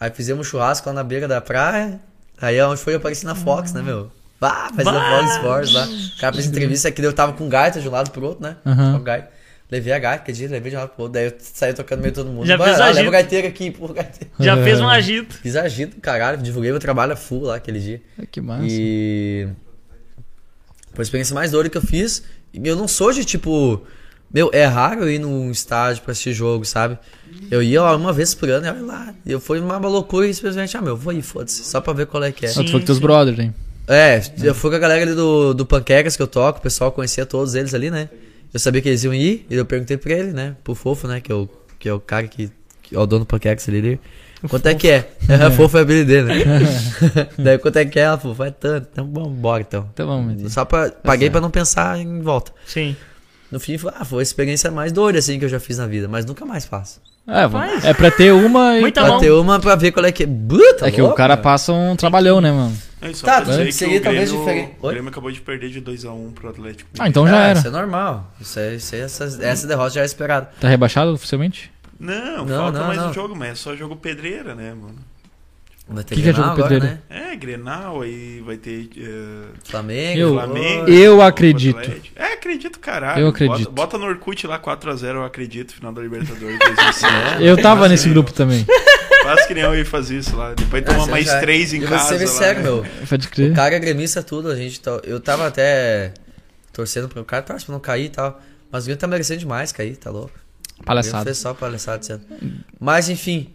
Aí 0.00 0.10
fizemos 0.10 0.46
churrasco 0.46 0.88
lá 0.88 0.92
na 0.94 1.04
beira 1.04 1.28
da 1.28 1.40
praia. 1.40 2.00
Aí 2.40 2.56
é 2.56 2.66
onde 2.66 2.80
foi 2.80 2.94
aparecer 2.94 3.26
na 3.26 3.34
Fox, 3.34 3.72
né, 3.72 3.82
meu? 3.82 4.10
Ah, 4.48 4.70
fazendo! 4.74 4.98
Fox 5.00 5.34
Sports 5.36 5.72
lá. 5.72 5.86
O 5.86 6.20
cara 6.20 6.32
fez 6.34 6.46
entrevista 6.46 6.88
aqui, 6.88 7.00
daí 7.00 7.08
eu 7.10 7.14
tava 7.14 7.32
com 7.32 7.48
gaita 7.48 7.80
de 7.80 7.88
um 7.88 7.92
lado 7.92 8.10
pro 8.10 8.24
outro, 8.26 8.42
né? 8.42 8.56
Com 8.64 9.02
gaita. 9.02 9.28
Levei 9.70 9.92
a 9.94 9.98
gaita, 9.98 10.22
aquele 10.22 10.36
dia, 10.36 10.48
levei 10.48 10.70
de 10.70 10.76
um 10.76 10.80
lado 10.80 10.90
pro 10.90 11.02
outro. 11.04 11.14
Daí 11.14 11.26
eu 11.26 11.34
saí 11.38 11.72
tocando 11.72 11.98
no 11.98 12.02
meio 12.02 12.12
de 12.12 12.20
todo 12.20 12.30
mundo. 12.30 12.46
Já 12.46 12.56
Bah, 12.56 12.64
fez 12.66 12.78
ah, 12.80 12.84
agito. 12.84 12.96
leva 12.96 13.08
o 13.08 13.12
gaiteiro 13.12 13.48
aqui, 13.48 13.70
pô, 13.70 13.88
gaiteiro. 13.88 14.30
Já 14.38 14.56
É. 14.58 14.62
fez 14.62 14.80
um 14.80 14.88
agito. 14.88 15.34
Fiz 15.36 15.56
agito, 15.56 16.00
caralho, 16.00 16.38
divulguei 16.42 16.70
meu 16.70 16.78
trabalho 16.80 17.16
full 17.16 17.44
lá 17.44 17.56
aquele 17.56 17.80
dia. 17.80 18.02
Que 18.30 18.40
massa. 18.40 18.64
E. 18.68 19.48
Foi 20.92 21.02
a 21.02 21.04
experiência 21.04 21.34
mais 21.34 21.50
doida 21.50 21.68
que 21.68 21.76
eu 21.78 21.82
fiz. 21.82 22.22
E 22.52 22.60
eu 22.68 22.76
não 22.76 22.86
sou 22.86 23.12
de 23.12 23.24
tipo. 23.24 23.82
Meu, 24.32 24.50
é 24.52 24.64
raro 24.64 25.02
eu 25.02 25.10
ir 25.10 25.18
num 25.18 25.50
estádio 25.50 26.02
pra 26.02 26.10
assistir 26.12 26.32
jogo, 26.32 26.64
sabe? 26.64 26.98
Eu 27.50 27.62
ia 27.62 27.80
lá 27.82 27.96
uma 27.96 28.12
vez 28.12 28.34
por 28.34 28.48
ano 28.50 28.66
e 28.66 28.70
olha 28.70 28.82
lá. 28.82 29.14
E 29.24 29.30
eu 29.30 29.40
fui 29.40 29.60
numa 29.60 29.76
loucura 29.78 30.26
e 30.26 30.34
simplesmente, 30.34 30.76
ah, 30.76 30.82
meu, 30.82 30.96
vou 30.96 31.12
ir, 31.12 31.22
foda-se. 31.22 31.62
Só 31.64 31.80
pra 31.80 31.92
ver 31.92 32.06
qual 32.06 32.22
é 32.24 32.32
que 32.32 32.44
é. 32.46 32.48
Ah, 32.48 32.52
tu 32.52 32.56
foi 32.56 32.64
com 32.72 32.78
Sim, 32.80 32.84
teus 32.84 32.98
sim. 32.98 33.02
brothers, 33.02 33.38
hein? 33.38 33.54
É, 33.86 34.20
eu 34.42 34.54
fui 34.54 34.70
com 34.70 34.76
a 34.76 34.78
galera 34.78 35.02
ali 35.02 35.14
do, 35.14 35.52
do 35.52 35.66
Panquecas 35.66 36.16
que 36.16 36.22
eu 36.22 36.26
toco, 36.26 36.58
o 36.58 36.62
pessoal 36.62 36.90
conhecia 36.90 37.26
todos 37.26 37.54
eles 37.54 37.74
ali, 37.74 37.90
né? 37.90 38.08
Eu 38.52 38.60
sabia 38.60 38.80
que 38.80 38.88
eles 38.88 39.04
iam 39.04 39.12
ir, 39.12 39.46
e 39.50 39.54
eu 39.54 39.64
perguntei 39.64 39.96
pra 39.96 40.12
ele, 40.12 40.32
né? 40.32 40.56
Pro 40.62 40.74
Fofo, 40.74 41.06
né? 41.06 41.20
Que 41.20 41.30
é 41.30 41.34
o, 41.34 41.48
que 41.78 41.88
é 41.88 41.92
o 41.92 42.00
cara 42.00 42.26
que, 42.28 42.50
que 42.82 42.94
é 42.94 42.98
o 42.98 43.06
dono 43.06 43.24
do 43.24 43.26
Panquecas 43.26 43.68
ali. 43.68 43.78
ele, 43.78 44.00
Quanto 44.48 44.66
é 44.66 44.74
que 44.74 44.88
é? 44.88 45.10
É, 45.28 45.50
Fofo 45.50 45.78
é 45.78 45.80
a 45.80 45.84
dele, 45.84 46.22
né? 46.22 46.34
Daí 47.38 47.58
quanto 47.58 47.76
é 47.76 47.84
que 47.84 47.98
é? 47.98 48.02
Ela 48.02 48.18
falou, 48.18 48.34
vai 48.34 48.52
tanto. 48.52 48.88
Então 48.92 49.10
vamos 49.10 49.32
embora 49.32 49.62
então. 49.62 49.88
Então 49.92 50.06
vamos. 50.06 50.52
Só 50.52 50.64
pra, 50.64 50.90
paguei 50.90 51.30
pra 51.30 51.40
não 51.40 51.50
pensar 51.50 51.98
em 51.98 52.20
volta. 52.20 52.52
Sim. 52.66 52.96
No 53.50 53.58
fim, 53.58 53.78
ah, 53.94 54.04
foi 54.04 54.20
a 54.20 54.22
experiência 54.22 54.70
mais 54.70 54.92
doida 54.92 55.18
assim 55.18 55.38
que 55.38 55.44
eu 55.44 55.48
já 55.48 55.60
fiz 55.60 55.78
na 55.78 55.86
vida, 55.86 56.08
mas 56.08 56.24
nunca 56.24 56.44
mais 56.44 56.64
faço. 56.64 57.00
É, 57.26 57.48
Faz. 57.48 57.84
é 57.84 57.94
pra 57.94 58.10
ter 58.10 58.32
uma 58.32 58.76
e. 58.76 58.80
Muita 58.82 59.00
pra 59.02 59.10
bom. 59.12 59.18
ter 59.18 59.30
uma 59.30 59.58
pra 59.58 59.74
ver 59.76 59.92
qual 59.92 60.04
é 60.04 60.12
que 60.12 60.24
é. 60.24 60.26
Puta, 60.26 60.86
É 60.86 60.90
que 60.90 61.00
o 61.00 61.04
louco, 61.04 61.16
cara 61.16 61.34
mano. 61.34 61.42
passa 61.42 61.72
um 61.72 61.96
trabalhão, 61.96 62.40
né, 62.40 62.52
mano? 62.52 62.76
É, 63.00 63.12
só 63.14 63.26
Tá, 63.26 63.40
pra 63.42 63.50
dizer 63.56 63.72
seria 63.72 63.94
que 63.94 64.00
o 64.00 64.04
talvez 64.04 64.30
Grêmio, 64.30 64.46
diferente. 64.46 64.76
o? 64.82 64.88
Grêmio 64.88 65.08
acabou 65.10 65.30
de 65.30 65.40
perder 65.40 65.70
de 65.70 65.80
2x1 65.80 66.32
pro 66.34 66.50
Atlético. 66.50 66.90
Ah, 66.98 67.08
então 67.08 67.26
já 67.26 67.38
Ah, 67.42 67.46
era. 67.48 67.58
Isso 67.58 67.68
é 67.68 67.70
normal. 67.70 68.30
Isso 68.40 68.58
é, 68.58 68.74
isso 68.74 68.94
é, 68.94 68.98
essa, 69.00 69.24
essa 69.42 69.66
derrota 69.66 69.90
já 69.90 70.02
é 70.02 70.04
esperada. 70.04 70.50
Tá 70.60 70.68
rebaixado 70.68 71.12
oficialmente? 71.12 71.72
Não, 71.98 72.44
Não, 72.44 72.58
falta 72.58 72.78
não, 72.80 72.86
mais 72.88 72.98
não. 73.00 73.10
um 73.10 73.12
jogo, 73.14 73.34
mas 73.34 73.50
é 73.50 73.54
só 73.54 73.74
jogo 73.74 73.96
pedreira, 73.96 74.54
né, 74.54 74.74
mano? 74.74 74.96
Vai 75.86 76.02
ter 76.02 76.14
Que 76.14 76.22
que 76.22 76.28
é 76.28 76.32
Grenal 76.32 76.50
agora, 76.52 76.78
né? 76.80 76.98
É, 77.10 77.36
Grenal, 77.36 78.00
aí 78.00 78.40
vai 78.44 78.56
ter 78.56 78.88
eh, 78.96 79.44
Flamengo. 79.64 80.18
Eu- 80.18 80.32
Flamengo. 80.34 80.88
eu 80.88 81.16
o 81.18 81.22
acredito. 81.22 81.78
É, 82.16 82.32
acredito, 82.32 82.78
caralho. 82.78 83.20
Eu 83.20 83.28
acredito. 83.28 83.70
Bota, 83.70 83.96
bota 83.96 83.98
no 83.98 84.06
Orkut 84.06 84.46
lá 84.46 84.58
4x0, 84.58 85.04
eu 85.16 85.24
acredito, 85.24 85.74
final 85.74 85.92
da 85.92 86.00
Libertadores 86.00 86.58
2005. 86.58 87.12
Eu 87.44 87.60
tava 87.60 87.86
nesse 87.88 88.08
grupo 88.08 88.30
eu- 88.30 88.34
também. 88.34 88.64
Faz 89.24 89.46
que 89.46 89.54
nem 89.54 89.62
eu 89.64 89.74
ia 89.74 89.86
fazer 89.86 90.18
isso 90.18 90.36
lá. 90.36 90.52
Depois 90.54 90.84
toma 90.84 91.04
Ah, 91.04 91.06
mais 91.06 91.24
já- 91.26 91.40
três 91.40 91.72
em 91.72 91.78
e 91.82 91.86
casa. 91.86 92.16
Você 92.18 92.24
lá, 92.24 92.30
sério, 92.30 92.60
né? 92.62 92.62
meu. 92.68 92.86
Pode 93.08 93.26
O 93.26 93.30
crer. 93.30 93.54
cara 93.54 93.74
é 93.74 93.78
gremista 93.78 94.22
tudo, 94.22 94.50
a 94.50 94.56
gente 94.56 94.78
tá, 94.80 95.00
eu 95.04 95.18
tava 95.18 95.46
até 95.46 96.12
torcendo 96.72 97.08
pro 97.08 97.24
cara, 97.24 97.42
torce 97.42 97.64
pra 97.64 97.72
não 97.72 97.80
cair 97.80 98.06
e 98.06 98.08
tal. 98.10 98.40
Mas 98.70 98.84
o 98.84 98.86
Grêmio 98.86 99.00
tá 99.00 99.06
merecendo 99.06 99.40
demais 99.40 99.72
cair, 99.72 99.96
tá 99.96 100.10
louco. 100.10 100.32
Palhaçada. 100.84 101.24
fez 101.24 101.38
só 101.38 101.52
palhaçada 101.54 102.00
ano. 102.10 102.52
Mas 102.80 103.08
enfim, 103.08 103.48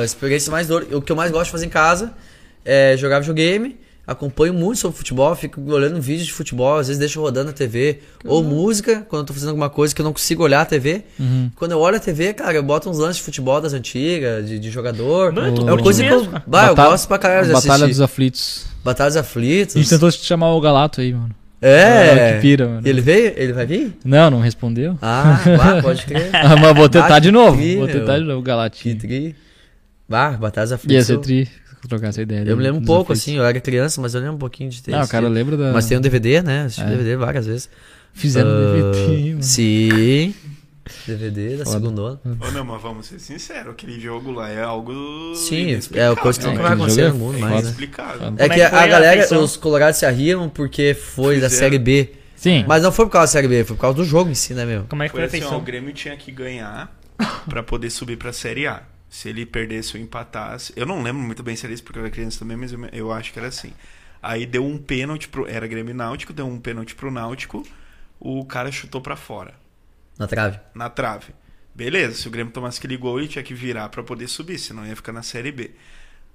a 0.00 0.04
experiência 0.04 0.50
mais 0.50 0.66
dor. 0.66 0.86
O 0.92 1.02
que 1.02 1.10
eu 1.12 1.16
mais 1.16 1.30
gosto 1.30 1.46
de 1.46 1.50
fazer 1.52 1.66
em 1.66 1.70
casa 1.70 2.12
é 2.64 2.96
jogar 2.96 3.20
videogame. 3.20 3.76
Acompanho 4.04 4.52
muito 4.52 4.78
sobre 4.80 4.98
futebol, 4.98 5.32
fico 5.36 5.60
olhando 5.70 6.00
vídeos 6.00 6.26
de 6.26 6.32
futebol, 6.32 6.76
às 6.76 6.88
vezes 6.88 6.98
deixo 6.98 7.20
rodando 7.20 7.50
a 7.50 7.52
TV. 7.52 8.00
Ou 8.24 8.42
música, 8.42 9.06
quando 9.08 9.20
eu 9.22 9.26
tô 9.26 9.32
fazendo 9.32 9.50
alguma 9.50 9.70
coisa 9.70 9.94
que 9.94 10.00
eu 10.00 10.04
não 10.04 10.12
consigo 10.12 10.42
olhar 10.42 10.60
a 10.62 10.64
TV. 10.64 11.04
Uhum. 11.20 11.52
Quando 11.54 11.70
eu 11.70 11.78
olho 11.78 11.96
a 11.98 12.00
TV, 12.00 12.34
cara, 12.34 12.54
eu 12.56 12.64
boto 12.64 12.90
uns 12.90 12.98
lances 12.98 13.18
de 13.18 13.22
futebol 13.22 13.60
das 13.60 13.72
antigas, 13.72 14.48
de, 14.48 14.58
de 14.58 14.70
jogador. 14.72 15.32
Mano, 15.32 15.54
tu 15.54 15.68
é 15.68 15.72
uma 15.72 15.80
coisa 15.82 16.02
que 16.02 16.08
eu. 16.08 16.18
mesmo? 16.18 16.32
Bah, 16.46 16.64
eu 16.64 16.68
Batalha- 16.74 16.88
gosto 16.90 17.06
pra 17.06 17.18
caralho 17.18 17.46
de 17.46 17.52
Batalha 17.52 17.74
assistir. 17.74 17.90
dos 17.90 18.00
Aflitos. 18.00 18.64
Batalhas 18.84 19.16
Aflitos. 19.16 19.76
A 19.76 19.78
gente 19.78 19.88
tentou 19.88 20.10
te 20.10 20.18
chamar 20.24 20.52
o 20.52 20.60
Galato 20.60 21.00
aí, 21.00 21.12
mano. 21.12 21.32
É. 21.62 22.30
Ah, 22.30 22.34
que 22.34 22.40
pira, 22.40 22.66
mano. 22.68 22.82
Ele 22.84 23.00
veio? 23.00 23.32
Ele 23.36 23.52
vai 23.52 23.64
vir? 23.66 23.96
Não, 24.04 24.30
não 24.30 24.40
respondeu. 24.40 24.98
Ah, 25.00 25.40
bah, 25.56 25.80
pode 25.80 26.04
crer. 26.04 26.28
Ah, 26.34 26.56
mas 26.56 26.74
vou 26.76 26.88
tentar 26.88 27.14
Ah, 27.14 27.18
de 27.20 27.30
novo. 27.30 27.56
tri, 27.56 27.76
Vou 27.76 27.86
meu. 27.86 28.00
tentar 28.00 28.18
de 28.18 28.24
novo, 28.24 28.40
o 28.40 28.42
Que 28.42 28.46
Galatinho. 28.48 28.98
tri. 28.98 29.36
Bah, 30.08 30.32
Batalhas 30.32 30.76
Ia 30.88 31.02
ser 31.04 31.18
tri 31.18 31.48
trocar 31.88 32.08
essa 32.08 32.22
ideia. 32.22 32.44
Eu 32.46 32.56
me 32.56 32.62
lembro 32.62 32.80
um 32.80 32.84
pouco, 32.84 33.12
assim, 33.12 33.36
eu 33.36 33.44
era 33.44 33.60
criança, 33.60 34.00
mas 34.00 34.14
eu 34.14 34.20
lembro 34.20 34.36
um 34.36 34.38
pouquinho 34.38 34.70
de 34.70 34.82
ter 34.82 34.90
Não, 34.92 35.02
o 35.02 35.08
cara 35.08 35.26
lembra 35.28 35.56
da... 35.56 35.72
Mas 35.72 35.86
tem 35.86 35.98
um 35.98 36.00
DVD, 36.00 36.40
né? 36.42 36.62
Assisti 36.64 36.82
É. 36.82 36.86
DVD 36.90 37.16
várias 37.16 37.46
vezes. 37.46 37.68
Fizeram 38.12 38.50
Ah, 38.50 38.54
DVD, 38.92 39.30
mano. 39.30 39.42
Sim. 39.42 40.34
DVD 41.06 41.56
da 41.58 41.64
Foda. 41.64 41.78
segunda. 41.78 42.20
Ô, 42.24 42.50
meu, 42.50 42.64
mas 42.64 42.82
vamos 42.82 43.06
ser 43.06 43.18
sinceros, 43.18 43.72
aquele 43.72 44.00
jogo 44.00 44.32
lá 44.32 44.50
é 44.50 44.62
algo. 44.62 44.92
Sim, 45.36 45.78
é 45.94 46.06
a 46.08 46.16
coisa 46.16 46.40
que 46.40 46.46
É, 46.46 46.50
nunca 46.50 46.62
vai 46.62 46.72
acontecer 46.72 47.02
no 47.02 47.08
é 47.08 47.12
mundo 47.12 47.38
mais, 47.38 47.64
né? 47.64 47.70
É 48.38 48.48
que 48.48 48.60
é 48.60 48.68
que 48.68 48.74
a 48.76 48.80
a 48.82 48.86
galera, 48.86 49.38
os 49.38 49.56
colorados 49.56 49.98
se 49.98 50.06
arriam 50.06 50.48
porque 50.48 50.94
foi 50.94 51.40
da 51.40 51.48
Fizeram. 51.48 51.70
Série 51.70 51.78
B. 51.78 52.12
Sim. 52.34 52.64
Mas 52.66 52.82
não 52.82 52.90
foi 52.90 53.06
por 53.06 53.12
causa 53.12 53.26
da 53.28 53.32
Série 53.32 53.46
B, 53.48 53.64
foi 53.64 53.76
por 53.76 53.82
causa 53.82 53.96
do 53.96 54.04
jogo 54.04 54.28
em 54.30 54.34
si, 54.34 54.52
né, 54.54 54.64
meu? 54.64 54.84
Como 54.88 55.02
é 55.02 55.06
que 55.06 55.12
foi 55.12 55.28
Foi 55.28 55.38
a 55.38 55.42
assim, 55.44 55.54
ó, 55.54 55.58
o 55.58 55.60
Grêmio 55.60 55.92
tinha 55.92 56.16
que 56.16 56.32
ganhar 56.32 56.92
pra 57.48 57.62
poder 57.62 57.88
subir 57.90 58.16
pra 58.16 58.32
Série 58.32 58.66
A. 58.66 58.82
Se 59.08 59.28
ele 59.28 59.44
perdesse 59.46 59.96
ou 59.96 60.02
empatasse. 60.02 60.72
Eu 60.74 60.86
não 60.86 61.02
lembro 61.02 61.22
muito 61.22 61.42
bem 61.42 61.54
se 61.54 61.66
era 61.66 61.72
isso, 61.74 61.84
porque 61.84 61.98
eu 61.98 62.02
era 62.02 62.10
criança 62.10 62.38
também, 62.40 62.56
mas 62.56 62.72
eu, 62.72 62.80
eu 62.92 63.12
acho 63.12 63.32
que 63.32 63.38
era 63.38 63.48
assim. 63.48 63.72
Aí 64.22 64.46
deu 64.46 64.64
um 64.64 64.78
pênalti 64.78 65.28
pro. 65.28 65.46
Era 65.46 65.66
Grêmio 65.66 65.94
Náutico, 65.94 66.32
deu 66.32 66.46
um 66.46 66.58
pênalti 66.58 66.94
pro 66.94 67.10
Náutico. 67.10 67.62
O 68.18 68.44
cara 68.46 68.72
chutou 68.72 69.00
pra 69.00 69.14
fora, 69.14 69.52
Na 70.22 70.28
trave. 70.28 70.58
na 70.74 70.88
trave. 70.90 71.26
Beleza, 71.74 72.14
se 72.16 72.28
o 72.28 72.30
Grêmio 72.30 72.52
tomasse 72.52 72.78
aquele 72.78 72.96
gol, 72.96 73.18
ele 73.18 73.28
tinha 73.28 73.42
que 73.42 73.54
virar 73.54 73.88
pra 73.88 74.02
poder 74.02 74.28
subir, 74.28 74.58
senão 74.58 74.86
ia 74.86 74.94
ficar 74.96 75.12
na 75.12 75.22
Série 75.22 75.50
B. 75.52 75.70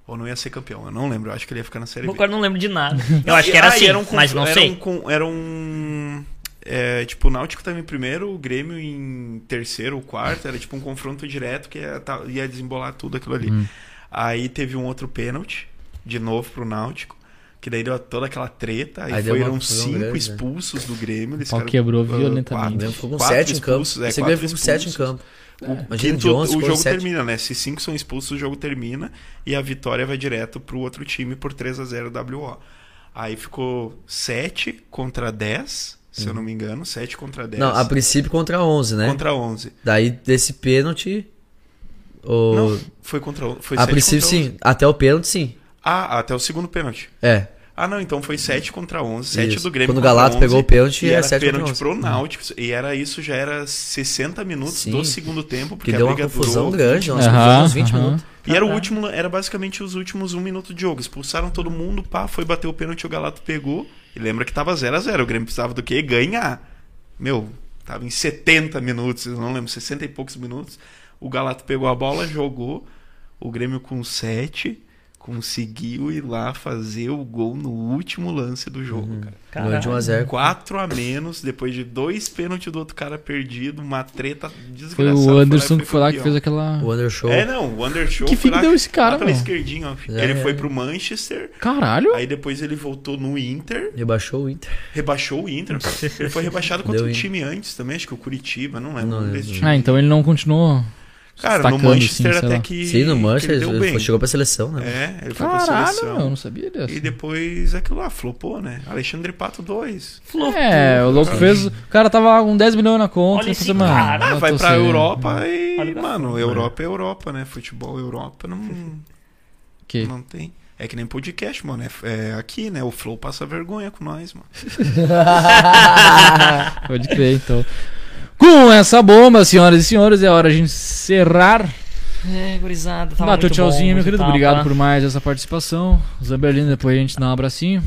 Ou 0.08 0.16
não 0.18 0.26
ia 0.28 0.36
ser 0.38 0.50
campeão, 0.50 0.86
eu 0.86 0.92
não 0.92 1.10
lembro, 1.10 1.30
eu 1.30 1.34
acho 1.36 1.46
que 1.46 1.54
ele 1.54 1.60
ia 1.60 1.64
ficar 1.66 1.80
na 1.80 1.86
Série 1.86 2.08
B. 2.08 2.14
Agora 2.14 2.32
não 2.32 2.40
lembro 2.40 2.58
de 2.58 2.68
nada. 2.70 2.96
Eu 3.26 3.36
acho 3.36 3.52
que 3.52 3.58
era 3.58 3.68
Ah, 3.68 3.70
assim, 3.70 3.86
e 3.88 3.94
um 3.94 4.06
mas 4.14 4.34
não 4.34 4.44
era 4.46 4.54
sei. 4.54 4.72
Um, 4.72 4.76
com- 4.76 5.12
era 5.12 5.26
um. 5.26 6.24
é, 6.64 7.04
tipo, 7.04 7.28
o 7.28 7.32
Náutico 7.32 7.62
tava 7.62 7.78
em 7.78 7.84
primeiro, 7.84 8.34
o 8.34 8.38
Grêmio 8.38 8.80
em 8.80 9.44
terceiro 9.50 9.98
ou 9.98 10.02
quarto. 10.02 10.48
Era 10.48 10.58
tipo 10.58 10.76
um 10.78 10.80
confronto 10.80 11.28
direto 11.28 11.68
que 11.68 11.80
ia, 11.80 12.00
tá- 12.00 12.22
ia 12.26 12.48
desembolar 12.48 12.94
tudo 12.94 13.18
aquilo 13.18 13.36
ali. 13.36 13.68
Aí 14.10 14.48
teve 14.48 14.78
um 14.78 14.86
outro 14.86 15.10
pênalti, 15.10 15.68
de 16.06 16.20
novo 16.20 16.50
pro 16.52 16.64
Náutico. 16.64 17.17
Que 17.60 17.70
daí 17.70 17.84
deu 17.84 17.98
toda 17.98 18.28
aquela 18.28 18.48
treta. 18.48 19.06
Aí, 19.06 19.14
Aí 19.14 19.24
foram 19.24 19.60
cinco 19.60 19.92
grande, 19.92 20.12
né? 20.12 20.18
expulsos 20.18 20.86
do 20.86 20.96
Grêmio. 20.96 21.38
Eles 21.38 21.50
pau 21.50 21.60
ficaram, 21.60 21.72
quebrou 21.72 22.04
violentamente. 22.04 22.76
O 22.76 22.78
quatro. 22.78 22.92
Ficou 22.92 23.10
com 23.10 23.18
Quatro 23.18 23.36
sete 23.36 23.54
em 23.54 23.56
campo. 23.60 23.82
expulsos, 23.82 24.04
é, 24.04 24.10
Esse 24.10 24.22
Grêmio 24.22 24.38
ficou 24.38 24.52
com 24.52 24.58
sete 24.58 24.90
em 24.90 24.92
campo. 24.92 25.24
Imagina, 25.62 25.98
Quinto, 25.98 26.18
de 26.18 26.30
11 26.30 26.56
o 26.56 26.62
jogo 26.62 26.76
sete. 26.78 26.94
termina, 26.94 27.24
né? 27.24 27.38
Se 27.38 27.56
cinco 27.56 27.82
são 27.82 27.96
expulsos, 27.96 28.32
o 28.32 28.38
jogo 28.38 28.56
termina 28.56 29.12
e 29.46 29.56
a 29.56 29.62
vitória 29.62 30.06
vai 30.06 30.18
direto 30.18 30.60
pro 30.60 30.80
outro 30.80 31.04
time 31.04 31.36
por 31.36 31.52
3 31.52 31.80
a 31.80 31.86
0 31.86 32.12
WO. 32.12 32.58
Aí 33.14 33.36
ficou 33.36 33.98
7 34.06 34.84
contra 34.92 35.32
10, 35.32 35.98
se 36.12 36.28
eu 36.28 36.34
não 36.36 36.44
me 36.44 36.52
engano, 36.52 36.86
7 36.86 37.18
contra 37.18 37.48
10. 37.48 37.60
Não, 37.60 37.76
a 37.76 37.84
princípio 37.84 38.30
contra 38.30 38.62
11, 38.64 38.96
né? 38.96 39.10
contra 39.10 39.34
11. 39.34 39.74
Daí 39.84 40.12
desse 40.12 40.54
pênalti. 40.54 41.28
O... 42.24 42.54
Não, 42.54 42.80
foi 43.02 43.20
contra 43.20 43.48
11. 43.48 43.58
Foi 43.62 43.78
a 43.78 43.82
7 43.82 43.90
princípio 43.90 44.22
contra 44.22 44.38
11. 44.38 44.50
sim. 44.52 44.58
Até 44.62 44.88
o 44.88 44.94
pênalti 44.94 45.28
sim. 45.28 45.56
Ah, 45.90 46.20
até 46.20 46.36
o 46.36 46.40
segundo 46.40 46.68
pênalti. 46.68 47.10
É. 47.22 47.48
Ah, 47.74 47.88
não, 47.88 48.02
então 48.02 48.22
foi 48.22 48.38
7 48.38 48.74
contra 48.74 49.02
11, 49.02 49.30
7 49.30 49.56
Isso. 49.56 49.64
do 49.64 49.72
Grêmio 49.72 49.94
Quando 49.94 50.00
o 50.00 50.02
Galato 50.02 50.36
11, 50.36 50.40
pegou 50.40 50.60
o 50.60 50.64
pênalti, 50.64 51.06
e 51.06 51.10
é 51.10 51.14
era 51.14 51.24
7 51.24 51.40
contra 51.40 51.52
pênalti 51.54 51.72
11. 51.72 51.80
pro 51.80 51.96
Náutico, 51.96 52.44
e 52.58 52.72
era 52.72 52.94
isso, 52.94 53.22
já 53.22 53.36
era 53.36 53.66
60 53.66 54.44
minutos 54.44 54.80
Sim. 54.80 54.92
do 54.92 55.06
segundo 55.06 55.44
tempo, 55.44 55.78
porque 55.78 55.92
Que 55.92 55.96
a 55.96 56.00
deu 56.00 56.08
uma 56.08 56.16
briga 56.16 56.28
confusão 56.28 56.72
durou 56.72 56.78
grande. 56.78 57.08
Nós 57.10 57.26
confusão 57.26 57.64
uns 57.64 57.74
20 57.74 57.90
aham. 57.94 58.04
minutos. 58.04 58.26
E 58.48 58.56
era 58.56 58.66
o 58.66 58.72
último, 58.74 59.08
era 59.08 59.30
basicamente 59.30 59.82
os 59.82 59.96
últimos 59.96 60.34
um 60.34 60.42
minuto 60.42 60.74
de 60.74 60.82
jogo. 60.82 61.00
Expulsaram 61.00 61.50
todo 61.50 61.70
mundo, 61.70 62.04
pá, 62.04 62.28
foi 62.28 62.44
bater 62.44 62.68
o 62.68 62.74
pênalti, 62.74 63.06
o 63.06 63.10
Galato 63.10 63.42
pegou. 63.44 63.88
E 64.14 64.20
lembra 64.20 64.44
que 64.44 64.52
tava 64.52 64.76
0 64.76 64.96
a 64.96 65.00
0 65.00 65.24
O 65.24 65.26
Grêmio 65.26 65.46
precisava 65.46 65.74
do 65.74 65.84
quê? 65.84 66.02
Ganhar. 66.02 66.68
Meu, 67.18 67.48
tava 67.86 68.04
em 68.06 68.10
70 68.10 68.82
minutos, 68.82 69.26
eu 69.26 69.38
não 69.38 69.54
lembro, 69.54 69.70
60 69.70 70.04
e 70.04 70.08
poucos 70.10 70.36
minutos. 70.36 70.78
O 71.20 71.30
Galato 71.30 71.64
pegou 71.64 71.88
a 71.88 71.96
bola, 71.96 72.28
jogou. 72.28 72.86
O 73.40 73.52
Grêmio 73.52 73.80
com 73.80 74.04
7. 74.04 74.82
Conseguiu 75.28 76.10
ir 76.10 76.24
lá 76.24 76.54
fazer 76.54 77.10
o 77.10 77.18
gol 77.18 77.54
no 77.56 77.70
último 77.70 78.32
lance 78.32 78.70
do 78.70 78.84
jogo, 78.84 79.12
Uhum. 79.12 79.22
cara. 79.52 79.80
De 79.80 79.90
1 79.90 79.94
a 79.94 80.00
0 80.02 80.26
4 80.26 80.80
a 80.80 80.88
menos, 80.88 81.42
depois 81.42 81.74
de 81.74 81.84
dois 81.84 82.30
pênaltis 82.30 82.72
do 82.72 82.80
outro 82.80 82.96
cara 82.96 83.18
perdido, 83.18 83.82
uma 83.82 84.04
treta 84.04 84.50
desgraçada. 84.70 85.18
Foi 85.22 85.34
o 85.34 85.38
Anderson 85.40 85.78
que 85.78 85.86
foi 85.86 86.00
lá 86.00 86.12
que 86.14 86.20
fez 86.20 86.36
aquela. 86.36 86.82
O 86.82 86.94
Undershow. 86.94 87.30
É, 87.30 87.44
não, 87.46 87.66
o 87.74 87.86
Undershow 87.86 88.28
Que 88.28 88.36
foi 88.38 88.50
fim 88.52 88.56
lá, 88.56 88.62
deu 88.62 88.74
esse 88.74 88.88
cara, 88.90 89.12
lá 89.12 89.18
pela 89.18 89.30
mano? 89.32 89.38
esquerdinha, 89.42 89.90
ó. 89.90 89.96
Já 90.08 90.24
Ele 90.24 90.34
é. 90.34 90.36
foi 90.38 90.54
pro 90.54 90.70
Manchester, 90.70 91.52
Caralho! 91.60 92.14
aí 92.14 92.26
depois 92.26 92.62
ele 92.62 92.76
voltou 92.76 93.18
no 93.18 93.38
Inter, 93.38 93.92
Rebaixou 93.96 94.46
o 94.46 94.50
Inter. 94.50 94.72
rebaixou 94.94 95.44
o 95.46 95.50
Inter. 95.50 95.78
ele 96.20 96.30
foi 96.30 96.44
rebaixado 96.44 96.84
contra 96.84 97.02
Deu 97.02 97.10
um 97.10 97.14
time 97.14 97.42
antes 97.42 97.74
também, 97.74 97.96
acho 97.98 98.08
que 98.08 98.14
o 98.14 98.18
Curitiba, 98.18 98.80
não 98.80 98.94
lembro. 98.96 99.22
Não 99.22 99.42
time. 99.42 99.60
Ah, 99.64 99.76
então 99.76 99.98
ele 99.98 100.08
não 100.08 100.24
continuou. 100.24 100.84
Cara, 101.42 101.70
no 101.70 101.78
Manchester 101.78 102.32
assim, 102.32 102.46
até 102.46 102.56
lá. 102.56 102.60
que. 102.62 102.88
Sim, 102.88 103.04
no 103.04 103.16
Manchester 103.16 103.58
ele 103.58 103.66
deu 103.66 103.84
ele 103.84 104.00
chegou 104.00 104.18
pra 104.18 104.28
seleção, 104.28 104.72
né? 104.72 104.84
É, 104.86 105.26
ele 105.26 105.34
foi 105.36 105.48
pra 105.48 105.60
Caralho, 105.60 105.88
seleção. 105.96 106.20
eu 106.20 106.30
não 106.30 106.36
sabia 106.36 106.72
dessa. 106.72 106.92
E 106.92 107.00
depois 107.00 107.76
aquilo 107.76 108.00
lá, 108.00 108.10
flopou, 108.10 108.60
né? 108.62 108.82
Alexandre 108.88 109.32
Pato 109.32 109.62
2. 109.62 110.22
É, 110.56 111.04
o 111.04 111.12
louco 111.12 111.36
fez. 111.36 111.68
O 111.68 111.72
cara 111.90 112.10
tava 112.10 112.42
com 112.44 112.58
10 112.58 112.74
milhões 112.76 112.98
na 112.98 113.08
conta. 113.08 113.42
Olha 113.44 113.50
e 113.50 113.52
esse 113.52 113.72
mano, 113.72 113.94
cara. 113.94 114.32
Ah, 114.32 114.36
vai 114.36 114.58
pra 114.58 114.70
sem- 114.70 114.78
Europa 114.86 115.48
e, 115.48 115.78
Olha 115.80 116.02
mano, 116.02 116.40
Europa 116.40 116.82
é 116.82 116.86
Europa, 116.88 117.32
né? 117.32 117.46
Futebol 117.46 118.00
Europa 118.00 118.48
não, 118.48 118.60
Que? 119.88 120.06
não 120.08 120.22
tem. 120.24 120.52
É 120.80 120.88
que 120.88 120.96
nem 120.96 121.08
podcast, 121.08 121.66
mano. 121.66 121.84
É, 121.84 122.30
é 122.32 122.34
aqui, 122.34 122.70
né? 122.70 122.84
O 122.84 122.92
Flow 122.92 123.18
passa 123.18 123.46
vergonha 123.48 123.90
com 123.90 124.04
nós, 124.04 124.32
mano. 124.34 124.46
Pode 126.88 127.08
crer, 127.08 127.36
então. 127.36 127.66
Com 128.38 128.72
essa 128.72 129.02
bomba, 129.02 129.44
senhoras 129.44 129.82
e 129.82 129.84
senhores, 129.84 130.22
é 130.24 130.30
hora 130.30 130.50
de 130.52 130.62
encerrar. 130.62 131.74
É, 132.30 132.58
gurizada, 132.58 133.16
tava 133.16 133.32
Dá 133.32 133.38
teu 133.38 133.48
muito 133.48 133.56
tchauzinho, 133.56 133.90
bom, 133.90 133.96
meu 133.96 134.04
querido. 134.04 134.18
tava. 134.18 134.30
Obrigado 134.30 134.64
por 134.64 134.74
mais 134.76 135.04
essa 135.04 135.22
participação. 135.22 136.02
Zamberlino, 136.24 136.68
depois 136.70 136.96
a 136.98 137.00
gente 137.00 137.18
dá 137.18 137.28
um 137.28 137.32
abracinho. 137.32 137.82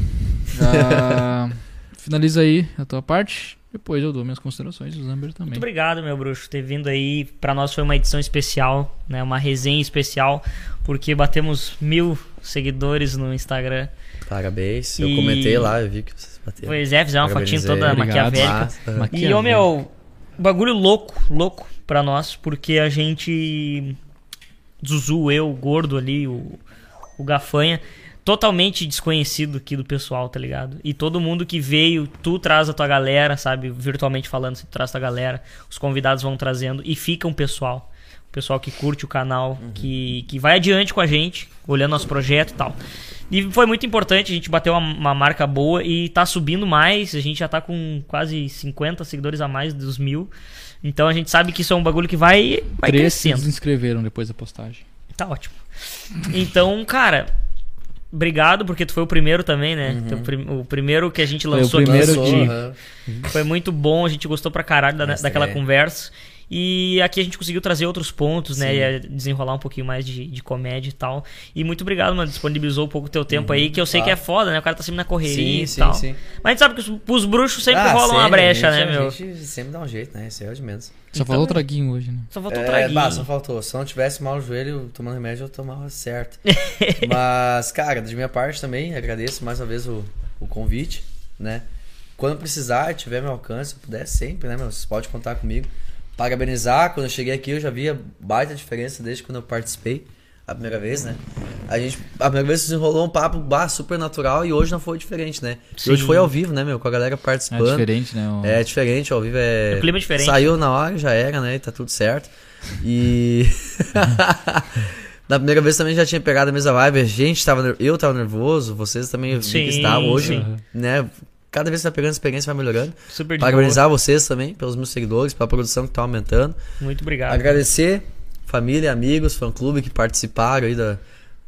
Ah, 0.60 1.48
finaliza 1.98 2.40
aí 2.40 2.66
a 2.78 2.84
tua 2.84 3.02
parte. 3.02 3.58
Depois 3.72 4.02
eu 4.02 4.12
dou 4.12 4.24
minhas 4.24 4.38
considerações. 4.40 4.96
O 4.96 5.04
Zamber 5.04 5.32
também. 5.32 5.50
Muito 5.50 5.58
obrigado, 5.58 6.02
meu 6.02 6.16
bruxo, 6.16 6.50
ter 6.50 6.62
vindo 6.62 6.88
aí. 6.88 7.24
Pra 7.40 7.54
nós 7.54 7.72
foi 7.72 7.84
uma 7.84 7.94
edição 7.94 8.18
especial, 8.18 8.98
né? 9.08 9.22
Uma 9.22 9.38
resenha 9.38 9.80
especial, 9.80 10.42
porque 10.84 11.14
batemos 11.14 11.74
mil 11.80 12.18
seguidores 12.42 13.16
no 13.16 13.32
Instagram. 13.32 13.86
Parabéns. 14.28 14.98
Eu 14.98 15.08
E- 15.08 15.16
comentei 15.16 15.56
lá, 15.58 15.80
eu 15.82 15.88
vi 15.90 16.02
que 16.02 16.12
vocês 16.16 16.40
bateram. 16.44 16.68
Pois 16.68 16.92
é, 16.92 17.04
fizeram 17.04 17.26
uma 17.26 17.32
fotinha 17.32 17.60
toda 17.60 17.92
Obrigado. 17.92 17.98
maquiavélica. 17.98 18.68
Massa. 18.98 19.16
E, 19.16 19.32
ô 19.32 19.40
meu, 19.42 19.92
bagulho 20.40 20.72
louco, 20.72 21.14
louco 21.28 21.68
pra 21.86 22.02
nós, 22.02 22.36
porque 22.36 22.78
a 22.78 22.88
gente. 22.88 23.96
Zuzu, 24.86 25.30
eu, 25.30 25.50
o 25.50 25.54
gordo 25.54 25.98
ali, 25.98 26.26
o, 26.26 26.58
o 27.18 27.24
Gafanha, 27.24 27.80
totalmente 28.24 28.86
desconhecido 28.86 29.58
aqui 29.58 29.76
do 29.76 29.84
pessoal, 29.84 30.28
tá 30.28 30.40
ligado? 30.40 30.78
E 30.82 30.94
todo 30.94 31.20
mundo 31.20 31.44
que 31.44 31.60
veio, 31.60 32.06
tu 32.06 32.38
traz 32.38 32.68
a 32.68 32.72
tua 32.72 32.86
galera, 32.86 33.36
sabe? 33.36 33.68
Virtualmente 33.70 34.28
falando, 34.28 34.56
você 34.56 34.66
traz 34.70 34.90
a 34.90 34.92
tua 34.92 35.00
galera, 35.00 35.42
os 35.68 35.76
convidados 35.76 36.22
vão 36.22 36.36
trazendo 36.36 36.82
e 36.84 36.94
fica 36.94 37.28
um 37.28 37.32
pessoal. 37.32 37.89
Pessoal 38.32 38.60
que 38.60 38.70
curte 38.70 39.04
o 39.04 39.08
canal, 39.08 39.58
que, 39.74 40.24
que 40.28 40.38
vai 40.38 40.56
adiante 40.56 40.94
com 40.94 41.00
a 41.00 41.06
gente, 41.06 41.48
olhando 41.66 41.90
nosso 41.90 42.06
projeto 42.06 42.50
e 42.50 42.54
tal. 42.54 42.76
E 43.30 43.42
foi 43.50 43.66
muito 43.66 43.84
importante, 43.84 44.30
a 44.30 44.34
gente 44.34 44.48
bateu 44.48 44.72
uma, 44.72 44.78
uma 44.94 45.14
marca 45.14 45.46
boa 45.46 45.82
e 45.82 46.08
tá 46.08 46.24
subindo 46.24 46.64
mais. 46.66 47.14
A 47.14 47.20
gente 47.20 47.38
já 47.38 47.48
tá 47.48 47.60
com 47.60 48.02
quase 48.06 48.48
50 48.48 49.04
seguidores 49.04 49.40
a 49.40 49.48
mais 49.48 49.74
dos 49.74 49.98
mil. 49.98 50.30
Então 50.82 51.08
a 51.08 51.12
gente 51.12 51.28
sabe 51.30 51.50
que 51.52 51.62
isso 51.62 51.72
é 51.72 51.76
um 51.76 51.82
bagulho 51.82 52.08
que 52.08 52.16
vai, 52.16 52.62
vai 52.78 52.90
Três 52.90 53.14
se 53.14 53.28
crescendo. 53.28 53.48
inscreveram 53.48 54.02
depois 54.02 54.28
da 54.28 54.34
postagem. 54.34 54.82
Tá 55.16 55.26
ótimo. 55.28 55.54
Então, 56.32 56.84
cara, 56.84 57.26
obrigado, 58.12 58.64
porque 58.64 58.86
tu 58.86 58.92
foi 58.92 59.02
o 59.02 59.06
primeiro 59.06 59.42
também, 59.44 59.76
né? 59.76 60.02
Teu 60.08 60.18
prim- 60.18 60.46
o 60.48 60.64
primeiro 60.64 61.10
que 61.10 61.20
a 61.22 61.26
gente 61.26 61.46
Foi 61.46 61.58
o 61.58 61.60
lançou 61.62 61.80
aqui 61.80 61.90
primeiro 61.90 62.20
Lançou, 62.20 62.44
de- 62.44 62.48
aham. 62.50 62.72
foi 63.24 63.42
muito 63.42 63.70
bom, 63.72 64.06
a 64.06 64.08
gente 64.08 64.26
gostou 64.26 64.50
pra 64.50 64.62
caralho 64.62 64.96
da- 64.96 65.06
daquela 65.06 65.46
é. 65.46 65.52
conversa. 65.52 66.10
E 66.52 67.00
aqui 67.00 67.20
a 67.20 67.22
gente 67.22 67.38
conseguiu 67.38 67.60
trazer 67.60 67.86
outros 67.86 68.10
pontos, 68.10 68.58
né? 68.58 68.66
Sim. 68.70 68.74
E 68.74 68.80
eh, 68.80 68.98
desenrolar 68.98 69.54
um 69.54 69.58
pouquinho 69.58 69.86
mais 69.86 70.04
de, 70.04 70.26
de 70.26 70.42
comédia 70.42 70.88
e 70.88 70.92
tal. 70.92 71.24
E 71.54 71.62
muito 71.62 71.82
obrigado, 71.82 72.12
mano. 72.16 72.28
Disponibilizou 72.28 72.86
um 72.86 72.88
pouco 72.88 73.06
o 73.06 73.10
teu 73.10 73.24
tempo 73.24 73.52
aí, 73.52 73.70
que 73.70 73.80
eu 73.80 73.86
sei 73.86 74.00
que 74.02 74.10
é 74.10 74.14
claro. 74.16 74.26
foda, 74.26 74.50
né? 74.50 74.58
O 74.58 74.62
cara 74.62 74.74
tá 74.74 74.82
sempre 74.82 74.96
na 74.96 75.04
correria 75.04 75.36
Sim, 75.36 75.62
e 75.62 75.66
sim, 75.68 75.80
tal. 75.80 75.94
sim. 75.94 76.16
Mas 76.42 76.44
a 76.44 76.50
gente 76.50 76.58
sabe 76.58 76.74
que 76.74 76.80
os, 76.80 77.00
os 77.22 77.24
bruxos 77.24 77.62
sempre 77.62 77.80
Ah, 77.82 77.92
rolam 77.92 78.16
uma 78.16 78.28
brecha, 78.28 78.66
a 78.66 78.70
né, 78.72 78.78
gente- 78.80 78.90
meu? 78.90 79.06
A 79.06 79.10
gente 79.10 79.36
sempre 79.44 79.70
dá 79.72 79.78
um 79.80 79.86
jeito, 79.86 80.16
né? 80.18 80.26
Isso 80.26 80.42
aí 80.42 80.48
é 80.48 80.52
o 80.52 80.54
de 80.56 80.62
menos. 80.62 80.86
Só 80.86 80.92
Então- 81.14 81.26
falou 81.26 81.44
o 81.44 81.46
traguinho 81.46 81.92
hoje, 81.92 82.10
né? 82.10 82.18
Só 82.30 82.42
faltou 82.42 82.60
um 82.60 82.64
É, 82.64 82.66
traguinho. 82.66 82.94
bah, 82.94 83.10
só 83.12 83.24
faltou. 83.24 83.62
Se 83.62 83.72
não 83.74 83.84
tivesse 83.84 84.20
mal 84.20 84.38
o 84.38 84.40
joelho 84.40 84.90
tomando 84.92 85.14
remédio, 85.14 85.44
eu 85.44 85.48
tomava 85.48 85.88
certo. 85.88 86.36
Mas, 87.08 87.70
cara, 87.72 88.00
de 88.00 88.14
minha 88.14 88.28
parte 88.28 88.60
também, 88.60 88.94
agradeço 88.96 89.44
mais 89.44 89.60
uma 89.60 89.66
vez 89.66 89.86
o, 89.86 90.04
o 90.40 90.46
convite, 90.46 91.04
né? 91.38 91.62
Quando 92.16 92.38
precisar, 92.38 92.92
tiver 92.94 93.22
meu 93.22 93.30
alcance, 93.30 93.70
se 93.70 93.76
puder 93.76 94.06
sempre, 94.06 94.48
né, 94.48 94.56
meu? 94.56 94.66
Vocês 94.70 94.84
podem 94.84 95.08
contar 95.10 95.36
comigo. 95.36 95.66
Parabenizar, 96.16 96.92
quando 96.92 97.06
eu 97.06 97.10
cheguei 97.10 97.32
aqui, 97.32 97.50
eu 97.52 97.60
já 97.60 97.70
via 97.70 97.98
baita 98.20 98.54
diferença 98.54 99.02
desde 99.02 99.22
quando 99.22 99.36
eu 99.36 99.42
participei. 99.42 100.06
A 100.46 100.52
primeira 100.54 100.80
vez, 100.80 101.04
né? 101.04 101.14
A 101.68 101.78
gente, 101.78 101.96
a 102.18 102.24
primeira 102.24 102.46
vez 102.48 102.62
desenrolou 102.62 103.06
um 103.06 103.08
papo 103.08 103.38
bah, 103.38 103.68
super 103.68 103.96
natural 103.96 104.44
e 104.44 104.52
hoje 104.52 104.72
não 104.72 104.80
foi 104.80 104.98
diferente, 104.98 105.40
né? 105.44 105.58
E 105.86 105.90
hoje 105.92 106.02
foi 106.02 106.16
ao 106.16 106.26
vivo, 106.26 106.52
né, 106.52 106.64
meu? 106.64 106.80
Com 106.80 106.88
a 106.88 106.90
galera 106.90 107.14
É 107.14 107.16
participando. 107.16 107.70
diferente, 107.70 108.16
né? 108.16 108.28
o- 108.28 108.44
É 108.44 108.64
diferente, 108.64 109.12
ao 109.12 109.20
vivo 109.20 109.36
é. 109.38 109.76
O 109.76 109.80
clima 109.80 109.98
é 109.98 110.00
diferente. 110.00 110.26
Saiu 110.26 110.56
na 110.56 110.68
hora, 110.72 110.98
já 110.98 111.12
era, 111.12 111.40
né? 111.40 111.54
E 111.54 111.58
tá 111.60 111.70
tudo 111.70 111.88
certo. 111.90 112.28
E. 112.84 113.46
Na 115.28 115.38
primeira 115.38 115.60
vez 115.60 115.76
também 115.76 115.94
já 115.94 116.04
tinha 116.04 116.20
pegado 116.20 116.50
a 116.50 116.52
mesma 116.52 116.72
vibe. 116.72 116.98
A 116.98 117.04
gente 117.04 117.44
tava. 117.46 117.76
Eu 117.78 117.96
tava 117.96 118.12
nervoso, 118.14 118.74
vocês 118.74 119.08
também 119.08 119.38
vi 119.38 119.44
Sim, 119.44 119.62
que 119.62 119.68
estavam. 119.76 120.08
Hoje, 120.08 120.38
sim. 120.38 120.56
né? 120.74 121.08
Cada 121.50 121.68
vez 121.68 121.82
que 121.82 121.88
tá 121.88 121.90
pegando 121.90 122.12
experiência, 122.12 122.52
vai 122.52 122.64
melhorando. 122.64 122.92
Super 123.08 123.36
de 123.36 123.40
Parabenizar 123.40 123.88
vocês 123.88 124.26
também, 124.26 124.54
pelos 124.54 124.76
meus 124.76 124.90
seguidores, 124.90 125.34
pela 125.34 125.48
produção 125.48 125.86
que 125.86 125.92
tá 125.92 126.02
aumentando. 126.02 126.54
boa. 126.54 126.64
Muito 126.80 127.02
obrigado. 127.02 127.32
Agradecer 127.32 128.02
família, 128.46 128.92
amigos, 128.92 129.34
fã-clube 129.34 129.82
que 129.82 129.90
participaram 129.90 130.66
aí 130.66 130.74
da, 130.74 130.98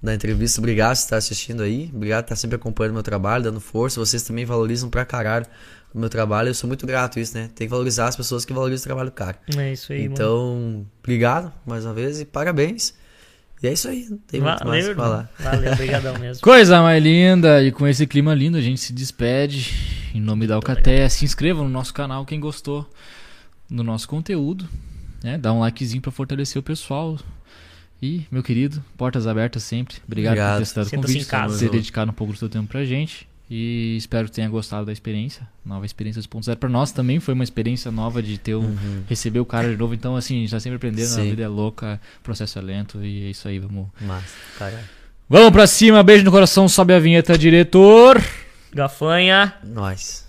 da 0.02 0.14
entrevista. 0.14 0.60
Obrigado 0.60 0.97
por 0.97 1.02
estar 1.02 1.16
assistindo 1.16 1.62
aí. 1.62 1.90
Obrigado 1.94 2.24
por 2.24 2.26
estar 2.26 2.36
sempre 2.36 2.56
acompanhando 2.56 2.94
meu 2.94 3.02
trabalho, 3.02 3.44
dando 3.44 3.60
força. 3.60 4.00
Vocês 4.00 4.22
também 4.22 4.44
valorizam 4.44 4.90
pra 4.90 5.05
caralho 5.05 5.47
o 5.94 5.98
meu 5.98 6.08
trabalho. 6.08 6.48
Eu 6.48 6.55
sou 6.55 6.66
muito 6.66 6.86
grato 6.86 7.18
a 7.18 7.22
isso, 7.22 7.36
né? 7.36 7.50
Tem 7.55 7.66
que 7.66 7.70
valorizar 7.70 8.08
as 8.08 8.16
pessoas 8.16 8.44
que 8.44 8.52
valorizam 8.52 8.82
o 8.82 8.86
trabalho 8.86 9.10
do 9.10 9.14
cara. 9.14 9.39
É 9.56 9.72
isso 9.72 9.92
aí, 9.92 10.00
mano. 10.02 10.14
Então, 10.14 10.86
obrigado 11.02 11.52
mais 11.66 11.84
uma 11.84 11.94
vez 11.94 12.20
e 12.20 12.24
parabéns. 12.24 12.94
E 13.62 13.68
é 13.68 13.73
isso 13.73 13.89
aí, 13.89 14.07
não 14.10 14.18
tem 14.18 14.41
muito 14.41 14.66
mais 14.66 14.89
o 14.89 14.89
Valeu, 14.89 14.97
falar. 14.97 15.31
irmão. 15.39 15.52
Valeu, 15.52 15.73
obrigadão 15.73 16.18
mesmo. 16.18 16.42
Coisa 16.42 16.82
mais 16.82 17.02
linda, 17.02 17.62
e 17.62 17.70
com 17.70 17.86
esse 17.86 18.07
clima 18.07 18.34
lindo 18.34 18.57
a 18.57 18.60
gente 18.60 18.81
se 18.81 18.92
despede. 18.92 19.70
Em 20.15 20.20
nome 20.20 20.47
da 20.47 20.57
Alcateia, 20.57 21.08
se 21.08 21.24
inscreva 21.24 21.62
no 21.62 21.68
nosso 21.68 21.94
canal 21.94 22.26
quem 22.26 22.41
gostou 22.41 22.89
do 23.70 23.84
nosso 23.84 24.08
conteúdo. 24.08 24.68
Né? 25.23 25.39
Dá 25.39 25.52
um 25.52 25.60
likezinho 25.60 26.02
pra 26.02 26.10
fortalecer 26.10 26.58
o 26.58 26.62
pessoal. 26.62 27.18
E, 28.02 28.26
meu 28.32 28.42
querido, 28.42 28.82
portas 28.97 29.28
abertas 29.28 29.62
sempre. 29.62 29.99
Obrigado, 30.05 30.32
Obrigado. 30.32 30.52
por 30.55 30.57
ter 30.58 30.62
estado 30.65 30.84
Sinta-se 30.89 31.07
convite, 31.12 31.24
em 31.24 31.28
casa. 31.28 31.55
por 31.55 31.60
ter 31.60 31.70
dedicado 31.70 32.10
um 32.10 32.15
pouco 32.15 32.32
do 32.32 32.39
seu 32.41 32.49
tempo 32.49 32.66
pra 32.66 32.84
gente. 32.84 33.28
E 33.55 33.98
espero 33.98 34.24
que 34.28 34.32
tenha 34.32 34.48
gostado 34.48 34.86
da 34.86 34.92
experiência. 34.92 35.47
Nova 35.62 35.84
experiência 35.84 36.22
2.0. 36.22 36.56
Pra 36.56 36.70
nós 36.70 36.90
também 36.90 37.20
foi 37.20 37.34
uma 37.34 37.44
experiência 37.44 37.90
nova 37.90 38.22
de 38.22 38.39
ter 38.39 38.55
um, 38.55 38.74
receber 39.06 39.40
o 39.40 39.44
cara 39.44 39.68
de 39.68 39.76
novo. 39.76 39.92
Então, 39.92 40.16
assim, 40.16 40.39
a 40.39 40.40
gente 40.40 40.50
tá 40.52 40.58
sempre 40.58 40.76
aprendendo. 40.76 41.05
A 41.05 41.16
Sim. 41.16 41.28
vida 41.28 41.42
é 41.42 41.48
louca, 41.48 42.00
o 42.20 42.22
processo 42.22 42.58
é 42.58 42.62
lento. 42.62 43.05
E 43.05 43.26
é 43.26 43.28
isso 43.28 43.47
aí, 43.47 43.58
vamos. 43.58 43.89
Vamos 45.28 45.50
pra 45.50 45.66
cima, 45.66 46.02
beijo 46.02 46.24
no 46.24 46.31
coração, 46.31 46.66
sobe 46.66 46.94
a 46.94 46.98
vinheta, 46.98 47.36
diretor. 47.36 48.24
Gafanha. 48.72 49.52
Nós. 49.62 50.26